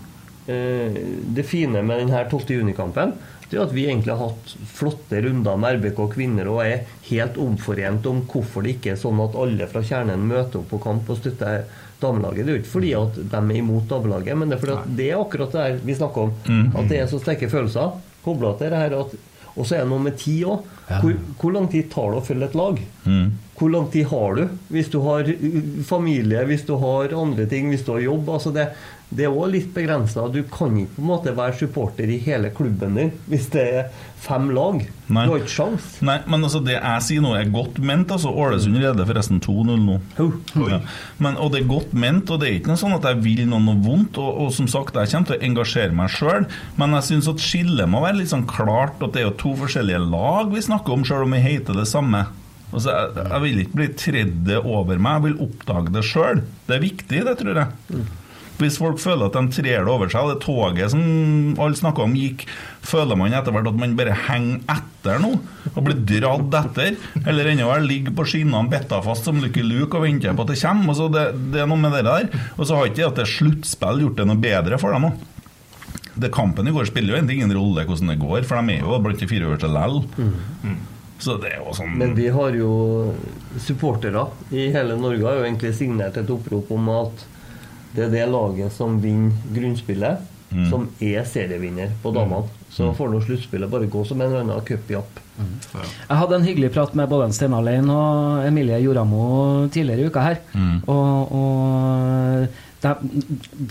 eh, 0.48 0.98
Det 1.36 1.46
fine 1.46 1.84
med 1.86 2.00
denne 2.06 2.24
12. 2.32 2.50
juni-kampen 2.58 3.14
det 3.54 3.62
er 3.62 3.68
at 3.68 3.76
vi 3.76 3.86
egentlig 3.88 4.14
har 4.14 4.32
hatt 4.32 4.54
flotte 4.74 5.22
runder 5.26 5.60
med 5.62 5.80
RBK 5.80 6.04
kvinner 6.16 6.50
og 6.52 6.62
er 6.66 6.86
helt 7.10 7.40
omforent 7.42 8.08
om 8.10 8.24
hvorfor 8.30 8.66
det 8.66 8.78
ikke 8.78 8.94
er 8.96 9.02
sånn 9.02 9.22
at 9.24 9.38
alle 9.40 9.68
fra 9.72 9.84
kjernen 9.86 10.26
møter 10.30 10.62
opp 10.62 10.72
på 10.74 10.82
kamp 10.84 11.10
og 11.14 11.20
støtter 11.22 11.68
damelaget. 12.04 12.44
Det 12.44 12.52
er 12.52 12.58
jo 12.58 12.62
ikke 12.64 12.74
fordi 12.74 12.96
at 13.00 13.20
de 13.22 13.40
er 13.40 13.60
imot 13.60 13.86
damelaget, 13.92 14.38
men 14.40 14.50
det 14.50 14.58
er 14.58 14.64
fordi 14.66 14.80
at 14.80 14.98
det 14.98 15.12
er 15.12 15.22
akkurat 15.22 15.54
det 15.54 15.68
her 15.68 15.78
vi 15.88 16.00
snakker 16.00 16.26
om. 16.28 16.34
At 16.74 16.90
det 16.92 17.00
er 17.00 17.12
så 17.12 17.22
sterke 17.22 17.52
følelser 17.52 17.94
kobla 18.24 18.54
til 18.60 18.74
det 18.74 18.82
her 18.86 18.98
at 19.04 19.16
Og 19.54 19.68
så 19.70 19.76
er 19.76 19.84
det 19.84 19.90
noe 19.92 20.02
med 20.02 20.16
tid 20.18 20.48
òg. 20.50 20.64
Hvor, 21.04 21.14
hvor 21.40 21.52
lang 21.54 21.68
tid 21.70 21.92
tar 21.94 22.10
det 22.10 22.18
å 22.18 22.26
følge 22.26 22.48
et 22.50 22.56
lag? 22.58 22.80
Hvor 23.60 23.70
lang 23.70 23.86
tid 23.94 24.08
har 24.10 24.34
du 24.40 24.48
hvis 24.74 24.90
du 24.90 24.98
har 25.06 25.30
familie, 25.86 26.42
hvis 26.50 26.66
du 26.66 26.74
har 26.82 27.14
andre 27.14 27.46
ting, 27.52 27.70
hvis 27.70 27.86
du 27.86 27.92
har 27.94 28.02
jobb? 28.02 28.32
Altså 28.34 28.50
det, 28.56 28.66
det 29.14 29.28
er 29.28 29.36
òg 29.36 29.52
litt 29.54 29.70
begrensa. 29.76 30.26
Du 30.32 30.42
kan 30.50 30.76
ikke 30.80 30.98
på 30.98 31.04
en 31.04 31.10
måte 31.12 31.36
være 31.38 31.58
supporter 31.60 32.10
i 32.10 32.20
hele 32.24 32.50
klubben 32.56 32.98
din 32.98 33.14
hvis 33.30 33.50
det 33.54 33.64
er 33.64 33.88
fem 34.24 34.50
lag. 34.56 34.80
Nei. 35.14 35.26
Du 35.28 35.34
har 35.34 35.42
ikke 35.44 35.52
sjans. 35.52 35.88
Nei, 36.06 36.16
men 36.32 36.48
altså 36.48 36.62
det 36.64 36.78
jeg 36.78 37.06
sier 37.06 37.24
nå 37.24 37.34
er 37.38 37.50
godt 37.54 37.80
ment. 37.84 38.12
altså 38.14 38.32
Ålesund 38.32 38.80
leder 38.80 39.08
forresten 39.10 39.42
2-0 39.44 39.82
nå. 39.84 39.98
Ja. 40.72 40.80
Men, 41.24 41.38
og 41.38 41.52
det 41.54 41.64
er 41.64 41.72
godt 41.72 41.96
ment, 41.98 42.32
og 42.32 42.40
det 42.42 42.50
er 42.50 42.60
ikke 42.60 42.72
noe 42.72 42.82
sånn 42.82 42.96
at 42.98 43.08
jeg 43.10 43.22
vil 43.26 43.44
noe, 43.50 43.62
noe 43.64 43.82
vondt. 43.84 44.20
Og, 44.22 44.46
og 44.46 44.54
som 44.56 44.70
sagt, 44.72 44.96
jeg 44.96 45.12
kommer 45.12 45.32
til 45.32 45.38
å 45.40 45.50
engasjere 45.50 45.98
meg 45.98 46.14
sjøl, 46.14 46.48
men 46.80 46.98
jeg 47.00 47.10
syns 47.12 47.30
at 47.34 47.44
skillet 47.44 47.92
må 47.92 48.04
være 48.06 48.22
litt 48.22 48.32
sånn 48.34 48.48
klart. 48.50 49.04
At 49.04 49.14
det 49.16 49.24
er 49.24 49.30
jo 49.30 49.36
to 49.44 49.54
forskjellige 49.66 50.02
lag 50.08 50.54
vi 50.54 50.64
snakker 50.64 50.96
om, 50.96 51.06
sjøl 51.08 51.28
om 51.28 51.36
vi 51.36 51.44
heter 51.44 51.78
det 51.84 51.90
samme. 51.92 52.26
Altså, 52.74 52.90
jeg, 52.90 53.28
jeg 53.28 53.44
vil 53.44 53.64
ikke 53.64 53.78
bli 53.78 53.88
tredje 54.02 54.60
over 54.64 54.98
meg, 54.98 55.20
jeg 55.20 55.26
vil 55.28 55.42
oppdage 55.46 55.94
det 55.94 56.06
sjøl. 56.08 56.46
Det 56.66 56.78
er 56.78 56.86
viktig, 56.88 57.26
det 57.28 57.36
tror 57.44 57.60
jeg. 57.60 58.06
Hvis 58.60 58.78
folk 58.78 59.00
føler 59.02 59.28
at 59.28 59.36
de 59.38 59.56
trer 59.56 59.82
det 59.84 59.90
over 59.92 60.12
seg, 60.12 60.28
og 60.28 60.34
det 60.34 60.44
toget 60.46 60.94
som 60.94 61.02
alle 61.62 61.78
snakka 61.80 62.06
om 62.06 62.14
gikk, 62.18 62.46
føler 62.86 63.18
man 63.18 63.34
etter 63.34 63.56
hvert 63.56 63.70
at 63.72 63.80
man 63.80 63.96
bare 63.98 64.16
henger 64.28 64.62
etter 64.70 65.22
nå 65.24 65.32
og 65.74 65.82
blir 65.88 66.00
dratt 66.06 66.58
etter. 66.62 66.98
Eller 67.24 67.50
ennå 67.52 67.68
verre 67.72 67.88
ligger 67.88 68.16
på 68.16 68.28
skinnene 68.30 68.70
betta 68.72 69.02
fast 69.06 69.28
som 69.28 69.42
Lucky 69.42 69.66
Luke 69.66 69.98
og 69.98 70.06
venter 70.06 70.36
på 70.38 70.46
at 70.46 70.54
det 70.54 70.62
kommer. 70.62 70.98
Så 70.98 71.10
det, 71.14 71.28
det 71.54 71.64
er 71.64 71.70
noe 71.70 71.82
med 71.82 71.96
det 71.98 72.06
der. 72.08 72.30
Og 72.58 72.66
så 72.70 72.78
har 72.78 72.90
ikke 72.90 73.02
det 73.02 73.10
at 73.10 73.22
det 73.24 73.30
sluttspill 73.34 74.06
gjort 74.06 74.20
det 74.22 74.30
noe 74.30 74.44
bedre 74.44 74.82
for 74.82 74.96
dem 74.96 75.10
òg. 75.10 75.30
Det 76.14 76.30
Kampen 76.30 76.68
i 76.70 76.72
går 76.76 76.86
spiller 76.86 77.16
jo 77.16 77.18
egentlig 77.18 77.40
ingen 77.40 77.56
rolle 77.58 77.88
hvordan 77.90 78.12
det 78.12 78.20
går, 78.22 78.44
for 78.46 78.62
de 78.62 78.76
er 78.76 78.84
jo 78.86 79.00
blant 79.02 79.22
de 79.24 79.28
fire 79.30 79.48
øverste 79.50 79.70
likevel. 79.74 80.76
Så 81.24 81.38
det 81.42 81.54
er 81.56 81.62
jo 81.62 81.74
sånn 81.74 81.94
Men 81.98 82.14
vi 82.18 82.28
har 82.34 82.56
jo 82.58 82.72
supportere 83.62 84.28
i 84.52 84.68
hele 84.74 84.98
Norge 85.00 85.24
har 85.26 85.40
jo 85.40 85.46
egentlig 85.48 85.72
signert 85.78 86.18
et 86.20 86.32
opprop 86.34 86.72
om 86.74 86.90
at 86.94 87.24
det 87.94 88.08
er 88.08 88.14
det 88.14 88.30
laget 88.32 88.74
som 88.74 89.00
vinner 89.02 89.36
grunnspillet, 89.54 90.30
som 90.70 90.86
er 91.02 91.24
serievinner 91.26 91.94
på 92.02 92.12
damene. 92.14 92.50
Så 92.74 92.92
får 92.98 93.10
nå 93.10 93.22
sluttspillet 93.22 93.70
bare 93.70 93.90
gå 93.90 94.02
som 94.06 94.22
en 94.22 94.28
eller 94.30 94.44
annen 94.44 94.66
cupjapp. 94.66 95.22
Jeg 95.74 96.18
hadde 96.20 96.38
en 96.38 96.46
hyggelig 96.46 96.70
prat 96.76 96.94
med 96.98 97.10
både 97.10 97.32
Steinar 97.34 97.64
Lein 97.66 97.90
og 97.90 98.46
Emilie 98.46 98.80
Joramo 98.84 99.24
tidligere 99.74 100.06
i 100.06 100.12
uka 100.14 100.26
her. 100.28 100.42
Og, 100.90 101.34
og 101.38 102.62
der, 102.84 103.02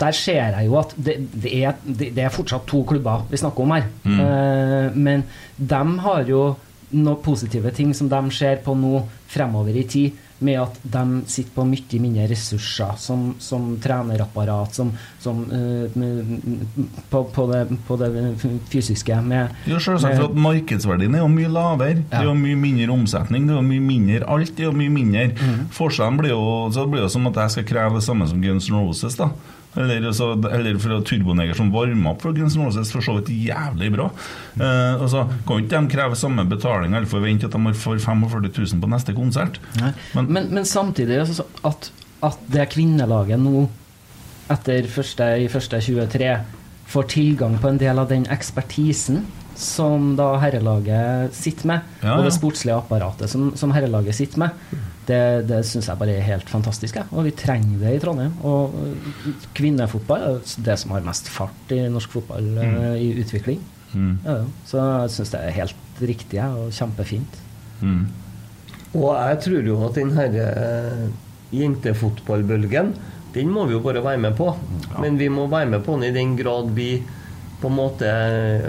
der 0.03 0.17
ser 0.17 0.41
jeg 0.55 0.67
jo 0.67 0.77
at 0.79 0.93
det, 0.97 1.17
det, 1.33 1.53
er, 1.63 1.79
det, 1.85 2.17
er 2.17 2.33
fortsatt 2.33 2.67
to 2.69 2.83
klubber 2.89 3.27
vi 3.29 3.39
snakker 3.39 3.65
om 3.65 3.75
her. 3.75 3.89
Eh, 4.07 4.95
men 4.95 5.25
de 5.57 5.81
har 6.05 6.27
jo 6.29 6.45
noen 6.93 7.21
positive 7.25 7.71
ting 7.73 7.93
som 7.97 8.09
de 8.09 8.21
ser 8.33 8.59
på 8.65 8.75
nå 8.77 9.03
fremover 9.33 9.77
i 9.77 9.85
tid, 9.89 10.19
med 10.45 10.59
at 10.61 10.79
de 10.83 11.21
sitter 11.29 11.55
på 11.55 11.65
mye 11.67 12.01
mindre 12.03 12.27
ressurser, 12.31 12.93
som, 13.01 13.25
som 13.43 13.71
trenerapparat, 13.83 14.75
som, 14.75 14.91
som 15.23 15.41
uh, 15.49 15.87
på, 17.09 17.23
på, 17.35 17.47
det, 17.51 17.63
på 17.87 17.97
det 18.01 18.11
fysiske 18.71 19.19
med, 19.23 19.55
Jo, 19.69 19.79
selvsagt, 19.79 20.19
for 20.19 20.31
at 20.31 20.43
Markedsverdien 20.47 21.17
er 21.17 21.23
jo 21.23 21.31
mye 21.31 21.51
lavere. 21.51 22.03
Det 22.03 22.21
er 22.21 22.29
jo 22.29 22.37
mye 22.37 22.59
mindre 22.59 22.91
omsetning, 22.93 23.47
det 23.47 23.55
er 23.55 23.61
jo 23.61 23.67
mye 23.71 23.87
mindre 23.87 24.29
alt. 24.29 24.55
det 24.57 24.67
er 24.67 24.71
jo 24.71 24.77
mye 24.77 24.93
mindre. 24.93 25.27
Forskjellen 25.73 26.21
blir 26.21 26.35
jo, 26.35 26.45
så 26.73 26.87
blir 26.89 27.05
jo 27.05 27.11
som 27.11 27.27
at 27.31 27.43
jeg 27.45 27.57
skal 27.57 27.69
kreve 27.73 27.99
det 27.99 28.05
samme 28.05 28.29
som 28.29 28.41
Guns 28.43 28.69
N' 28.71 28.79
Roses. 28.79 29.17
da 29.19 29.31
eller, 29.75 30.11
så, 30.15 30.31
eller 30.51 30.77
fra 30.81 30.99
Turboneger 31.05 31.57
som 31.57 31.71
varmer 31.73 32.13
opp 32.13 32.23
for 32.25 32.35
Guns 32.37 32.57
N' 32.57 32.65
Roses, 32.65 32.91
for 32.93 33.05
så 33.05 33.17
vidt 33.17 33.31
jævlig 33.33 33.91
bra. 33.95 34.09
Eh, 34.59 35.01
og 35.01 35.07
så 35.11 35.25
kan 35.47 35.63
ikke 35.63 35.73
de 35.73 35.93
kreve 35.95 36.17
samme 36.19 36.45
betaling 36.49 36.93
eller 36.93 37.09
forvente 37.09 37.49
at 37.49 37.57
de 37.57 37.75
får 37.83 38.01
45 38.03 38.49
000 38.49 38.83
på 38.83 38.91
neste 38.91 39.15
konsert. 39.17 39.61
Men, 40.13 40.49
men, 40.53 40.65
samtidig 40.69 41.21
altså, 41.23 41.47
at, 41.65 41.91
at 42.23 42.43
det 42.53 42.69
kvinnelaget 42.75 43.41
nå, 43.41 43.67
etter 44.53 44.89
første, 44.91 45.29
i 45.41 45.49
første 45.51 45.79
23, 45.81 46.33
får 46.93 47.09
tilgang 47.09 47.55
på 47.61 47.71
en 47.71 47.79
del 47.81 48.01
av 48.01 48.11
den 48.11 48.27
ekspertisen 48.31 49.23
som 49.57 50.13
da 50.17 50.33
herrelaget 50.41 51.33
sitter 51.37 51.69
med, 51.69 51.91
Ja, 52.01 52.17
og 52.17 52.25
det 52.25 52.33
sportslige 52.35 52.75
apparatet 52.75 53.29
som, 53.29 53.51
som 53.57 53.73
herrelaget 53.75 54.17
sitter 54.17 54.41
med, 54.45 54.79
det, 55.07 55.21
det 55.49 55.59
syns 55.67 55.89
jeg 55.89 55.99
bare 55.99 56.15
er 56.17 56.25
helt 56.27 56.49
fantastisk. 56.49 56.97
jeg. 56.99 57.09
Og 57.11 57.27
vi 57.27 57.35
trenger 57.37 57.81
det 57.81 57.95
i 57.95 58.01
Trondheim. 58.03 58.33
Og 58.47 58.75
kvinnefotball 59.57 60.27
er 60.27 60.51
det 60.65 60.77
som 60.81 60.95
har 60.95 61.05
mest 61.05 61.29
fart 61.31 61.73
i 61.75 61.81
norsk 61.91 62.17
fotball 62.17 62.49
mm. 62.57 62.77
i 62.97 63.09
utvikling. 63.23 63.63
Mm. 63.93 64.13
Ja, 64.25 64.37
ja. 64.41 64.45
Så 64.69 64.81
jeg 64.81 65.15
syns 65.15 65.33
det 65.33 65.41
er 65.41 65.57
helt 65.59 66.03
riktig 66.03 66.39
ja, 66.39 66.49
og 66.57 66.73
kjempefint. 66.73 67.41
Mm. 67.83 68.05
Og 68.93 69.09
jeg 69.17 69.41
tror 69.47 69.67
jo 69.67 69.79
at 69.87 69.97
den 69.97 70.13
her 70.17 70.37
eh, 70.43 71.03
jentefotballbølgen, 71.53 72.93
den 73.33 73.49
må 73.49 73.65
vi 73.65 73.75
jo 73.75 73.81
bare 73.81 74.03
være 74.05 74.21
med 74.21 74.37
på. 74.37 74.51
Men 75.01 75.17
vi 75.17 75.29
må 75.33 75.47
være 75.49 75.71
med 75.73 75.85
på 75.85 75.97
den 75.97 76.09
i 76.09 76.15
den 76.15 76.35
grad 76.37 76.73
vi 76.77 76.95
på 77.63 77.69
en 77.71 77.77
måte 77.77 78.09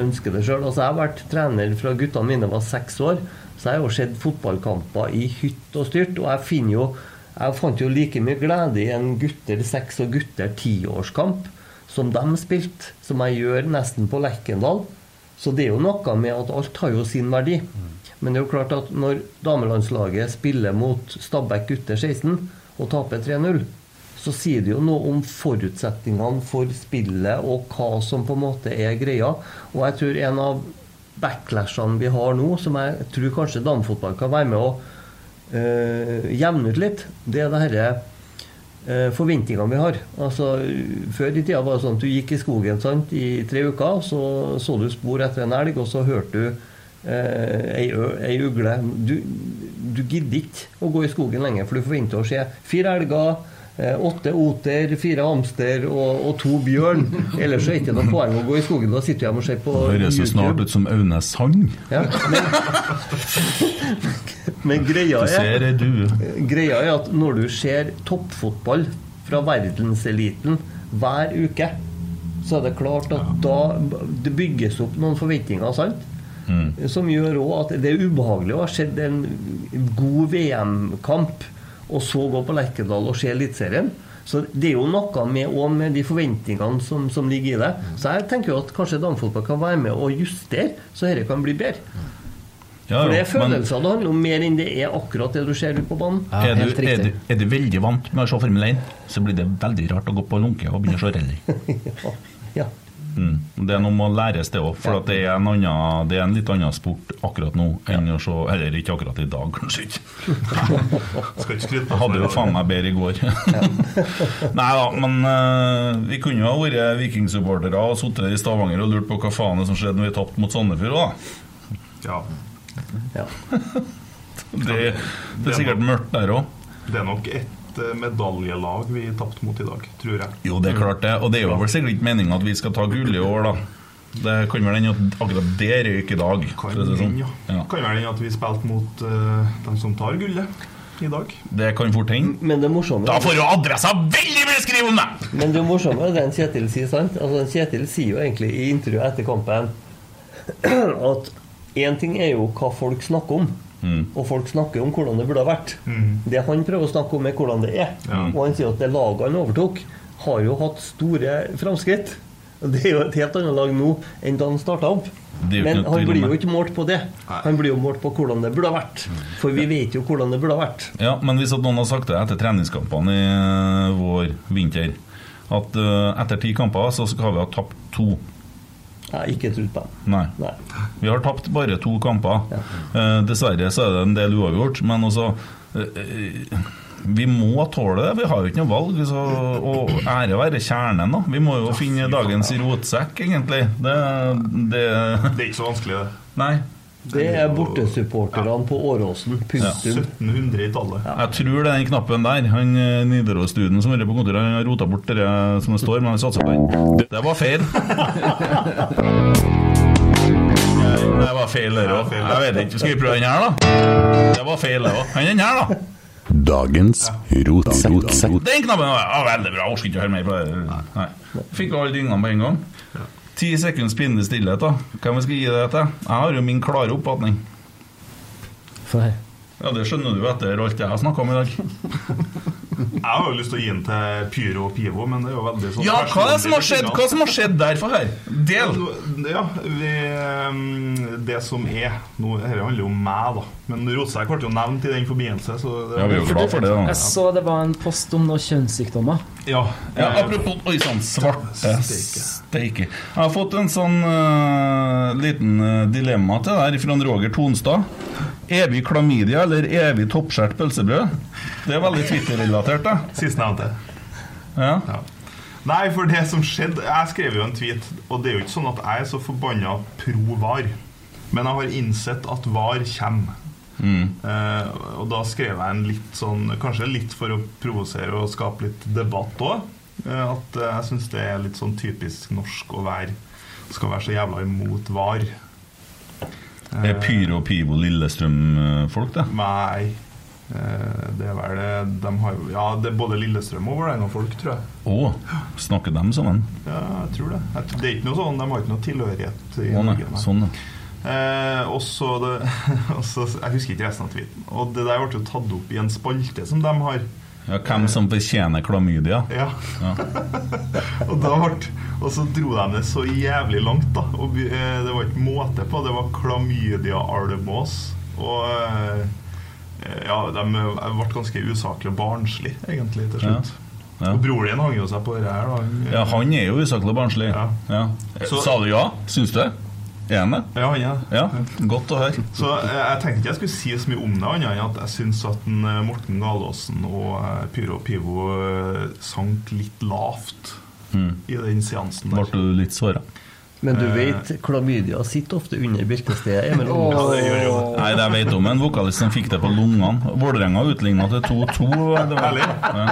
ønsker 0.01 0.33
det 0.33 0.45
sjøl. 0.47 0.63
Altså, 0.63 0.85
jeg 0.85 0.93
har 0.93 1.01
vært 1.01 1.25
trener 1.31 1.75
fra 1.79 1.95
guttene 1.99 2.31
mine 2.31 2.51
var 2.51 2.63
seks 2.65 3.01
år, 3.05 3.19
så 3.65 3.73
jeg 3.73 3.81
har 3.81 3.87
jo 3.87 3.97
sett 3.97 4.17
fotballkamper 4.21 5.15
i 5.17 5.25
hytt 5.39 5.77
og 5.81 5.87
styrt. 5.89 6.19
Og 6.21 6.27
jeg 6.29 6.45
finner 6.45 6.75
jo 6.75 6.83
jeg 7.35 7.57
fant 7.59 7.81
jo 7.81 7.89
like 7.91 8.21
mye 8.23 8.39
glede 8.39 8.83
i 8.83 8.91
en 8.95 9.15
gutter 9.19 9.63
seks- 9.67 10.03
og 10.05 10.13
gutter 10.15 10.53
tiårskamp 10.55 11.49
som 11.91 12.11
de 12.15 12.37
spilte, 12.39 12.93
som 13.03 13.23
jeg 13.25 13.41
gjør 13.41 13.71
nesten 13.73 14.11
på 14.11 14.21
Lerkendal. 14.21 14.85
Så 15.41 15.51
det 15.57 15.65
er 15.65 15.73
jo 15.73 15.81
noe 15.83 16.15
med 16.21 16.35
at 16.35 16.53
alt 16.53 16.77
har 16.83 16.93
jo 16.93 17.07
sin 17.09 17.33
verdi. 17.33 17.57
Men 18.21 18.35
det 18.35 18.41
er 18.41 18.45
jo 18.45 18.53
klart 18.53 18.77
at 18.77 18.93
når 18.95 19.25
damelandslaget 19.47 20.37
spiller 20.37 20.77
mot 20.77 21.17
Stabæk 21.21 21.67
gutter 21.73 21.97
16 21.97 22.37
og 22.79 22.91
taper 22.93 23.25
3-0, 23.25 23.65
så 24.21 24.33
sier 24.33 24.63
det 24.65 24.73
jo 24.73 24.85
noe 24.85 25.11
om 25.11 25.19
forutsetningene 25.27 26.45
for 26.49 26.71
spillet 26.77 27.43
og 27.45 27.67
hva 27.75 27.99
som 28.05 28.25
på 28.29 28.37
en 28.37 28.45
måte 28.47 28.73
er 28.73 28.95
greia. 29.01 29.35
Og 29.75 29.81
jeg 29.89 29.99
tror 30.01 30.23
en 30.29 30.41
av 30.45 30.63
backlashene 31.21 32.01
vi 32.01 32.11
har 32.11 32.35
nå, 32.39 32.49
som 32.61 32.77
jeg 32.81 33.07
tror 33.15 33.37
kanskje 33.39 33.63
damefotball 33.65 34.17
kan 34.19 34.33
være 34.33 34.51
med 34.51 34.59
å 34.59 34.73
øh, 35.55 36.27
jevne 36.35 36.73
ut 36.73 36.81
litt, 36.81 37.07
det 37.25 37.45
er 37.45 37.53
det 37.53 37.63
herre 37.63 37.87
eh, 38.89 39.09
forventningene 39.15 39.71
vi 39.71 39.81
har. 39.81 40.01
Altså, 40.19 40.51
før 41.15 41.33
i 41.39 41.45
tida 41.45 41.63
var 41.63 41.79
det 41.79 41.87
sånn 41.87 41.99
at 41.99 42.05
du 42.05 42.11
gikk 42.11 42.35
i 42.35 42.41
skogen 42.43 42.83
sant, 42.83 43.15
i 43.15 43.45
tre 43.51 43.67
uker, 43.71 44.03
så 44.07 44.23
så 44.63 44.79
du 44.81 44.89
spor 44.93 45.25
etter 45.25 45.47
en 45.47 45.57
elg, 45.57 45.79
og 45.79 45.89
så 45.91 46.05
hørte 46.07 46.35
du 46.35 46.47
eh, 46.51 47.71
ei, 47.79 47.89
ei 48.33 48.37
ugle. 48.43 48.79
Du, 49.07 49.17
du 49.95 50.03
gidder 50.03 50.41
ikke 50.43 50.85
å 50.85 50.93
gå 50.95 51.07
i 51.07 51.13
skogen 51.13 51.47
lenger, 51.47 51.69
for 51.69 51.79
du 51.79 51.87
forventer 51.87 52.21
å 52.21 52.27
se 52.27 52.43
fire 52.67 52.99
elger, 52.99 53.37
åtte 53.75 54.31
oter, 54.39 54.93
fire 54.97 55.25
hamster 55.27 55.87
og, 55.89 56.21
og 56.29 56.37
to 56.39 56.61
bjørn. 56.63 57.09
Ellers 57.43 57.65
så 57.67 57.73
er 57.73 57.81
det 57.81 57.83
ikke 57.83 57.97
noe 57.97 58.13
poeng 58.13 58.37
å 58.39 58.45
gå 58.47 58.59
i 58.61 58.63
skogen. 58.63 58.93
Da 58.95 59.03
sitter 59.03 59.27
hjemme 59.27 59.43
og 59.43 59.49
ser 59.49 59.59
på 59.65 59.75
Det 59.75 59.97
høres 59.97 60.19
jo 60.21 60.29
snart 60.31 60.63
ut 60.63 60.71
som 60.71 60.87
Aune 60.91 61.19
Sand. 61.27 61.73
Ja, 61.91 62.05
men, 62.31 62.43
men 64.71 64.87
greia 64.87 65.25
er. 65.27 65.67
Greia 66.51 66.85
er 66.85 66.93
at 66.95 67.11
når 67.15 67.43
du 67.43 67.49
ser 67.51 67.91
toppfotball 68.07 68.87
fra 69.27 69.43
verdenseliten 69.43 70.61
hver 70.95 71.35
uke, 71.35 71.73
så 72.45 72.59
er 72.59 72.69
det 72.69 72.77
klart 72.79 73.13
at 73.17 73.31
da 73.43 73.59
det 74.23 74.35
bygges 74.37 74.79
opp 74.85 74.99
noen 75.01 75.17
forventninger, 75.19 75.75
sant? 75.75 76.11
Mm. 76.45 76.75
Som 76.93 77.09
gjør 77.09 77.39
òg 77.41 77.53
at 77.57 77.71
det 77.81 77.95
er 77.95 78.03
ubehagelig 78.05 78.55
å 78.55 78.63
ha 78.67 78.69
sett 78.71 78.99
en 79.01 79.23
god 79.97 80.35
VM-kamp, 80.35 81.47
og 81.89 82.03
så 82.03 82.25
gå 82.33 82.43
på 82.47 82.57
Lerkendal 82.57 83.11
og 83.11 83.17
se 83.19 83.31
Eliteserien. 83.33 83.93
Så 84.25 84.41
det 84.53 84.71
er 84.71 84.79
jo 84.79 84.87
noe 84.89 85.25
med, 85.29 85.53
med 85.77 85.97
de 85.97 86.05
forventningene 86.07 86.81
som, 86.83 87.11
som 87.13 87.29
ligger 87.29 87.59
i 87.59 87.61
det. 87.61 87.73
Så 88.01 88.15
jeg 88.17 88.29
tenker 88.31 88.55
jo 88.55 88.61
at 88.63 88.73
kanskje 88.77 89.01
damefotball 89.03 89.45
kan 89.45 89.61
være 89.61 89.81
med 89.83 89.93
og 89.93 90.15
justere, 90.17 90.73
så 90.97 91.11
dette 91.11 91.27
kan 91.29 91.45
bli 91.45 91.57
bedre. 91.59 91.83
Ja, 92.85 92.99
For 93.01 93.13
det 93.15 93.21
er 93.23 93.29
følelser 93.29 93.81
det 93.81 93.91
handler 93.95 94.11
om 94.11 94.19
mer 94.21 94.43
enn 94.45 94.59
det 94.59 94.67
er 94.77 94.93
akkurat 94.93 95.33
det 95.33 95.47
du 95.49 95.55
ser 95.57 95.77
ute 95.77 95.87
på 95.89 95.97
banen. 95.97 96.21
er, 96.37 96.59
du, 96.59 96.83
er, 96.85 97.01
du, 97.01 97.23
er 97.33 97.39
du 97.41 97.47
veldig 97.49 97.81
vant 97.81 98.11
med 98.13 98.27
å 98.27 98.29
se 98.29 98.41
Formel 98.43 98.67
1, 98.67 98.83
så 99.09 99.23
blir 99.25 99.39
det 99.39 99.47
veldig 99.63 99.87
rart 99.95 100.11
å 100.13 100.17
gå 100.19 100.25
på 100.29 100.41
lunke 100.43 100.69
og 100.69 100.85
begynne 100.85 101.01
å 101.01 101.05
se 101.05 101.15
rally. 101.15 101.39
ja. 102.05 102.13
Mm. 103.15 103.35
Det 103.55 103.75
er 103.77 103.83
noe 103.83 103.95
med 103.95 104.09
å 104.09 104.15
læres, 104.17 104.51
det 104.51 104.61
òg. 104.63 104.75
For 104.83 104.99
at 104.99 105.07
det, 105.09 105.21
er 105.23 105.37
en 105.37 105.49
annen, 105.51 106.09
det 106.11 106.19
er 106.19 106.25
en 106.25 106.35
litt 106.35 106.51
annen 106.51 106.75
sport 106.75 107.15
akkurat 107.25 107.57
nå 107.59 107.69
enn 107.91 108.11
å 108.15 108.19
se 108.23 108.35
Eller 108.53 108.75
ikke 108.79 108.97
akkurat 108.97 109.21
i 109.23 109.29
dag, 109.31 109.53
kanskje 109.55 109.87
ikke. 109.87 110.03
Skal 111.41 111.55
ikke 111.55 111.67
skryte 111.67 111.87
på 111.91 112.01
hadde 112.03 112.23
jo 112.23 112.31
faen 112.33 112.55
meg 112.57 112.69
bedre 112.71 112.91
i 112.91 112.97
går. 112.97 113.23
Nei 114.59 114.71
da, 114.81 114.87
men 115.05 115.19
uh, 115.27 115.91
vi 116.11 116.21
kunne 116.23 116.43
jo 116.43 116.51
ha 116.51 116.55
vært 116.61 117.01
vikingsupportere 117.03 117.87
og 117.91 117.99
sittet 118.01 118.35
i 118.35 118.41
Stavanger 118.41 118.85
og 118.85 118.95
lurt 118.95 119.11
på 119.11 119.21
hva 119.23 119.33
faen 119.35 119.63
det 119.63 119.69
som 119.71 119.79
skjedde 119.79 120.01
når 120.01 120.11
vi 120.11 120.17
tapte 120.21 120.45
mot 120.45 120.55
Sandefjord 120.55 121.01
òg. 121.05 121.29
Ja. 122.09 122.23
Ja. 123.15 123.29
Det, 124.55 124.93
det 125.43 125.51
er 125.51 125.57
sikkert 125.57 125.81
mørkt 125.83 126.13
der 126.15 126.31
òg. 126.31 126.67
Det 126.87 127.01
er 127.01 127.07
nok 127.09 127.27
ett 127.27 127.64
eh, 127.83 127.95
medaljelag 127.99 128.91
vi 128.95 129.07
tapte 129.19 129.47
mot 129.47 129.61
i 129.61 129.67
dag, 129.67 129.89
tror 130.03 130.21
jeg. 130.21 130.43
Jo, 130.49 130.61
det 130.63 130.73
er 130.73 130.79
klart 130.79 131.03
det. 131.05 131.15
Og 131.23 131.33
det 131.33 131.41
er 131.41 131.49
jo 131.49 131.57
vel 131.61 131.73
sikkert 131.73 131.97
ikke 131.97 132.09
meninga 132.11 132.39
at 132.39 132.47
vi 132.47 132.55
skal 132.59 132.75
ta 132.77 132.87
gull 132.91 133.15
i 133.15 133.23
år, 133.23 133.49
da. 133.49 133.55
Det 134.15 134.35
kan 134.51 134.69
vel 134.69 134.77
hende 134.79 134.93
at 134.95 135.17
akkurat 135.25 135.49
det 135.59 135.81
røyk 135.89 136.13
i 136.15 136.19
dag. 136.21 136.47
Kan 136.61 136.79
det 136.79 136.99
sånn. 137.01 137.17
ja. 137.19 137.31
ja. 137.51 137.65
Kan 137.71 137.83
vel 137.83 137.99
hende 137.99 138.13
at 138.13 138.23
vi 138.23 138.31
spilte 138.31 138.71
mot 138.71 139.03
uh, 139.03 139.43
dem 139.67 139.79
som 139.81 139.97
tar 139.99 140.21
gullet 140.21 140.67
i 141.03 141.11
dag. 141.11 141.33
Det 141.51 141.73
kan 141.75 141.93
fort 141.93 142.13
hende. 142.15 142.39
Men 142.41 142.63
det 142.63 142.71
morsomme 142.71 143.09
Da 143.09 143.19
får 143.23 143.35
jo 143.35 143.47
adressa 143.57 143.91
veldig 143.99 144.45
mye 144.47 144.61
skrive 144.63 144.93
om 144.93 145.01
det! 145.01 145.31
Men 145.35 145.57
det 145.57 145.65
morsomme 145.67 146.07
er 146.07 146.15
det 146.15 146.23
en 146.29 146.37
Kjetil 146.37 146.69
sier, 146.71 146.87
sant? 146.91 147.19
Altså, 147.19 147.43
Kjetil 147.51 147.89
sier 147.91 148.15
jo 148.15 148.23
egentlig 148.23 148.53
i 148.55 148.69
intervjuet 148.71 149.09
etter 149.09 149.27
kampen 149.27 149.73
at 151.11 151.33
én 151.75 151.99
ting 151.99 152.19
er 152.21 152.35
jo 152.37 152.47
hva 152.55 152.71
folk 152.75 153.03
snakker 153.03 153.43
om. 153.43 153.51
Mm. 153.85 154.05
Og 154.17 154.25
folk 154.29 154.49
snakker 154.49 154.81
om 154.81 154.93
hvordan 154.95 155.21
det 155.21 155.29
burde 155.29 155.45
ha 155.45 155.51
vært. 155.53 155.77
Det 156.25 156.45
han 156.47 156.65
prøver 156.67 156.89
å 156.89 156.93
snakke 156.93 157.19
om, 157.19 157.29
er 157.29 157.37
hvordan 157.37 157.67
det 157.67 157.75
er. 157.77 157.91
Ja. 158.09 158.23
Og 158.33 158.41
han 158.47 158.57
sier 158.57 158.73
at 158.73 158.81
det 158.81 158.89
laget 158.95 159.29
han 159.29 159.41
overtok, 159.43 159.83
har 160.25 160.45
jo 160.47 160.57
hatt 160.63 160.81
store 160.81 161.35
framskritt. 161.61 162.15
Det 162.65 162.81
er 162.81 162.95
jo 162.95 163.03
et 163.05 163.19
helt 163.19 163.37
annet 163.37 163.57
lag 163.59 163.73
nå 163.77 163.91
enn 164.25 164.41
da 164.41 164.49
han 164.49 164.61
starta 164.63 164.89
opp. 164.97 165.11
Men 165.51 165.83
han 165.85 166.07
blir 166.09 166.23
jo 166.23 166.37
ikke 166.37 166.49
målt 166.49 166.73
på 166.77 166.87
det. 166.89 167.01
Han 167.29 167.59
blir 167.59 167.75
jo 167.75 167.81
målt 167.81 168.01
på 168.01 168.13
hvordan 168.17 168.45
det 168.45 168.55
burde 168.55 168.71
ha 168.71 168.79
vært. 168.79 169.07
For 169.41 169.55
vi 169.55 169.67
vet 169.69 169.97
jo 169.97 170.05
hvordan 170.07 170.33
det 170.33 170.41
burde 170.41 170.57
ha 170.57 170.65
vært. 170.65 170.87
Ja, 171.03 171.17
men 171.21 171.41
hvis 171.41 171.53
at 171.53 171.65
noen 171.65 171.81
har 171.83 171.89
sagt 171.91 172.09
det 172.09 172.17
etter 172.21 172.39
treningskampene 172.41 173.15
i 173.15 173.25
eh, 173.27 173.99
vår 173.99 174.31
vinter, 174.55 174.95
at 175.53 175.77
eh, 175.77 176.23
etter 176.23 176.41
ti 176.41 176.55
kamper 176.57 176.95
så 176.95 177.07
skal 177.11 177.35
vi 177.35 177.43
ha 177.43 177.49
tapt 177.53 177.77
to. 177.95 178.15
Jeg 179.15 179.21
har 179.21 179.31
ikke 179.35 179.51
trodd 179.55 179.69
på 179.75 179.83
dem. 179.85 179.99
Nei. 180.15 180.25
Nei. 180.43 180.55
Vi 181.01 181.11
har 181.13 181.21
tapt 181.23 181.47
bare 181.55 181.77
to 181.83 181.93
kamper. 182.03 182.41
Eh, 182.55 183.19
dessverre 183.29 183.71
så 183.75 183.85
er 183.87 183.93
det 183.95 184.03
en 184.09 184.17
del 184.17 184.35
uavgjort, 184.41 184.81
men 184.91 185.07
også 185.07 185.29
eh, 185.79 186.01
eh, 186.03 186.73
Vi 187.05 187.27
må 187.29 187.67
tåle 187.71 188.01
det. 188.01 188.13
Vi 188.23 188.27
har 188.31 188.43
jo 188.43 188.51
ikke 188.51 188.63
noe 188.63 188.71
valg. 188.73 189.01
Så, 189.07 189.25
og 189.71 189.93
ære 190.03 190.39
være 190.41 190.61
kjernen, 190.65 191.15
da. 191.15 191.21
Vi 191.31 191.43
må 191.45 191.59
jo 191.61 191.75
finne 191.77 192.09
dagens 192.11 192.51
rotsekk, 192.59 193.21
egentlig. 193.27 193.67
Det, 193.85 193.97
det 194.73 194.85
Det 195.31 195.35
er 195.37 195.47
ikke 195.51 195.61
så 195.61 195.69
vanskelig, 195.71 196.01
det. 196.01 196.23
Nei. 196.41 196.55
Det 197.13 197.27
er 197.37 197.51
bortesupporterne 197.53 198.65
på 198.69 198.79
Åråsen. 198.93 199.37
Punktum. 199.51 199.99
1700 200.01 200.65
i 200.65 200.71
tallet. 200.73 201.05
Jeg 201.05 201.29
tror 201.39 201.59
det 201.59 201.71
er 201.71 201.77
den 201.77 201.89
knappen 201.91 202.25
der. 202.25 202.49
Han 202.55 202.77
eh, 202.81 203.05
Nidaros-duden 203.11 203.83
som 203.85 203.93
er 203.93 204.07
på 204.09 204.17
kontoret, 204.17 204.41
han 204.41 204.57
har 204.59 204.65
rota 204.69 204.89
bort 204.89 205.05
det 205.11 205.29
som 205.67 205.77
det 205.77 205.83
står, 205.85 206.01
men 206.01 206.15
han 206.15 206.23
satser 206.23 206.41
på 206.41 206.55
den. 206.55 206.65
Det, 207.01 207.11
det 207.13 207.25
var 207.25 207.37
feil. 207.37 207.61
Det 211.15 211.33
var 211.35 211.49
feil, 211.49 211.75
det 211.75 211.85
òg. 211.91 212.13
Jeg 212.15 212.41
vet 212.43 212.57
ikke. 212.65 212.79
Skal 212.79 212.91
vi 212.95 213.01
prøve 213.01 213.15
den 213.19 213.25
her, 213.27 213.43
da? 213.45 213.49
Det 214.37 214.45
var 214.47 214.57
feil, 214.61 214.85
det 214.85 214.93
òg. 214.93 215.11
Han 215.15 215.27
den 215.29 215.43
her, 215.43 215.61
da. 215.61 215.65
Dagens 216.49 217.05
rotsekk. 217.49 218.39
Den 218.47 218.65
knappen 218.65 218.89
var 218.89 219.03
ja, 219.03 219.21
veldig 219.29 219.53
bra. 219.53 219.61
Jeg 219.61 219.77
orker 219.77 219.89
ikke 219.91 220.01
å 220.01 220.05
høre 220.05 220.15
mer 220.15 220.25
på 220.27 220.39
det. 220.39 220.45
Nei. 220.95 221.09
Fikk 221.59 221.77
alle 221.79 221.95
dyngene 221.95 222.19
på 222.25 222.33
en 222.33 222.45
gang. 222.45 222.59
Ti 223.35 223.51
sekunds 223.59 223.97
pinlig 223.99 224.29
stillhet, 224.29 224.63
da. 224.63 224.77
Hvem 225.03 225.21
skal 225.25 225.35
gi 225.35 225.51
det 225.51 225.67
til? 225.73 225.93
Jeg 226.07 226.15
har 226.15 226.37
jo 226.37 226.43
min 226.47 226.63
klare 226.63 226.95
oppfatning. 226.95 227.41
For 228.87 229.11
Ja, 229.65 229.73
Det 229.73 229.87
skjønner 229.89 230.13
du 230.13 230.27
etter 230.29 230.61
alt 230.61 230.81
jeg 230.83 230.91
har 230.91 231.01
snakka 231.01 231.25
om 231.25 231.33
i 231.33 231.41
dag. 231.41 231.55
Jeg 232.75 233.07
har 233.07 233.27
jo 233.29 233.35
lyst 233.37 233.53
til 233.53 233.59
å 233.59 233.63
gi 233.63 233.69
den 233.71 233.83
til 233.87 234.29
Pyro 234.35 234.63
og 234.69 234.73
Pivo, 234.75 235.05
men 235.07 235.25
det 235.25 235.31
er 235.31 235.37
jo 235.37 235.43
veldig 235.45 235.73
sånn 235.75 235.87
Ja, 235.87 235.97
hva 236.11 236.25
er 236.25 236.31
det 236.33 236.39
som 236.43 236.55
har 236.57 236.65
skjedd 236.65 236.89
Hva 236.89 237.07
som 237.13 237.23
har 237.23 237.31
skjedd 237.31 237.57
der 237.61 237.79
for 237.79 237.95
her? 237.95 238.09
Del! 238.49 238.79
Ja, 239.29 239.43
vi, 239.63 239.91
ehm, 240.09 241.19
det 241.29 241.41
som 241.45 241.67
er 241.69 241.99
Nå, 242.19 242.39
Dette 242.41 242.59
handler 242.59 242.81
jo 242.83 242.89
om 242.89 242.99
meg, 243.07 243.39
da. 243.39 243.45
Men 243.71 243.87
Rotsekk 243.97 244.33
ble 244.33 244.45
jo 244.45 244.53
nevnt 244.53 244.85
i 244.85 244.93
den 244.93 245.07
forbindelse. 245.09 245.57
Så 245.61 245.75
det, 245.91 246.01
Ja, 246.01 246.09
vi 246.11 246.17
er 246.17 246.21
jo 246.23 246.27
glad 246.33 246.51
for 246.53 246.65
det, 246.65 246.73
da. 246.73 246.83
Jeg 246.91 247.01
så 247.01 247.25
det 247.37 247.45
var 247.47 247.63
en 247.65 247.77
post 247.85 248.13
om 248.17 248.27
noen 248.29 248.43
kjønnssykdommer. 248.43 249.23
Ja, 249.49 249.63
Ja, 249.97 250.11
apropos 250.23 250.65
Oi 250.69 250.79
sann, 250.83 251.01
svarte 251.05 251.77
steike. 251.85 252.89
Jeg 252.89 253.21
har 253.21 253.33
fått 253.33 253.57
en 253.61 253.69
sånn 253.73 253.99
uh, 254.05 255.13
liten 255.21 255.59
eh, 255.61 255.83
dilemma 255.93 256.41
til 256.45 256.57
deg 256.57 256.81
fra 256.83 256.97
Roger 257.05 257.33
Tonstad. 257.35 257.85
Evig 258.53 258.85
klamydia 258.87 259.45
eller 259.47 259.67
evig 259.69 260.09
toppskjært 260.13 260.57
pølsebrød? 260.59 261.13
Det 261.65 261.77
er 261.77 261.83
veldig 261.85 262.07
Twitter-relatert, 262.11 262.85
da. 262.85 262.99
Sistnevnte. 263.17 263.71
Ja. 264.57 264.79
Ja. 264.89 265.01
Nei, 265.65 265.85
for 265.97 266.05
det 266.07 266.21
som 266.29 266.43
skjedde 266.45 266.85
Jeg 266.85 267.09
skrev 267.11 267.39
jo 267.39 267.45
en 267.47 267.55
tweet, 267.57 267.87
og 268.13 268.21
det 268.23 268.31
er 268.31 268.37
jo 268.37 268.43
ikke 268.45 268.53
sånn 268.53 268.69
at 268.69 268.83
jeg 268.85 269.05
er 269.05 269.09
så 269.09 269.21
forbanna 269.25 269.79
pro 270.03 270.37
VAR. 270.43 270.69
Men 271.35 271.49
jeg 271.49 271.59
har 271.59 271.79
innsett 271.81 272.29
at 272.31 272.47
VAR 272.53 272.85
kommer. 272.99 273.41
Eh, 273.85 274.69
og 275.01 275.09
da 275.11 275.23
skrev 275.27 275.59
jeg 275.59 275.75
en 275.75 275.81
litt 275.89 276.15
sånn 276.17 276.53
Kanskje 276.63 276.87
litt 276.87 277.15
for 277.19 277.35
å 277.35 277.41
provosere 277.61 278.15
og 278.15 278.31
skape 278.31 278.69
litt 278.69 278.85
debatt 278.95 279.41
òg. 279.43 279.65
Eh, 280.05 280.23
at 280.23 280.59
eh, 280.61 280.69
jeg 280.69 280.89
syns 280.91 281.09
det 281.13 281.25
er 281.25 281.43
litt 281.43 281.59
sånn 281.59 281.75
typisk 281.81 282.31
norsk 282.35 282.71
å 282.79 282.85
være 282.87 283.17
Skal 283.75 283.91
være 283.91 284.07
så 284.07 284.15
jævla 284.15 284.45
imot 284.47 284.93
VAR. 284.95 285.27
Er 286.83 286.95
Pyro 287.01 287.41
Pivo 287.47 287.77
Lillestrøm-folk, 287.79 289.13
det. 289.15 289.25
Nei. 289.39 289.93
Eh, 290.55 291.05
det 291.17 291.25
er 291.31 291.37
vel 291.39 291.61
De 292.03 292.11
har 292.21 292.35
Ja, 292.53 292.65
det 292.77 292.91
er 292.93 292.97
både 292.99 293.17
Lillestrøm 293.21 293.69
og 293.73 293.79
Vålerenga-folk, 293.81 294.35
tror 294.41 294.55
jeg. 294.57 294.63
Å, 294.87 295.15
snakker 295.57 295.95
de 295.95 296.03
sammen? 296.13 296.43
Ja, 296.67 296.81
jeg 297.07 297.17
tror 297.19 297.35
det. 297.37 297.41
Det 297.81 297.89
er 297.89 297.95
ikke 297.97 298.09
noe 298.11 298.19
sånn, 298.19 298.39
De 298.43 298.49
har 298.51 298.65
ikke 298.65 298.75
noe 298.75 298.85
tilhørighet. 298.85 299.59
i 299.63 299.71
Å 299.73 299.85
nei, 299.87 299.97
sånn. 300.21 300.45
Eh, 301.05 301.63
og 301.75 301.81
så- 301.85 303.41
Jeg 303.41 303.53
husker 303.53 303.75
ikke 303.75 303.89
resten 303.89 304.07
av 304.07 304.13
tweeten. 304.13 304.45
Og 304.51 304.75
det 304.75 304.85
der 304.87 304.99
ble 305.07 305.19
jo 305.19 305.25
tatt 305.25 305.53
opp 305.53 305.73
i 305.73 305.79
en 305.81 305.89
spalte 305.93 306.47
som 306.47 306.61
de 306.65 306.73
har. 306.81 307.01
Ja. 307.49 307.59
Hvem 307.59 307.89
som 307.93 308.07
fortjener 308.11 308.63
klamydia? 308.65 309.23
Ja. 309.33 309.49
Ja. 309.83 309.95
og, 311.11 311.19
ble, 311.21 311.51
og 312.01 312.09
så 312.15 312.25
dro 312.37 312.55
de 312.57 312.67
det 312.79 312.85
så 312.89 313.05
jævlig 313.09 313.61
langt, 313.65 313.91
da. 313.97 314.07
Og 314.17 314.39
eh, 314.41 314.79
det 314.87 314.95
var 314.95 315.05
ikke 315.09 315.25
måte 315.27 315.67
på. 315.69 315.83
Det 315.85 315.93
var 315.97 316.09
klamydia 316.17 317.01
almås. 317.19 317.77
Og 318.17 318.49
eh, 318.49 319.05
ja, 320.07 320.21
de 320.33 320.47
ble 320.55 321.11
ganske 321.13 321.43
usaklig 321.51 321.93
og 321.93 321.99
barnslig, 321.99 322.55
egentlig, 322.69 323.11
til 323.13 323.27
slutt. 323.27 323.53
Ja. 324.01 324.11
Og 324.11 324.19
broren 324.25 324.49
din 324.51 324.61
hang 324.61 324.73
jo 324.75 324.87
seg 324.91 325.05
på 325.07 325.15
det 325.21 325.29
her, 325.31 325.47
da. 325.51 325.59
Ja, 325.93 326.01
han 326.11 326.33
er 326.35 326.49
jo 326.49 326.57
usaklig 326.65 326.91
og 326.91 326.97
barnslig. 326.99 327.29
Ja. 327.31 327.45
Ja. 327.71 327.85
Så- 328.27 328.41
Sa 328.43 328.57
du 328.63 328.67
ja? 328.71 328.89
Syns 329.07 329.31
du 329.33 329.39
det? 329.43 329.53
Er 330.11 330.21
han 330.21 330.35
det? 330.35 330.43
Ja, 330.59 330.69
han 330.71 330.83
er 330.85 330.99
det. 331.01 331.17
Ja, 331.17 331.69
godt 331.71 331.93
å 331.95 332.01
høre. 332.03 332.25
Så 332.37 332.51
eh, 332.59 332.75
jeg 332.77 333.01
tenkte 333.03 333.21
ikke 333.23 333.31
jeg 333.31 333.39
skulle 333.39 333.55
si 333.55 333.73
så 333.81 333.93
mye 333.93 334.03
om 334.05 334.17
det, 334.19 334.29
annet 334.35 334.51
enn 334.51 334.63
at 334.67 334.81
jeg 334.83 334.93
syns 334.99 335.23
at 335.31 335.47
eh, 335.49 335.81
Morten 335.87 336.21
Galaasen 336.21 336.85
og 336.91 337.13
eh, 337.23 337.47
Pyro 337.55 337.79
Pivo 337.85 338.27
sank 339.05 339.53
litt 339.57 339.85
lavt 339.85 340.55
i 340.95 341.35
den 341.35 341.63
seansen 341.65 342.13
Ble 342.13 342.23
der. 342.23 342.37
du 342.39 342.53
litt 342.61 342.75
såra? 342.77 343.01
Men 343.65 343.79
du 343.81 343.87
Eh. 343.89 343.95
vet, 343.97 344.33
klamydia 344.45 345.03
sitter 345.09 345.39
ofte 345.41 345.57
under 345.57 345.85
birkestedet. 345.89 346.53
Emil. 346.53 346.69
Nei, 346.69 347.93
det 347.95 348.03
jeg 348.05 348.13
vet 348.13 348.35
om 348.37 348.47
en 348.51 348.61
vokalist 348.61 348.99
som 349.01 349.11
fikk 349.15 349.31
det 349.33 349.41
på 349.41 349.49
lungene. 349.49 350.03
Vålerenga 350.21 350.65
utligna 350.69 351.09
til 351.09 351.23
2-2. 351.25 351.71
det 352.11 352.19
var- 352.19 352.25
Herlig. 352.29 352.49
Ja. 352.63 352.87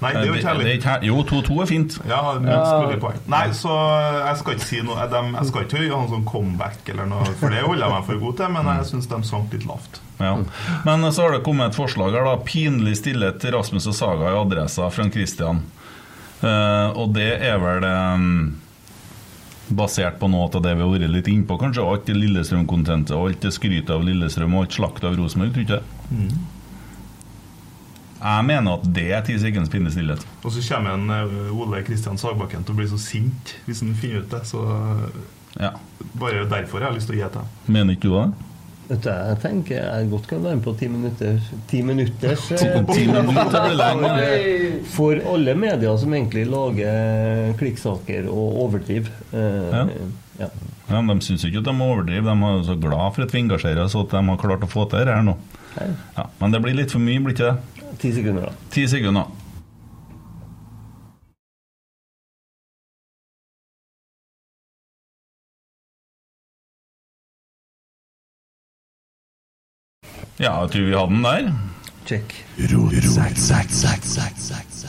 Nei, 0.00 0.12
det 0.14 0.20
er 0.22 0.26
jo 0.30 0.32
ikke 0.32 0.48
er 0.48 0.54
herlig. 0.88 1.04
Jo, 1.04 1.16
2-2 1.28 1.60
er 1.62 1.66
fint. 1.68 1.96
Ja, 2.08 2.20
poeng. 3.02 3.18
Nei, 3.28 3.48
så 3.52 3.74
jeg 4.26 4.36
skal 4.40 4.54
ikke 4.54 4.64
si 4.70 4.80
noe 4.80 4.96
Jeg 4.96 5.46
skal 5.50 5.62
ikke 5.66 5.82
gjøre 5.84 5.98
noe 6.00 6.08
sånn 6.14 6.24
comeback 6.24 6.88
eller 6.88 7.06
noe, 7.10 7.24
for 7.36 7.50
det 7.52 7.60
holder 7.66 7.84
jeg 7.86 7.92
meg 7.94 8.06
for 8.06 8.22
god 8.22 8.36
til, 8.40 8.48
men 8.54 8.64
jeg 8.76 8.86
syns 8.90 9.06
de 9.10 9.20
sank 9.28 9.52
litt 9.52 9.66
lavt. 9.68 10.00
Ja. 10.18 10.36
Men 10.86 11.04
så 11.12 11.22
har 11.28 11.32
det 11.36 11.44
kommet 11.44 11.70
et 11.70 11.76
forslag 11.76 12.12
her, 12.16 12.24
da. 12.24 12.36
Pinlig 12.44 12.96
stillhet 12.96 13.40
til 13.40 13.52
Rasmus 13.52 13.86
og 13.86 13.94
Saga 13.94 14.32
i 14.32 14.40
adressa 14.40 14.88
fra 14.90 15.04
Christian. 15.12 15.62
Uh, 16.42 16.88
og 16.96 17.12
det 17.12 17.34
er 17.44 17.58
vel 17.60 17.84
eh, 17.84 18.24
basert 19.70 20.18
på 20.20 20.28
noe 20.30 20.48
av 20.50 20.62
det 20.64 20.72
vi 20.76 20.82
har 20.84 20.90
vært 20.92 21.12
litt 21.14 21.28
innpå, 21.30 21.56
kanskje. 21.60 21.84
Alt 21.86 22.06
det 22.10 22.16
Lillestrøm-kontentet, 22.18 23.14
og 23.16 23.28
alt 23.30 23.40
det 23.44 23.52
skrytet 23.54 23.90
av 23.94 24.02
Lillestrøm 24.06 24.54
og 24.56 24.64
alt 24.66 24.76
slaktet 24.78 25.06
av 25.10 25.18
Rosenborg, 25.18 25.52
tror 25.54 25.62
du 25.62 25.66
ikke 25.66 25.80
jeg. 25.80 26.40
Jeg 28.20 28.44
mener 28.44 28.74
at 28.76 28.82
det 28.92 29.06
er 29.16 29.22
ti 29.24 29.38
sekunds 29.40 29.70
pinlig 29.72 29.94
stillhet. 29.94 30.24
Og 30.44 30.52
så 30.52 30.60
kommer 30.68 30.92
en 30.98 31.06
eh, 31.14 31.52
Ole 31.56 31.80
Kristian 31.86 32.18
Sagbakken 32.20 32.66
til 32.68 32.74
å 32.74 32.80
bli 32.82 32.88
så 32.90 32.98
sint 33.00 33.54
hvis 33.64 33.80
han 33.80 33.94
finner 33.96 34.26
ut 34.26 34.34
det. 34.34 34.42
Så 34.50 34.60
Ja. 35.58 35.72
bare 36.14 36.44
derfor 36.46 36.78
jeg 36.78 36.86
har 36.86 36.92
jeg 36.92 36.98
lyst 37.00 37.08
til 37.08 37.16
å 37.16 37.22
gi 37.22 37.28
til 37.32 37.40
ham. 37.40 37.48
Mener 37.66 37.96
ikke 37.96 38.08
du 38.10 38.14
det? 38.14 38.49
Vet 38.90 39.04
du, 39.04 39.10
jeg 39.10 39.38
tenker 39.44 39.76
jeg 39.78 40.08
godt 40.10 40.24
kan 40.26 40.40
være 40.42 40.58
med 40.58 40.64
på 40.64 40.72
ti 40.80 40.88
minutter 40.90 41.36
Ti 41.70 41.82
minutters 41.86 42.48
eh. 42.56 42.80
For 44.96 45.20
alle 45.30 45.54
medier 45.54 45.96
som 46.00 46.14
egentlig 46.16 46.46
lager 46.50 47.54
klikksaker 47.60 48.26
og 48.30 48.58
overdriver. 48.66 49.12
Eh, 49.30 49.70
Ja. 49.70 49.86
ja. 50.42 50.50
Ja, 50.90 50.98
men 51.06 51.20
De 51.20 51.22
syns 51.22 51.44
ikke 51.46 51.60
at 51.62 51.68
de 51.68 51.74
overdriver. 51.84 52.26
De 52.34 52.48
er 52.50 52.64
så 52.66 52.74
glad 52.82 53.14
for 53.14 53.22
at 53.22 53.34
vi 53.34 53.38
engasjerer 53.44 53.84
oss, 53.84 53.94
at 53.94 54.10
de 54.10 54.22
har 54.26 54.40
klart 54.42 54.64
å 54.66 54.70
få 54.70 54.88
til 54.90 55.06
det 55.06 55.14
her 55.14 55.22
nå. 55.22 55.36
Ja, 56.16 56.24
men 56.40 56.50
det 56.50 56.60
blir 56.64 56.74
litt 56.74 56.90
for 56.90 57.02
mye, 57.04 57.20
blir 57.22 57.36
ikke 57.36 57.52
det? 57.52 57.94
Ti 58.00 58.10
sekunder, 58.16 58.48
da. 58.48 58.70
Ti 58.74 58.86
sekunder. 58.90 59.30
Ja, 70.40 70.54
jeg 70.64 70.70
tror 70.72 70.86
vi 70.88 70.96
hadde 70.96 71.12
den 71.12 71.24
der. 71.26 71.48
Check. 72.08 72.32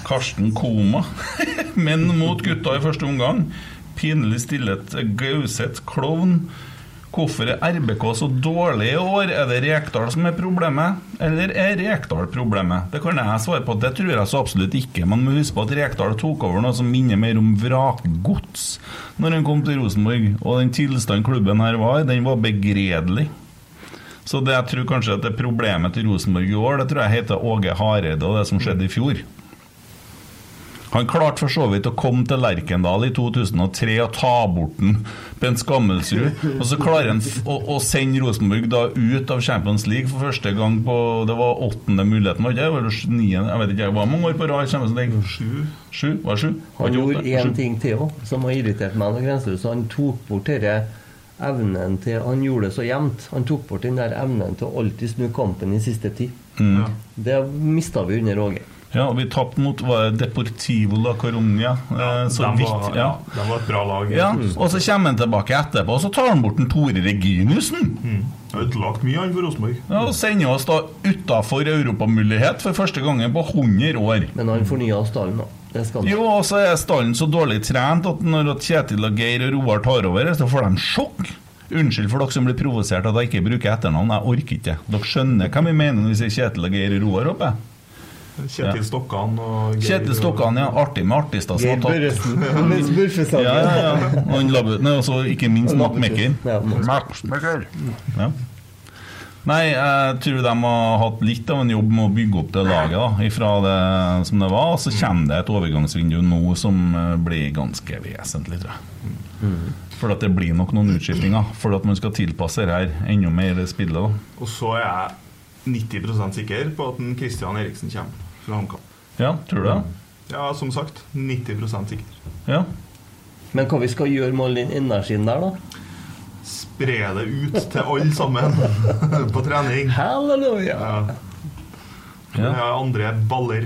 Karsten 0.08 0.54
Koma. 0.56 1.04
Menn 1.86 2.08
mot 2.16 2.40
gutta 2.46 2.78
i 2.78 2.84
første 2.84 3.04
omgang. 3.04 3.50
Pinlig 4.00 4.46
stillhet. 4.46 4.96
Gauseth 5.20 5.84
klovn. 5.90 6.46
Hvorfor 7.12 7.50
er 7.52 7.60
RBK 7.76 8.06
så 8.16 8.30
dårlig 8.32 8.94
i 8.94 9.00
år? 9.02 9.34
Er 9.36 9.50
det 9.50 9.60
Rekdal 9.66 10.08
som 10.14 10.24
er 10.30 10.38
problemet, 10.38 11.02
eller 11.20 11.52
er 11.52 11.76
Rekdal 11.76 12.30
problemet? 12.32 12.88
Det 12.94 13.02
kan 13.04 13.20
jeg 13.20 13.44
svare 13.44 13.66
på. 13.68 13.76
Det 13.84 13.92
tror 13.98 14.14
jeg 14.14 14.32
så 14.32 14.40
absolutt 14.40 14.78
ikke. 14.80 15.04
Man 15.04 15.26
må 15.26 15.36
huske 15.36 15.58
på 15.58 15.68
at 15.68 15.76
Rekdal 15.82 16.16
tok 16.22 16.48
over 16.48 16.64
noe 16.64 16.72
som 16.78 16.88
minner 16.88 17.20
mer 17.20 17.36
om 17.42 17.52
vrakgods 17.60 18.78
når 19.20 19.36
han 19.36 19.52
kom 19.52 19.68
til 19.68 19.84
Rosenborg. 19.84 20.32
Og 20.40 20.64
den 20.64 20.72
tilstanden 20.80 21.28
klubben 21.28 21.60
her 21.60 21.76
var, 21.84 22.08
den 22.08 22.24
var 22.24 22.40
begredelig. 22.40 23.28
Så 24.32 24.40
det 24.46 24.56
jeg 24.56 24.70
tror 24.72 24.90
kanskje 24.94 25.18
at 25.18 25.26
det 25.26 25.36
problemet 25.36 25.92
til 25.98 26.08
Rosenborg 26.08 26.48
i 26.48 26.56
år, 26.56 26.80
det 26.80 26.90
tror 26.92 27.04
jeg 27.04 27.18
heter 27.18 27.46
Åge 27.52 27.76
Hareide 27.76 28.28
og 28.28 28.40
det 28.40 28.48
som 28.48 28.62
skjedde 28.64 28.88
i 28.88 28.92
fjor. 28.92 29.24
Han 30.92 31.08
klarte 31.08 31.40
for 31.40 31.52
så 31.52 31.70
vidt 31.72 31.88
å 31.88 31.94
komme 31.96 32.26
til 32.28 32.42
Lerkendal 32.44 33.06
i 33.08 33.12
2003 33.16 33.94
og 34.04 34.10
ta 34.18 34.32
bort 34.52 34.80
den 34.80 34.98
Bent 35.40 35.62
Skammelsrud. 35.62 36.42
Og 36.58 36.66
så 36.68 36.80
klarer 36.80 37.14
han 37.14 37.22
å, 37.48 37.56
å 37.76 37.78
sende 37.84 38.20
Rosenborg 38.20 38.68
da 38.72 38.82
ut 38.92 39.32
av 39.32 39.44
Champions 39.46 39.88
League 39.88 40.12
for 40.12 40.28
første 40.28 40.52
gang 40.58 40.82
på 40.84 40.96
Det 41.30 41.38
var 41.40 41.64
åttende 41.64 42.04
muligheten, 42.08 42.44
var 42.44 42.58
det 42.58 42.68
ikke? 42.68 43.22
Jeg 43.24 43.62
vet 43.64 43.72
ikke, 43.72 43.86
det 43.86 43.92
var 44.02 44.12
mange 44.12 44.32
år 44.32 44.40
på 44.40 44.50
rad 44.52 44.72
Champions 44.72 44.98
League? 45.00 45.24
Sju. 45.32 45.64
Sju? 45.96 46.10
Var 46.26 46.36
det 46.36 46.44
sju? 46.44 46.52
Han 46.82 47.00
gjorde 47.00 47.24
én 47.24 47.56
ting 47.56 47.80
til 47.80 48.08
òg, 48.08 48.18
som 48.28 48.44
har 48.48 48.60
irritert 48.60 49.00
meg 49.00 49.16
noe 49.16 49.24
grenseløst. 49.24 49.70
Han 49.72 49.88
tok 49.92 50.20
bort 50.28 50.52
denne 50.52 50.82
evnen 51.44 51.98
til 52.04 52.22
Han 52.26 52.44
gjorde 52.46 52.70
det 52.70 52.76
så 52.76 52.86
jevnt. 52.86 53.28
Han 53.32 53.44
tok 53.50 53.68
bort 53.70 53.82
den 53.88 53.98
der 54.00 54.14
evnen 54.18 54.56
til 54.60 54.68
å 54.70 54.82
alltid 54.84 55.16
snu 55.16 55.30
kampen 55.36 55.74
i 55.74 55.80
siste 55.84 56.10
tid. 56.18 56.32
Mm. 56.60 56.86
Det 57.16 57.40
mista 57.52 58.04
vi 58.06 58.20
under 58.20 58.40
Åge. 58.40 58.62
Ja, 58.92 59.06
og 59.08 59.16
vi 59.22 59.24
tapte 59.32 59.62
mot 59.64 59.80
var 59.88 60.10
Deportivo 60.12 60.98
la 61.00 61.14
Coruña. 61.16 61.78
Ja, 61.96 62.08
så 62.30 62.44
de, 62.44 62.58
vidt. 62.60 62.70
var, 62.70 62.92
Ja. 62.96 63.06
ja, 63.24 63.36
de 63.38 63.46
var 63.50 63.62
et 63.62 63.68
bra 63.70 63.84
lag. 63.88 64.12
Ja, 64.12 64.34
og 64.58 64.68
så 64.74 64.82
kommer 64.84 65.14
han 65.14 65.18
tilbake 65.22 65.56
etterpå, 65.56 65.96
og 65.96 66.02
så 66.04 66.12
tar 66.12 66.28
han 66.28 66.42
bort 66.44 66.58
den 66.60 66.68
Tore 66.70 67.00
Reginussen. 67.06 67.94
Mm. 68.04 68.26
Ødelagt 68.52 69.06
mye, 69.08 69.16
han 69.22 69.32
for 69.32 69.48
Rosenborg. 69.48 69.78
Ja, 69.88 70.02
og 70.04 70.12
sender 70.18 70.52
oss 70.52 70.66
da 70.68 70.82
utafor 71.08 71.64
europamulighet 71.72 72.62
for 72.66 72.76
første 72.76 73.00
gangen 73.00 73.32
på 73.32 73.46
100 73.54 73.96
år. 73.96 74.28
Men 74.36 74.52
han 74.52 74.68
fornya 74.68 75.00
stallen, 75.08 75.40
da. 75.40 75.48
Det. 75.72 75.86
Jo, 76.10 76.26
og 76.28 76.44
så 76.44 76.58
er 76.60 76.76
stallen 76.76 77.14
så 77.16 77.28
dårlig 77.32 77.62
trent 77.64 78.08
at 78.10 78.20
når 78.26 78.50
Kjetil 78.60 79.08
og 79.08 79.16
Geir 79.16 79.46
og 79.48 79.54
Roar 79.56 79.80
tar 79.86 80.08
over, 80.10 80.34
så 80.36 80.48
får 80.52 80.68
de 80.68 80.84
sjokk. 80.84 81.32
Unnskyld 81.72 82.10
for 82.12 82.20
dere 82.20 82.36
som 82.36 82.48
blir 82.50 82.58
provosert 82.60 83.06
at 83.08 83.16
jeg 83.16 83.30
ikke 83.30 83.46
bruker 83.46 83.72
etternavn. 83.72 84.12
Jeg 84.12 84.28
orker 84.34 84.58
ikke. 84.58 84.76
Dere 84.92 85.08
skjønner 85.08 85.52
hva 85.54 85.64
vi 85.70 85.72
mener 85.72 86.02
når 86.02 86.12
vi 86.12 86.18
sier 86.20 86.34
Kjetil 86.36 86.68
og 86.68 86.76
Geir 86.76 86.98
og 86.98 87.06
Roar 87.06 87.32
oppe? 87.32 87.54
Kjetil. 88.42 88.84
Stokkan 88.88 89.40
og 89.40 89.78
Geir 89.78 89.88
Kjetil 89.88 90.16
Stokkan, 90.18 90.60
ja. 90.60 90.68
Artig 90.84 91.06
med 91.08 91.18
artister 91.22 91.56
som 91.56 91.64
Geir 91.64 91.78
har 91.78 91.84
tatt 91.86 91.92
Børresen. 91.96 93.40
Ja, 93.40 93.56
ja, 93.56 93.74
ja. 93.80 93.96
Og 94.28 94.98
også 94.98 95.22
ikke 95.32 95.48
minst 95.52 95.80
Matt 95.80 95.96
Mekker. 95.96 96.36
Ja, 96.44 98.32
Nei, 99.50 99.72
jeg 99.72 100.18
tror 100.22 100.44
de 100.46 100.52
har 100.62 101.00
hatt 101.02 101.22
litt 101.26 101.50
av 101.50 101.64
en 101.64 101.72
jobb 101.74 101.88
med 101.90 102.04
å 102.04 102.14
bygge 102.14 102.42
opp 102.44 102.52
det 102.54 102.66
laget 102.68 102.94
da, 102.94 103.08
ifra 103.26 103.54
det 103.64 103.78
som 104.30 104.44
det 104.44 104.50
var. 104.52 104.76
Og 104.76 104.82
så 104.84 104.94
kommer 104.94 105.32
det 105.32 105.40
et 105.42 105.50
overgangsvindu 105.50 106.20
nå 106.22 106.42
som 106.60 106.78
eh, 106.94 107.16
blir 107.26 107.48
ganske 107.56 108.02
vesentlig, 108.04 108.62
tror 108.62 108.76
jeg. 108.76 109.16
For 109.98 110.14
at 110.14 110.22
det 110.22 110.30
blir 110.34 110.54
nok 110.58 110.76
noen 110.78 110.94
utskiftinger. 110.94 111.50
For 111.58 111.74
at 111.78 111.88
man 111.90 111.98
skal 111.98 112.14
tilpasse 112.14 112.68
det 112.70 112.76
her 112.76 112.94
enda 113.10 113.34
mer 113.34 113.58
i 113.62 113.66
spillet. 113.70 113.98
da. 113.98 114.38
Og 114.42 114.50
så 114.50 114.76
er 114.78 114.86
jeg 114.86 115.18
90% 116.06 116.38
sikker 116.38 116.72
på 116.78 116.92
at 116.92 117.02
Kristian 117.02 117.18
Christian 117.22 117.58
Eriksen 117.62 117.94
kommer 117.94 118.30
fra 118.46 118.56
HamKam. 118.62 118.88
Ja, 119.18 119.36
tror 119.50 119.66
du 119.66 119.70
det? 119.70 119.82
Ja, 120.32 120.54
som 120.58 120.72
sagt. 120.74 121.04
90% 121.18 121.90
sikker. 121.96 122.06
Ja. 122.46 122.64
Men 123.52 123.68
hva 123.68 123.82
vi 123.82 123.90
skal 123.92 124.10
gjøre 124.10 124.34
med 124.34 124.46
all 124.46 124.62
den 124.62 124.72
energien 124.86 125.26
der, 125.28 125.42
da? 125.44 125.81
Spre 126.72 126.98
det 127.14 127.24
ut 127.30 127.58
til 127.72 127.82
alle 127.84 128.12
sammen 128.16 128.56
på 129.36 129.42
trening. 129.46 129.90
Halleluja! 129.94 130.78
Ja. 130.80 131.16
Ja. 132.40 132.52
Ja, 132.56 132.68
andre 132.80 133.10
baller. 133.28 133.66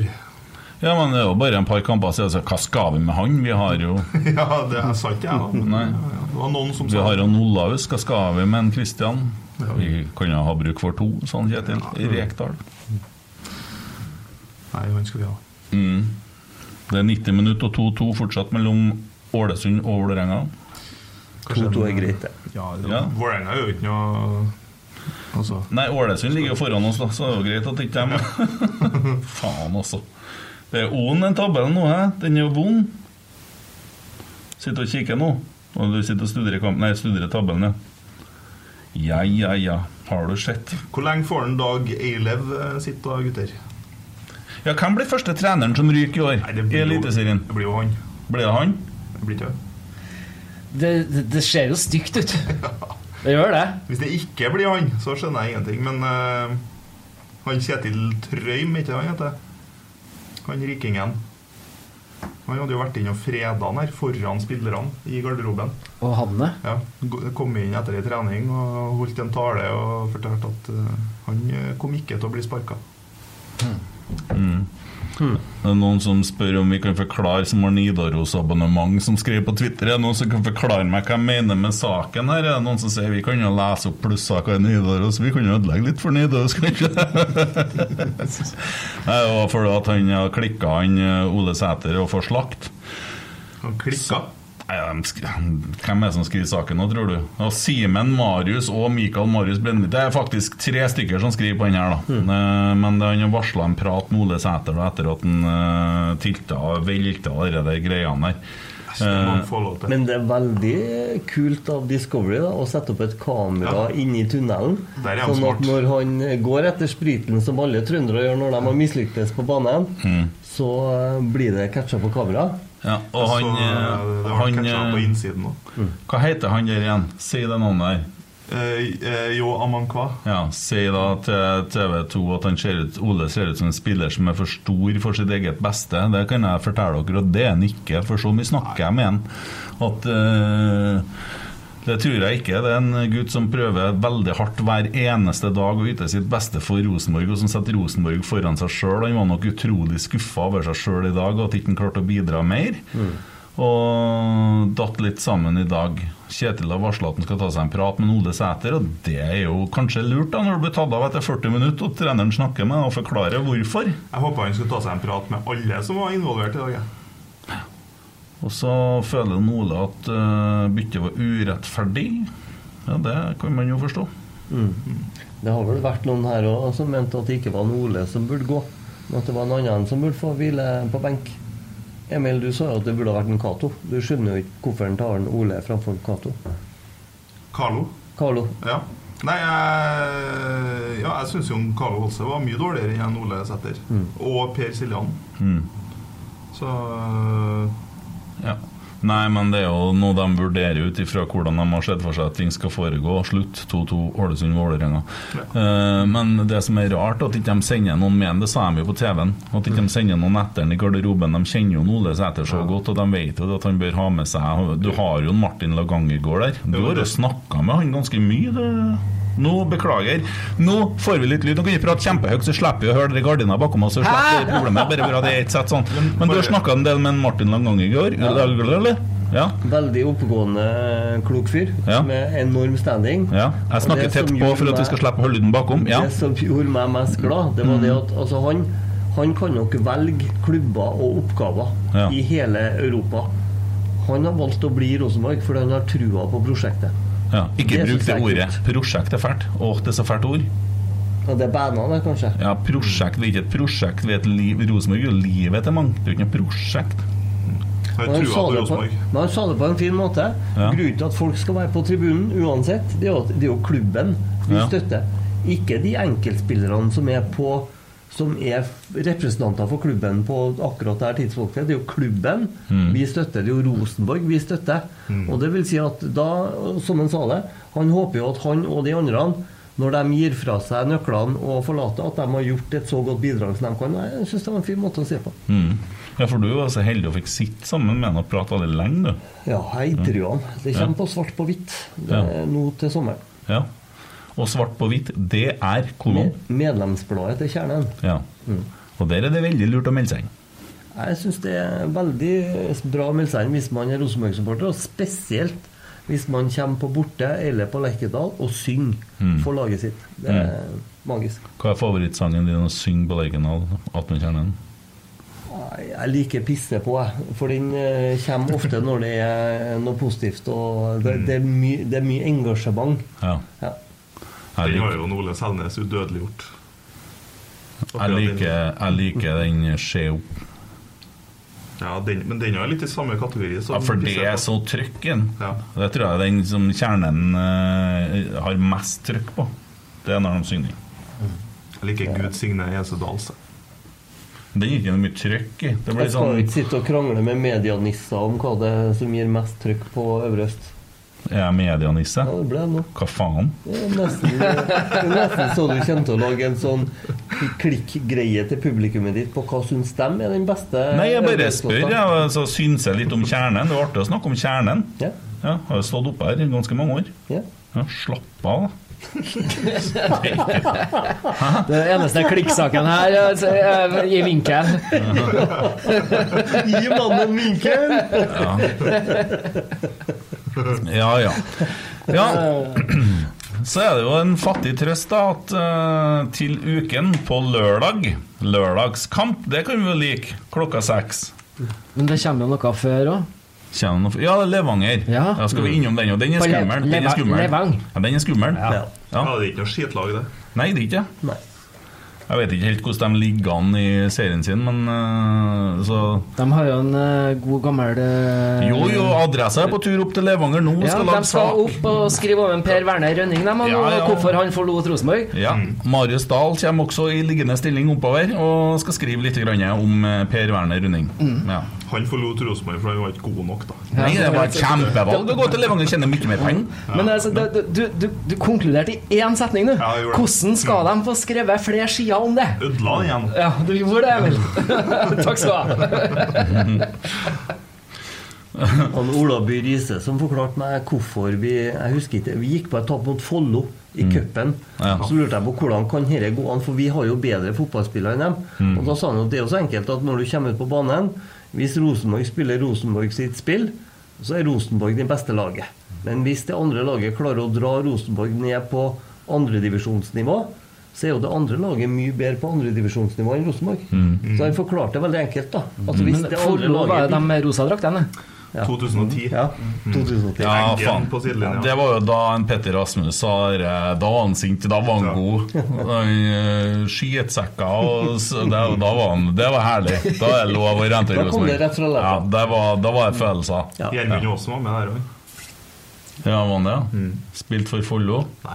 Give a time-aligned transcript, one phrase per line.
[0.82, 3.14] ja, men det er jo bare en par kamper siden, så hva skal vi med
[3.16, 3.36] han?
[3.46, 3.94] Vi har jo
[4.40, 5.50] Ja, det er sant, jeg da.
[5.54, 6.14] Ja, ja.
[6.32, 9.22] Det var noen som Vi sa har jo Olaus, hva skal vi med en Kristian?
[9.78, 11.80] Vi kan jo ha bruk for to, sånn Kjetil.
[12.02, 12.58] I Rekdal.
[14.74, 15.36] Nei, han skal vi ha.
[15.72, 16.02] Mm.
[16.90, 18.82] Det er 90 minutter og 2-2 fortsatt mellom
[19.36, 20.42] Ålesund og Vålerenga.
[21.46, 22.32] 2-2 er greit, det.
[22.56, 23.02] Ja, det Ja.
[23.14, 24.46] Vålerenga er jo ikke noe
[25.36, 28.06] Altså Nei, Ålesund ligger jo foran oss, da, så det er jo greit at ikke
[28.08, 30.00] de Faen, altså.
[30.72, 32.00] Det er O-en den tabellen nå, hæ?
[32.22, 32.88] Den er jo vond.
[34.58, 35.30] Sitter og kikker nå.
[35.76, 37.74] Og du sitter og studerer kamp Nei, studerer tabellen, ja.
[38.96, 39.78] Ja, ja, ja.
[40.08, 40.72] Har du sett?
[40.96, 42.48] Hvor lenge får en Dag Eilev
[42.80, 43.52] sitt sitte da, gutter?
[44.66, 47.44] Ja, hvem blir første treneren som ryker i år Nei, det i Eliteserien?
[47.46, 47.92] Det blir jo han.
[48.32, 48.72] Blir det han?
[49.20, 49.52] Det blir ikke
[50.82, 50.94] det.
[51.34, 52.36] Det, ser jo stygt ut.
[53.26, 53.66] Det gjør det.
[53.90, 55.82] Hvis det ikke blir han, så skjønner jeg ingenting.
[55.86, 56.56] Men uh,
[57.48, 59.40] han Kjetil Trøim, ikke han heter?
[60.46, 61.16] Han rikingen.
[62.46, 65.72] Han hadde jo vært inn og freda han her foran spillerne i garderoben.
[66.06, 66.52] Og han det.
[66.66, 66.76] Ja,
[67.38, 71.72] Kom inn etter ei trening og holdt en tale og fortalte at uh, han eh,
[71.82, 72.78] kom ikke til å bli sparka.
[73.66, 74.60] Mm.
[75.16, 79.56] Det er noen som spør om vi kan forklare som har Nidaros-abonnement, som skriver på
[79.56, 79.88] Twitter.
[79.88, 82.44] Er det noen som kan forklare meg hva jeg mener med saken her?
[82.44, 85.22] Er det noen som sier vi kan jo lese opp plussaker i Nidaros?
[85.24, 86.92] Vi kan jo ødelegge litt for Nidaros, kanskje?
[86.92, 87.06] det?
[89.08, 92.72] Var fordi at han klikka han eh, Ole Sæter og får slakt.
[93.64, 94.26] Han klikka.
[94.68, 97.16] Hvem er det som skriver saken nå, tror du?
[97.38, 99.92] Ja, Simen Marius og Mikael Marius Brennevik.
[99.94, 102.00] Det er faktisk tre stykker som skriver på den her, da.
[102.10, 102.80] Mm.
[102.82, 106.58] Men det- han har varsla en prat med Ole Sæter etter at han uh, tilta
[106.58, 108.36] og velta alle de greiene der.
[108.96, 109.88] Eh.
[109.92, 113.94] Men det er veldig kult av Discovery da, å sette opp et kamera Ja.
[113.94, 114.78] inni tunnelen.
[115.04, 119.32] Sånn at når han går etter spriten, som alle trøndere gjør når de har mislyktes
[119.36, 120.30] på banen, Mm.
[120.48, 120.70] så
[121.18, 122.58] eh, blir det catcha på kamera.
[122.86, 125.72] Ja, og han, så, eh, eh, det var han catcha på eh, innsiden òg.
[126.12, 127.08] Hva heter han der igjen?
[127.18, 128.04] Si det navnet der.
[128.52, 130.10] Eh, eh, jo Amankwa.
[130.26, 133.74] Ja, Si da til TV 2 at han ser ut, Ole ser ut som en
[133.74, 136.04] spiller som er for stor for sitt eget beste.
[136.14, 138.04] Det kan jeg fortelle dere, og det er han ikke.
[138.06, 139.20] For så mye snakker jeg med han.
[139.90, 141.18] At eh,
[141.86, 142.64] Det tror jeg ikke.
[142.66, 146.62] Det er en gutt som prøver veldig hardt hver eneste dag å yte sitt beste
[146.64, 149.06] for Rosenborg, og som setter Rosenborg foran seg sjøl.
[149.06, 152.02] Han var nok utrolig skuffa over seg sjøl i dag, og at ikke han klarte
[152.02, 152.82] å bidra mer.
[153.56, 156.02] Og datt litt sammen i dag.
[156.26, 159.20] Kjetil har varsla at han skal ta seg en prat med Ole Sæter, og det
[159.22, 162.34] er jo kanskje lurt da når du blir tatt av etter 40 minutter, og treneren
[162.36, 163.94] snakker med deg og forklarer hvorfor.
[163.94, 166.80] Jeg håper han skal ta seg en prat med alle som var involvert i dag.
[166.80, 167.05] jeg.
[168.44, 168.72] Og så
[169.08, 172.10] føler Ole at uh, byttet var urettferdig.
[172.86, 174.06] Ja, det kan man jo forstå.
[175.42, 178.04] Det har vel vært noen her òg som mente at det ikke var en Ole
[178.10, 178.60] som burde gå,
[179.08, 181.32] men at det var en annen som burde få hvile på benk.
[182.14, 183.72] Emil, du sa jo at det burde ha vært en Cato.
[183.90, 186.36] Du skjønner jo ikke hvorfor han tar en Ole framfor Cato.
[187.56, 187.88] Carlo.
[188.20, 188.46] Carlo.
[188.68, 188.84] Ja.
[189.26, 193.80] Nei, jeg, ja, jeg syns jo Carlo Holse var mye dårligere enn Ole Sæter.
[194.20, 195.10] Og Per Siljan.
[195.40, 195.64] Mm.
[196.56, 197.72] Så øh,
[198.44, 198.58] Ja.
[199.06, 202.16] Nei, men det er jo noe de vurderer ut ifra hvordan de har sett for
[202.16, 203.20] seg at ting skal foregå.
[203.28, 205.02] Slutt 2-2 Ålesund-Vålerenga.
[205.36, 208.82] Eh, men det som er rart, at ikke de sender noen med det sa de
[208.82, 209.36] jo på TV-en.
[209.52, 211.38] At ikke de sender noen etter ham i garderoben.
[211.38, 214.08] De kjenner jo Ole Sæter så godt, og de vet jo at han bør ha
[214.16, 216.64] med seg Du har jo en Martin Lagangergård der.
[216.66, 218.56] Du har jo snakka med han ganske mye.
[218.56, 218.70] Det
[219.38, 220.22] nå, beklager.
[220.60, 221.58] Nå får vi litt lyd.
[221.58, 223.94] Nå kan vi prate kjempehøyt, så slipper vi å høre de gardina bakom oss.
[223.98, 224.90] Så slipper vi problemet.
[224.90, 225.86] Bare bra det er ett sett sånn.
[226.20, 228.16] Men du har snakka en del med Martin Langang i går.
[229.34, 229.50] Ja.
[229.68, 230.66] Veldig oppegående,
[231.26, 232.02] klok fyr Ja.
[232.04, 233.28] med enorm standing.
[233.34, 233.52] ja.
[233.72, 235.88] Jeg snakker tett på for at vi skal slippe å holde lyden bakom.
[235.88, 236.02] Ja.
[236.06, 238.66] Det som gjorde meg mest glad, det var det at altså, han,
[239.18, 242.08] han kan nok velge klubber og oppgaver Ja.
[242.10, 243.26] i hele Europa.
[244.08, 246.92] Han har valgt å bli i Rosenborg fordi han har trua på prosjektet.
[247.36, 247.44] Ja.
[247.60, 248.60] Ikke Det bruk det er ordet.
[248.68, 249.46] Prosjekt er fælt.
[249.60, 250.46] Åh, det er så fælt ord.
[251.26, 252.30] Og det er bæna, det, kanskje.
[252.40, 253.18] Ja, prosjekt.
[253.20, 254.06] Vi er ikke et prosjekt.
[254.06, 254.62] vi er et liv.
[254.70, 255.96] Rosenborg er jo livet til mange.
[255.98, 257.06] Det er jo ikke noe prosjekt.
[257.98, 260.26] Men han, på men han sa det på en fin måte.
[260.58, 260.70] Ja.
[260.76, 263.60] Grunnen til at folk skal være på tribunen uansett, det er jo, det er jo
[263.64, 264.16] klubben
[264.50, 264.66] vi Ja.
[264.68, 265.06] støtter.
[265.48, 267.68] Ikke de enkeltspillerne som er på
[268.16, 268.64] som er
[268.96, 271.68] representanter for klubben på akkurat det her tidspunktet.
[271.68, 272.94] Det er jo klubben Mm.
[272.94, 273.44] vi støtter.
[273.44, 274.82] Det er jo Rosenborg vi støtter.
[275.10, 275.30] Mm.
[275.30, 276.30] Og det vil si at da,
[276.80, 277.42] som han sa det,
[277.76, 279.34] han håper jo at han og de andre
[279.78, 283.20] når de gir fra seg nøklene og forlater, at de har gjort et så godt
[283.20, 283.94] bidrag som de kan.
[284.00, 285.34] Jeg syns det var en fin måte å se på.
[285.52, 285.74] Mm.
[286.18, 288.78] Ja, for du var så heldig og fikk sitte sammen med han og prate veldig
[288.80, 289.52] lenge, du.
[289.52, 290.40] Ja, jeg intervjua han.
[290.64, 291.76] Det kommer på svart på hvitt
[292.08, 292.22] Ja.
[292.24, 293.20] er nå til sommeren.
[293.50, 293.66] Ja.
[294.36, 296.34] Og svart på hvitt, det er kolon.
[296.48, 297.86] Med, medlemsbladet til Kjernen.
[298.04, 298.18] Ja.
[299.00, 300.34] Og der er det veldig lurt å melde seg inn.
[300.96, 302.34] Jeg syns det er veldig
[302.92, 305.72] bra å melde seg inn hvis man er Rosenborg-supporter, og spesielt
[306.06, 309.40] hvis man kommer på borte eller på Lerkendal og synger Mm.
[309.42, 310.02] for laget sitt.
[310.22, 310.66] Det er
[311.08, 311.42] magisk.
[311.62, 313.64] Hva er favorittsangen din å synge på Lerkendal?
[313.96, 314.54] Atmen Kjernen?
[315.80, 317.26] Jeg liker pisse på, jeg.
[317.40, 320.48] For den eh, kommer ofte når det er noe positivt.
[320.52, 323.00] Og det, det, er, my, det er mye engasjement.
[323.24, 323.38] Ja.
[323.64, 323.72] Ja.
[324.56, 326.46] Den har jo Ole Selnes udødeliggjort.
[327.94, 330.44] jeg liker, jeg liker den skje opp.
[331.82, 333.60] Ja, den, men den er litt i samme kategori.
[333.62, 335.26] som Ja, for det er er trykk så den.
[335.42, 335.56] Ja.
[335.76, 339.48] Det tror jeg den som kjernen uh, har mest trykk på.
[340.06, 340.78] Det er når de synger.
[341.76, 343.02] Jeg liker Gud signe Esedal.
[343.04, 343.32] Dahls.
[344.56, 345.74] Den er ikke noe mye trykk i.
[345.76, 348.94] Det blir Jeg skal sånn ikke sitte og krangle med medianisser om hva det er
[348.96, 350.72] som gir mest trykk på Øvre Øst.
[351.32, 352.22] Er jeg medianisse?
[352.22, 352.82] Ja, det ble jeg nå.
[353.00, 353.48] Hva faen?
[353.64, 356.84] Det er nesten, er nesten så du kommer til å lage en sånn
[357.62, 361.90] klikk-greie til publikummet ditt på hva syns de er den beste Nei, jeg bare spør.
[361.90, 363.66] Jeg så syns jeg litt om kjernen.
[363.66, 364.86] Det er artig å snakke om kjernen.
[365.02, 365.10] Ja.
[365.42, 367.06] Ja, har jo stått oppe her i ganske mange år.
[367.30, 367.42] Ja.
[367.76, 368.72] Ja, slapp av, da.
[371.68, 374.66] Det eneste klikksaken her altså, er i vinkel.
[376.72, 377.92] Gi mannen vinkel!
[378.24, 378.58] Ja,
[381.02, 381.10] ja.
[381.22, 382.28] ja.
[383.66, 388.12] Så er det jo en fattig trøst da at uh, til uken på lørdag
[388.46, 390.36] Lørdagskamp, det kan vi jo like.
[390.54, 391.30] Klokka seks.
[391.96, 393.32] Men det kommer jo noe før òg.
[393.76, 395.04] Ja, det er Levanger.
[395.12, 395.26] Ja.
[395.52, 396.86] skal vi innom den, og den er skummel.
[396.92, 397.42] Den er skummel.
[397.42, 398.60] Ja, den er skummel.
[398.60, 398.72] Ja.
[398.78, 398.86] Ja.
[399.12, 400.24] Ja, det er ikke noe skitlag, det.
[400.56, 401.38] Nei, det er ikke det.
[402.26, 406.00] Jeg vet ikke helt hvordan de ligger an i serien sin, men uh, så
[406.38, 410.16] De har jo en uh, god gammel uh, Jo, jo, adressa er på tur opp
[410.16, 410.74] til Levanger nå.
[410.82, 411.62] Ja, skal de skal sak.
[411.68, 414.02] opp og skrive over en Per Werner Rønning, dem, Ja, ja.
[414.10, 415.38] hvorfor han forlot Rosenborg.
[415.38, 415.54] Ja,
[415.86, 420.54] Marius Dahl kommer også i liggende stilling oppover og skal skrive litt grann om Per
[420.56, 421.12] Werner Runding.
[421.46, 421.62] Ja.
[421.92, 423.76] Han forlot Rosenborg for han var ikke god nok, da.
[424.00, 426.64] Nei, det var kjempevalg Du går til Levanger, tjene mye mer penger.
[426.96, 429.76] Men altså, du, du, du, du konkluderte i én setning, du.
[429.78, 429.92] Ja.
[430.16, 432.48] Hvordan skal de få skrevet flere sider om det?
[432.66, 433.30] Ødela igjen.
[433.38, 434.42] Ja, du gjorde det, Emil.
[435.26, 437.56] Takk skal du ha.
[438.96, 442.80] Han Ola By Riise som forklarte meg hvorfor vi Jeg husker ikke, vi gikk på
[442.80, 444.54] et tap mot Follo i cupen.
[444.80, 444.98] Ja.
[445.08, 448.18] Så lurte jeg på hvordan kan dette gå an, for vi har jo bedre fotballspillere
[448.18, 448.74] enn dem.
[448.80, 450.60] Og da sa han jo det er jo så enkelt at når du kommer ut
[450.60, 451.14] på banen
[451.56, 453.70] Hvis Rosenborg spiller Rosenborg sitt spill,
[454.22, 455.72] så er Rosenborg det beste laget.
[456.06, 458.90] Men hvis det andre laget klarer å dra Rosenborg ned på
[459.32, 460.38] andredivisjonsnivå,
[460.96, 463.82] så er jo det andre laget mye bedre på andredivisjonsnivå enn Rosenborg.
[464.38, 465.64] Så han forklarte det veldig enkelt, da.
[465.88, 468.06] Altså, hvis Men det andre Follo var jo laget de med rosa draktene.
[468.64, 469.30] 2010.
[469.32, 469.50] Ja,
[469.84, 470.44] 2010.
[470.44, 471.08] Ja, faen.
[471.12, 471.62] på sidelinja.
[471.62, 475.02] Det var jo da en Petter Rasmus sa det, Da var han sint, da var
[475.02, 475.56] han god.
[475.90, 480.00] Han uh, Skitsekka og det, Da var han Det var herlig.
[480.20, 482.96] Da er det lov å rente Da kom det rett fra Ja, det var, da
[482.96, 483.76] var det følelser.
[483.82, 483.92] Ja.
[483.94, 485.04] Gjermund Aasen var med der òg.
[486.24, 486.70] Ja, var det?
[486.70, 487.10] ja?
[487.34, 488.22] Spilt for Follo?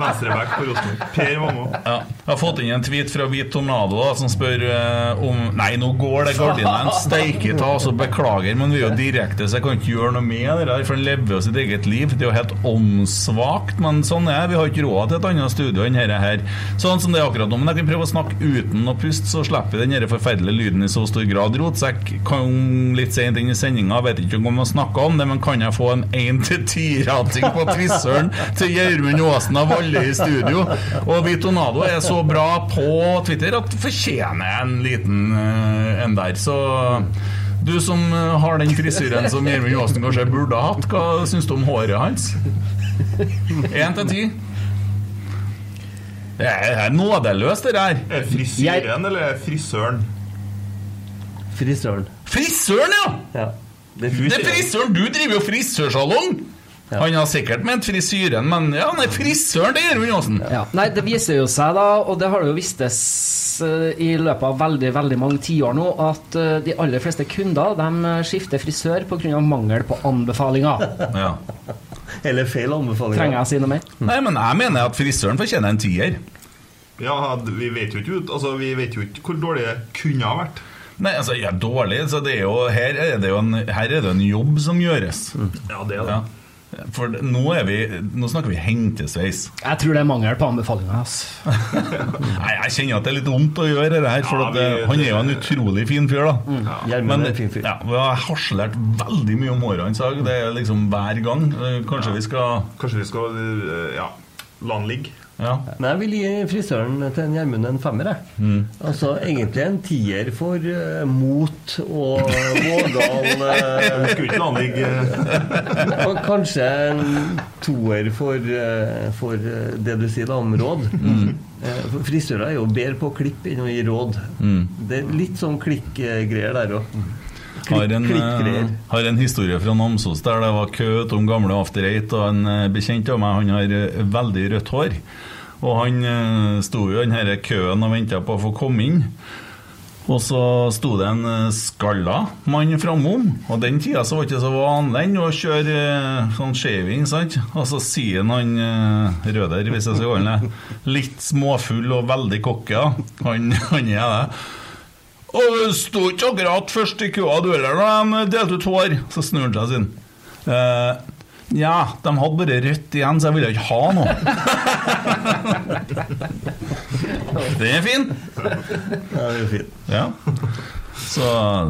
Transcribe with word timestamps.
Venstreback 0.00 0.48
for 0.56 0.66
Rosenborg. 0.66 1.04
Per 1.14 1.36
Vammo. 1.40 1.66
Ja. 1.84 1.94
Jeg 2.02 2.26
har 2.32 2.40
fått 2.40 2.60
inn 2.62 2.72
en 2.74 2.84
tweet 2.84 3.12
fra 3.12 3.26
Hvit 3.30 3.52
Tornado 3.54 4.00
da, 4.00 4.10
som 4.18 4.30
spør 4.30 4.64
eh, 4.66 5.22
om 5.26 5.38
Nei, 5.56 5.70
nå 5.80 5.92
går 6.00 6.30
det 6.30 6.34
gardinene 6.38 6.92
steike 7.00 7.54
ta, 7.58 7.70
altså 7.76 7.92
beklager, 7.96 8.56
men 8.58 8.74
vi 8.74 8.80
er 8.80 8.88
jo 8.88 8.98
direkte, 8.98 9.46
så 9.46 9.58
jeg 9.58 9.64
kan 9.66 9.78
ikke 9.78 9.92
gjøre 9.94 10.12
noe 10.16 10.26
med 10.26 10.50
det 10.60 10.66
der, 10.70 10.84
for 10.88 10.98
han 10.98 11.06
lever 11.06 11.36
jo 11.36 11.40
sitt 11.46 11.58
eget 11.62 11.88
liv. 11.90 12.12
Det 12.14 12.26
er 12.26 12.30
jo 12.30 12.36
helt 12.36 12.54
åndssvakt, 12.66 13.80
men 13.82 14.02
sånn 14.06 14.28
er 14.30 14.44
det. 14.44 14.52
Vi 14.54 14.60
har 14.60 14.72
ikke 14.72 14.86
råd 14.86 15.12
til 15.12 15.20
et 15.20 15.28
annet 15.30 15.54
studio 15.54 15.86
enn 15.86 15.98
dette 15.98 16.20
her. 16.22 16.44
Sånn 16.80 17.02
som 17.02 17.14
det 17.14 17.22
er 17.22 17.28
akkurat 17.28 17.50
nå. 17.50 17.60
Men 17.60 17.72
jeg 17.72 17.82
kan 17.82 17.90
prøve 17.92 18.06
å 18.08 18.12
snakke 18.12 18.38
uten 18.40 18.90
å 18.90 18.96
puste, 18.98 19.28
så 19.30 19.44
slipper 19.46 19.82
vi 19.82 19.88
den 19.90 20.08
forferdelige 20.10 20.56
lyden 20.58 20.86
i 20.86 20.90
så 20.90 21.06
stor 21.08 21.26
grad. 21.30 21.58
Rotsekk 21.60 22.14
kom 22.28 22.94
litt 22.98 23.14
sent 23.16 23.38
inn 23.40 23.52
i 23.52 23.58
sendinga, 23.58 24.00
vet 24.04 24.22
ikke 24.24 24.40
om 24.40 24.62
jeg 24.62 24.72
snakker 24.74 25.10
om 25.10 25.20
det, 25.20 25.28
men 25.30 25.42
kan 25.42 25.62
jeg 25.62 25.76
få 25.76 25.92
en 25.94 25.99
1-10-rating 26.10 27.46
på 27.54 27.64
Twisseren 27.70 28.30
til 28.58 28.72
Gjermund 28.76 29.22
Aasen 29.26 29.58
av 29.60 29.72
alle 29.76 30.04
i 30.08 30.14
studio? 30.16 30.64
Og 31.06 31.24
Vitonado 31.26 31.84
er 31.86 32.00
så 32.04 32.20
bra 32.26 32.64
på 32.70 32.86
Twitter 33.28 33.56
at 33.60 33.74
fortjener 33.82 34.60
en 34.62 34.78
liten 34.84 35.30
eh, 35.36 36.04
en 36.04 36.16
der. 36.18 36.36
Så 36.40 36.56
du 37.66 37.76
som 37.82 38.00
eh, 38.12 38.36
har 38.42 38.60
den 38.62 38.74
frisyren 38.76 39.30
som 39.32 39.48
Gjermund 39.48 39.80
Aasen 39.82 40.04
kanskje 40.04 40.28
burde 40.30 40.60
hatt, 40.60 40.86
hva 40.90 41.24
syns 41.30 41.48
du 41.48 41.56
om 41.58 41.66
håret 41.68 41.98
hans? 42.00 42.30
Én 43.72 43.96
til 43.98 44.08
ti? 44.10 44.28
Det 46.40 46.48
er 46.48 46.78
det 46.86 46.92
nådeløst, 46.96 47.66
det 47.68 47.74
der. 47.76 47.98
Er 48.08 48.22
det 48.22 48.28
frisyren 48.32 49.04
eller 49.04 49.34
frisøren? 49.44 50.00
Frisøren. 51.58 52.06
Frisøren, 52.24 52.94
ja! 52.96 53.10
Ja. 53.36 53.48
Det 54.00 54.08
er 54.08 54.16
Det 54.32 54.40
er 54.40 54.48
frisøren! 54.48 54.96
Du 54.96 55.04
driver 55.12 55.38
jo 55.38 55.44
frisørsalong! 55.44 56.40
Han 56.90 57.14
har 57.14 57.26
sikkert 57.30 57.62
ment 57.62 57.86
frisyren, 57.86 58.48
men 58.50 58.72
ja, 58.74 58.88
nei, 58.98 59.06
frisøren, 59.14 59.74
det 59.76 59.84
gjør 59.84 59.92
Gjermund 59.92 60.14
Aasen. 60.16 60.38
Ja. 60.50 60.62
Nei, 60.74 60.88
det 60.94 61.04
viser 61.06 61.38
jo 61.38 61.44
seg 61.50 61.76
da, 61.76 61.84
og 62.02 62.18
det 62.18 62.30
har 62.32 62.42
det 62.42 62.50
jo 62.50 62.56
vistes 62.56 62.96
eh, 63.62 63.92
i 64.02 64.08
løpet 64.18 64.46
av 64.48 64.58
veldig 64.58 64.90
veldig 64.96 65.18
mange 65.20 65.38
tiår 65.46 65.76
nå, 65.78 65.86
at 66.08 66.38
eh, 66.40 66.56
de 66.66 66.74
aller 66.82 67.02
fleste 67.04 67.28
kunder 67.30 67.76
de 67.78 67.86
eh, 68.10 68.24
skifter 68.26 68.62
frisør 68.62 69.06
pga. 69.12 69.38
mangel 69.38 69.86
på 69.86 70.00
anbefalinger. 70.10 70.86
Ja. 71.20 71.30
Eller 72.26 72.50
feil 72.50 72.74
anbefalinger. 72.74 73.22
Trenger 73.22 73.38
jeg 73.38 73.46
å 73.46 73.50
si 73.52 73.62
noe 73.62 73.72
mer? 73.76 73.86
Nei, 74.02 74.18
men 74.26 74.40
jeg 74.40 74.58
mener 74.64 74.90
at 74.90 74.98
frisøren 74.98 75.38
fortjener 75.38 75.70
en 75.70 75.80
tier. 75.80 76.18
Ja, 77.00 77.36
vi 77.46 77.70
vet 77.72 77.94
jo 77.94 78.02
ikke, 78.02 78.24
altså, 78.26 78.56
vi 78.58 78.74
vet 78.76 78.98
jo 78.98 79.06
ikke 79.06 79.22
hvor 79.30 79.38
dårlig 79.46 79.62
det 79.68 79.76
kunne 79.96 80.26
ha 80.26 80.42
vært. 80.42 80.58
Nei, 81.00 81.14
altså, 81.16 81.32
jeg 81.38 81.48
er 81.48 81.56
dårlig, 81.62 82.02
så 82.12 82.20
det 82.24 82.34
er 82.38 82.44
jo, 82.44 82.56
her 82.72 82.98
er 83.00 83.16
det 83.22 83.30
jo 83.32 83.38
en, 83.40 83.54
her 83.64 83.88
er 83.96 84.04
det 84.04 84.10
en 84.12 84.20
jobb 84.24 84.58
som 84.60 84.80
gjøres. 84.82 85.30
Ja, 85.70 85.80
det 85.88 85.96
er 86.00 86.04
det. 86.04 86.18
Ja. 86.18 86.20
For 86.94 87.10
nå, 87.10 87.40
er 87.58 87.64
vi, 87.66 87.76
nå 88.14 88.28
snakker 88.30 88.52
vi 88.52 88.58
hentesveis. 88.62 89.40
Jeg 89.58 89.78
tror 89.82 89.96
det 89.96 90.02
er 90.04 90.06
mangel 90.06 90.36
på 90.38 90.46
anbefalinger. 90.52 91.00
altså. 91.00 91.26
Nei, 92.44 92.52
jeg 92.60 92.74
kjenner 92.76 93.00
at 93.00 93.08
det 93.08 93.10
er 93.10 93.16
litt 93.16 93.30
vondt 93.32 93.58
å 93.58 93.66
gjøre 93.66 93.88
det 93.96 94.12
her, 94.12 94.22
for 94.28 94.44
Ja, 94.44 94.50
at, 94.52 94.54
det, 94.54 94.66
han 94.86 95.02
er 95.02 95.08
jo 95.10 95.18
en 95.18 95.32
utrolig 95.34 95.86
fin 95.90 96.06
fyr, 96.12 96.28
da. 96.28 96.60
ja. 96.92 97.00
Men 97.02 97.26
er 97.26 97.34
fin 97.34 97.50
fyr. 97.50 97.66
ja, 97.66 97.74
vi 97.82 97.96
har 97.98 98.22
harselert 98.28 98.76
veldig 99.02 99.38
mye 99.42 99.54
om 99.56 99.66
håret 99.66 99.82
hans. 99.88 100.02
Det 100.22 100.36
er 100.44 100.54
liksom 100.54 100.86
hver 100.94 101.22
gang. 101.26 101.48
Eh, 101.58 101.80
Kanskje 101.90 102.14
vi 102.14 102.22
skal 102.28 102.62
Kanskje 102.78 103.02
vi 103.02 103.08
skal 103.10 103.40
øh, 103.42 103.90
ja, 103.98 104.06
la 104.62 104.78
han 104.78 104.86
ligge. 104.90 105.10
Ja. 105.40 105.54
Men 105.78 105.86
jeg 105.88 106.00
vil 106.02 106.16
gi 106.18 106.30
frisøren 106.50 106.98
til 107.14 107.24
en 107.24 107.36
Gjermund 107.38 107.68
en 107.68 107.80
femmer. 107.82 108.10
Jeg. 108.10 108.62
Altså 108.84 109.14
egentlig 109.18 109.64
en 109.64 109.78
tier 109.84 110.30
for 110.36 110.60
uh, 110.60 111.04
mot 111.08 111.76
og 111.86 112.32
vågal 112.60 113.28
ligge. 114.60 114.90
Og 116.08 116.20
kanskje 116.26 116.66
en 116.90 117.04
toer 117.64 118.10
for, 118.16 118.36
uh, 118.36 119.08
for 119.16 119.40
det 119.40 119.96
du 120.00 120.08
sier 120.10 120.28
da 120.30 120.40
om 120.40 120.52
råd. 120.60 120.86
Mm. 121.00 121.30
For 121.60 122.04
frisører 122.08 122.46
er 122.50 122.54
jo 122.56 122.68
bedre 122.68 122.96
på 123.00 123.10
å 123.10 123.16
klippe 123.16 123.50
enn 123.52 123.64
å 123.64 123.68
gi 123.68 123.82
råd. 123.84 124.20
Det 124.88 125.02
er 125.02 125.10
litt 125.16 125.40
sånn 125.40 125.58
klikkgreier 125.60 126.56
der 126.56 126.78
òg. 126.78 127.00
Har 127.68 127.92
en, 127.92 128.04
eh, 128.10 128.70
har 128.88 129.04
en 129.04 129.18
historie 129.18 129.58
fra 129.60 129.74
Namsos 129.74 130.22
der 130.22 130.40
det 130.40 130.54
var 130.54 130.72
kø 130.74 130.88
utom 131.04 131.26
gamle 131.28 131.54
After 131.54 131.84
Eight, 131.84 132.12
og 132.12 132.30
en 132.30 132.46
eh, 132.46 132.70
bekjent 132.72 133.10
av 133.12 133.20
meg 133.20 133.36
han 133.40 133.52
har 133.54 133.76
eh, 133.76 134.00
veldig 134.16 134.46
rødt 134.54 134.72
hår. 134.74 134.96
Og 135.60 135.76
han 135.76 136.62
sto 136.64 136.86
jo 136.88 137.02
i 137.02 137.04
den 137.04 137.12
her 137.12 137.34
køen 137.44 137.82
og 137.84 137.92
venta 137.92 138.22
på 138.24 138.32
å 138.32 138.40
få 138.46 138.50
komme 138.56 138.80
inn. 138.80 139.02
Og 140.08 140.16
så 140.24 140.40
sto 140.72 140.94
det 140.96 141.04
en 141.04 141.50
skalla 141.52 142.22
mann 142.48 142.72
framom, 142.80 143.26
og 143.52 143.60
den 143.60 143.76
tida 143.78 144.00
så 144.08 144.16
var 144.16 144.24
det 144.24 144.32
ikke 144.32 144.40
så 144.46 144.52
vanlig 144.54 145.20
å 145.20 145.28
kjøre 145.36 145.82
sånn 146.38 146.56
shaving, 146.56 147.04
sant? 147.06 147.36
Og 147.52 147.68
så 147.68 147.82
sier 147.84 148.24
han 148.24 148.56
Røder, 149.20 149.68
hvis 149.68 149.90
jeg 149.90 150.00
skal 150.00 150.16
kalle 150.16 150.38
han 150.38 150.48
det, 150.48 150.64
litt 150.96 151.20
småfull 151.20 151.92
og 151.92 152.08
veldig 152.08 152.40
cocky. 152.48 152.80
Han, 153.28 153.52
han 153.74 153.92
er 153.92 154.16
det. 154.16 154.40
Og 155.30 155.56
det 155.60 155.70
sto 155.78 156.08
ikke 156.10 156.32
akkurat 156.32 156.72
først 156.74 157.02
i 157.06 157.10
køa 157.14 157.38
du 157.44 157.52
heller 157.52 157.78
da 157.78 157.90
de 158.02 158.24
delte 158.34 158.58
ut 158.58 158.66
hår. 158.66 158.98
Så 159.14 159.22
snur 159.24 159.46
han 159.46 159.54
seg 159.54 159.72
sin. 159.74 159.86
Eh, 160.50 160.92
ja, 161.60 161.74
de 162.02 162.12
hadde 162.14 162.38
bare 162.38 162.58
rødt 162.62 162.94
igjen, 162.94 163.20
så 163.20 163.30
jeg 163.30 163.36
ville 163.36 163.50
ikke 163.50 163.68
ha 163.70 163.80
noe. 163.96 164.12
Den 167.58 167.66
er 167.66 167.82
fin. 167.82 168.04
Ja, 168.38 168.52
det 169.14 169.24
er 169.24 169.40
jo 169.40 169.48
fint. 169.50 169.80
Ja. 169.90 170.04
Så 171.00 171.26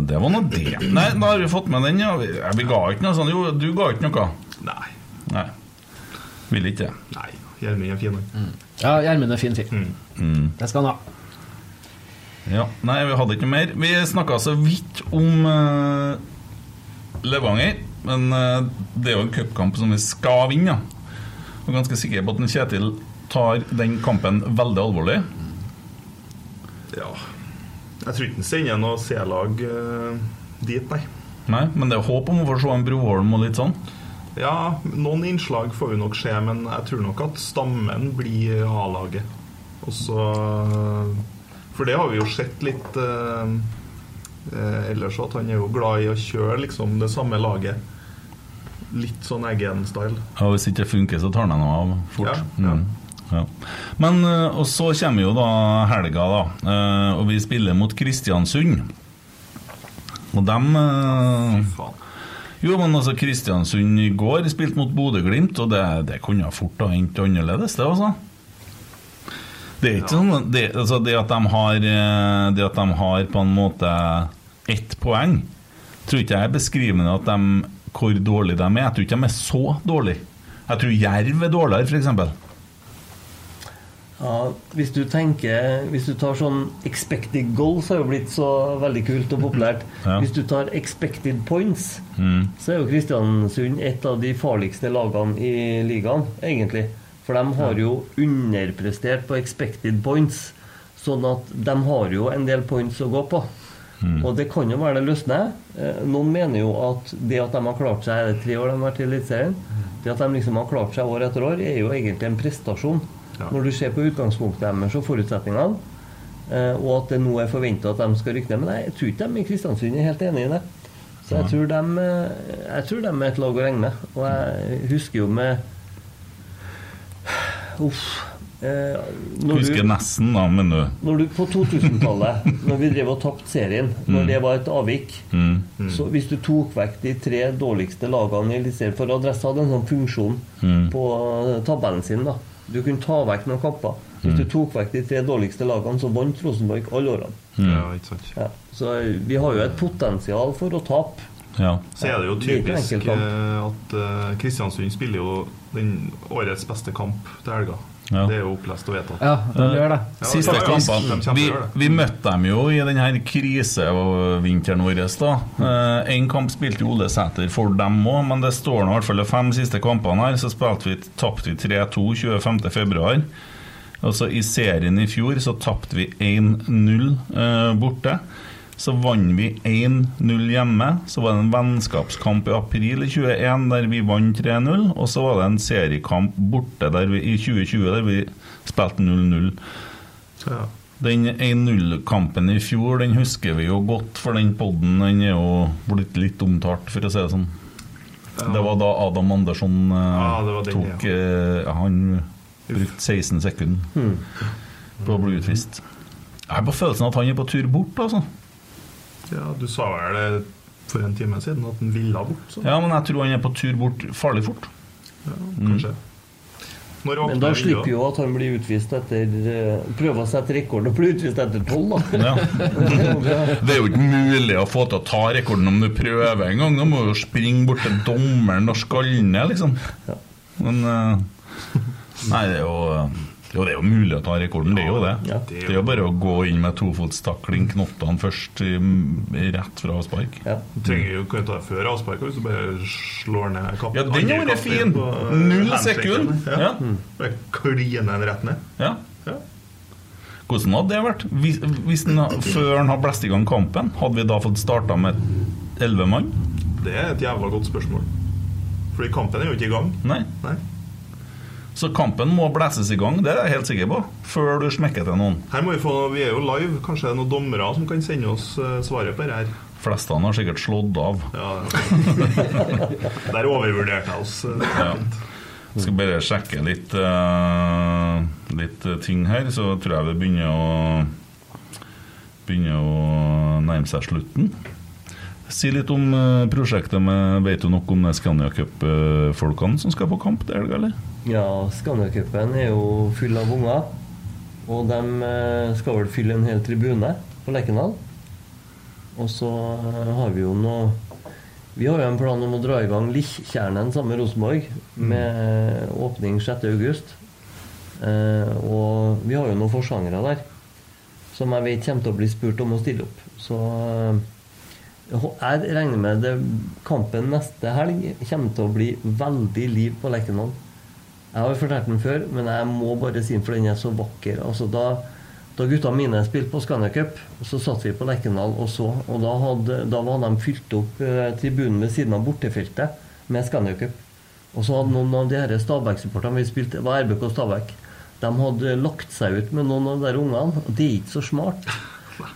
det 0.08 0.20
var 0.20 0.32
nå 0.34 0.42
det. 0.52 0.66
Nei, 0.84 1.06
da 1.14 1.32
har 1.32 1.40
vi 1.40 1.48
fått 1.48 1.70
med 1.72 1.86
den, 1.88 2.00
ja. 2.02 2.12
Vi, 2.18 2.66
ga 2.68 2.80
ikke 2.92 3.06
noe 3.06 3.16
sånn. 3.16 3.32
Jo, 3.32 3.46
du 3.56 3.70
ga 3.76 3.92
ikke 3.94 4.08
noe. 4.08 4.26
Nei. 4.68 4.90
Nei. 5.32 5.46
Vil 6.50 6.68
ikke. 6.72 6.90
Nei. 7.16 7.30
Gjermund 7.60 7.92
er 7.92 8.00
fin, 8.00 8.16
han. 8.16 8.52
Ja, 8.80 8.92
Gjermund 9.04 9.32
er 9.36 9.40
fin 9.40 9.56
fyr. 9.56 9.72
Mm. 9.72 10.52
Det 10.60 10.68
skal 10.68 10.84
han 10.84 10.92
ha. 10.92 11.16
Ja, 12.48 12.66
Nei, 12.86 13.02
vi 13.04 13.18
hadde 13.18 13.36
ikke 13.36 13.46
noe 13.46 13.52
mer. 13.52 13.74
Vi 13.76 13.90
snakka 14.08 14.38
så 14.40 14.54
vidt 14.58 15.02
om 15.12 15.44
uh, 15.44 16.16
Levanger. 17.26 17.82
Men 18.06 18.30
uh, 18.32 18.64
det 18.96 19.12
er 19.12 19.18
jo 19.18 19.26
en 19.26 19.34
cupkamp 19.34 19.76
som 19.76 19.92
vi 19.92 20.00
skal 20.00 20.48
vinne. 20.54 20.78
Ja. 20.78 21.16
Jeg 21.60 21.74
er 21.74 21.76
ganske 21.76 21.98
sikker 22.00 22.24
på 22.24 22.34
at 22.34 22.50
Kjetil 22.50 22.92
tar 23.30 23.60
den 23.76 23.98
kampen 24.02 24.40
veldig 24.58 24.82
alvorlig. 24.82 25.20
Ja. 26.96 27.12
Jeg 28.00 28.14
tror 28.16 28.26
ikke 28.26 28.40
han 28.40 28.48
sender 28.48 28.80
noe 28.80 28.98
C-lag 28.98 29.60
uh, 29.60 30.16
dit, 30.64 30.86
nei. 30.90 31.02
Nei, 31.50 31.64
Men 31.74 31.90
det 31.90 31.98
er 31.98 32.06
håp 32.06 32.30
om 32.30 32.42
å 32.42 32.46
få 32.48 32.56
se 32.62 32.70
en 32.72 32.86
Broholm 32.86 33.34
og 33.36 33.44
litt 33.44 33.58
sånn. 33.60 33.74
Ja, 34.38 34.80
noen 34.86 35.24
innslag 35.26 35.74
får 35.74 35.92
vi 35.92 36.00
nok 36.00 36.16
se, 36.16 36.32
men 36.46 36.62
jeg 36.68 36.86
tror 36.88 37.02
nok 37.04 37.22
at 37.26 37.40
stammen 37.42 38.12
blir 38.16 38.62
A-laget. 38.64 39.26
Og 39.84 39.94
så 39.96 40.26
For 41.80 41.88
det 41.88 41.94
har 41.96 42.10
vi 42.12 42.18
jo 42.18 42.26
sett 42.28 42.60
litt 42.60 42.96
eh, 43.00 43.52
eh, 44.52 44.90
ellers, 44.92 45.16
at 45.24 45.32
han 45.38 45.48
er 45.48 45.56
jo 45.56 45.68
glad 45.72 46.02
i 46.04 46.10
å 46.12 46.16
kjøre 46.20 46.58
liksom 46.66 46.98
det 47.00 47.08
samme 47.08 47.38
laget. 47.40 47.80
Litt 48.92 49.24
sånn 49.24 49.46
Eggen-style. 49.48 50.18
Ja, 50.36 50.50
Hvis 50.52 50.66
ikke 50.68 50.82
det 50.82 50.90
funker, 50.90 51.22
så 51.22 51.30
tar 51.32 51.46
han 51.48 51.56
noe 51.56 51.78
av 51.78 51.94
fort. 52.12 52.28
Ja, 52.34 52.44
ja. 52.60 52.74
Mm. 52.76 52.84
Ja. 53.30 53.44
Men 54.02 54.20
eh, 54.28 54.58
Og 54.60 54.68
så 54.68 54.90
kommer 55.00 55.24
jo 55.24 55.32
da 55.40 55.48
helga, 55.88 56.28
da. 56.34 56.42
eh, 56.68 57.18
Og 57.22 57.28
vi 57.32 57.40
spiller 57.40 57.78
mot 57.78 57.96
Kristiansund. 57.96 58.82
Og 60.36 60.44
dem. 60.46 60.66
Jo, 62.60 62.76
men 62.76 62.92
altså 62.92 63.16
Kristiansund 63.16 64.04
i 64.04 64.10
går 64.12 64.44
spilte 64.52 64.76
mot 64.76 64.92
Bodø-Glimt, 64.92 65.56
og 65.64 65.72
det, 65.72 65.80
det 66.12 66.20
kunne 66.20 66.52
fort 66.52 66.84
ha 66.84 66.92
endt 66.92 67.16
annerledes, 67.24 67.78
det, 67.80 67.86
altså. 67.88 68.12
Det 69.80 69.90
er 69.90 69.98
ikke 70.02 70.12
sånn 70.12 70.50
det, 70.52 70.64
altså 70.76 70.98
det, 71.04 71.14
at 71.16 71.28
de 71.32 71.38
har, 71.54 71.76
eh, 71.76 72.50
det 72.56 72.64
at 72.66 72.76
de 72.76 72.98
har 73.00 73.24
på 73.32 73.40
en 73.44 73.54
måte 73.56 73.92
ett 74.68 74.96
poeng, 75.00 75.38
tror 76.06 76.20
ikke 76.20 76.36
jeg 76.36 76.48
er 76.50 76.52
beskrivende 76.58 77.14
at 77.16 77.24
de, 77.30 77.64
hvor 77.96 78.12
dårlige 78.20 78.60
de 78.60 78.68
er. 78.68 78.82
Jeg 78.84 78.94
tror 78.98 79.06
ikke 79.06 79.16
de 79.20 79.28
er 79.30 79.34
så 79.38 79.64
dårlige. 79.88 80.26
Jeg 80.70 80.78
tror 80.84 80.92
Jerv 81.06 81.42
er 81.42 81.52
dårligere, 81.56 81.88
f.eks. 81.88 82.46
Ja, 84.20 84.50
hvis 84.76 84.90
du 84.92 85.00
tenker 85.08 85.86
Hvis 85.88 86.04
du 86.10 86.12
tar 86.20 86.34
sånn 86.36 86.66
expected 86.84 87.54
goals, 87.56 87.88
har 87.88 88.02
jo 88.02 88.08
blitt 88.10 88.28
så 88.28 88.48
veldig 88.82 89.02
kult 89.06 89.32
og 89.36 89.40
populært. 89.46 89.86
Ja. 90.04 90.18
Hvis 90.20 90.34
du 90.36 90.42
tar 90.48 90.68
expected 90.76 91.42
points, 91.48 92.00
Mm. 92.20 92.50
så 92.60 92.74
er 92.74 92.78
jo 92.82 92.88
Kristiansund 92.90 93.78
et 93.80 94.04
av 94.04 94.18
de 94.20 94.34
farligste 94.36 94.90
lagene 94.92 95.38
i 95.40 95.80
ligaen, 95.88 96.26
egentlig. 96.44 96.82
For 97.30 97.38
de 97.38 97.54
har 97.60 97.78
jo 97.78 97.90
underprestert 98.18 99.28
på 99.28 99.36
expected 99.38 100.00
points. 100.02 100.48
Sånn 100.98 101.22
at 101.28 101.46
de 101.54 101.74
har 101.86 102.10
jo 102.10 102.26
en 102.34 102.42
del 102.48 102.64
points 102.66 102.98
å 103.00 103.06
gå 103.12 103.22
på. 103.30 103.44
Og 104.24 104.34
det 104.34 104.48
kan 104.50 104.70
jo 104.72 104.78
være 104.80 104.98
det 104.98 105.06
løsner. 105.06 105.52
Eh, 105.76 106.00
Noen 106.08 106.32
mener 106.32 106.62
jo 106.62 106.72
at 106.88 107.12
det 107.20 107.38
at 107.42 107.52
de 107.54 107.60
har 107.66 107.76
klart 107.76 108.06
seg 108.08 108.16
er 108.16 108.30
det 108.30 108.42
tre 108.42 108.56
år 108.56 108.70
de 108.70 108.76
har 108.78 108.86
vært 108.88 109.00
i 109.02 109.06
Eliteserien, 109.06 109.54
det 110.02 110.12
at 110.14 110.22
de 110.22 110.28
liksom 110.38 110.56
har 110.56 110.68
klart 110.70 110.96
seg 110.96 111.12
år 111.12 111.26
etter 111.28 111.44
år, 111.44 111.60
er 111.60 111.78
jo 111.82 111.92
egentlig 111.92 112.30
en 112.30 112.38
prestasjon. 112.40 113.02
Ja. 113.36 113.50
Når 113.52 113.68
du 113.68 113.72
ser 113.76 113.92
på 113.94 114.06
utgangspunktet 114.08 114.64
deres 114.64 114.96
og 114.96 115.04
forutsetningene, 115.04 115.76
eh, 116.48 116.80
og 116.80 116.94
at 116.96 117.14
det 117.14 117.20
nå 117.22 117.36
er 117.44 117.52
forventa 117.52 117.92
at 117.92 118.00
de 118.00 118.20
skal 118.22 118.38
rykke 118.38 118.54
ned. 118.56 118.64
Men 118.64 118.80
jeg 118.80 118.96
tror 118.96 119.12
ikke 119.12 119.28
de 119.28 119.42
i 119.44 119.48
Kristiansund 119.52 120.00
er 120.00 120.08
helt 120.08 120.24
enig 120.30 120.46
i 120.48 120.52
det. 120.56 120.62
Så 121.28 121.36
jeg 121.36 121.52
tror, 121.52 121.68
de, 121.70 121.82
eh, 122.02 122.54
jeg 122.64 122.88
tror 122.88 123.04
de 123.04 123.12
er 123.12 123.28
et 123.28 123.44
lag 123.44 123.60
å 123.60 123.66
regne 123.68 123.84
med. 123.84 124.08
Og 124.16 124.24
jeg 124.26 124.80
husker 124.96 125.22
jo 125.22 125.28
med 125.30 125.69
Uff. 127.80 128.02
Eh, 128.60 128.96
når 129.40 129.56
Husker 129.62 129.80
du- 129.80 129.88
nesten, 129.88 130.34
da, 130.36 130.42
men 130.52 130.68
du 130.68 130.80
når 131.06 131.18
du 131.22 131.28
på 131.32 131.46
2000-tallet, 131.48 132.44
når 132.68 132.76
vi 132.82 132.90
drev 132.92 133.08
og 133.14 133.20
tapte 133.22 133.48
serien, 133.48 133.88
når 134.06 134.26
det 134.28 134.42
var 134.44 134.58
et 134.58 134.68
avvik 134.68 135.14
mm. 135.32 135.88
Så 135.96 136.04
hvis 136.12 136.28
du 136.28 136.36
tok 136.44 136.74
vekk 136.76 136.98
de 137.00 137.14
tre 137.24 137.40
dårligste 137.56 138.10
lagene 138.12 138.52
i 138.52 138.58
Eliteserien 138.60 138.96
For 138.98 139.08
Adressa 139.16 139.48
hadde 139.48 139.64
en 139.64 139.72
sånn 139.78 139.88
funksjon 139.88 140.36
Mm. 140.60 140.90
på 140.92 141.02
tabellen 141.64 142.02
sin. 142.04 142.22
da 142.26 142.34
Du 142.68 142.82
kunne 142.82 143.00
ta 143.00 143.24
vekk 143.24 143.46
noen 143.48 143.60
kamper. 143.62 143.94
Hvis 144.20 144.36
du 144.36 144.44
tok 144.44 144.74
vekk 144.76 144.92
de 144.92 145.00
tre 145.08 145.22
dårligste 145.24 145.64
lagene, 145.64 145.98
så 145.98 146.10
vant 146.12 146.36
Rosenborg 146.44 146.92
alle 146.92 147.14
årene. 147.16 147.32
Ja, 147.56 147.86
ikke 147.96 148.10
sant. 148.12 148.28
Ja. 148.36 148.48
Så 148.76 148.92
eh, 149.00 149.16
vi 149.26 149.36
har 149.40 149.56
jo 149.56 149.62
et 149.64 149.74
potensial 149.80 150.52
for 150.52 150.68
å 150.76 150.82
tape. 150.84 151.24
Ja. 151.58 151.78
Så 151.94 152.06
er 152.06 152.18
det 152.20 152.28
jo 152.30 152.34
Det 152.38 152.46
typisk 152.46 153.04
det 153.04 153.14
eh, 153.14 153.60
at 153.66 153.94
eh, 153.96 154.26
Kristiansund 154.40 154.92
spiller 154.94 155.18
jo 155.20 155.36
den 155.74 156.10
årets 156.30 156.66
beste 156.68 156.94
kamp 156.94 157.26
til 157.44 157.52
helga. 157.54 157.78
Ja. 158.10 158.24
Det 158.26 158.40
er 158.40 158.40
jo 158.42 158.56
opplest 158.56 158.88
og 158.90 158.96
vedtatt. 158.96 159.20
Ja, 159.22 159.36
de 159.54 159.66
gjør 159.76 159.92
det. 159.92 159.98
Siste 160.26 160.54
ja, 160.56 160.62
kampene 160.66 161.34
vi, 161.36 161.44
vi 161.78 161.90
møtte 161.94 162.32
dem 162.32 162.48
jo 162.48 162.64
i 162.74 162.80
denne 162.82 163.20
krisevinteren 163.22 164.82
vår. 164.82 165.04
da 165.20 165.36
Én 166.10 166.26
kamp 166.30 166.50
spilte 166.50 166.82
Ole 166.90 167.06
Sæter 167.12 167.46
for 167.54 167.70
dem 167.78 168.00
òg, 168.02 168.24
men 168.32 168.42
det 168.42 168.50
står 168.56 168.82
nå 168.82 168.90
i 168.90 168.98
hvert 168.98 169.06
fall 169.06 169.22
de 169.22 169.28
fem 169.30 169.52
siste 169.54 169.78
kampene 169.84 170.26
her. 170.26 170.40
Så 170.42 170.50
spilte 170.50 170.90
vi, 170.90 170.98
tapte 171.22 171.52
vi 171.52 171.56
3-2 171.70 172.40
25.2. 172.42 173.22
Og 174.00 174.14
så 174.16 174.30
I 174.32 174.42
serien 174.42 174.98
i 174.98 175.08
fjor 175.10 175.38
så 175.44 175.54
tapte 175.60 175.98
vi 175.98 176.08
1-0 176.18 177.10
eh, 177.36 177.72
borte. 177.78 178.18
Så 178.80 178.94
vant 178.96 179.34
vi 179.36 179.50
1-0 179.68 180.46
hjemme. 180.54 180.86
Så 181.10 181.20
var 181.20 181.34
det 181.36 181.42
en 181.44 181.52
vennskapskamp 181.52 182.46
i 182.48 182.54
april 182.56 183.04
i 183.04 183.10
21 183.12 183.66
der 183.74 183.88
vi 183.92 184.00
vant 184.08 184.40
3-0. 184.40 184.86
Og 184.96 185.08
så 185.12 185.24
var 185.26 185.40
det 185.42 185.48
en 185.50 185.58
seriekamp 185.60 186.38
borte 186.52 186.88
der 186.94 187.10
vi, 187.12 187.20
i 187.34 187.36
2020 187.36 187.84
der 187.92 188.06
vi 188.06 188.18
spilte 188.70 189.04
0-0. 189.04 189.50
Ja. 190.48 190.62
Den 191.04 191.28
1-0-kampen 191.32 192.50
i 192.52 192.58
fjor 192.60 193.00
den 193.00 193.14
husker 193.16 193.54
vi 193.56 193.68
jo 193.68 193.78
godt, 193.88 194.18
for 194.20 194.36
den 194.36 194.50
podden 194.58 194.98
den 195.00 195.22
er 195.24 195.30
jo 195.32 195.68
blitt 195.88 196.16
litt 196.20 196.42
omtalt, 196.44 196.88
for 196.92 197.04
å 197.04 197.12
si 197.12 197.20
det 197.22 197.30
sånn. 197.32 197.46
Det 198.40 198.60
var 198.64 198.76
da 198.80 198.88
Adam 199.06 199.32
Andersson 199.34 199.78
eh, 199.92 200.18
Ja, 200.20 200.34
det 200.46 200.52
den, 200.70 200.76
tok 200.76 201.02
eh, 201.10 201.66
Han 201.76 201.96
brukte 202.70 203.02
16 203.02 203.40
sekunder 203.44 203.80
Hmm. 203.92 204.14
på 205.04 205.16
å 205.16 205.20
bli 205.20 205.36
utvist. 205.40 205.80
Jeg 206.46 206.54
har 206.54 206.64
på 206.68 206.72
følelsen 206.76 207.08
at 207.10 207.16
han 207.20 207.28
er 207.32 207.36
på 207.36 207.48
tur 207.50 207.66
bort, 207.72 207.96
altså. 208.00 208.22
Ja, 209.30 209.48
du 209.60 209.66
sa 209.70 209.88
vel 209.94 210.16
det 210.18 210.44
for 210.90 211.06
en 211.06 211.14
time 211.14 211.38
siden 211.42 211.64
at 211.70 211.78
han 211.78 211.90
ville 211.94 212.22
bort, 212.26 212.46
så 212.50 212.62
Ja, 212.66 212.80
men 212.82 212.90
jeg 212.90 213.04
tror 213.10 213.22
han 213.24 213.34
er 213.36 213.42
på 213.44 213.52
tur 213.54 213.76
bort 213.78 214.06
farlig 214.18 214.44
fort. 214.48 214.66
ja, 215.26 215.36
kanskje. 215.60 215.92
Når 217.00 217.20
Men 217.30 217.38
da 217.40 217.54
slipper 217.56 217.88
jo 217.88 218.00
at 218.10 218.18
han 218.20 218.34
blir 218.36 218.58
utvist 218.58 218.90
etter 218.92 219.30
eh, 219.48 219.84
Prøver 219.96 220.20
å 220.20 220.26
sette 220.28 220.52
rekord 220.52 220.84
og 220.90 220.98
blir 220.98 221.14
utvist 221.14 221.38
etter 221.40 221.62
tolv, 221.64 221.94
da. 221.94 222.00
Ja. 222.26 222.34
Det 223.64 223.72
er 223.72 223.78
jo 223.78 223.86
ikke 223.88 224.02
mulig 224.04 224.58
å 224.60 224.66
få 224.68 224.84
til 224.90 224.98
å 224.98 225.04
ta 225.08 225.22
rekorden 225.32 225.70
om 225.70 225.78
du 225.80 225.88
prøver 225.96 226.44
en 226.50 226.60
gang. 226.60 226.76
Da 226.76 226.84
må 226.84 227.00
du 227.06 227.14
jo 227.14 227.16
springe 227.22 227.64
bort 227.70 227.80
til 227.86 227.96
dommeren 228.04 228.68
og 228.68 228.76
skalle 228.76 229.22
ned, 229.24 229.54
liksom. 229.54 229.72
Men 230.60 230.82
eh, 230.84 231.24
Nei, 232.28 232.42
det 232.50 232.58
er 232.58 232.66
jo 232.66 233.08
jo, 233.54 233.64
det 233.66 233.72
er 233.72 233.76
jo 233.78 233.82
mulig 233.82 234.14
å 234.14 234.20
ta 234.22 234.36
rekorden, 234.38 234.76
det 234.78 234.84
er 234.84 234.90
jo 234.92 235.00
det. 235.02 235.12
Ja. 235.26 235.38
Det 235.48 235.62
er 235.66 235.76
jo 235.78 235.82
bare 235.86 236.04
å 236.06 236.12
gå 236.22 236.34
inn 236.46 236.60
med 236.62 236.76
tofotstakling, 236.78 237.66
knottene 237.72 238.20
først, 238.22 238.62
rett 239.56 239.82
fra 239.82 239.96
avspark. 239.98 240.38
Ja. 240.46 240.56
Du 240.76 240.80
trenger 240.86 241.16
jo 241.16 241.24
kan 241.32 241.46
ta 241.48 241.58
det 241.58 241.66
før 241.66 241.88
avspark 241.94 242.22
hvis 242.26 242.38
du 242.38 242.44
bare 242.46 242.76
slår 243.24 243.50
ned 243.56 243.70
kappen. 243.80 243.98
Ja, 243.98 244.06
den 244.06 244.30
har 244.30 244.46
vært 244.52 244.62
fin. 244.64 244.92
på, 244.94 245.06
eh, 245.10 245.36
Null 245.50 245.70
sekund. 245.82 246.34
Ja. 246.46 246.60
Ja. 246.60 246.72
Bare 247.18 247.32
kline 247.58 248.06
den 248.06 248.26
rett 248.30 248.44
ned. 248.46 248.56
Ja. 248.78 248.94
Ja. 249.26 249.36
Hvordan 250.50 250.72
hadde 250.74 250.88
det 250.94 251.02
vært? 251.04 251.26
Hvis, 251.42 251.58
hvis 251.86 252.04
den, 252.08 252.18
før 252.42 252.76
han 252.80 252.88
har 252.90 252.98
blåst 253.02 253.24
i 253.26 253.28
gang 253.30 253.44
kampen, 253.46 253.92
hadde 254.00 254.14
vi 254.18 254.24
da 254.26 254.38
fått 254.42 254.58
starta 254.58 254.96
med 254.98 255.18
elleve 255.80 256.06
mann? 256.10 256.30
Det 256.84 256.94
er 256.94 257.12
et 257.12 257.22
jævla 257.22 257.50
godt 257.52 257.68
spørsmål. 257.68 258.02
Fordi 258.96 259.10
kampen 259.14 259.42
er 259.42 259.50
jo 259.50 259.58
ikke 259.58 259.68
i 259.68 259.74
gang. 259.74 259.92
Nei. 260.04 260.22
Nei. 260.42 260.56
Så 261.80 261.88
kampen 261.96 262.28
må 262.36 262.50
blæses 262.52 262.90
i 262.92 262.96
gang, 263.00 263.22
det 263.24 263.30
er 263.32 263.46
jeg 263.46 263.54
helt 263.54 263.68
sikker 263.70 263.86
på, 263.88 263.98
før 264.28 264.58
du 264.60 264.66
smekker 264.74 265.06
til 265.06 265.16
noen. 265.16 265.38
Her 265.52 265.62
må 265.64 265.72
Vi 265.72 265.80
få, 265.80 265.94
vi 266.12 266.26
er 266.26 266.34
jo 266.34 266.42
live. 266.44 266.80
Kanskje 266.84 267.06
det 267.08 267.12
er 267.14 267.18
noen 267.22 267.30
dommere 267.32 267.70
som 267.78 267.86
kan 267.88 268.02
sende 268.04 268.28
oss 268.34 268.50
eh, 268.60 268.80
svaret 268.84 269.16
på 269.16 269.24
det 269.30 269.38
her. 269.38 269.48
Flestene 269.80 270.28
har 270.28 270.36
sikkert 270.36 270.60
slått 270.60 270.98
av. 271.00 271.22
Ja. 271.32 271.54
Der 273.34 273.48
overvurderte 273.48 274.12
jeg 274.12 274.20
oss. 274.26 274.34
eh, 274.44 274.66
Ja. 274.76 274.92
Jeg 275.70 275.84
skal 275.84 275.94
bare 276.00 276.18
sjekke 276.26 276.60
litt, 276.66 276.92
uh, 276.98 278.16
litt 278.58 278.82
ting 279.06 279.20
her, 279.30 279.46
så 279.54 279.76
tror 279.78 280.00
jeg 280.00 280.08
vi 280.10 280.14
begynner 280.24 280.50
å 280.50 281.06
Begynner 282.48 282.80
å 282.82 283.60
nærme 283.62 283.86
seg 283.86 284.02
slutten. 284.08 284.48
Si 285.50 285.70
litt 285.74 285.90
om 285.90 286.12
eh, 286.14 286.48
prosjektet 286.50 287.02
med 287.02 287.42
Vet 287.42 287.64
du 287.64 287.70
nok 287.72 287.90
om 287.90 288.04
det 288.06 288.14
Scania 288.18 288.50
Cup-folkene 288.54 289.80
som 289.82 289.90
skal 289.90 290.10
på 290.10 290.20
kamp 290.22 290.44
til 290.46 290.60
helga, 290.60 290.78
eller? 290.78 290.94
Ja, 291.26 291.44
Scania-cupen 291.74 292.54
er 292.54 292.70
jo 292.70 293.10
full 293.18 293.34
av 293.36 293.50
unger. 293.50 293.88
Og 294.70 294.86
de 294.86 295.00
eh, 295.26 295.74
skal 295.80 295.98
vel 295.98 296.12
fylle 296.12 296.36
en 296.38 296.46
hel 296.46 296.62
tribune 296.62 297.16
på 297.44 297.54
Lekendal. 297.54 297.96
Og 299.18 299.30
så 299.32 299.50
eh, 299.90 300.12
har 300.20 300.30
vi 300.36 300.44
jo 300.44 300.54
noe 300.54 300.92
Vi 301.74 301.88
har 301.88 301.98
jo 301.98 302.06
en 302.06 302.18
plan 302.20 302.42
om 302.42 302.54
å 302.54 302.62
dra 302.62 302.80
i 302.82 302.88
gang 302.90 303.10
Likkjernen 303.14 303.90
sammen 303.94 304.14
med 304.14 304.22
Rosenborg 304.22 304.70
med 304.94 305.90
åpning 305.98 306.38
6.8. 306.42 307.18
Eh, 308.06 308.54
og 308.64 309.26
vi 309.26 309.34
har 309.34 309.50
jo 309.50 309.58
noen 309.58 309.72
forsangere 309.72 310.22
der 310.30 310.46
som 311.34 311.54
jeg 311.56 311.64
vet 311.64 311.86
kommer 311.86 312.04
til 312.04 312.12
å 312.12 312.18
bli 312.18 312.28
spurt 312.28 312.60
om 312.60 312.74
å 312.76 312.80
stille 312.80 313.06
opp. 313.06 313.24
Så 313.40 313.56
eh, 313.56 314.20
jeg 315.10 315.70
regner 315.74 315.98
med 315.98 316.20
det, 316.22 316.34
kampen 316.86 317.30
neste 317.32 317.72
helg 317.74 318.04
kommer 318.28 318.52
til 318.54 318.66
å 318.66 318.74
bli 318.74 318.90
veldig 319.02 319.64
liv 319.72 319.96
på 320.00 320.10
Lerkendal. 320.12 320.52
Jeg 321.30 321.38
har 321.38 321.50
jo 321.52 321.58
fortalt 321.60 321.88
den 321.90 322.02
før, 322.02 322.26
men 322.34 322.50
jeg 322.50 322.68
må 322.70 322.94
bare 322.98 323.22
si 323.22 323.34
den, 323.36 323.42
for 323.46 323.54
den 323.54 323.68
er 323.70 323.78
så 323.78 323.92
vakker. 323.94 324.40
Altså, 324.46 324.66
da, 324.70 324.84
da 325.58 325.66
gutta 325.70 325.92
mine 325.94 326.22
spilte 326.26 326.50
på 326.50 326.62
Scania 326.62 326.90
Cup, 326.94 327.18
så 327.46 327.58
satt 327.62 327.86
vi 327.86 327.94
på 327.94 328.06
Lerkendal 328.06 328.54
og 328.58 328.70
så. 328.70 328.88
Og 329.06 329.22
da, 329.22 329.34
hadde, 329.44 329.80
da 329.90 330.02
var 330.06 330.22
de 330.24 330.30
fylt 330.42 330.78
opp 330.78 331.02
eh, 331.06 331.28
tribunen 331.38 331.82
ved 331.82 331.94
siden 331.94 332.16
av 332.18 332.26
bortefeltet 332.26 333.30
med 333.30 333.46
Scania 333.46 333.78
Cup. 333.78 333.94
Og 334.54 334.66
så 334.66 334.80
hadde 334.80 334.94
noen 334.94 335.14
av 335.14 335.30
de 335.30 335.38
her 335.38 335.54
Stabæk-supporterne 335.62 336.42
vi 336.42 336.48
spilte, 336.48 336.80
det 336.80 336.86
var 336.86 337.04
RBK 337.06 337.28
Stabæk, 337.30 337.74
de 338.20 338.30
hadde 338.36 338.76
lagt 338.82 339.14
seg 339.14 339.38
ut 339.38 339.54
med 339.56 339.70
noen 339.70 339.86
av 339.90 340.00
de 340.00 340.10
der 340.10 340.18
ungene. 340.20 340.62
Og 340.66 340.74
det 340.74 340.86
er 340.86 340.96
ikke 340.98 341.14
så 341.14 341.22
smart. 341.30 341.70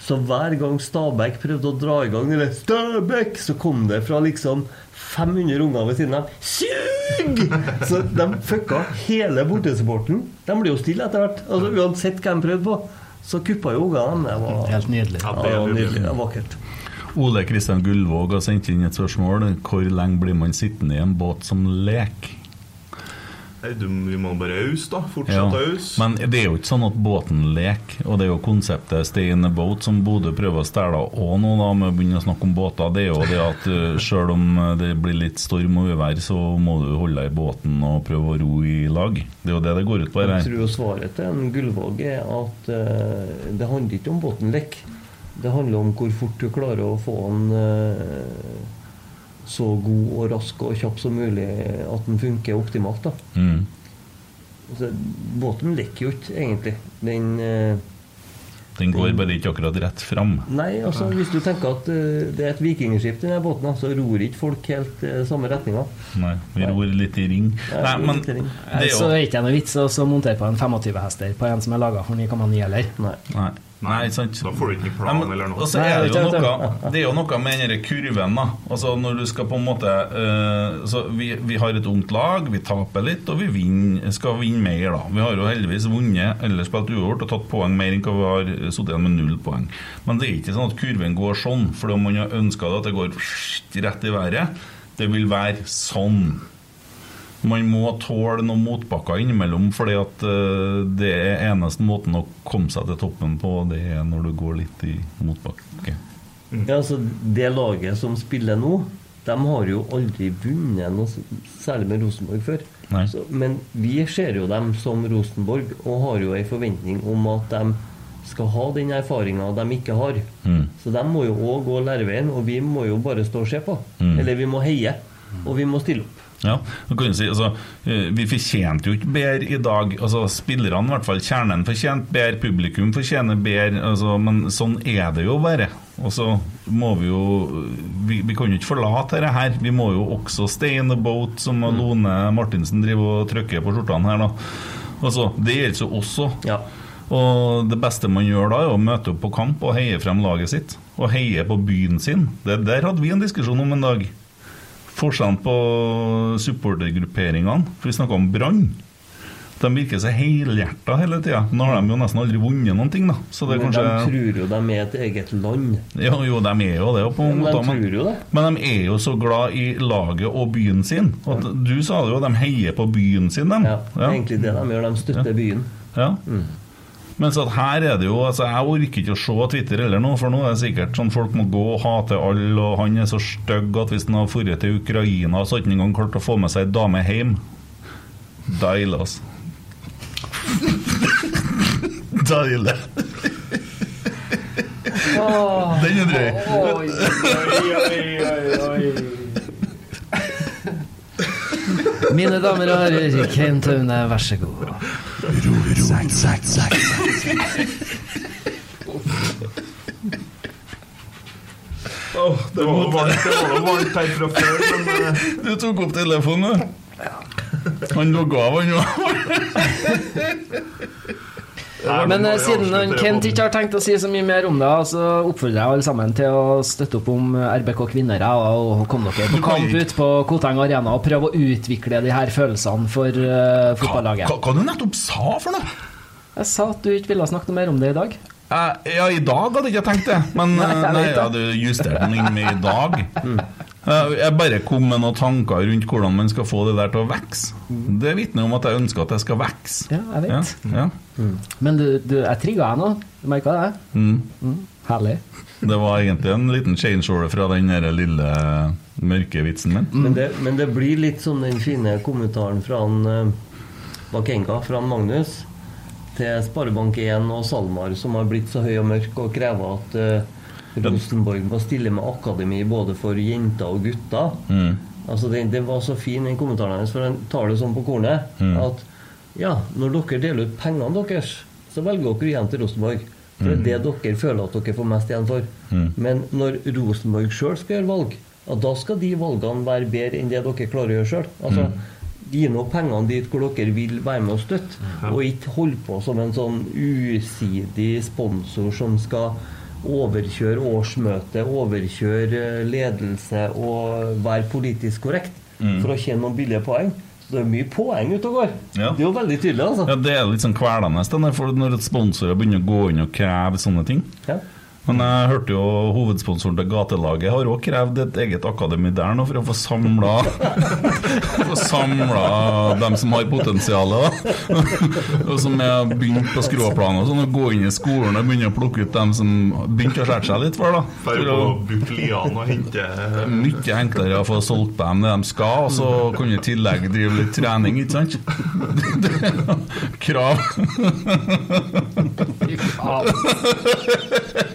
Så 0.04 0.16
hver 0.28 0.56
gang 0.60 0.78
Stabæk 0.82 1.38
prøvde 1.42 1.70
å 1.70 1.76
dra 1.80 1.98
i 2.06 2.10
gang 2.12 2.32
eller 2.34 2.50
Stabæk, 2.56 3.38
så 3.40 3.54
kom 3.60 3.86
det 3.90 4.02
fra 4.08 4.20
liksom 4.24 4.66
500 5.14 5.60
unger 5.62 5.86
ved 5.88 5.96
siden 6.00 6.14
av. 6.18 6.30
Sug! 6.40 7.40
Så 7.88 8.02
de 8.16 8.26
fucka 8.48 8.82
hele 9.06 9.44
bortesupporten. 9.48 10.22
De 10.48 10.56
ble 10.60 10.72
jo 10.72 10.78
stille 10.80 11.06
etter 11.06 11.24
hvert. 11.26 11.42
Altså, 11.48 11.72
uansett 11.78 12.20
hva 12.24 12.34
de 12.38 12.46
prøvde 12.48 12.64
på, 12.66 12.78
så 13.24 13.40
kuppa 13.46 13.72
jo 13.76 13.86
ungene. 13.88 14.28
Det 14.28 14.38
var 14.42 14.70
Helt 14.74 14.90
nydelig. 14.92 15.20
ja, 15.22 15.34
det 15.40 15.52
var 15.56 15.68
nydelig. 15.72 16.02
Det 16.02 16.08
var 16.10 16.20
vakkert. 16.26 16.56
Ole 17.14 17.44
Kristian 17.46 17.82
Gullvåg 17.86 18.32
har 18.34 18.40
sendt 18.42 18.68
inn 18.72 18.82
et 18.88 18.96
spørsmål. 18.98 19.44
Hvor 19.62 19.84
lenge 19.86 20.18
blir 20.22 20.34
man 20.34 20.52
sittende 20.56 20.96
i 20.96 21.02
en 21.02 21.14
båt 21.20 21.46
som 21.46 21.62
lek? 21.86 22.32
Nei, 23.64 23.72
du, 23.80 23.86
vi 23.88 24.18
må 24.20 24.34
bare 24.36 24.58
ause, 24.66 24.90
da. 24.92 24.98
Ja. 25.00 25.10
Fortsette 25.14 25.56
å 25.56 25.60
ause. 25.72 25.94
Men 26.02 26.18
det 26.20 26.40
er 26.42 26.50
jo 26.50 26.58
ikke 26.58 26.68
sånn 26.68 26.82
at 26.84 26.96
båten 27.06 27.38
leker, 27.56 28.02
og 28.04 28.18
det 28.20 28.26
er 28.26 28.32
jo 28.34 28.40
konseptet 28.44 29.08
'stay 29.08 29.30
in 29.32 29.48
a 29.48 29.48
boat' 29.48 29.86
som 29.88 30.02
Bodø 30.04 30.34
prøver 30.36 30.60
å 30.60 30.66
stjele 30.68 31.00
òg 31.00 31.38
nå, 31.40 31.54
da, 31.62 31.70
med 31.72 31.88
å 31.88 31.94
begynne 31.96 32.20
å 32.20 32.24
snakke 32.26 32.44
om 32.44 32.52
båter. 32.58 32.92
Det 32.92 33.06
er 33.06 33.08
jo 33.08 33.22
det 33.30 33.40
at 33.40 33.68
uh, 33.72 33.96
sjøl 33.96 34.34
om 34.34 34.44
uh, 34.60 34.66
det 34.76 34.90
blir 35.00 35.16
litt 35.16 35.40
storm 35.40 35.80
og 35.80 35.94
uvær, 35.94 36.20
så 36.20 36.36
må 36.60 36.76
du 36.82 36.90
holde 37.00 37.22
deg 37.22 37.32
i 37.32 37.36
båten 37.40 37.80
og 37.88 38.04
prøve 38.04 38.34
å 38.34 38.40
ro 38.44 38.60
i 38.68 38.84
lag. 38.92 39.16
Det 39.16 39.48
er 39.48 39.56
jo 39.56 39.64
det 39.64 39.76
det 39.80 39.88
går 39.88 40.04
ut 40.04 40.12
på. 40.12 40.26
Jeg 40.28 40.48
tror 40.50 40.74
svaret 40.74 41.16
til 41.16 41.30
en 41.30 41.48
Gullvåg 41.54 42.04
er 42.04 42.20
at 42.20 42.68
uh, 42.68 43.48
det 43.48 43.70
handler 43.72 43.96
ikke 43.96 44.12
om 44.12 44.20
båten 44.28 44.52
lekk. 44.52 44.76
Det 45.40 45.50
handler 45.50 45.80
om 45.80 45.92
hvor 45.96 46.12
fort 46.20 46.36
du 46.38 46.50
klarer 46.52 46.84
å 46.84 46.98
få 47.00 47.14
den 47.24 47.48
eh, 47.58 48.83
så 49.46 49.70
god 49.84 50.12
og 50.16 50.28
rask 50.32 50.62
og 50.64 50.76
kjapp 50.80 51.00
som 51.02 51.16
mulig 51.18 51.46
at 51.84 52.06
den 52.08 52.20
funker 52.20 52.58
optimalt. 52.58 53.04
da. 53.04 53.12
Mm. 53.36 53.64
Altså, 54.70 54.92
båten 55.40 55.74
lekker 55.76 56.06
jo 56.06 56.12
ikke, 56.14 56.36
egentlig. 56.40 56.72
Den 57.04 57.34
eh, 57.42 57.82
Den 58.78 58.90
går 58.90 59.12
bare 59.14 59.36
ikke 59.36 59.52
akkurat 59.52 59.76
rett 59.78 60.00
fram. 60.02 60.32
Nei, 60.50 60.80
altså 60.82 61.06
hvis 61.12 61.28
du 61.30 61.36
tenker 61.38 61.76
at 61.76 61.90
uh, 61.92 62.24
det 62.34 62.42
er 62.42 62.56
et 62.56 62.62
vikingskip, 62.64 63.20
denne 63.22 63.36
båten, 63.44 63.68
så 63.78 63.92
ror 63.94 64.24
ikke 64.24 64.40
folk 64.40 64.66
helt 64.72 65.04
uh, 65.06 65.20
samme 65.28 65.46
retninga. 65.52 65.84
Nei, 66.18 66.32
vi 66.56 66.66
ror 66.66 66.96
litt 67.02 67.20
i 67.22 67.28
ring. 67.30 67.52
Nei, 67.54 67.84
Nei, 67.84 67.92
men 68.02 68.24
ring. 68.26 68.48
det 68.48 68.88
er 68.88 68.96
Så 68.96 69.06
er 69.06 69.14
det 69.20 69.28
ikke 69.28 69.44
noe 69.46 69.54
vits 69.54 69.76
å 69.78 69.86
så 69.86 70.08
montere 70.10 70.40
på 70.40 70.48
en 70.48 70.58
25 70.58 70.98
hester 71.04 71.36
på 71.38 71.46
en 71.46 71.62
som 71.62 71.76
er 71.76 71.84
laga 71.84 72.02
for 72.08 72.18
9,9 72.18 72.64
heller. 72.64 72.90
Nei. 73.04 73.14
Nei, 73.36 73.52
Nei 73.84 74.04
ikke 74.06 74.14
sant? 74.16 74.38
Da 74.46 74.50
får 74.54 74.70
du 74.70 74.74
ikke 74.76 74.86
Nei, 74.88 74.96
plan 74.96 75.18
men- 75.18 75.32
eller 75.34 75.48
noe. 75.50 75.58
Og 75.60 75.68
så 75.68 75.80
Nei, 75.80 75.88
er 75.92 76.04
det 76.06 76.14
jo 76.14 76.22
noe 76.30 76.90
Det 76.92 77.00
er 77.00 77.02
jo 77.04 77.12
noe 77.12 77.38
med 77.42 77.58
den 77.68 77.82
kurven, 77.84 78.34
da. 78.38 78.44
Altså 78.70 78.94
når 78.96 79.18
du 79.18 79.24
skal 79.26 79.48
på 79.50 79.58
en 79.58 79.64
måte 79.66 79.90
uh, 79.90 80.86
Så 80.86 81.02
vi, 81.10 81.34
vi 81.36 81.58
har 81.60 81.74
et 81.76 81.86
ungt 81.90 82.14
lag, 82.14 82.48
vi 82.50 82.62
taper 82.64 83.04
litt, 83.04 83.28
og 83.28 83.40
vi 83.42 83.46
vinner, 83.58 84.10
skal 84.14 84.38
vinne 84.40 84.62
mer, 84.64 84.94
da. 84.96 85.02
Vi 85.10 85.20
har 85.20 85.36
jo 85.36 85.48
heldigvis 85.50 85.88
vunnet 85.90 86.40
eller 86.46 86.64
spilt 86.64 86.94
uavgjort 86.94 87.26
og 87.26 87.32
tatt 87.34 87.48
poeng 87.50 87.76
mer 87.76 87.92
enn 87.92 88.02
hva 88.04 88.14
vi 88.14 88.24
har 88.30 88.72
sittet 88.72 88.94
igjen 88.94 89.04
med 89.08 89.18
null 89.18 89.36
poeng. 89.44 89.68
Men 90.06 90.18
det 90.22 90.28
er 90.30 90.38
ikke 90.38 90.54
sånn 90.56 90.70
at 90.70 90.78
kurven 90.80 91.18
går 91.18 91.34
sånn, 91.42 91.68
for 91.76 91.92
om 91.92 92.06
man 92.08 92.16
har 92.22 92.32
ønska 92.40 92.70
at 92.78 92.88
det 92.88 92.94
går 92.96 93.12
rett 93.84 94.04
i 94.08 94.14
været. 94.14 94.64
Det 94.96 95.10
vil 95.10 95.26
være 95.28 95.64
sånn. 95.68 96.40
Man 97.44 97.66
må 97.68 97.92
tåle 98.00 98.44
noen 98.44 98.62
motbakker 98.64 99.20
innimellom, 99.20 99.68
fordi 99.76 99.94
at 100.00 100.24
eh, 100.24 100.80
det 100.96 101.12
er 101.12 101.46
eneste 101.50 101.84
måten 101.84 102.16
å 102.16 102.24
komme 102.46 102.72
seg 102.72 102.88
til 102.88 103.00
toppen 103.04 103.36
på, 103.40 103.56
det 103.70 103.82
er 103.94 104.04
når 104.08 104.28
du 104.28 104.34
går 104.38 104.58
litt 104.62 104.84
i 104.88 104.96
motbakke. 105.20 105.64
Ja, 106.54 106.76
altså 106.78 107.00
Det 107.00 107.50
laget 107.52 107.98
som 108.00 108.16
spiller 108.16 108.56
nå, 108.60 108.78
de 109.24 109.34
har 109.40 109.68
jo 109.68 109.84
aldri 109.96 110.28
vunnet 110.42 110.92
noe 110.92 111.08
særlig 111.60 111.88
med 111.90 112.04
Rosenborg 112.04 112.44
før. 112.44 112.64
Så, 113.08 113.24
men 113.32 113.56
vi 113.72 113.96
ser 114.10 114.36
jo 114.36 114.46
dem 114.50 114.74
som 114.76 115.04
Rosenborg 115.08 115.72
og 115.84 116.02
har 116.04 116.24
jo 116.24 116.34
en 116.36 116.48
forventning 116.48 117.00
om 117.08 117.28
at 117.32 117.48
de 117.52 117.62
skal 118.28 118.48
ha 118.52 118.66
den 118.76 118.92
erfaringa 118.96 119.50
de 119.56 119.64
ikke 119.78 119.96
har. 119.96 120.20
Mm. 120.44 120.66
Så 120.82 120.92
de 120.92 121.04
må 121.08 121.24
jo 121.28 121.36
òg 121.36 121.64
gå 121.68 121.80
læreveien, 121.84 122.30
og 122.32 122.44
vi 122.48 122.60
må 122.64 122.86
jo 122.88 123.00
bare 123.04 123.24
stå 123.26 123.44
og 123.44 123.50
se 123.50 123.60
på. 123.64 123.76
Mm. 124.00 124.14
Eller 124.20 124.38
vi 124.38 124.48
må 124.48 124.62
heie, 124.64 124.94
og 125.44 125.56
vi 125.58 125.66
må 125.68 125.80
stille 125.82 126.04
opp. 126.04 126.23
Ja, 126.44 126.58
si, 127.16 127.26
altså, 127.28 127.50
eh, 127.86 128.10
Vi 128.12 128.26
fortjente 128.28 128.90
jo 128.90 128.96
ikke 128.98 129.12
bedre 129.14 129.48
i 129.48 129.56
dag. 129.58 129.94
altså 130.00 130.26
Spillerne, 130.28 130.90
i 130.90 130.92
hvert 130.92 131.06
fall 131.06 131.22
kjernen, 131.24 131.64
fortjente 131.64 132.12
bedre. 132.12 132.40
Publikum 132.42 132.92
fortjener 132.92 133.40
bedre. 133.40 133.80
altså, 133.82 134.18
Men 134.20 134.44
sånn 134.52 134.76
er 134.86 135.12
det 135.16 135.24
jo 135.24 135.38
bare. 135.38 135.70
Og 136.02 136.12
så 136.12 136.40
må 136.66 136.94
vi 136.98 137.06
jo 137.06 137.64
Vi, 138.06 138.20
vi 138.22 138.34
kan 138.34 138.50
jo 138.50 138.58
ikke 138.58 138.74
forlate 138.74 139.16
dette 139.20 139.32
her. 139.32 139.58
Vi 139.60 139.70
må 139.70 139.92
jo 139.94 140.04
også 140.18 140.48
stay 140.50 140.78
in 140.78 140.88
the 140.92 140.96
boat, 140.96 141.40
som 141.40 141.60
Lone 141.60 142.32
Martinsen 142.34 142.82
driver 142.84 143.22
og 143.22 143.28
trykker 143.32 143.64
på 143.64 143.72
skjortene 143.72 144.10
her. 144.10 144.18
da. 144.18 144.30
Altså, 145.02 145.32
Det 145.38 145.54
gjelder 145.56 145.80
jo 145.86 145.92
også. 146.00 146.32
Ja. 146.44 146.60
Og 147.12 147.68
det 147.68 147.78
beste 147.80 148.08
man 148.08 148.24
gjør 148.24 148.50
da, 148.50 148.58
er 148.64 148.72
å 148.72 148.80
møte 148.80 149.12
opp 149.12 149.20
på 149.20 149.32
kamp 149.34 149.62
og 149.62 149.74
heie 149.76 149.98
frem 150.00 150.22
laget 150.24 150.52
sitt. 150.54 150.76
Og 150.96 151.10
heie 151.12 151.44
på 151.44 151.58
byen 151.60 152.00
sin. 152.00 152.28
Det 152.44 152.62
der 152.64 152.86
hadde 152.86 153.02
vi 153.02 153.12
en 153.12 153.20
diskusjon 153.20 153.60
om 153.60 153.72
en 153.76 153.84
dag. 153.84 154.06
Forskjellen 154.94 155.38
på 155.44 155.54
supportergrupperingene. 156.40 157.62
For 157.80 157.90
vi 157.90 157.96
snakka 157.98 158.14
om 158.16 158.32
Brann. 158.32 158.66
De 159.60 159.74
virker 159.74 159.98
så 160.02 160.10
helhjerta 160.12 160.96
hele 161.00 161.20
tida. 161.22 161.44
Nå 161.52 161.64
har 161.64 161.78
de 161.78 161.88
jo 161.88 161.96
nesten 161.96 162.20
aldri 162.20 162.40
vunnet 162.42 162.76
noen 162.76 162.90
ting, 162.92 163.06
da. 163.08 163.14
Så 163.32 163.46
det 163.48 163.60
Men 163.60 163.70
kanskje 163.70 163.84
de 163.84 164.08
tror 164.08 164.40
jo 164.40 164.48
de 164.50 164.74
er 164.74 164.82
et 164.82 164.96
eget 165.06 165.30
land. 165.32 165.78
Jo, 165.94 166.18
jo, 166.26 166.40
de 166.44 166.52
er 166.66 166.74
jo 166.82 166.90
det, 166.96 167.04
på 167.16 167.28
en 167.28 167.38
Men 167.38 167.38
de 167.38 167.44
måte. 167.46 167.62
Men, 167.68 167.78
tror 167.80 167.96
jo 167.98 168.08
det. 168.08 168.16
men 168.30 168.48
de 168.58 168.66
er 168.72 168.82
jo 168.90 168.98
så 168.98 169.14
glad 169.20 169.54
i 169.54 169.64
laget 169.80 170.26
og 170.28 170.52
byen 170.52 170.84
sin. 170.84 171.14
Og 171.24 171.46
du 171.64 171.78
sa 171.86 172.02
det 172.04 172.12
jo, 172.12 172.20
de 172.26 172.34
heier 172.42 172.76
på 172.76 172.88
byen 172.92 173.30
sin, 173.30 173.48
de. 173.48 173.62
Ja, 173.70 173.78
det 173.94 174.02
er 174.02 174.10
egentlig 174.10 174.42
det 174.42 174.52
de 174.58 174.76
gjør. 174.76 174.90
De 174.90 175.02
støtter 175.06 175.40
byen. 175.40 175.64
Ja. 175.96 176.10
Mens 177.22 177.36
at 177.38 177.52
her 177.54 177.84
er 177.86 177.98
det 178.00 178.08
jo 178.08 178.16
altså 178.26 178.42
Jeg 178.48 178.70
orker 178.72 179.00
ikke 179.02 179.14
å 179.14 179.18
se 179.22 179.34
Twitter 179.52 179.84
heller 179.84 180.00
nå, 180.02 180.16
for 180.18 180.32
nå 180.34 180.40
er 180.42 180.54
det 180.54 180.62
sikkert 180.64 180.98
sånn 180.98 181.12
folk 181.14 181.36
må 181.38 181.46
gå 181.52 181.62
og 181.76 181.84
hate 181.84 182.18
alle, 182.18 182.58
og 182.58 182.78
han 182.80 182.98
er 182.98 183.06
så 183.10 183.20
stygg 183.22 183.76
at 183.78 183.94
hvis 183.94 184.08
han 184.08 184.18
har 184.18 184.26
dratt 184.48 184.64
til 184.64 184.80
Ukraina, 184.80 185.44
så 185.44 185.56
hadde 185.56 185.68
han 185.68 185.76
ikke 185.76 185.78
engang 185.78 185.94
klart 186.00 186.18
å 186.18 186.24
få 186.24 186.34
med 186.42 186.50
seg 186.54 186.66
ei 186.66 186.74
dame 186.74 187.04
hjem. 187.06 187.36
Deilig, 188.60 188.98
altså. 188.98 189.20
Deilig. 192.30 192.78
Den 195.84 195.98
er 196.00 196.06
drøy. 196.10 196.28
Oi, 196.50 196.88
oi, 197.78 198.00
oi, 198.24 198.42
oi. 198.68 199.23
Mine 202.14 202.38
damer 202.42 202.70
og 202.74 202.78
herrer, 202.84 203.26
Kent 203.32 203.64
Taune, 203.68 203.98
vær 204.10 204.20
så 204.22 204.36
god. 204.40 204.74
Åh, 212.14 212.38
det 212.54 212.64
var 212.64 212.92
varmt, 212.94 213.24
det 213.24 213.36
var 213.50 213.60
varmt 213.66 213.96
her 213.96 214.08
fra 214.18 214.28
før, 214.36 214.56
men 214.78 214.88
eh, 215.08 215.14
Du 215.44 215.52
tok 215.60 215.80
opp 215.86 215.92
telefonen, 215.96 216.50
du. 216.54 216.58
Han 217.96 218.12
logga 218.14 218.38
av, 218.44 218.54
han 218.60 218.70
òg. 218.78 218.84
Men 222.10 222.26
eh, 222.28 222.38
siden 222.40 222.72
han 222.74 222.94
Kent 222.98 223.26
ikke 223.28 223.46
har 223.46 223.54
tenkt 223.54 223.76
å 223.76 223.82
si 223.82 223.94
så 224.00 224.08
mye 224.10 224.24
mer 224.26 224.48
om 224.48 224.58
det, 224.60 224.72
så 224.90 225.02
oppfordrer 225.28 225.60
jeg 225.60 225.76
alle 225.76 225.86
sammen 225.86 226.14
til 226.16 226.34
å 226.34 226.58
støtte 226.66 227.00
opp 227.00 227.10
om 227.12 227.34
RBK 227.36 227.84
Kvinner 227.94 228.24
og 228.30 228.84
komme 228.90 229.12
dere 229.14 229.32
på 229.34 229.42
kamp 229.44 229.74
ut 229.74 229.96
på 229.98 230.10
Koteng 230.30 230.60
Arena 230.64 230.96
og 230.96 231.02
prøve 231.04 231.30
å 231.30 231.42
utvikle 231.46 232.02
de 232.04 232.12
her 232.14 232.32
følelsene 232.34 232.90
for 232.90 233.08
uh, 233.08 233.74
fotballaget. 233.80 234.30
hva, 234.30 234.38
hva 234.40 234.56
du 234.56 234.62
nettopp 234.64 234.96
sa 234.98 235.36
for 235.42 235.56
noe? 235.56 235.74
Jeg 236.34 236.50
sa 236.50 236.70
at 236.72 236.80
du 236.82 236.90
ikke 236.94 237.12
ville 237.12 237.26
snakke 237.30 237.54
mer 237.54 237.70
om 237.70 237.76
det 237.82 237.92
i 237.92 237.98
dag. 237.98 238.16
Uh, 238.50 238.74
ja, 238.86 239.06
i 239.10 239.20
dag 239.24 239.54
hadde 239.54 239.68
jeg 239.70 239.76
ikke 239.76 239.86
tenkt 239.90 240.08
det. 240.10 240.18
Men 240.36 240.56
Nei, 240.60 240.72
nei, 240.82 241.04
jeg 241.08 241.20
hadde 241.20 241.44
justert 241.58 242.00
den 242.00 242.18
inn 242.18 242.34
med 242.34 242.50
i 242.50 242.58
dag. 242.64 242.98
Eh, 243.22 243.70
jeg 243.84 244.32
bare 244.38 244.60
kom 244.64 244.86
med 244.88 245.02
noen 245.02 245.16
tanker 245.18 245.64
rundt 245.68 245.86
hvordan 245.90 246.14
man 246.16 246.30
skal 246.32 246.46
få 246.48 246.64
det 246.70 246.76
der 246.78 246.92
til 246.92 247.02
å 247.02 247.08
vokse. 247.10 247.54
Det 248.00 248.14
vitner 248.16 248.46
om 248.46 248.56
at 248.56 248.68
jeg 248.68 248.80
ønsker 248.80 249.04
at 249.04 249.14
det 249.14 249.20
skal 249.24 249.40
vokse. 249.42 249.88
Ja, 249.92 250.00
jeg 250.16 250.26
vet. 250.26 250.54
Ja, 250.72 250.86
ja. 251.18 251.26
Men 251.64 251.80
du, 251.80 251.86
du 252.00 252.16
jeg 252.22 252.40
trigga 252.42 252.72
deg 252.72 252.80
nå. 252.80 252.90
Du 253.20 253.28
merka 253.30 253.56
det? 253.58 253.68
Mm. 253.92 254.16
Mm, 254.40 254.60
herlig. 254.88 255.18
Det 255.64 255.76
var 255.80 256.00
egentlig 256.00 256.32
en 256.32 256.50
liten 256.52 256.76
changeover 256.76 257.30
fra 257.32 257.48
den 257.54 257.70
der 257.72 257.88
lille 257.94 258.30
mørke 259.04 259.44
vitsen 259.46 259.74
min. 259.76 259.88
Men, 259.92 260.14
det, 260.16 260.30
men 260.44 260.58
det 260.60 260.68
blir 260.74 261.00
litt 261.00 261.22
som 261.24 261.40
den 261.44 261.60
fine 261.62 261.96
kommentaren 262.04 262.62
fra 262.64 262.82
han 262.82 263.08
eh, 263.08 263.32
Bakenga, 264.12 264.60
fra 264.64 264.80
han 264.80 264.90
Magnus, 264.90 265.42
til 266.18 266.44
Sparebank1 266.46 267.30
og 267.34 267.44
SalMar, 267.46 267.94
som 267.98 268.16
har 268.18 268.28
blitt 268.30 268.52
så 268.52 268.62
høy 268.64 268.76
og 268.78 268.88
mørk 268.92 269.18
og 269.18 269.32
krever 269.34 269.78
at 269.78 269.96
eh, 269.98 270.43
Rosenborg 270.76 271.46
må 271.50 271.60
stille 271.62 271.92
med 271.94 272.04
akademi 272.08 272.62
både 272.66 272.96
for 272.98 273.18
jenter 273.18 273.70
og 273.70 273.84
gutter. 273.86 274.34
Mm. 274.48 274.74
Altså 275.08 275.28
det, 275.28 275.44
den, 275.52 275.66
var 275.68 275.82
så 275.84 275.94
fin 276.00 276.24
den 276.24 276.38
kommentaren 276.40 276.78
hennes, 276.78 276.92
for 276.94 277.04
den 277.04 277.18
tar 277.30 277.50
det 277.50 277.58
sånn 277.60 277.74
på 277.76 277.84
kornet 277.86 278.40
Mm. 278.40 278.56
at 278.62 278.84
ja, 279.38 279.56
når 279.76 279.96
dere 279.96 280.20
deler 280.22 280.46
ut 280.46 280.58
pengene 280.58 281.04
deres, 281.08 281.40
så 281.74 281.82
velger 281.82 282.14
dere 282.14 282.30
igjen 282.30 282.50
til 282.50 282.62
Rosenborg. 282.62 283.00
For 283.38 283.50
det 283.50 283.72
er 283.74 283.82
det 283.82 283.94
dere 284.02 284.18
føler 284.18 284.44
at 284.44 284.54
dere 284.54 284.76
får 284.76 284.86
mest 284.86 285.10
igjen 285.10 285.26
for. 285.26 285.48
Mm. 285.70 285.88
Men 285.96 286.22
når 286.30 286.60
Rosenborg 286.76 287.34
sjøl 287.34 287.56
skal 287.58 287.80
gjøre 287.80 287.90
valg, 287.90 288.14
ja, 288.44 288.54
da 288.54 288.74
skal 288.78 289.00
de 289.00 289.10
valgene 289.18 289.66
være 289.66 289.90
bedre 289.90 290.20
enn 290.20 290.30
det 290.30 290.44
dere 290.44 290.70
klarer 290.70 290.94
å 290.94 290.98
gjøre 291.00 291.10
sjøl. 291.10 291.28
Altså, 291.42 291.66
Gi 292.34 292.46
nå 292.50 292.64
pengene 292.72 293.06
dit 293.06 293.26
hvor 293.30 293.44
dere 293.54 293.70
vil 293.76 293.98
være 294.02 294.22
med 294.24 294.32
og 294.34 294.40
støtte, 294.42 294.78
og 295.10 295.20
ikke 295.22 295.52
holde 295.54 295.76
på 295.86 296.00
som 296.02 296.18
en 296.18 296.32
sånn 296.34 296.62
usidig 296.72 298.00
sponsor 298.02 298.72
som 298.74 298.96
skal 298.98 299.36
overkjøre 299.84 300.58
årsmøte, 300.60 301.44
overkjøre 301.44 302.42
eh, 302.60 302.64
ledelse 302.68 303.48
og 303.56 304.20
være 304.24 304.48
politisk 304.52 305.02
korrekt 305.08 305.40
Mm. 305.60 305.76
for 305.84 305.92
å 305.94 305.96
tjene 305.96 306.18
noen 306.18 306.34
billige 306.36 306.58
poeng. 306.66 306.88
Så 307.24 307.30
det 307.36 307.40
er 307.40 307.44
mye 307.48 307.64
poeng 307.70 308.10
ute 308.12 308.26
og 308.26 308.34
går. 308.40 308.48
Ja. 308.74 308.88
Det 308.90 309.00
er 309.00 309.06
jo 309.06 309.12
veldig 309.14 309.36
tydelig, 309.40 309.62
altså. 309.64 309.84
Ja, 309.88 309.94
Det 309.96 310.12
er 310.12 310.24
litt 310.26 310.42
sånn 310.42 310.52
kvelende 310.58 311.04
når 311.54 311.76
sponsorer 311.80 312.34
begynner 312.34 312.58
å 312.58 312.66
gå 312.66 312.90
inn 312.90 313.00
og 313.04 313.12
kreve 313.14 313.56
sånne 313.62 313.84
ting. 313.86 314.02
Ja. 314.26 314.40
Men 314.84 314.98
jeg 315.00 315.28
hørte 315.30 315.54
jo 315.54 315.60
hovedsponsoren 315.96 316.56
til 316.58 316.66
gatelaget 316.68 317.30
har 317.32 317.48
også 317.48 317.62
krevd 317.64 318.00
et 318.02 318.18
eget 318.24 318.44
akademi 318.44 318.90
der 318.92 319.14
nå 319.16 319.24
for 319.28 319.40
å 319.40 319.44
få 319.46 319.54
samla 319.56 320.10
Få 321.48 321.56
samla 321.56 322.24
dem 322.82 322.96
som 323.00 323.14
har 323.16 323.24
potensial, 323.30 323.88
da. 323.94 324.10
og 325.30 325.38
som 325.40 325.56
er 325.64 325.88
begynt 325.94 326.28
på 326.34 326.44
skråplanet 326.44 327.00
og 327.04 327.08
sånn, 327.10 327.22
og 327.24 327.32
gå 327.34 327.46
inn 327.56 327.64
i 327.68 327.72
skolen 327.74 328.18
og 328.20 328.28
begynne 328.28 328.50
å 328.50 328.54
plukke 328.56 328.84
ut 328.84 328.92
dem 328.94 329.14
som 329.16 329.32
begynte 329.72 330.04
å 330.04 330.08
skjære 330.08 330.28
seg 330.28 330.44
litt 330.44 330.58
for, 330.60 330.76
da. 330.76 330.82
For 331.06 331.16
å 331.32 331.38
å- 331.38 331.56
lian 331.94 332.36
og 332.36 332.44
hente 332.48 332.84
mye 333.30 333.78
enklere 333.80 334.20
å 334.20 334.26
få 334.28 334.40
solgt 334.44 334.76
på 334.78 334.84
dem 334.84 335.04
det 335.04 335.14
de 335.14 335.30
skal, 335.30 335.58
og 335.68 335.72
så 335.74 335.88
kan 336.16 336.28
du 336.28 336.36
i 336.36 336.42
tillegg 336.44 336.88
drive 336.92 337.14
litt 337.22 337.32
trening, 337.36 337.80
ikke 337.82 337.96
sant? 337.96 338.12
Det 339.00 339.12
er 339.30 339.32
Krav. 340.04 340.36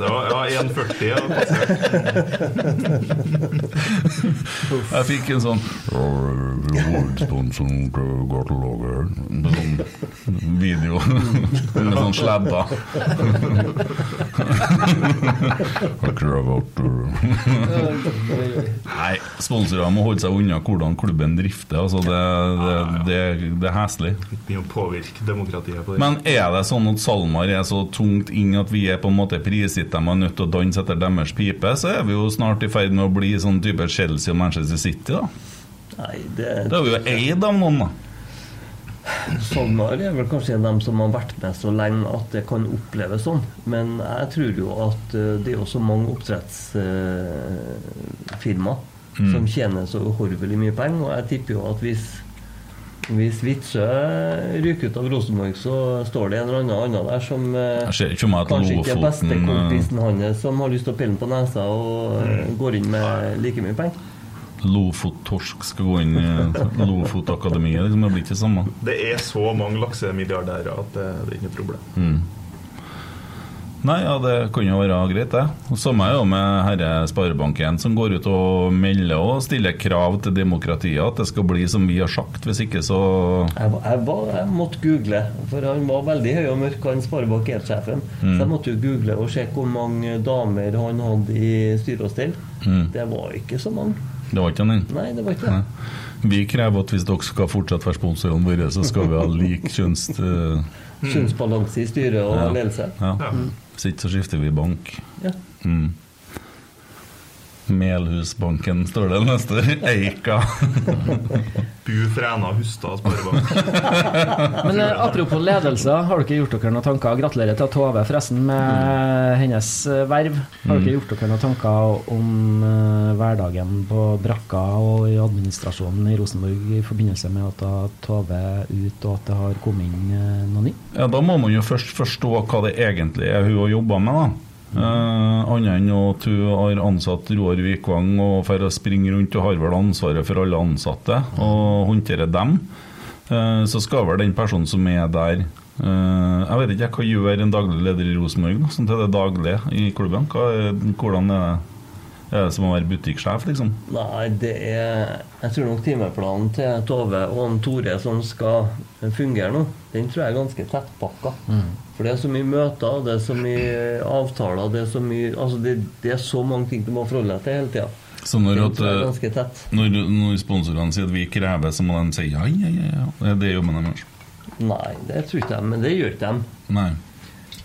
Det 0.00 0.08
var 0.08 0.48
ja, 0.48 0.62
1,40. 0.62 1.04
Ja, 1.08 1.16
passert. 1.28 1.70
Jeg 4.90 5.04
fikk 5.10 5.30
en 5.34 5.42
sånn 5.44 5.60
sånn 7.50 7.90
video 10.60 11.00
med 11.74 11.94
sånn 11.98 12.14
sladda. 12.16 12.62
Jeg 16.00 16.14
Nei, 18.90 19.14
sponsorer 19.40 19.90
må 19.92 20.04
holde 20.06 20.22
seg 20.24 20.34
unna 20.36 20.60
hvordan 20.64 20.96
klubben 21.00 21.36
drifter. 21.38 21.78
Altså 21.84 22.00
det, 22.04 22.22
det, 22.60 22.76
det, 23.08 23.20
det 23.62 23.68
er 23.70 23.76
heslig. 23.76 24.12
Mye 24.48 24.60
å 24.60 24.66
påvirke 24.70 25.26
demokratiet 25.26 25.84
på 25.84 25.94
det. 25.94 26.00
Men 26.02 26.18
er 26.24 26.48
det 26.54 26.64
sånn 26.68 26.88
at 26.92 27.02
SalMar 27.02 27.50
er 27.50 27.62
så 27.68 27.84
tungt 27.94 28.32
inn 28.32 28.56
at 28.60 28.72
vi 28.72 28.86
er 28.92 29.00
på 29.02 29.08
en 29.10 29.18
måte 29.20 29.40
prisgitt 29.42 29.89
og 29.98 30.08
er 30.12 30.16
nødt 30.22 30.36
til 30.36 30.46
å 30.46 30.50
danse 30.54 30.80
etter 30.80 30.96
deres 31.00 31.32
pipe, 31.36 31.70
så 31.76 31.88
er 31.96 32.02
vi 32.06 32.12
jo 32.12 32.30
snart 32.30 32.62
i 32.62 32.68
ferd 32.70 32.92
med 32.92 33.04
å 33.08 33.14
bli 33.14 33.30
sånn 33.40 33.60
type 33.64 33.88
Chelsea 33.90 34.32
og 34.32 34.38
Manchester 34.38 34.76
City, 34.78 35.12
da. 35.16 35.22
Nei, 35.98 36.18
det, 36.36 36.68
Da 36.70 36.76
er 36.78 36.84
vi 36.86 36.90
jo 36.94 37.00
eid 37.16 37.44
av 37.44 37.54
noen, 37.58 37.78
da. 37.82 37.88
Sogndal 39.42 40.00
er 40.04 40.12
vel 40.14 40.28
kanskje 40.30 40.62
dem 40.62 40.80
som 40.84 41.00
har 41.02 41.10
vært 41.14 41.34
med 41.42 41.54
så 41.56 41.70
lenge 41.74 42.06
at 42.14 42.30
det 42.36 42.42
kan 42.46 42.66
oppleves 42.68 43.22
sånn. 43.26 43.42
Men 43.66 43.86
jeg 43.98 44.26
tror 44.36 44.52
jo 44.60 44.68
at 44.86 45.14
eh, 45.16 45.36
det 45.42 45.50
er 45.54 45.58
jo 45.58 45.66
så 45.66 45.80
mange 45.82 46.08
oppdrettsfirma 46.14 48.74
Mm. 49.20 49.32
som 49.32 49.46
tjener 49.50 49.86
så 49.90 49.98
uhorvelig 50.06 50.56
mye 50.56 50.72
penger. 50.72 51.02
Og 51.02 51.10
jeg 51.16 51.24
tipper 51.32 51.52
jo 51.56 51.62
at 51.72 51.80
hvis 51.82 52.04
hvis 53.08 53.40
Witzøe 53.42 54.60
ryker 54.62 54.90
ut 54.90 54.98
av 55.00 55.08
Rosenborg, 55.10 55.56
så 55.58 55.74
står 56.06 56.30
det 56.30 56.40
en 56.40 56.50
eller 56.50 56.62
annen 56.62 56.76
annen 56.76 57.08
der 57.08 57.24
som 57.24 57.48
eh, 57.56 57.80
kanskje 57.88 58.10
ikke 58.12 58.28
er 58.28 58.94
eh, 58.94 59.02
bestekompisen 59.06 60.02
hans, 60.04 60.40
som 60.42 60.60
har 60.62 60.72
lyst 60.72 60.86
til 60.86 60.94
å 60.94 60.98
pille 61.00 61.14
den 61.14 61.20
på 61.20 61.30
nesa 61.30 61.64
og 61.66 62.20
mm. 62.20 62.56
går 62.60 62.78
inn 62.78 62.90
med 62.92 63.40
like 63.42 63.64
mye 63.64 63.76
penger. 63.78 64.06
Lofot-torsk 64.60 65.64
skal 65.64 65.86
gå 65.88 66.02
inn 66.02 66.18
i 66.20 66.26
Lofotakademiet. 66.84 67.86
Liksom, 67.86 68.02
det 68.04 68.10
blir 68.12 68.24
ikke 68.26 68.34
det 68.34 68.42
samme. 68.42 68.66
Det 68.84 68.96
er 69.08 69.22
så 69.24 69.54
mange 69.56 69.80
laksemilliardærer 69.80 70.74
at 70.74 70.92
det, 70.98 71.06
det 71.24 71.32
er 71.32 71.38
ikke 71.38 71.48
noe 71.48 71.56
problem. 71.56 71.88
Mm. 71.96 72.18
Nei, 73.80 74.02
ja, 74.04 74.16
det 74.20 74.34
kan 74.52 74.66
jo 74.66 74.78
være 74.82 74.96
greit, 75.08 75.32
det. 75.32 75.42
Og 75.72 75.78
Samme 75.80 76.04
er 76.04 76.18
jo 76.18 76.24
med 76.28 76.64
herre 76.66 76.88
Sparebank1, 77.08 77.78
som 77.80 77.94
går 77.96 78.18
ut 78.18 78.26
og 78.28 78.74
melder 78.76 79.16
og 79.16 79.40
stiller 79.44 79.72
krav 79.80 80.18
til 80.24 80.34
demokratiet. 80.36 81.00
At 81.00 81.22
det 81.22 81.28
skal 81.30 81.46
bli 81.48 81.64
som 81.70 81.86
vi 81.88 81.96
har 82.02 82.10
sagt. 82.12 82.44
Hvis 82.44 82.60
ikke, 82.66 82.82
så 82.84 82.98
Jeg, 83.56 83.72
jeg, 83.72 84.02
var, 84.08 84.26
jeg 84.36 84.50
måtte 84.52 84.82
google, 84.84 85.22
for 85.52 85.64
han 85.64 85.86
var 85.88 86.04
veldig 86.10 86.34
høy 86.36 86.50
og 86.50 86.60
mørk, 86.66 86.84
han 86.90 87.00
Sparebank 87.06 87.48
1-sjefen. 87.56 88.04
Mm. 88.20 88.34
Så 88.34 88.36
jeg 88.36 88.50
måtte 88.52 88.74
jo 88.74 88.82
google 88.84 89.16
og 89.16 89.32
se 89.32 89.46
hvor 89.54 89.72
mange 89.72 90.18
damer 90.28 90.76
han 90.76 91.00
hadde 91.06 91.40
i 91.40 91.54
styre 91.80 92.10
og 92.10 92.12
stell. 92.12 92.36
Mm. 92.66 92.84
Det 92.92 93.08
var 93.14 93.32
ikke 93.40 93.62
så 93.62 93.72
mange. 93.72 93.96
Det 94.30 94.38
var 94.38 94.52
ikke 94.52 94.68
den. 94.68 94.84
Nei, 94.94 95.08
det 95.16 95.24
var 95.24 95.38
ikke 95.38 95.48
det. 95.48 95.56
Nei. 95.56 95.96
Vi 96.20 96.42
krever 96.44 96.84
at 96.84 96.92
hvis 96.92 97.08
dere 97.08 97.24
skal 97.24 97.48
fortsette 97.48 97.88
være 97.88 97.96
sponsorene 97.96 98.44
våre, 98.44 98.68
så 98.68 98.84
skal 98.84 99.08
vi 99.08 99.16
ha 99.16 99.24
lik 99.40 99.72
kjønns... 99.72 100.10
Uh... 100.20 100.60
Kjønnsbalanse 101.00 101.80
i 101.80 101.88
styre 101.88 102.20
og 102.28 102.34
ja. 102.36 102.46
ledelse. 102.52 102.90
Ja. 103.00 103.14
Mm. 103.32 103.46
Ikke 103.88 104.02
så 104.02 104.08
skifter 104.12 104.38
vi 104.38 104.50
bank. 104.50 105.02
Ja. 105.24 105.30
Mm. 105.64 105.94
Melhusbanken 107.70 108.84
står 108.88 109.08
det 109.12 109.20
neste. 109.26 109.62
Eika. 109.86 110.40
Bu 111.86 111.96
Fræna 112.14 112.52
Hustad 112.54 112.98
Sparebank. 113.00 113.46
Men 114.66 114.80
eh, 114.80 115.00
apropos 115.04 115.40
ledelse, 115.42 115.90
har 116.06 116.22
dere 116.22 116.38
gjort 116.42 116.54
dere 116.58 116.72
noen 116.74 116.84
tanker? 116.84 117.16
Gratulerer 117.18 117.56
til 117.58 117.70
Tove 117.72 118.02
forresten 118.06 118.42
med 118.46 119.38
hennes 119.40 119.70
eh, 119.90 120.04
verv. 120.10 120.36
Har 120.66 120.76
dere 120.76 120.80
Mm. 120.80 120.92
gjort 120.94 121.10
dere 121.14 121.28
noen 121.30 121.42
tanker 121.42 122.12
om 122.14 122.28
eh, 122.66 123.10
hverdagen 123.18 123.72
på 123.90 124.04
brakka 124.22 124.62
og 124.80 125.08
i 125.10 125.16
administrasjonen 125.20 126.12
i 126.12 126.16
Rosenborg 126.20 126.70
i 126.78 126.82
forbindelse 126.86 127.30
med 127.34 127.48
at 127.50 127.96
Tove 128.04 128.38
er 128.38 128.70
ut 128.70 129.08
og 129.10 129.16
at 129.18 129.26
det 129.32 129.38
har 129.40 129.58
kommet 129.64 129.88
inn 129.88 130.14
noe 130.54 130.66
nytt? 130.68 130.84
Ja, 130.96 131.08
Da 131.10 131.20
må 131.24 131.36
man 131.42 131.52
jo 131.52 131.62
først 131.64 131.90
forstå 131.96 132.36
hva 132.46 132.62
det 132.68 132.76
egentlig 132.78 133.28
er 133.32 133.44
hun 133.48 133.58
har 133.64 133.74
jobba 133.74 133.98
med. 133.98 134.14
da. 134.20 134.28
Eh, 134.70 135.40
Annet 135.50 135.80
enn 135.80 135.88
at 135.90 136.26
hun 136.28 136.42
har 136.54 136.82
ansatt 136.84 137.30
Roar 137.34 137.58
Vikvang 137.58 138.12
og 138.22 138.44
for 138.46 138.62
å 138.62 138.70
springe 138.70 139.10
rundt 139.10 139.34
og 139.34 139.48
har 139.48 139.58
vel 139.58 139.74
ansvaret 139.74 140.26
for 140.26 140.42
alle 140.44 140.60
ansatte 140.60 141.16
og 141.42 141.90
håndtere 141.90 142.28
dem. 142.30 142.58
Uh, 143.30 143.62
så 143.70 143.78
skal 143.78 144.08
vel 144.08 144.18
den 144.18 144.32
personen 144.34 144.66
som 144.66 144.82
er 144.90 145.04
der 145.06 145.44
uh, 145.84 146.40
Jeg 146.48 146.56
vet 146.58 146.72
ikke 146.74 146.88
hva 146.96 147.04
gjør 147.06 147.42
en 147.44 147.52
daglig 147.54 147.84
leder 147.86 148.08
i 148.10 148.16
Rosenborg 148.16 148.64
sånn 148.74 148.88
til 148.90 149.04
det 149.04 149.12
daglige 149.14 149.60
i 149.70 149.84
klubben? 149.94 150.26
Hva 150.26 150.72
hvordan 150.98 151.30
er 151.30 151.44
det? 151.44 151.69
Er 152.30 152.46
det 152.46 152.54
som 152.54 152.68
å 152.68 152.74
være 152.76 152.86
butikksjef, 152.86 153.44
liksom? 153.48 153.72
Nei, 153.90 154.28
det 154.38 154.52
er 154.62 155.22
Jeg 155.40 155.54
tror 155.56 155.66
nok 155.66 155.80
timeplanen 155.82 156.50
til 156.54 156.84
Tove 156.86 157.24
og 157.34 157.56
Tore 157.64 157.96
som 158.02 158.20
skal 158.22 158.68
fungere 159.16 159.50
nå, 159.54 159.64
den 159.94 160.10
tror 160.10 160.22
jeg 160.22 160.34
er 160.34 160.36
ganske 160.38 160.66
tettpakka. 160.70 161.32
For 161.96 162.06
det 162.06 162.12
er 162.12 162.20
så 162.22 162.30
mye 162.32 162.46
møter, 162.46 163.00
det 163.04 163.16
er 163.16 163.24
så 163.24 163.34
mye 163.36 163.72
avtaler, 164.06 164.70
det 164.72 164.84
er 164.84 164.92
så 164.92 165.02
mye 165.04 165.32
Altså, 165.34 165.58
det, 165.64 165.74
det 166.04 166.14
er 166.14 166.22
så 166.22 166.44
mange 166.46 166.70
ting 166.70 166.86
du 166.86 166.94
må 166.94 167.04
forholde 167.08 167.34
deg 167.34 167.44
til 167.44 167.58
hele 167.58 167.74
tida. 167.74 167.88
Så 168.22 168.38
når, 168.38 168.62
at, 168.68 168.80
eh, 168.84 169.60
når, 169.72 169.92
når 170.12 170.38
sponsorene 170.40 170.92
sier 170.92 171.08
at 171.08 171.12
vi 171.14 171.26
krever, 171.32 171.72
så 171.72 171.84
må 171.86 171.98
de 172.04 172.14
si 172.16 172.28
ja, 172.28 172.44
ja, 172.46 172.68
ja. 172.68 173.04
ja. 173.20 173.34
Det 173.34 173.48
er 173.48 173.56
jobben 173.56 173.80
deres. 173.80 174.04
Nei, 174.60 174.90
det 175.08 175.24
tror 175.30 175.40
ikke 175.40 175.54
de, 175.56 175.68
men 175.72 175.84
det 175.84 175.94
gjør 175.96 176.12
ikke 176.14 176.32
de. 176.34 176.58
Nei. 176.76 176.90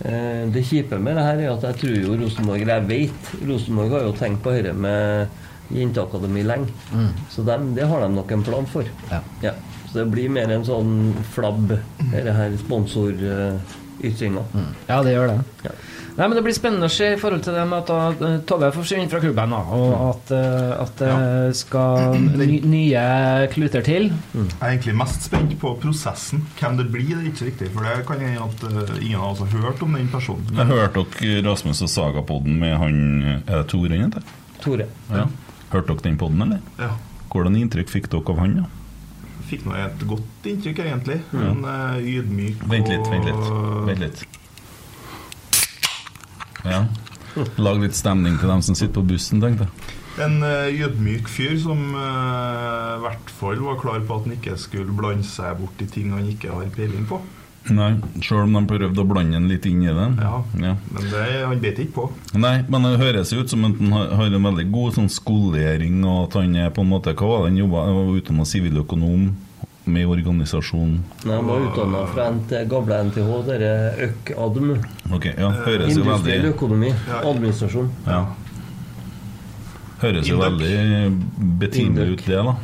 Eh, 0.04 0.46
Det 0.52 0.64
kjipe 0.68 1.00
med 1.00 1.16
det 1.16 1.24
her 1.24 1.40
er 1.46 1.54
at 1.54 1.62
jeg 1.64 1.76
tror 1.82 1.96
jo 2.04 2.18
Rosenborg 2.20 2.62
eller 2.62 2.82
Jeg 2.82 2.88
vet 2.90 3.48
Rosenborg 3.48 3.92
har 3.96 4.02
jo 4.10 4.14
tenkt 4.20 4.44
på 4.44 4.52
dette 4.52 4.74
med 4.74 5.28
jenteakademi 5.72 6.44
lenge. 6.46 6.68
Mm. 6.94 7.10
Så 7.32 7.44
dem, 7.48 7.74
det 7.76 7.88
har 7.88 8.02
de 8.04 8.10
nok 8.14 8.32
en 8.32 8.44
plan 8.44 8.66
for. 8.70 8.84
Ja. 9.10 9.54
Så 9.90 10.04
det 10.04 10.12
blir 10.12 10.30
mer 10.30 10.52
en 10.52 10.66
sånn 10.68 11.14
flabb, 11.34 11.72
dette 12.12 12.34
her 12.36 12.52
sponsorytringa. 12.60 14.44
Ja, 14.90 15.02
det 15.04 15.14
gjør 15.16 15.28
det. 15.32 15.40
Ja. 15.64 15.72
Nei, 16.16 16.28
men 16.30 16.38
Det 16.38 16.44
blir 16.46 16.56
spennende 16.56 16.88
å 16.88 16.92
se 16.94 17.10
i 17.12 17.18
forhold 17.20 17.44
til 17.44 17.56
det 17.58 17.64
med 17.68 17.82
at 17.82 17.90
da, 17.92 18.28
eh, 18.28 18.38
Tove 18.48 18.70
forsvinner 18.72 19.10
fra 19.12 19.20
klubben, 19.20 19.52
da, 19.52 19.58
og 19.76 19.96
at, 20.06 20.30
eh, 20.32 20.70
at 20.80 21.02
det 21.02 21.56
skal 21.60 22.16
ny, 22.40 22.62
nye 22.64 23.02
kluter 23.52 23.84
til. 23.84 24.08
Jeg 24.32 24.54
er 24.62 24.70
egentlig 24.70 24.96
mest 24.96 25.28
spent 25.28 25.58
på 25.60 25.74
prosessen. 25.82 26.46
Hvem 26.60 26.78
det 26.80 26.86
blir, 26.94 27.10
det 27.12 27.20
er 27.20 27.28
ikke 27.34 27.50
riktig. 27.50 27.72
For 27.74 27.84
det 27.84 28.06
kan 28.08 28.24
hende 28.24 28.48
at 28.48 28.64
eh, 28.70 28.94
ingen 29.04 29.20
av 29.20 29.34
oss 29.34 29.44
har 29.44 29.66
hørt 29.66 29.84
om 29.84 29.98
den 30.00 30.08
personen. 30.14 30.48
Jeg 30.56 30.70
hørte 30.72 31.04
dere 31.20 31.44
Rasmus 31.50 31.84
og 31.84 31.92
Saga-podden 31.92 32.62
med 32.64 32.78
han 32.80 32.96
Er 33.44 33.60
det 33.60 33.68
Tore 33.74 33.92
han 33.92 34.08
heter? 34.08 34.32
Tore. 34.64 34.88
Ja. 35.12 35.28
Hørte 35.74 35.92
dere 35.92 36.06
den 36.08 36.18
podden, 36.22 36.42
eller? 36.48 36.64
Ja. 36.80 36.94
Hvordan 37.34 37.60
inntrykk 37.60 37.92
fikk 37.92 38.08
dere 38.14 38.32
av 38.32 38.40
han? 38.40 38.56
da? 38.62 38.70
Fikk 39.52 39.68
nå 39.68 39.76
et 39.78 40.08
godt 40.08 40.48
inntrykk, 40.48 40.80
egentlig. 40.88 41.20
Men 41.36 41.60
eh, 41.68 42.08
ydmyk 42.16 42.64
Vent 42.72 42.88
litt, 42.90 43.12
vent 43.12 43.28
litt. 43.28 43.54
Vent 43.92 44.04
litt. 44.08 44.26
Ja. 46.66 46.86
Lag 47.60 47.82
litt 47.84 47.96
stemning 47.98 48.38
til 48.40 48.52
dem 48.52 48.62
som 48.64 48.78
sitter 48.78 48.96
på 49.00 49.08
bussen, 49.12 49.42
tenkte 49.44 49.68
jeg. 49.68 49.96
En 50.26 50.38
eh, 50.48 50.72
ydmyk 50.86 51.28
fyr 51.28 51.58
som 51.60 51.82
eh, 51.92 52.92
i 52.96 53.02
hvert 53.04 53.32
fall 53.36 53.60
var 53.66 53.82
klar 53.82 54.04
på 54.08 54.20
at 54.20 54.30
han 54.30 54.38
ikke 54.38 54.56
skulle 54.60 54.96
blande 54.96 55.28
seg 55.28 55.58
bort 55.60 55.82
i 55.84 55.90
ting 55.92 56.14
han 56.16 56.30
ikke 56.32 56.54
har 56.56 56.70
peiling 56.76 57.04
på. 57.10 57.20
Nei, 57.74 57.96
Sjøl 58.22 58.44
om 58.46 58.54
de 58.54 58.62
prøvde 58.70 59.02
å 59.02 59.08
blande 59.10 59.40
den 59.40 59.48
litt 59.50 59.66
inn 59.66 59.82
i 59.84 59.90
den. 59.90 60.20
Ja. 60.22 60.38
Ja. 60.62 60.76
Men 60.94 61.08
det, 61.10 61.24
han 61.50 61.64
bet 61.64 61.82
ikke 61.82 61.96
på. 61.98 62.06
Nei, 62.38 62.60
men 62.70 62.86
det 62.86 63.00
høres 63.02 63.34
ut 63.34 63.52
som 63.52 63.66
at 63.66 63.82
han 63.82 63.96
har 64.22 64.30
en 64.30 64.48
veldig 64.52 64.68
god 64.72 65.00
sånn 65.00 65.10
skolering, 65.12 66.04
og 66.06 66.28
at 66.28 66.38
han 66.44 66.54
er 66.62 66.70
på 66.76 66.86
en 66.86 66.92
måte 66.94 67.16
Hva 67.18 67.32
var 67.32 67.44
det 67.44 67.52
han 67.52 67.64
jobba 67.64 67.88
utdanna 68.20 68.46
siviløkonom 68.48 69.26
med 69.86 70.08
organisasjonen 70.10 70.98
Nei, 71.26 71.36
Han 71.36 71.46
var 71.50 71.68
utdanna 71.68 72.02
fra 72.10 72.30
NT, 72.34 72.56
gamle 72.72 72.98
NTH, 73.10 73.30
dette 73.48 73.70
ØK-ADM. 74.08 74.72
Ok, 75.14 75.30
ja, 75.30 75.52
høres 75.68 75.96
jo 75.98 76.08
veldig 76.08 76.52
økonomi. 76.54 76.92
Ja. 77.10 77.22
Administrasjon. 77.30 77.92
ja. 78.08 78.24
Høres 80.02 80.28
jo 80.28 80.42
veldig 80.42 80.74
betimelig 81.62 82.18
ut, 82.18 82.26
det, 82.28 82.42
da. 82.44 82.56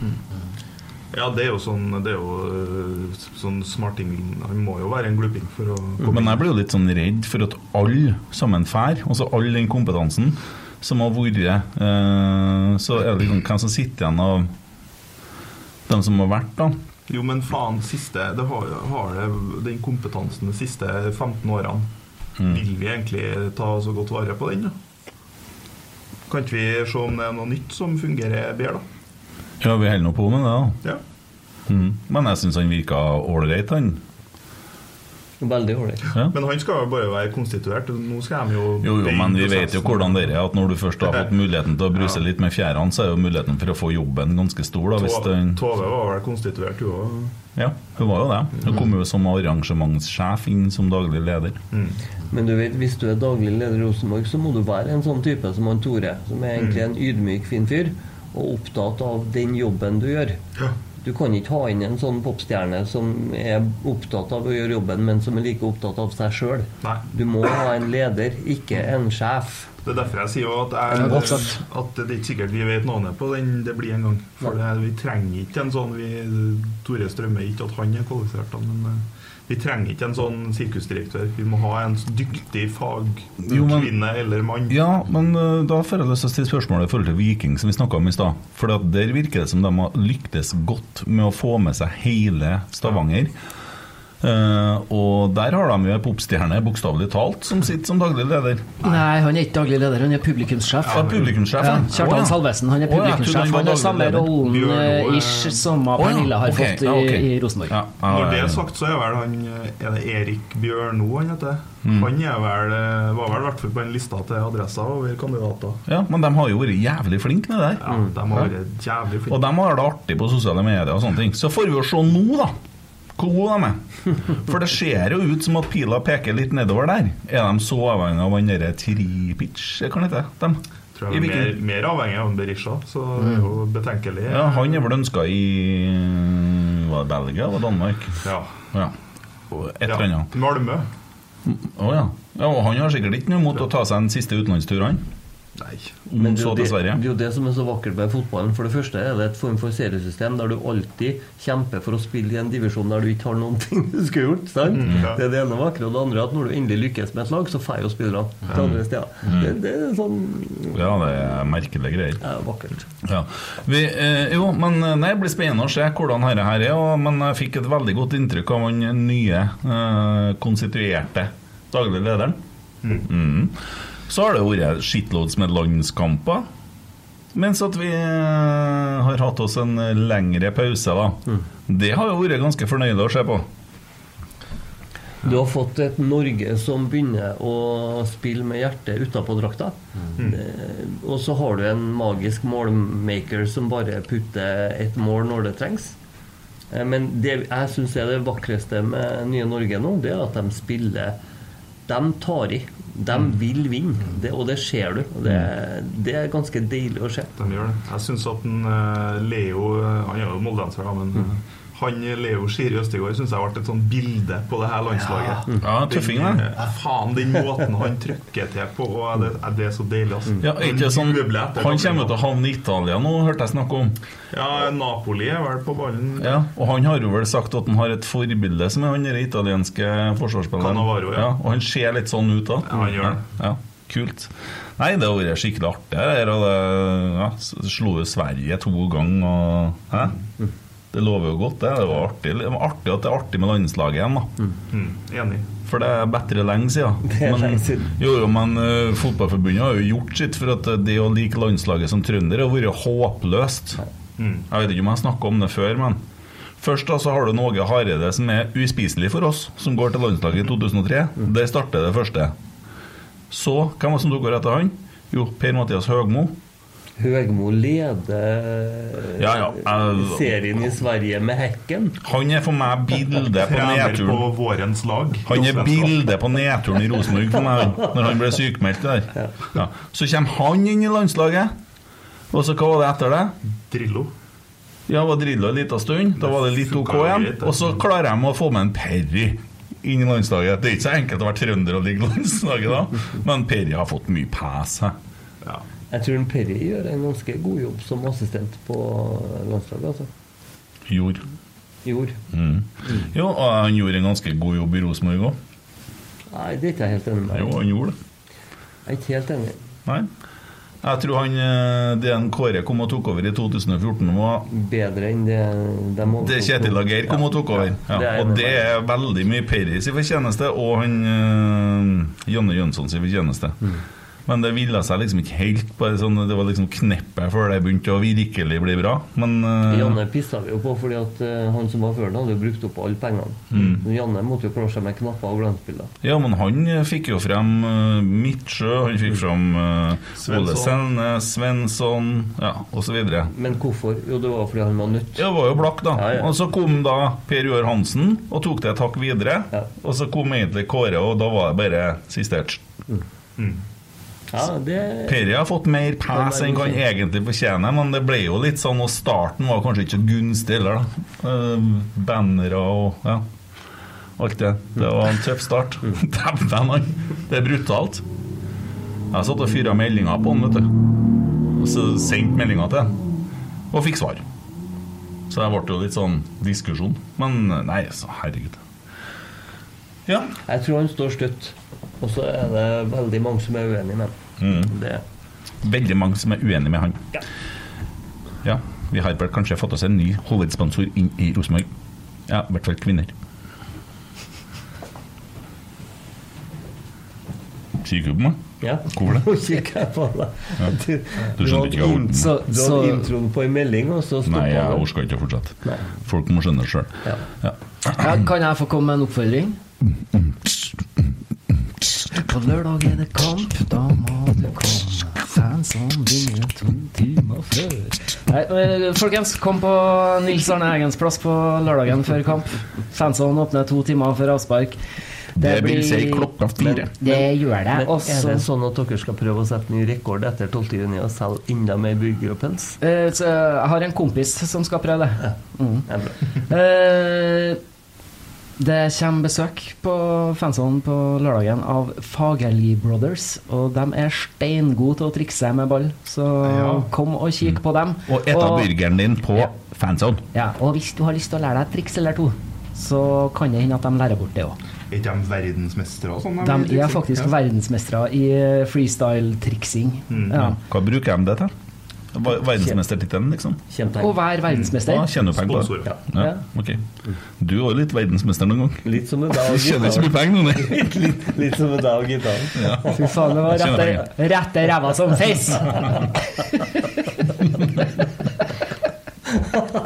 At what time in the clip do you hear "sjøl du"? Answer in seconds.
66.38-67.24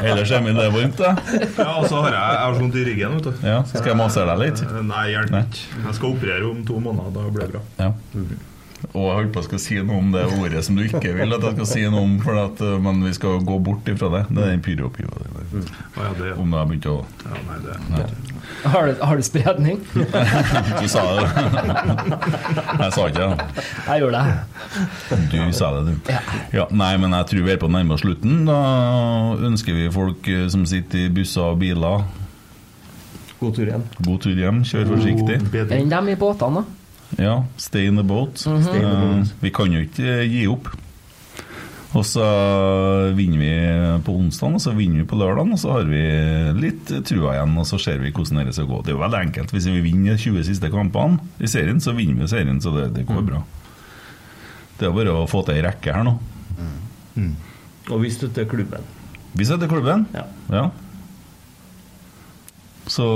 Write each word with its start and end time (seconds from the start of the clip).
Ellers 0.05 0.31
er 0.33 0.41
min 0.45 0.57
det 0.57 0.65
varmt, 0.73 0.97
da. 0.99 1.11
Ja, 1.57 1.67
og 1.79 1.85
så 1.89 1.99
har 2.01 2.11
jeg, 2.13 2.21
jeg 2.21 2.41
har 2.41 2.57
vondt 2.59 2.75
i 2.79 2.83
ryggen. 2.87 3.15
vet 3.19 3.25
du 3.29 3.45
Ja, 3.47 3.59
skal 3.69 3.91
jeg 3.91 3.97
massere 3.99 4.25
deg 4.33 4.41
litt? 4.47 4.61
Eh, 4.65 4.81
Nei, 4.85 5.05
hjelper 5.13 5.45
ikke. 5.45 5.63
Jeg 5.85 5.95
skal 5.99 6.11
operere 6.15 6.49
om 6.49 6.59
to 6.67 6.81
måneder. 6.81 7.13
Da 7.15 7.29
blir 7.29 7.45
det 7.45 7.51
bra. 7.55 7.63
Ja. 7.81 7.91
Og 8.95 9.09
jeg 9.09 9.15
holdt 9.19 9.33
på 9.35 9.41
å 9.41 9.45
skal 9.49 9.59
si 9.59 9.77
noe 9.83 9.97
om 9.99 10.13
det 10.13 10.23
ordet 10.37 10.61
som 10.63 10.77
du 10.77 10.85
ikke 10.85 11.11
vil 11.17 11.35
at 11.35 11.43
jeg 11.43 11.57
skal 11.57 11.67
si 11.67 11.81
noe 11.91 12.03
om, 12.05 12.13
for 12.23 12.39
at, 12.39 12.61
uh, 12.63 12.77
men 12.81 13.03
vi 13.03 13.11
skal 13.17 13.41
gå 13.43 13.57
bort 13.63 13.89
ifra 13.91 14.11
det. 14.13 14.21
Det 14.29 14.45
er 14.45 14.53
den 14.53 14.63
pyropio. 14.63 15.11
ja, 15.11 16.33
Om 16.35 16.55
det 16.55 16.61
har 16.61 16.69
begynt 16.71 16.87
å 16.91 16.95
Ja, 17.25 17.41
nei, 17.49 17.59
det 17.65 17.77
Nei. 17.91 18.05
Har 18.63 18.87
du, 18.87 19.01
har 19.01 19.17
du 19.19 19.23
spredning? 19.25 19.79
Du 20.81 20.87
sa 20.89 21.01
det. 21.17 21.25
Jeg 22.79 22.91
sa 22.93 23.07
ikke 23.09 23.25
det. 23.25 23.47
Jeg 23.87 24.03
gjorde 24.03 24.21
det. 24.21 25.23
Du 25.31 25.39
sa 25.55 25.71
det, 25.75 25.81
du. 25.89 26.11
Ja, 26.55 26.67
nei, 26.71 26.91
men 27.01 27.15
jeg 27.17 27.29
tror 27.31 27.47
vi 27.47 27.53
er 27.55 27.61
på 27.61 27.69
nærmere 27.71 28.01
slutten. 28.01 28.43
Da 28.47 28.59
ønsker 29.49 29.77
vi 29.77 29.89
folk 29.93 30.29
eh, 30.31 30.45
som 30.53 30.65
sitter 30.69 31.07
i 31.07 31.11
busser 31.13 31.51
og 31.51 31.59
biler 31.61 32.05
God 33.39 33.57
tur 33.57 33.67
hjem. 33.67 33.83
God 33.99 34.23
tur 34.23 34.39
hjem. 34.39 34.63
Kjør 34.65 34.89
forsiktig. 34.95 35.39
Enn 35.75 35.91
dem 35.91 36.11
i 36.13 36.17
båtene, 36.19 36.63
da? 36.63 36.84
Ja, 37.17 37.45
stay 37.57 37.85
in 37.87 37.95
the 37.99 38.03
boat. 38.03 38.41
Mhm. 38.45 38.63
Stay 38.63 38.81
in 38.81 38.89
the 38.89 38.97
boat. 39.01 39.27
Eh, 39.27 39.35
Vi 39.41 39.51
kan 39.55 39.71
jo 39.71 39.79
ikke 39.85 40.07
eh, 40.21 40.25
gi 40.29 40.47
opp. 40.51 40.67
Og 41.95 42.03
så 42.03 42.25
vinner 43.15 43.39
vi 43.39 43.51
på 44.03 44.11
onsdag, 44.19 44.55
og 44.57 44.59
så 44.59 44.73
vinner 44.75 44.99
vi 44.99 45.05
på 45.07 45.15
lørdag, 45.15 45.47
og 45.55 45.59
så 45.61 45.71
har 45.77 45.85
vi 45.87 46.01
litt 46.59 46.89
trua 47.07 47.37
igjen, 47.37 47.53
og 47.57 47.63
så 47.69 47.79
ser 47.79 48.01
vi 48.03 48.11
hvordan 48.11 48.43
det 48.49 48.53
skal 48.57 48.67
gå. 48.67 48.81
Det 48.83 48.91
er 48.91 48.97
jo 48.97 49.03
veldig 49.05 49.21
enkelt. 49.29 49.53
Hvis 49.55 49.67
vi 49.71 49.79
vinner 49.85 50.17
de 50.17 50.19
20 50.19 50.43
siste 50.43 50.67
kampene 50.73 51.21
i 51.39 51.47
serien, 51.47 51.79
så 51.79 51.93
vinner 51.95 52.19
vi 52.25 52.27
serien, 52.27 52.59
så 52.59 52.73
det, 52.75 52.89
det 52.97 53.05
går 53.07 53.23
bra. 53.29 53.39
Det 54.75 54.89
er 54.89 54.91
bare 54.97 55.13
å 55.15 55.23
få 55.31 55.45
til 55.47 55.55
ei 55.55 55.63
rekke 55.63 55.93
her 55.95 56.03
nå. 56.03 56.17
Og 57.87 58.01
vi 58.03 58.09
støtter 58.11 58.43
klubben. 58.49 58.83
Vi 59.39 59.45
støtter 59.47 59.71
klubben. 59.71 60.03
Ja. 60.51 60.65
Så 62.91 63.07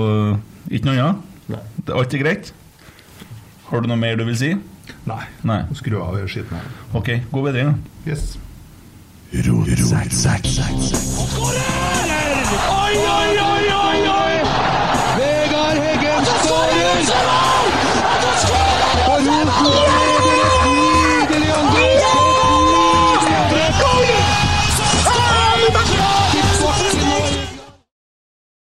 ikke 0.71 0.87
noe 0.87 1.03
annet? 1.03 1.27
Ja. 1.51 1.59
Det 1.83 2.15
er 2.15 2.23
greit? 2.23 2.53
Har 3.69 3.81
du 3.81 3.87
noe 3.89 3.99
mer 4.01 4.15
du 4.17 4.23
vil 4.25 4.37
si? 4.37 4.47
Nei. 5.05 5.23
Nei. 5.45 5.59
Skru 5.77 5.99
av 6.01 6.15
og 6.17 6.29
skitten 6.31 6.57
her. 6.57 6.69
Ok. 6.97 7.11
God 7.31 7.49
bedring, 7.51 7.69
da. 7.69 8.09
Yes. 8.09 8.31
Ro, 9.45 9.59
ro, 9.61 9.85
sack, 9.85 10.09
sack, 10.09 10.47
sack, 10.49 10.73
Skårer! 11.29 11.59
Oi, 12.73 12.95
oi, 12.97 13.35
oi, 13.45 13.67
oi, 13.77 13.99
oi! 14.15 14.39
Vegard 15.19 15.83
Heggen 15.85 16.31
skårer! 16.31 17.58